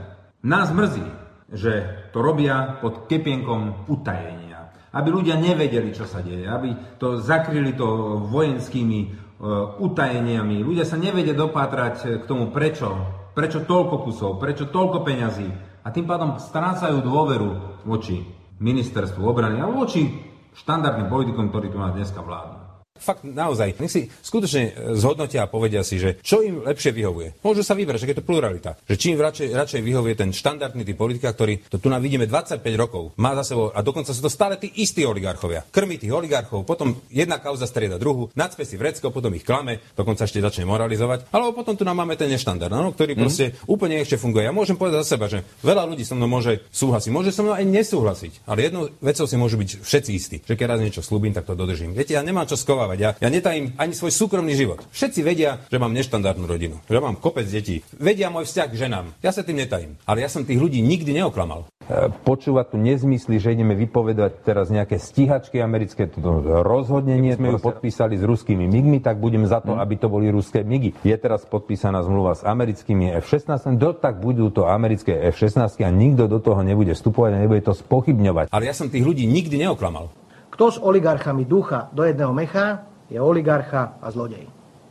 Nás 0.46 0.70
mrzí, 0.70 1.04
že 1.50 2.06
to 2.14 2.22
robia 2.22 2.78
pod 2.80 3.10
kepienkom 3.10 3.90
utajenia. 3.90 4.49
Aby 4.90 5.10
ľudia 5.14 5.38
nevedeli, 5.38 5.94
čo 5.94 6.10
sa 6.10 6.26
deje, 6.26 6.50
aby 6.50 6.98
to 6.98 7.22
zakryli 7.22 7.78
to 7.78 8.20
vojenskými 8.26 9.00
uh, 9.06 9.78
utajeniami. 9.78 10.66
Ľudia 10.66 10.86
sa 10.86 10.98
nevedia 10.98 11.38
dopátrať 11.38 12.22
k 12.22 12.24
tomu, 12.26 12.50
prečo, 12.50 12.90
prečo 13.38 13.64
toľko 13.64 13.96
kusov, 14.04 14.32
prečo 14.42 14.68
toľko 14.68 15.06
peňazí. 15.06 15.50
A 15.86 15.88
tým 15.94 16.10
pádom 16.10 16.42
strácajú 16.42 17.06
dôveru 17.06 17.82
voči 17.88 18.26
ministerstvu 18.60 19.24
obrany 19.24 19.64
a 19.64 19.70
voči 19.70 20.10
štandardným 20.58 21.08
politikom, 21.08 21.48
ktorí 21.48 21.72
tu 21.72 21.80
nás 21.80 21.96
dneska 21.96 22.20
vládnu 22.20 22.59
fakt 23.00 23.24
naozaj, 23.24 23.80
nech 23.80 23.92
si 23.92 24.08
skutočne 24.10 24.64
e, 24.64 24.72
zhodnotia 25.00 25.46
a 25.46 25.52
povedia 25.52 25.84
si, 25.84 26.00
že 26.00 26.20
čo 26.24 26.44
im 26.44 26.64
lepšie 26.64 26.92
vyhovuje. 26.92 27.40
Môžu 27.44 27.64
sa 27.64 27.76
vybrať, 27.76 28.04
že 28.04 28.08
je 28.12 28.20
to 28.20 28.28
pluralita. 28.28 28.76
Že 28.86 28.96
čím 29.00 29.16
radšej, 29.20 29.48
radšej 29.56 29.82
vyhovuje 29.82 30.14
ten 30.20 30.30
štandardný 30.36 30.84
typ 30.84 30.98
politika, 31.00 31.32
ktorý 31.32 31.64
to 31.72 31.80
tu 31.80 31.88
nám 31.88 32.04
vidíme 32.04 32.28
25 32.28 32.64
rokov, 32.76 33.16
má 33.16 33.36
za 33.40 33.56
sebou 33.56 33.72
a 33.72 33.80
dokonca 33.80 34.12
sú 34.12 34.20
to 34.20 34.32
stále 34.32 34.60
tí 34.60 34.68
istí 34.82 35.08
oligarchovia. 35.08 35.64
Krmi 35.70 35.96
tých 35.96 36.12
oligarchov, 36.12 36.68
potom 36.68 37.00
jedna 37.08 37.40
kauza 37.40 37.66
strieda 37.70 37.96
druhu, 37.96 38.32
nadspe 38.36 38.68
si 38.68 38.76
vrecko, 38.76 39.14
potom 39.14 39.32
ich 39.36 39.48
klame, 39.48 39.80
dokonca 39.96 40.28
ešte 40.28 40.44
začne 40.44 40.68
moralizovať. 40.68 41.32
Alebo 41.32 41.56
potom 41.56 41.78
tu 41.78 41.88
nám 41.88 42.00
máme 42.04 42.16
ten 42.16 42.32
neštandard, 42.32 42.72
no, 42.72 42.92
ktorý 42.96 43.16
mm. 43.16 43.20
proste 43.20 43.46
úplne 43.68 44.00
ešte 44.02 44.20
funguje. 44.20 44.48
Ja 44.48 44.56
môžem 44.56 44.80
povedať 44.80 45.04
za 45.04 45.16
seba, 45.16 45.30
že 45.30 45.46
veľa 45.62 45.86
ľudí 45.88 46.04
so 46.04 46.16
mnou 46.16 46.32
môže 46.32 46.64
súhlasiť, 46.72 47.10
môže 47.14 47.32
so 47.36 47.46
mnou 47.46 47.56
aj 47.56 47.66
nesúhlasiť, 47.68 48.48
ale 48.48 48.72
jednou 48.72 48.90
vecou 49.04 49.26
si 49.28 49.36
môžu 49.38 49.56
byť 49.60 49.70
všetci 49.84 50.12
istí, 50.16 50.38
že 50.42 50.58
keď 50.58 50.76
raz 50.76 50.80
niečo 50.82 51.06
slúbim, 51.06 51.36
tak 51.36 51.46
to 51.46 51.54
dodržím. 51.54 51.94
Viete, 51.94 52.16
ja 52.18 52.24
nemám 52.26 52.50
čo 52.50 52.58
skovať 52.58 52.89
rozprávať. 52.90 53.22
Ja, 53.22 53.30
ja 53.30 53.30
netajím 53.30 53.66
ani 53.78 53.94
svoj 53.94 54.14
súkromný 54.14 54.54
život. 54.58 54.82
Všetci 54.90 55.22
vedia, 55.22 55.62
že 55.70 55.78
mám 55.78 55.94
neštandardnú 55.94 56.46
rodinu, 56.50 56.76
že 56.90 56.98
mám 56.98 57.20
kopec 57.22 57.46
detí. 57.46 57.86
Vedia 57.94 58.34
môj 58.34 58.50
vzťah 58.50 58.68
k 58.70 58.80
ženám. 58.90 59.06
Ja 59.22 59.30
sa 59.30 59.46
tým 59.46 59.62
netajím. 59.62 59.98
Ale 60.10 60.26
ja 60.26 60.30
som 60.32 60.46
tých 60.46 60.58
ľudí 60.58 60.82
nikdy 60.82 61.14
neoklamal. 61.22 61.70
E, 61.90 62.10
počúvať 62.26 62.74
tu 62.74 62.78
nezmysly, 62.78 63.42
že 63.42 63.54
ideme 63.54 63.74
vypovedať 63.78 64.46
teraz 64.46 64.70
nejaké 64.74 64.98
stíhačky 65.02 65.62
americké, 65.62 66.10
to 66.10 66.42
rozhodne 66.66 67.18
nie. 67.18 67.34
Sme 67.34 67.54
ju 67.56 67.60
podpísali 67.62 68.18
s 68.18 68.24
ruskými 68.26 68.66
MIGmi, 68.66 69.00
tak 69.02 69.22
budem 69.22 69.46
za 69.46 69.62
to, 69.62 69.78
hmm. 69.78 69.82
aby 69.82 69.96
to 69.98 70.08
boli 70.10 70.30
ruské 70.30 70.66
MIGy. 70.66 71.02
Je 71.06 71.16
teraz 71.18 71.46
podpísaná 71.46 72.02
zmluva 72.06 72.38
s 72.38 72.46
americkými 72.46 73.14
F-16, 73.22 73.78
do 73.78 73.92
tak 73.94 74.22
budú 74.22 74.50
to 74.54 74.70
americké 74.70 75.30
F-16 75.34 75.82
a 75.82 75.90
nikto 75.90 76.30
do 76.30 76.38
toho 76.42 76.62
nebude 76.62 76.94
vstupovať 76.94 77.32
a 77.38 77.42
nebude 77.42 77.62
to 77.66 77.74
spochybňovať. 77.74 78.54
Ale 78.54 78.64
ja 78.70 78.74
som 78.76 78.92
tých 78.92 79.06
ľudí 79.06 79.26
nikdy 79.26 79.66
neoklamal. 79.66 80.19
Kto 80.60 80.76
s 80.76 80.84
oligarchami 80.84 81.48
ducha 81.48 81.88
do 81.96 82.04
jedného 82.04 82.36
mecha, 82.36 82.84
je 83.08 83.16
oligarcha 83.16 83.96
a 84.04 84.12
zlodej. 84.12 84.44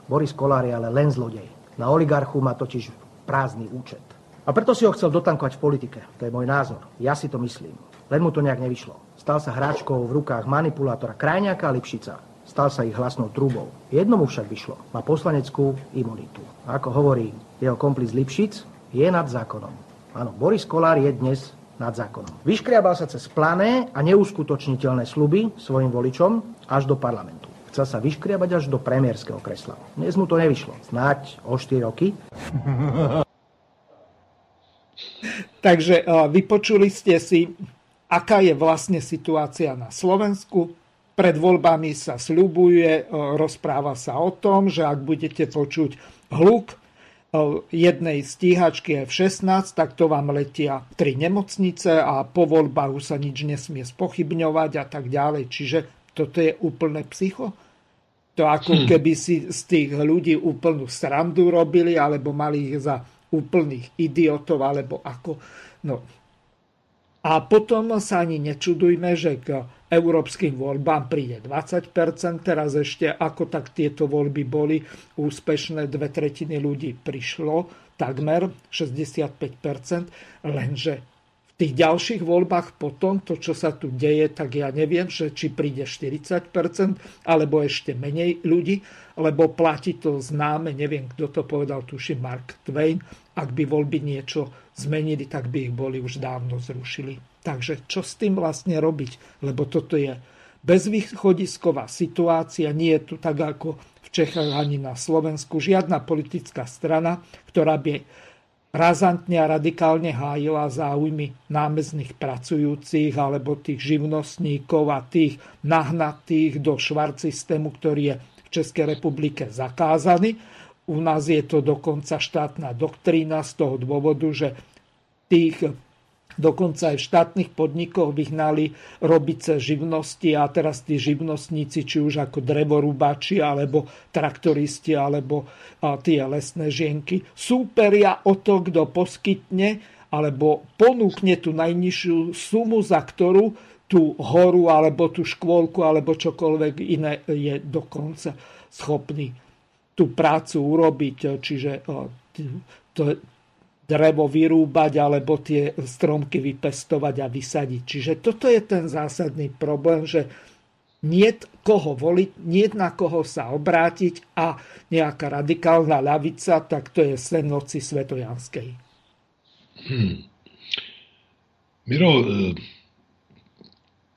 Boris 0.08 0.32
Kolár 0.32 0.64
je 0.64 0.72
ale 0.72 0.88
len 0.88 1.12
zlodej. 1.12 1.44
Na 1.76 1.92
oligarchu 1.92 2.40
má 2.40 2.56
totiž 2.56 2.88
prázdny 3.28 3.68
účet. 3.68 4.00
A 4.48 4.56
preto 4.56 4.72
si 4.72 4.88
ho 4.88 4.96
chcel 4.96 5.12
dotankovať 5.12 5.60
v 5.60 5.64
politike. 5.68 6.00
To 6.16 6.24
je 6.24 6.32
môj 6.32 6.48
názor. 6.48 6.80
Ja 6.96 7.12
si 7.12 7.28
to 7.28 7.36
myslím. 7.44 7.76
Len 8.08 8.24
mu 8.24 8.32
to 8.32 8.40
nejak 8.40 8.64
nevyšlo. 8.64 8.96
Stal 9.20 9.44
sa 9.44 9.52
hráčkou 9.52 10.08
v 10.08 10.16
rukách 10.16 10.48
manipulátora 10.48 11.12
Krajňáka 11.12 11.68
a 11.68 11.76
Lipšica. 11.76 12.16
Stal 12.48 12.72
sa 12.72 12.88
ich 12.88 12.96
hlasnou 12.96 13.28
trúbou. 13.28 13.68
Jednomu 13.92 14.24
však 14.24 14.48
vyšlo. 14.48 14.80
Má 14.96 15.04
poslaneckú 15.04 15.76
imunitu. 15.92 16.40
A 16.64 16.80
ako 16.80 16.96
hovorí 16.96 17.28
jeho 17.60 17.76
komplic 17.76 18.16
Lipšic, 18.16 18.64
je 18.96 19.04
nad 19.12 19.28
zákonom. 19.28 19.76
Áno, 20.16 20.32
Boris 20.32 20.64
Kolár 20.64 20.96
je 20.96 21.12
dnes 21.12 21.52
nad 21.78 21.94
zákonom. 21.94 22.42
Vyškriabal 22.42 22.94
sa 22.98 23.06
cez 23.06 23.24
plané 23.30 23.86
a 23.94 24.02
neuskutočniteľné 24.02 25.06
sluby 25.06 25.54
svojim 25.56 25.90
voličom 25.94 26.42
až 26.66 26.90
do 26.90 26.98
parlamentu. 26.98 27.48
Chcel 27.70 27.86
sa 27.86 28.02
vyškriabať 28.02 28.50
až 28.58 28.64
do 28.66 28.82
premiérskeho 28.82 29.38
kresla. 29.38 29.78
Dnes 29.94 30.18
mu 30.18 30.26
to 30.26 30.34
nevyšlo. 30.34 30.74
Snáď 30.90 31.38
o 31.46 31.54
4 31.54 31.86
roky. 31.86 32.12
Takže 35.66 36.02
vypočuli 36.30 36.90
ste 36.90 37.22
si, 37.22 37.54
aká 38.10 38.42
je 38.42 38.54
vlastne 38.54 38.98
situácia 38.98 39.74
na 39.78 39.94
Slovensku. 39.94 40.74
Pred 41.18 41.34
voľbami 41.34 41.98
sa 41.98 42.14
sľubuje, 42.14 43.10
rozpráva 43.10 43.98
sa 43.98 44.18
o 44.22 44.30
tom, 44.30 44.70
že 44.70 44.86
ak 44.86 45.02
budete 45.02 45.50
počuť 45.50 45.98
hluk 46.30 46.78
jednej 47.72 48.24
stíhačky 48.24 49.04
F-16, 49.08 49.74
tak 49.74 49.98
to 49.98 50.06
vám 50.06 50.30
letia 50.32 50.84
tri 50.94 51.18
nemocnice 51.18 51.98
a 51.98 52.22
po 52.24 52.46
voľbách 52.46 52.92
už 52.94 53.04
sa 53.12 53.16
nič 53.16 53.44
nesmie 53.44 53.82
spochybňovať 53.84 54.72
a 54.78 54.84
tak 54.86 55.10
ďalej. 55.10 55.44
Čiže 55.48 55.78
toto 56.14 56.38
je 56.42 56.52
úplné 56.62 57.06
psycho. 57.10 57.54
To 58.38 58.46
ako 58.46 58.72
hm. 58.82 58.86
keby 58.86 59.12
si 59.18 59.50
z 59.50 59.60
tých 59.66 59.90
ľudí 59.98 60.38
úplnú 60.38 60.86
srandu 60.86 61.50
robili, 61.50 61.98
alebo 61.98 62.30
mali 62.30 62.70
ich 62.70 62.86
za 62.86 63.02
úplných 63.34 63.98
idiotov, 63.98 64.62
alebo 64.62 65.02
ako. 65.02 65.38
No. 65.84 66.17
A 67.28 67.44
potom 67.44 67.92
sa 68.00 68.24
ani 68.24 68.40
nečudujme, 68.40 69.12
že 69.12 69.36
k 69.36 69.68
európskym 69.92 70.56
voľbám 70.56 71.12
príde 71.12 71.44
20%, 71.44 71.92
teraz 72.40 72.72
ešte 72.72 73.04
ako 73.04 73.52
tak 73.52 73.76
tieto 73.76 74.08
voľby 74.08 74.48
boli 74.48 74.80
úspešné, 75.20 75.92
dve 75.92 76.08
tretiny 76.08 76.56
ľudí 76.56 76.96
prišlo, 76.96 77.68
takmer 78.00 78.48
65%, 78.72 80.08
lenže 80.48 81.04
v 81.52 81.52
tých 81.66 81.72
ďalších 81.76 82.22
voľbách 82.24 82.80
potom, 82.80 83.20
to, 83.20 83.36
čo 83.36 83.52
sa 83.52 83.76
tu 83.76 83.92
deje, 83.92 84.32
tak 84.32 84.56
ja 84.56 84.72
neviem, 84.72 85.12
že 85.12 85.28
či 85.34 85.52
príde 85.52 85.84
40%, 85.84 86.48
alebo 87.28 87.60
ešte 87.60 87.92
menej 87.92 88.40
ľudí, 88.40 88.80
lebo 89.20 89.52
platí 89.52 90.00
to 90.00 90.16
známe, 90.16 90.72
neviem, 90.72 91.04
kto 91.12 91.28
to 91.28 91.42
povedal, 91.44 91.84
tuším 91.84 92.24
Mark 92.24 92.56
Twain, 92.64 93.02
ak 93.36 93.52
by 93.52 93.68
voľby 93.68 94.00
niečo 94.00 94.67
zmenili, 94.78 95.26
tak 95.26 95.50
by 95.50 95.68
ich 95.68 95.74
boli 95.74 95.98
už 95.98 96.22
dávno 96.22 96.62
zrušili. 96.62 97.18
Takže 97.42 97.84
čo 97.90 98.06
s 98.06 98.14
tým 98.14 98.38
vlastne 98.38 98.78
robiť? 98.78 99.42
Lebo 99.42 99.66
toto 99.66 99.98
je 99.98 100.14
bezvýchodisková 100.62 101.90
situácia, 101.90 102.70
nie 102.74 102.94
je 102.98 103.02
tu 103.02 103.14
tak 103.18 103.38
ako 103.38 103.78
v 103.78 104.08
Čechách 104.10 104.56
ani 104.56 104.80
na 104.80 104.96
Slovensku 104.96 105.60
žiadna 105.60 106.02
politická 106.02 106.64
strana, 106.64 107.20
ktorá 107.50 107.76
by 107.76 108.00
razantne 108.72 109.40
a 109.40 109.48
radikálne 109.48 110.12
hájila 110.12 110.68
záujmy 110.68 111.32
námezných 111.48 112.16
pracujúcich 112.20 113.16
alebo 113.16 113.56
tých 113.56 113.80
živnostníkov 113.80 114.84
a 114.92 115.00
tých 115.04 115.40
nahnatých 115.64 116.60
do 116.60 116.76
švart 116.76 117.16
systému, 117.20 117.72
ktorý 117.72 118.02
je 118.12 118.14
v 118.18 118.48
Českej 118.52 118.84
republike 118.96 119.48
zakázaný. 119.48 120.36
U 120.88 120.98
nás 121.04 121.28
je 121.28 121.44
to 121.44 121.60
dokonca 121.60 122.16
štátna 122.16 122.72
doktrína 122.72 123.44
z 123.44 123.52
toho 123.60 123.76
dôvodu, 123.76 124.28
že 124.32 124.56
tých 125.28 125.76
Dokonca 126.38 126.94
aj 126.94 127.02
v 127.02 127.06
štátnych 127.10 127.50
podnikoch 127.50 128.14
vyhnali 128.14 128.70
robice 129.02 129.58
živnosti 129.58 130.38
a 130.38 130.46
teraz 130.46 130.86
tí 130.86 130.94
živnostníci, 130.94 131.82
či 131.82 131.98
už 131.98 132.30
ako 132.30 132.38
drevorúbači, 132.38 133.42
alebo 133.42 133.90
traktoristi, 134.14 134.94
alebo 134.94 135.50
tie 135.82 136.22
lesné 136.22 136.70
žienky, 136.70 137.26
súperia 137.34 138.22
o 138.22 138.38
to, 138.38 138.62
kto 138.62 138.86
poskytne 138.86 139.82
alebo 140.14 140.64
ponúkne 140.78 141.36
tú 141.42 141.50
najnižšiu 141.52 142.32
sumu, 142.32 142.80
za 142.86 143.02
ktorú 143.02 143.52
tú 143.90 144.14
horu, 144.16 144.70
alebo 144.70 145.10
tú 145.10 145.26
škôlku, 145.26 145.82
alebo 145.82 146.14
čokoľvek 146.14 146.74
iné 146.86 147.20
je 147.26 147.58
dokonca 147.58 148.32
schopný 148.70 149.47
tú 149.98 150.14
prácu 150.14 150.62
urobiť. 150.62 151.42
Čiže 151.42 151.82
to, 152.94 153.02
drevo 153.88 154.28
vyrúbať 154.28 154.92
alebo 155.00 155.40
tie 155.40 155.72
stromky 155.72 156.44
vypestovať 156.44 157.14
a 157.24 157.26
vysadiť. 157.26 157.82
Čiže 157.82 158.12
toto 158.20 158.46
je 158.46 158.60
ten 158.60 158.84
zásadný 158.84 159.48
problém, 159.48 160.04
že 160.04 160.28
nie 161.08 161.30
koho 161.64 161.96
voliť, 161.96 162.30
nie 162.44 162.68
na 162.76 162.92
koho 162.92 163.24
sa 163.24 163.48
obrátiť 163.54 164.36
a 164.36 164.60
nejaká 164.92 165.40
radikálna 165.40 166.04
ľavica, 166.04 166.60
tak 166.68 166.92
to 166.92 167.00
je 167.00 167.16
sen 167.16 167.48
noci 167.48 167.80
svetojanskej. 167.80 168.68
Hmm. 169.88 170.26
Miro, 171.88 172.10
eh, 172.20 172.54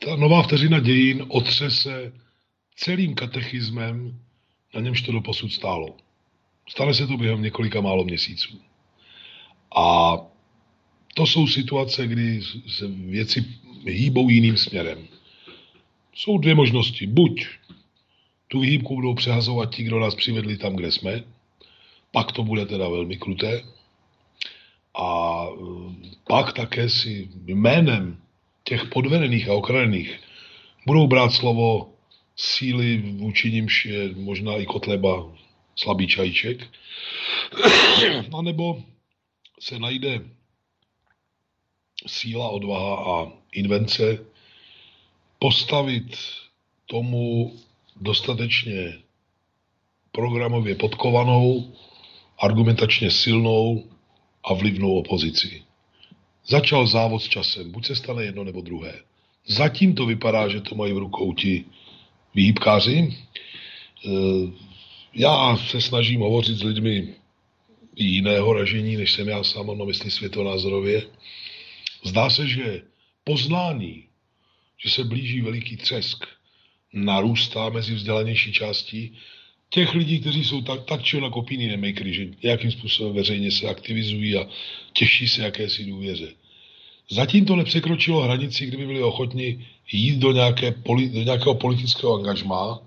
ta 0.04 0.16
nová 0.16 0.44
vteřina 0.44 0.80
dějin 0.80 1.26
otřese 1.30 2.12
celým 2.76 3.16
katechismem, 3.16 4.20
na 4.74 4.82
němž 4.82 5.02
to 5.02 5.12
doposud 5.12 5.54
stálo. 5.54 5.96
Stane 6.70 6.94
se 6.94 7.08
to 7.08 7.18
během 7.18 7.42
několika 7.42 7.82
málo 7.82 8.04
měsíců. 8.04 8.62
A 9.76 10.18
to 11.16 11.28
jsou 11.28 11.48
situace, 11.48 12.08
kdy 12.08 12.42
se 12.68 12.88
věci 12.88 13.46
hýbou 13.86 14.30
jiným 14.30 14.58
směrem. 14.58 15.08
Jsou 16.14 16.38
dvě 16.38 16.56
možnosti. 16.56 17.08
Buď 17.08 17.48
tu 18.48 18.60
výhybku 18.60 18.96
budou 18.96 19.14
přehazovat 19.14 19.76
ti, 19.76 19.84
kdo 19.84 20.00
nás 20.00 20.16
přivedli 20.16 20.58
tam, 20.58 20.76
kde 20.76 20.92
jsme, 20.92 21.24
pak 22.12 22.32
to 22.32 22.44
bude 22.44 22.66
teda 22.66 22.90
velmi 22.90 23.18
kruté. 23.18 23.64
A 24.96 25.46
e, 25.46 25.58
pak 26.28 26.54
také 26.54 26.90
si 26.90 27.30
jménem 27.46 28.18
těch 28.64 28.86
podvedených 28.86 29.50
a 29.50 29.54
okradených 29.54 30.20
budou 30.88 31.08
brát 31.08 31.32
slovo 31.32 31.91
síly, 32.42 32.98
vůči 32.98 33.52
nimž 33.52 33.86
je 33.86 34.16
možná 34.16 34.58
i 34.58 34.66
kotleba 34.66 35.32
slabý 35.76 36.08
čajíček, 36.08 36.68
a 38.34 38.42
nebo 38.42 38.84
se 39.60 39.80
najde 39.80 40.22
síla, 42.08 42.50
odvaha 42.50 42.96
a 42.96 43.32
invence 43.52 44.26
postavit 45.40 46.18
tomu 46.86 47.54
dostatečně 47.96 48.98
programově 50.12 50.76
podkovanou, 50.76 51.74
argumentačně 52.40 53.12
silnou 53.12 53.90
a 54.44 54.54
vlivnou 54.54 54.98
opozici. 54.98 55.64
Začal 56.46 56.88
závod 56.88 57.24
s 57.24 57.28
časem, 57.28 57.72
buď 57.72 57.86
se 57.86 57.96
stane 57.96 58.24
jedno 58.24 58.44
nebo 58.44 58.62
druhé. 58.62 59.00
Zatím 59.46 59.96
to 59.96 60.06
vypadá, 60.06 60.48
že 60.50 60.62
to 60.62 60.76
mají 60.76 60.94
v 60.94 60.98
rukou 60.98 61.34
ti 61.34 61.66
výhybkáři. 62.36 62.98
E, 62.98 64.10
já 65.14 65.58
se 65.58 65.82
snažím 65.82 66.22
hovořit 66.22 66.58
s 66.58 66.64
lidmi 66.64 67.14
jiného 67.96 68.54
ražení, 68.54 68.98
než 68.98 69.12
jsem 69.12 69.28
já 69.28 69.44
sám 69.44 69.78
na 69.78 69.86
mysli 69.86 70.12
světonázorově. 70.12 71.08
Zdá 72.04 72.30
se, 72.30 72.48
že 72.48 72.82
poznání, 73.24 74.04
že 74.78 74.90
se 74.90 75.04
blíží 75.04 75.42
veliký 75.42 75.78
třesk, 75.78 76.26
narůstá 76.94 77.70
mezi 77.70 77.94
vzdělanější 77.94 78.54
částí 78.54 79.18
těch 79.70 79.94
lidí, 79.94 80.20
kteří 80.20 80.46
jsou 80.46 80.62
tak, 80.62 80.84
tak 80.86 81.04
či 81.04 81.18
onak 81.18 81.36
opíní 81.36 81.68
nemakery, 81.68 82.14
že 82.14 82.28
nějakým 82.44 82.72
způsobem 82.72 83.16
veřejně 83.16 83.52
se 83.52 83.70
aktivizují 83.70 84.38
a 84.38 84.48
těší 84.94 85.28
se 85.28 85.42
jakési 85.42 85.86
důvěře. 85.86 86.34
Zatím 87.12 87.46
to 87.46 87.56
nepřekročilo 87.56 88.22
hranici, 88.22 88.66
kdyby 88.66 88.88
byli 88.88 89.04
ochotni 89.04 89.68
jít 89.92 90.20
do, 90.20 90.32
nějaké, 90.32 90.72
do 90.88 91.24
nějakého 91.24 91.56
politického 91.56 92.16
angažmá, 92.16 92.80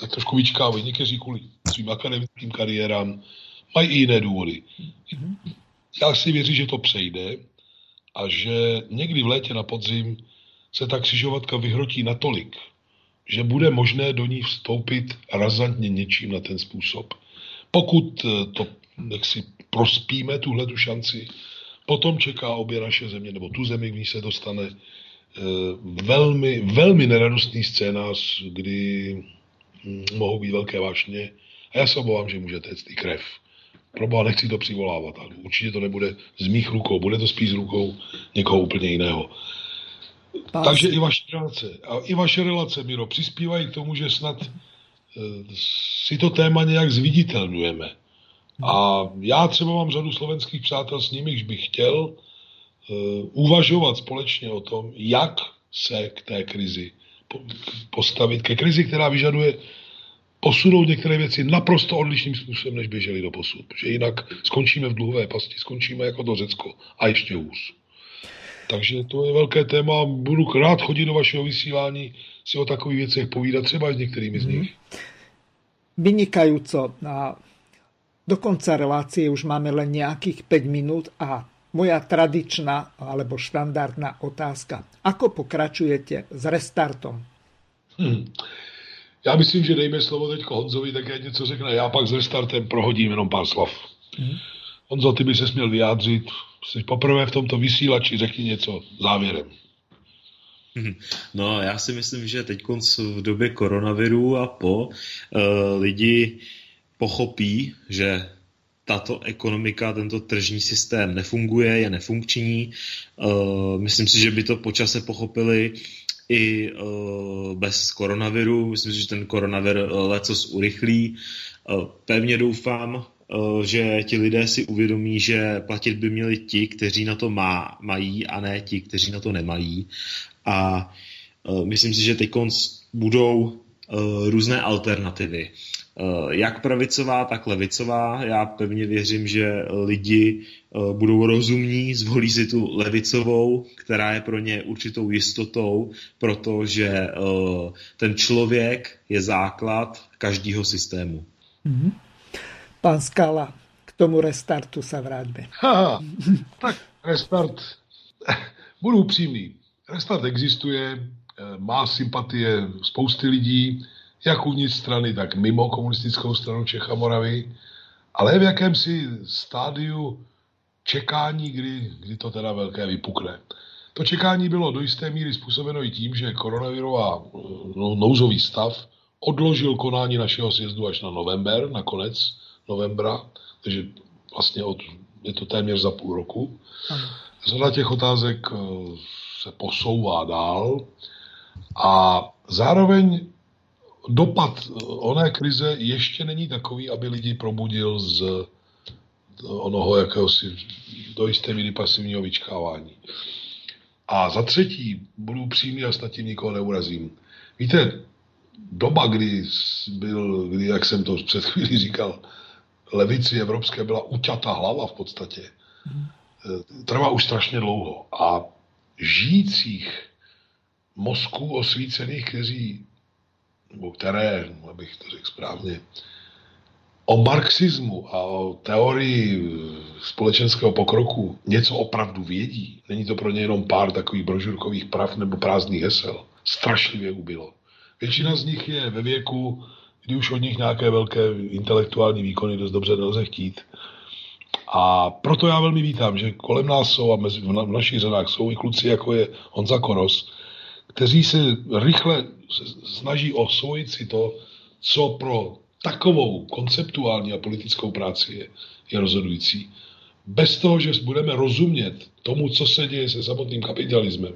tak 0.00 0.10
trošku 0.10 0.36
vyčkávají 0.36 0.84
někteří 0.84 1.18
kvůli 1.18 1.40
svým 1.74 1.90
akademickým 1.90 2.50
kariérám, 2.50 3.22
mají 3.74 3.88
i 3.88 3.98
jiné 3.98 4.20
důvody. 4.20 4.62
Já 6.02 6.14
si 6.14 6.32
věřím, 6.32 6.54
že 6.54 6.66
to 6.66 6.78
přejde 6.78 7.36
a 8.14 8.28
že 8.28 8.82
někdy 8.90 9.22
v 9.22 9.26
létě 9.26 9.54
na 9.54 9.62
podzim 9.62 10.16
se 10.72 10.86
ta 10.86 10.98
křižovatka 10.98 11.56
vyhrotí 11.56 12.02
natolik, 12.02 12.56
že 13.28 13.42
bude 13.42 13.70
možné 13.70 14.12
do 14.12 14.26
ní 14.26 14.42
vstoupit 14.42 15.18
razantně 15.32 15.88
něčím 15.88 16.32
na 16.32 16.40
ten 16.40 16.58
způsob. 16.58 17.14
Pokud 17.70 18.24
eh, 18.24 18.46
to 18.46 18.66
jak 19.10 19.24
si 19.24 19.44
prospíme 19.70 20.38
tuhle 20.38 20.66
tu 20.66 20.76
šanci, 20.76 21.28
potom 21.86 22.18
čeká 22.18 22.48
obě 22.48 22.80
naše 22.80 23.08
země, 23.08 23.32
nebo 23.32 23.48
tu 23.48 23.64
zemi, 23.64 23.90
v 23.90 23.94
ní 23.94 24.04
se 24.04 24.20
dostane 24.20 24.62
eh, 24.62 25.40
velmi, 25.82 26.60
velmi 26.60 27.06
neradostný 27.06 27.64
scénář, 27.64 28.42
kdy 28.42 29.14
hm, 29.84 30.04
mohou 30.16 30.38
být 30.38 30.50
velké 30.50 30.80
vášně. 30.80 31.30
A 31.74 31.78
já 31.78 31.86
se 31.86 31.98
obávám, 31.98 32.28
že 32.28 32.38
může 32.38 32.60
téct 32.60 32.90
i 32.90 32.94
krev. 32.94 33.22
Proboha 33.96 34.22
nechci 34.22 34.48
to 34.48 34.58
přivolávat, 34.58 35.18
ale 35.18 35.30
určitě 35.42 35.72
to 35.72 35.80
nebude 35.80 36.16
z 36.38 36.46
mých 36.46 36.70
rukou, 36.70 37.00
bude 37.00 37.18
to 37.18 37.28
spíš 37.28 37.50
z 37.50 37.52
rukou 37.52 37.94
někoho 38.34 38.60
úplně 38.60 38.88
jiného. 38.88 39.30
Pás. 40.50 40.66
Takže 40.66 40.88
i 40.88 40.98
vaše 40.98 41.22
relace, 41.32 41.78
a 41.88 41.98
i 41.98 42.14
vaše 42.14 42.44
relace, 42.44 42.82
Miro, 42.82 43.06
přispívají 43.06 43.66
k 43.66 43.74
tomu, 43.74 43.94
že 43.94 44.10
snad 44.10 44.42
e, 44.42 44.50
si 46.06 46.18
to 46.18 46.30
téma 46.30 46.64
nějak 46.64 46.90
zviditelňujeme. 46.90 47.90
A 48.62 49.02
já 49.20 49.48
třeba 49.48 49.74
mám 49.74 49.90
řadu 49.90 50.12
slovenských 50.12 50.62
přátel, 50.62 51.00
s 51.00 51.10
nimiž 51.10 51.42
bych 51.42 51.66
chtěl 51.66 52.14
e, 52.14 52.94
uvažovat 53.32 53.96
společně 53.96 54.50
o 54.50 54.60
tom, 54.60 54.92
jak 54.96 55.40
se 55.72 56.08
k 56.08 56.22
té 56.22 56.42
krizi 56.42 56.92
postavit, 57.90 58.42
ke 58.42 58.56
krizi, 58.56 58.84
která 58.84 59.08
vyžaduje 59.08 59.54
posunout 60.40 60.88
některé 60.88 61.18
věci 61.18 61.44
naprosto 61.44 61.98
odlišným 61.98 62.34
způsobem, 62.34 62.76
než 62.76 62.86
běželi 62.86 63.22
do 63.22 63.30
posud. 63.30 63.64
Že 63.80 63.88
jinak 63.88 64.14
skončíme 64.44 64.88
v 64.88 64.94
dluhové 64.94 65.26
pasti, 65.26 65.54
skončíme 65.58 66.06
jako 66.06 66.24
to 66.24 66.36
Řecko 66.36 66.74
a 66.98 67.06
ještě 67.06 67.34
hůř. 67.34 67.74
Takže 68.70 69.04
to 69.04 69.24
je 69.24 69.32
velké 69.32 69.64
téma. 69.64 70.04
Budu 70.04 70.52
rád 70.52 70.82
chodit 70.82 71.04
do 71.04 71.14
vašeho 71.14 71.44
vysílání, 71.44 72.14
si 72.44 72.58
o 72.58 72.64
takových 72.64 72.98
věcech 72.98 73.28
povídat, 73.28 73.64
třeba 73.64 73.92
s 73.92 73.96
některými 73.96 74.40
z 74.40 74.46
nich. 74.46 74.74
Vynikajúco. 75.96 76.94
A 77.06 77.36
do 78.24 78.36
konca 78.40 78.76
relácie 78.76 79.28
už 79.28 79.44
máme 79.44 79.68
len 79.70 79.92
nejakých 79.92 80.48
5 80.48 80.64
minút 80.68 81.06
a 81.20 81.44
moja 81.76 82.00
tradičná 82.00 82.96
alebo 82.96 83.36
štandardná 83.36 84.22
otázka. 84.24 84.86
Ako 85.04 85.34
pokračujete 85.34 86.30
s 86.30 86.42
restartom? 86.46 87.20
Hmm. 87.98 88.26
Já 89.26 89.36
myslím, 89.36 89.64
že 89.64 89.74
dejme 89.74 90.00
slovo 90.00 90.28
teď 90.28 90.44
Honzovi, 90.44 90.92
také 90.92 91.18
něco 91.18 91.46
řekne. 91.46 91.74
Já 91.74 91.88
pak 91.88 92.06
s 92.06 92.12
restartem 92.12 92.68
prohodím 92.68 93.10
jenom 93.10 93.28
pár 93.28 93.46
slov. 93.46 93.70
Mm. 94.18 94.36
Honzo, 94.88 95.12
ty 95.12 95.24
by 95.24 95.34
se 95.34 95.48
směl 95.48 95.70
vyjádřit. 95.70 96.22
Jsi 96.64 96.82
poprvé 96.82 97.26
v 97.26 97.30
tomto 97.30 97.58
vysílači, 97.58 98.18
řekni 98.18 98.44
něco 98.44 98.80
závěrem. 99.00 99.46
Mhm. 100.74 100.94
No, 101.34 101.62
já 101.62 101.78
si 101.78 101.92
myslím, 101.92 102.28
že 102.28 102.42
teď 102.42 102.62
v 102.98 103.22
době 103.22 103.48
koronaviru 103.50 104.36
a 104.36 104.46
po 104.46 104.86
uh, 104.86 104.92
lidi 105.80 106.38
pochopí, 107.04 107.76
že 107.88 108.32
tato 108.84 109.20
ekonomika, 109.20 109.92
tento 109.92 110.20
tržní 110.20 110.60
systém 110.60 111.14
nefunguje, 111.14 111.78
je 111.78 111.90
nefunkční. 111.90 112.72
Myslím 113.78 114.08
si, 114.08 114.20
že 114.20 114.30
by 114.30 114.42
to 114.42 114.56
počase 114.56 115.00
pochopili 115.00 115.72
i 116.28 116.72
bez 117.54 117.92
koronaviru. 117.92 118.70
Myslím 118.72 118.92
si, 118.92 119.00
že 119.00 119.08
ten 119.08 119.26
koronavir 119.26 119.76
lecos 119.92 120.46
urychlí. 120.56 121.16
Pevně 122.04 122.38
doufám, 122.40 123.04
že 123.64 124.00
ti 124.08 124.16
lidé 124.16 124.48
si 124.48 124.64
uvědomí, 124.66 125.20
že 125.20 125.60
platit 125.60 126.00
by 126.00 126.10
měli 126.10 126.36
ti, 126.48 126.68
kteří 126.68 127.04
na 127.04 127.14
to 127.20 127.30
má, 127.30 127.76
mají 127.80 128.26
a 128.26 128.40
ne 128.40 128.60
ti, 128.60 128.80
kteří 128.80 129.12
na 129.12 129.20
to 129.20 129.32
nemají. 129.32 129.88
A 130.44 130.88
myslím 131.64 131.94
si, 131.94 132.00
že 132.00 132.14
teď 132.14 132.30
budou 132.92 133.60
různé 134.28 134.60
alternativy. 134.60 135.50
Jak 136.30 136.62
pravicová, 136.62 137.24
tak 137.24 137.46
levicová. 137.46 138.24
Já 138.24 138.46
pevně 138.46 138.86
věřím, 138.86 139.26
že 139.26 139.64
lidi 139.84 140.40
budou 140.92 141.26
rozumní, 141.26 141.94
zvolí 141.94 142.30
si 142.30 142.46
tu 142.46 142.76
levicovou, 142.76 143.66
která 143.76 144.12
je 144.12 144.20
pro 144.20 144.38
ně 144.38 144.62
určitou 144.62 145.10
jistotou, 145.10 145.90
protože 146.18 147.08
ten 147.96 148.14
člověk 148.14 148.98
je 149.08 149.22
základ 149.22 150.04
každého 150.18 150.64
systému. 150.64 151.24
Mm-hmm. 151.66 151.92
Pán 152.80 153.00
Skala, 153.00 153.52
k 153.84 153.92
tomu 153.92 154.20
restartu 154.20 154.82
se 154.82 155.00
vrátíme. 155.00 155.48
tak 156.58 156.76
restart, 157.04 157.60
budu 158.82 158.98
upřímný. 158.98 159.54
Restart 159.88 160.24
existuje, 160.24 160.92
eh, 160.92 161.42
má 161.58 161.86
sympatie 161.86 162.68
spousty 162.82 163.26
lidí, 163.28 163.86
jak 164.24 164.46
uvnitř 164.46 164.74
strany, 164.74 165.14
tak 165.14 165.34
mimo 165.34 165.68
komunistickou 165.68 166.34
stranu 166.34 166.64
Čech 166.64 166.90
a 166.90 166.94
Moravy, 166.94 167.56
ale 168.14 168.38
v 168.38 168.42
jakémsi 168.42 169.08
stádiu 169.24 170.24
čekání, 170.84 171.50
kdy, 171.50 171.92
kdy 172.00 172.16
to 172.16 172.30
teda 172.30 172.52
velké 172.52 172.86
vypukne. 172.86 173.40
To 173.94 174.04
čekání 174.04 174.48
bylo 174.48 174.72
do 174.72 174.80
jisté 174.80 175.10
míry 175.10 175.34
způsobeno 175.34 175.84
i 175.84 175.90
tím, 175.90 176.14
že 176.14 176.32
koronavirová 176.32 177.22
no, 177.76 177.94
nouzový 177.94 178.40
stav 178.40 178.88
odložil 179.20 179.76
konání 179.76 180.16
našeho 180.16 180.50
sjezdu 180.50 180.86
až 180.86 181.02
na 181.02 181.10
november, 181.10 181.70
na 181.70 181.82
konec 181.82 182.36
novembra, 182.68 183.20
takže 183.64 183.84
vlastně 184.34 184.64
od, 184.64 184.78
je 185.22 185.32
to 185.32 185.46
téměř 185.46 185.80
za 185.80 185.90
půl 185.90 186.16
roku. 186.16 186.58
Řada 187.46 187.70
těch 187.70 187.90
otázek 187.90 188.48
eh, 188.52 188.56
se 189.42 189.52
posouvá 189.52 190.24
dál 190.24 190.80
a 191.76 192.22
zároveň 192.48 193.26
dopad 194.08 194.60
eh, 194.66 194.84
oné 194.84 195.30
krize 195.30 195.76
ještě 195.78 196.24
není 196.24 196.48
takový, 196.48 196.90
aby 196.90 197.08
lidi 197.08 197.34
probudil 197.34 198.00
z 198.00 198.22
onoho 199.42 199.96
jakéhosi 199.96 200.56
do 201.16 201.26
jisté 201.26 201.54
míry 201.54 201.72
pasivního 201.72 202.22
vyčkávání. 202.22 202.96
A 204.08 204.30
za 204.30 204.42
třetí, 204.42 205.06
budu 205.16 205.46
přímý 205.46 205.84
a 205.84 205.92
snad 205.92 206.12
tím 206.12 206.26
nikoho 206.26 206.52
neurazím. 206.52 207.10
Víte, 207.58 208.00
doba, 208.72 209.06
kdy 209.06 209.44
byl, 209.88 210.48
kdy, 210.48 210.66
jak 210.66 210.84
jsem 210.84 211.04
to 211.04 211.16
před 211.16 211.44
chvílí 211.44 211.78
říkal, 211.78 212.18
levici 212.92 213.40
evropské 213.40 213.84
byla 213.84 214.02
uťatá 214.02 214.52
hlava 214.52 214.86
v 214.86 214.92
podstatě, 214.92 215.42
eh, 215.44 216.84
trvá 216.84 217.08
už 217.08 217.24
strašně 217.24 217.60
dlouho. 217.60 218.06
A 218.20 218.44
žijících 218.98 220.08
mozků 220.96 221.56
osvícených, 221.56 222.24
kteří, 222.24 222.86
nebo 223.74 223.90
které, 223.90 224.48
abych 224.70 224.96
to 224.96 225.10
řekl 225.10 225.26
správně, 225.26 225.80
o 227.06 227.22
marxismu 227.22 228.14
a 228.14 228.22
o 228.22 228.54
teorii 228.62 229.50
společenského 230.02 230.72
pokroku 230.72 231.38
něco 231.46 231.76
opravdu 231.76 232.24
vědí. 232.24 232.80
Není 232.88 233.04
to 233.04 233.14
pro 233.14 233.30
ně 233.30 233.40
jenom 233.40 233.64
pár 233.64 233.90
takových 233.90 234.24
brožurkových 234.24 234.84
prav 234.84 235.16
nebo 235.16 235.36
prázdných 235.36 235.82
hesel. 235.82 236.24
Strašlivě 236.44 237.12
ubylo. 237.12 237.52
Většina 238.00 238.36
z 238.36 238.44
nich 238.44 238.68
je 238.68 238.90
ve 238.90 239.02
věku, 239.02 239.64
kdy 240.04 240.16
už 240.16 240.30
od 240.30 240.36
nich 240.36 240.58
nějaké 240.58 240.90
velké 240.90 241.20
intelektuální 241.32 242.22
výkony 242.22 242.56
dost 242.56 242.70
dobře 242.70 242.96
nelze 242.96 243.24
chtít. 243.24 243.60
A 244.68 245.10
proto 245.10 245.46
já 245.46 245.60
velmi 245.60 245.82
vítám, 245.82 246.18
že 246.18 246.32
kolem 246.32 246.66
nás 246.66 246.90
jsou 246.90 247.12
a 247.12 247.16
mezi, 247.16 247.40
v 247.40 247.72
našich 247.72 248.00
řadách 248.00 248.28
jsou 248.28 248.50
i 248.50 248.56
kluci, 248.56 248.88
jako 248.88 249.12
je 249.12 249.28
Honza 249.50 249.78
Koros, 249.78 250.28
kteří 250.94 251.24
se 251.24 251.38
rychle 251.78 252.24
snaží 252.84 253.32
osvojit 253.32 253.90
si 253.90 254.06
to, 254.06 254.34
co 254.80 255.08
pro 255.08 255.56
takovou 255.82 256.46
konceptuální 256.46 257.32
a 257.32 257.38
politickou 257.38 257.90
práci 257.90 258.34
je, 258.34 258.46
je 258.92 259.00
rozhodující. 259.00 259.70
Bez 260.26 260.58
toho, 260.58 260.80
že 260.80 260.92
budeme 261.02 261.36
rozumět 261.36 261.94
tomu, 262.22 262.48
co 262.48 262.66
se 262.66 262.86
děje 262.86 263.08
se 263.08 263.22
samotným 263.22 263.62
kapitalismem, 263.62 264.32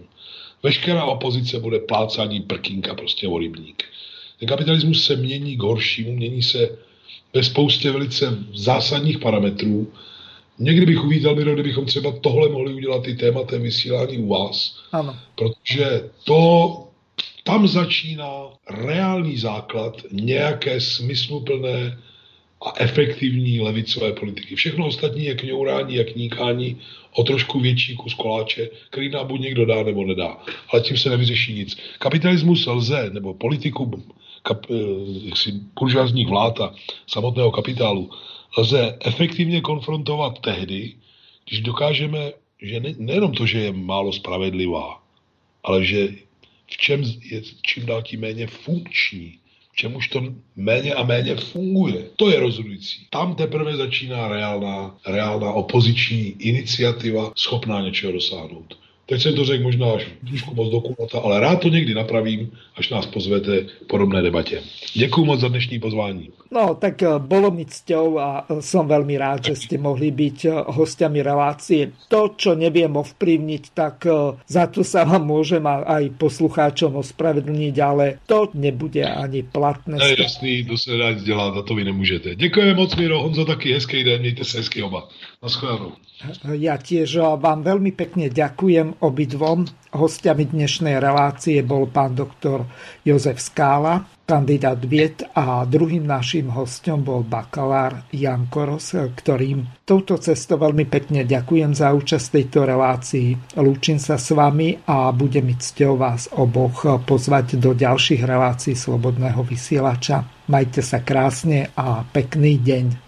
veškerá 0.62 1.04
opozice 1.04 1.60
bude 1.60 1.78
plácání 1.78 2.40
prkínka 2.40 2.94
prostě 2.94 3.28
o 3.28 3.38
rybník. 3.38 3.84
Ten 4.38 4.48
kapitalismus 4.48 5.04
se 5.04 5.16
mění 5.16 5.56
k 5.56 5.62
horšímu, 5.62 6.12
mění 6.12 6.42
se 6.42 6.78
ve 7.34 7.44
spoustě 7.44 7.90
velice 7.90 8.38
zásadních 8.54 9.18
parametrů. 9.18 9.92
Někdy 10.58 10.86
bych 10.86 11.04
uvítal, 11.04 11.34
Miro, 11.34 11.54
kdybychom 11.54 11.86
třeba 11.86 12.12
tohle 12.20 12.48
mohli 12.48 12.74
udělat 12.74 13.08
i 13.08 13.14
tématem 13.14 13.62
vysílání 13.62 14.18
u 14.18 14.28
vás. 14.28 14.80
Ano. 14.92 15.16
Protože 15.34 16.10
to, 16.24 16.84
tam 17.44 17.68
začíná 17.68 18.42
reálný 18.70 19.36
základ 19.36 20.02
nějaké 20.12 20.80
smysluplné 20.80 21.98
a 22.66 22.72
efektivní 22.76 23.60
levicové 23.60 24.12
politiky. 24.12 24.56
Všechno 24.56 24.86
ostatní 24.86 25.24
je 25.24 25.34
kňourání 25.34 26.00
a 26.00 26.04
kníkání 26.12 26.76
o 27.12 27.24
trošku 27.24 27.60
větší 27.60 27.96
kus 27.96 28.14
koláče, 28.14 28.68
který 28.90 29.08
nám 29.08 29.26
buď 29.26 29.40
někdo 29.40 29.66
dá 29.66 29.82
nebo 29.82 30.04
nedá. 30.04 30.36
Ale 30.72 30.82
tím 30.82 30.96
se 30.96 31.10
nevyřeší 31.10 31.54
nic. 31.54 31.76
Kapitalismus 31.98 32.66
lze, 32.66 33.10
nebo 33.12 33.34
politiku 33.34 34.04
kap, 34.42 34.66
eh, 34.70 34.74
jaksi, 35.22 35.52
vlád 36.28 36.60
a 36.60 36.74
samotného 37.06 37.50
kapitálu 37.50 38.10
lze 38.58 38.98
efektivně 39.04 39.60
konfrontovat 39.60 40.38
tehdy, 40.40 40.94
když 41.48 41.60
dokážeme, 41.60 42.32
že 42.62 42.80
ne, 42.80 42.94
nejenom 42.98 43.32
to, 43.32 43.46
že 43.46 43.58
je 43.58 43.72
málo 43.72 44.12
spravedlivá, 44.12 45.02
ale 45.64 45.84
že 45.84 46.08
v 46.66 46.76
čem 46.76 47.02
je 47.02 47.42
čím 47.62 47.86
dál 47.86 48.02
tím 48.02 48.20
méně 48.20 48.46
funkční, 48.46 49.38
v 49.72 49.76
čem 49.76 49.96
už 49.96 50.08
to 50.08 50.34
méně 50.56 50.94
a 50.94 51.02
méně 51.02 51.36
funguje. 51.36 52.10
To 52.16 52.30
je 52.30 52.40
rozhodující. 52.40 53.06
Tam 53.10 53.34
teprve 53.34 53.76
začíná 53.76 54.28
reálná, 54.28 54.98
reálná 55.06 55.52
opoziční 55.52 56.34
iniciativa 56.38 57.32
schopná 57.36 57.80
něčeho 57.80 58.12
dosáhnout. 58.12 58.78
Teď 59.08 59.22
jsem 59.22 59.34
to 59.34 59.44
řekl 59.44 59.62
možná 59.62 59.92
až 59.92 60.06
trošku 60.28 60.54
moc 60.54 60.72
dokulata, 60.72 61.18
ale 61.18 61.40
rád 61.40 61.60
to 61.60 61.68
někdy 61.68 61.94
napravím, 61.94 62.50
až 62.76 62.90
nás 62.90 63.06
pozvete 63.06 63.60
k 63.60 63.86
podobné 63.86 64.22
debatě. 64.22 64.60
Děkuji 64.94 65.24
moc 65.24 65.40
za 65.40 65.48
dnešní 65.48 65.80
pozvání. 65.80 66.28
No, 66.50 66.74
tak 66.74 67.02
eh, 67.04 67.20
bolo 67.20 67.52
mi 67.52 67.68
cťou 67.68 68.16
a 68.16 68.28
eh, 68.48 68.64
som 68.64 68.88
veľmi 68.88 69.20
rád, 69.20 69.52
že 69.52 69.68
ste 69.68 69.76
mohli 69.76 70.08
byť 70.08 70.38
eh, 70.48 70.52
hostiami 70.64 71.20
relácie. 71.20 71.92
To, 72.08 72.32
čo 72.32 72.56
neviem 72.56 72.96
ovplyvniť, 72.96 73.62
tak 73.76 74.08
za 74.48 74.64
to 74.72 74.80
sa 74.80 75.04
vám 75.04 75.28
môžem 75.28 75.60
aj 75.68 76.16
poslucháčom 76.16 76.96
ospravedlniť, 76.96 77.74
ale 77.84 78.24
to 78.24 78.48
nebude 78.56 79.04
ani 79.04 79.44
platné. 79.44 80.00
Je 80.00 80.24
jasný, 80.24 80.64
to 80.64 80.78
se 80.78 80.96
rád 80.96 81.20
dělat 81.20 81.56
a 81.56 81.62
to 81.62 81.74
vy 81.74 81.84
nemůžete. 81.84 82.34
Děkujeme 82.34 82.74
moc, 82.74 82.96
Miro. 82.96 83.22
Honzo, 83.22 83.44
taky 83.44 83.72
hezký 83.72 84.04
den, 84.04 84.20
mějte 84.20 84.44
se 84.44 84.58
hezky 84.58 84.82
oba. 84.82 85.08
Naschledanou. 85.38 85.94
Ja 86.58 86.74
tiež 86.74 87.38
vám 87.38 87.62
veľmi 87.62 87.94
pekne 87.94 88.26
ďakujem 88.26 88.98
obidvom. 88.98 89.70
Hostiami 89.94 90.50
dnešnej 90.50 90.98
relácie 90.98 91.62
bol 91.62 91.86
pán 91.86 92.18
doktor 92.18 92.66
Jozef 93.06 93.38
Skála, 93.38 94.02
kandidát 94.26 94.82
vied 94.82 95.22
a 95.38 95.62
druhým 95.62 96.02
našim 96.02 96.50
hostom 96.50 97.06
bol 97.06 97.22
bakalár 97.22 98.02
Jan 98.10 98.50
Koros, 98.50 98.98
ktorým 98.98 99.86
touto 99.86 100.18
cestou 100.18 100.58
veľmi 100.58 100.90
pekne 100.90 101.22
ďakujem 101.22 101.70
za 101.70 101.94
účasť 101.94 102.26
tejto 102.34 102.66
relácii. 102.66 103.54
Lúčim 103.62 104.02
sa 104.02 104.18
s 104.18 104.34
vami 104.34 104.74
a 104.90 105.14
bude 105.14 105.38
mi 105.38 105.54
cťou 105.54 106.02
vás 106.02 106.26
oboch 106.34 106.82
pozvať 107.06 107.62
do 107.62 107.78
ďalších 107.78 108.26
relácií 108.26 108.74
Slobodného 108.74 109.46
vysielača. 109.46 110.50
Majte 110.50 110.82
sa 110.82 110.98
krásne 111.06 111.70
a 111.78 112.02
pekný 112.02 112.58
deň 112.58 113.07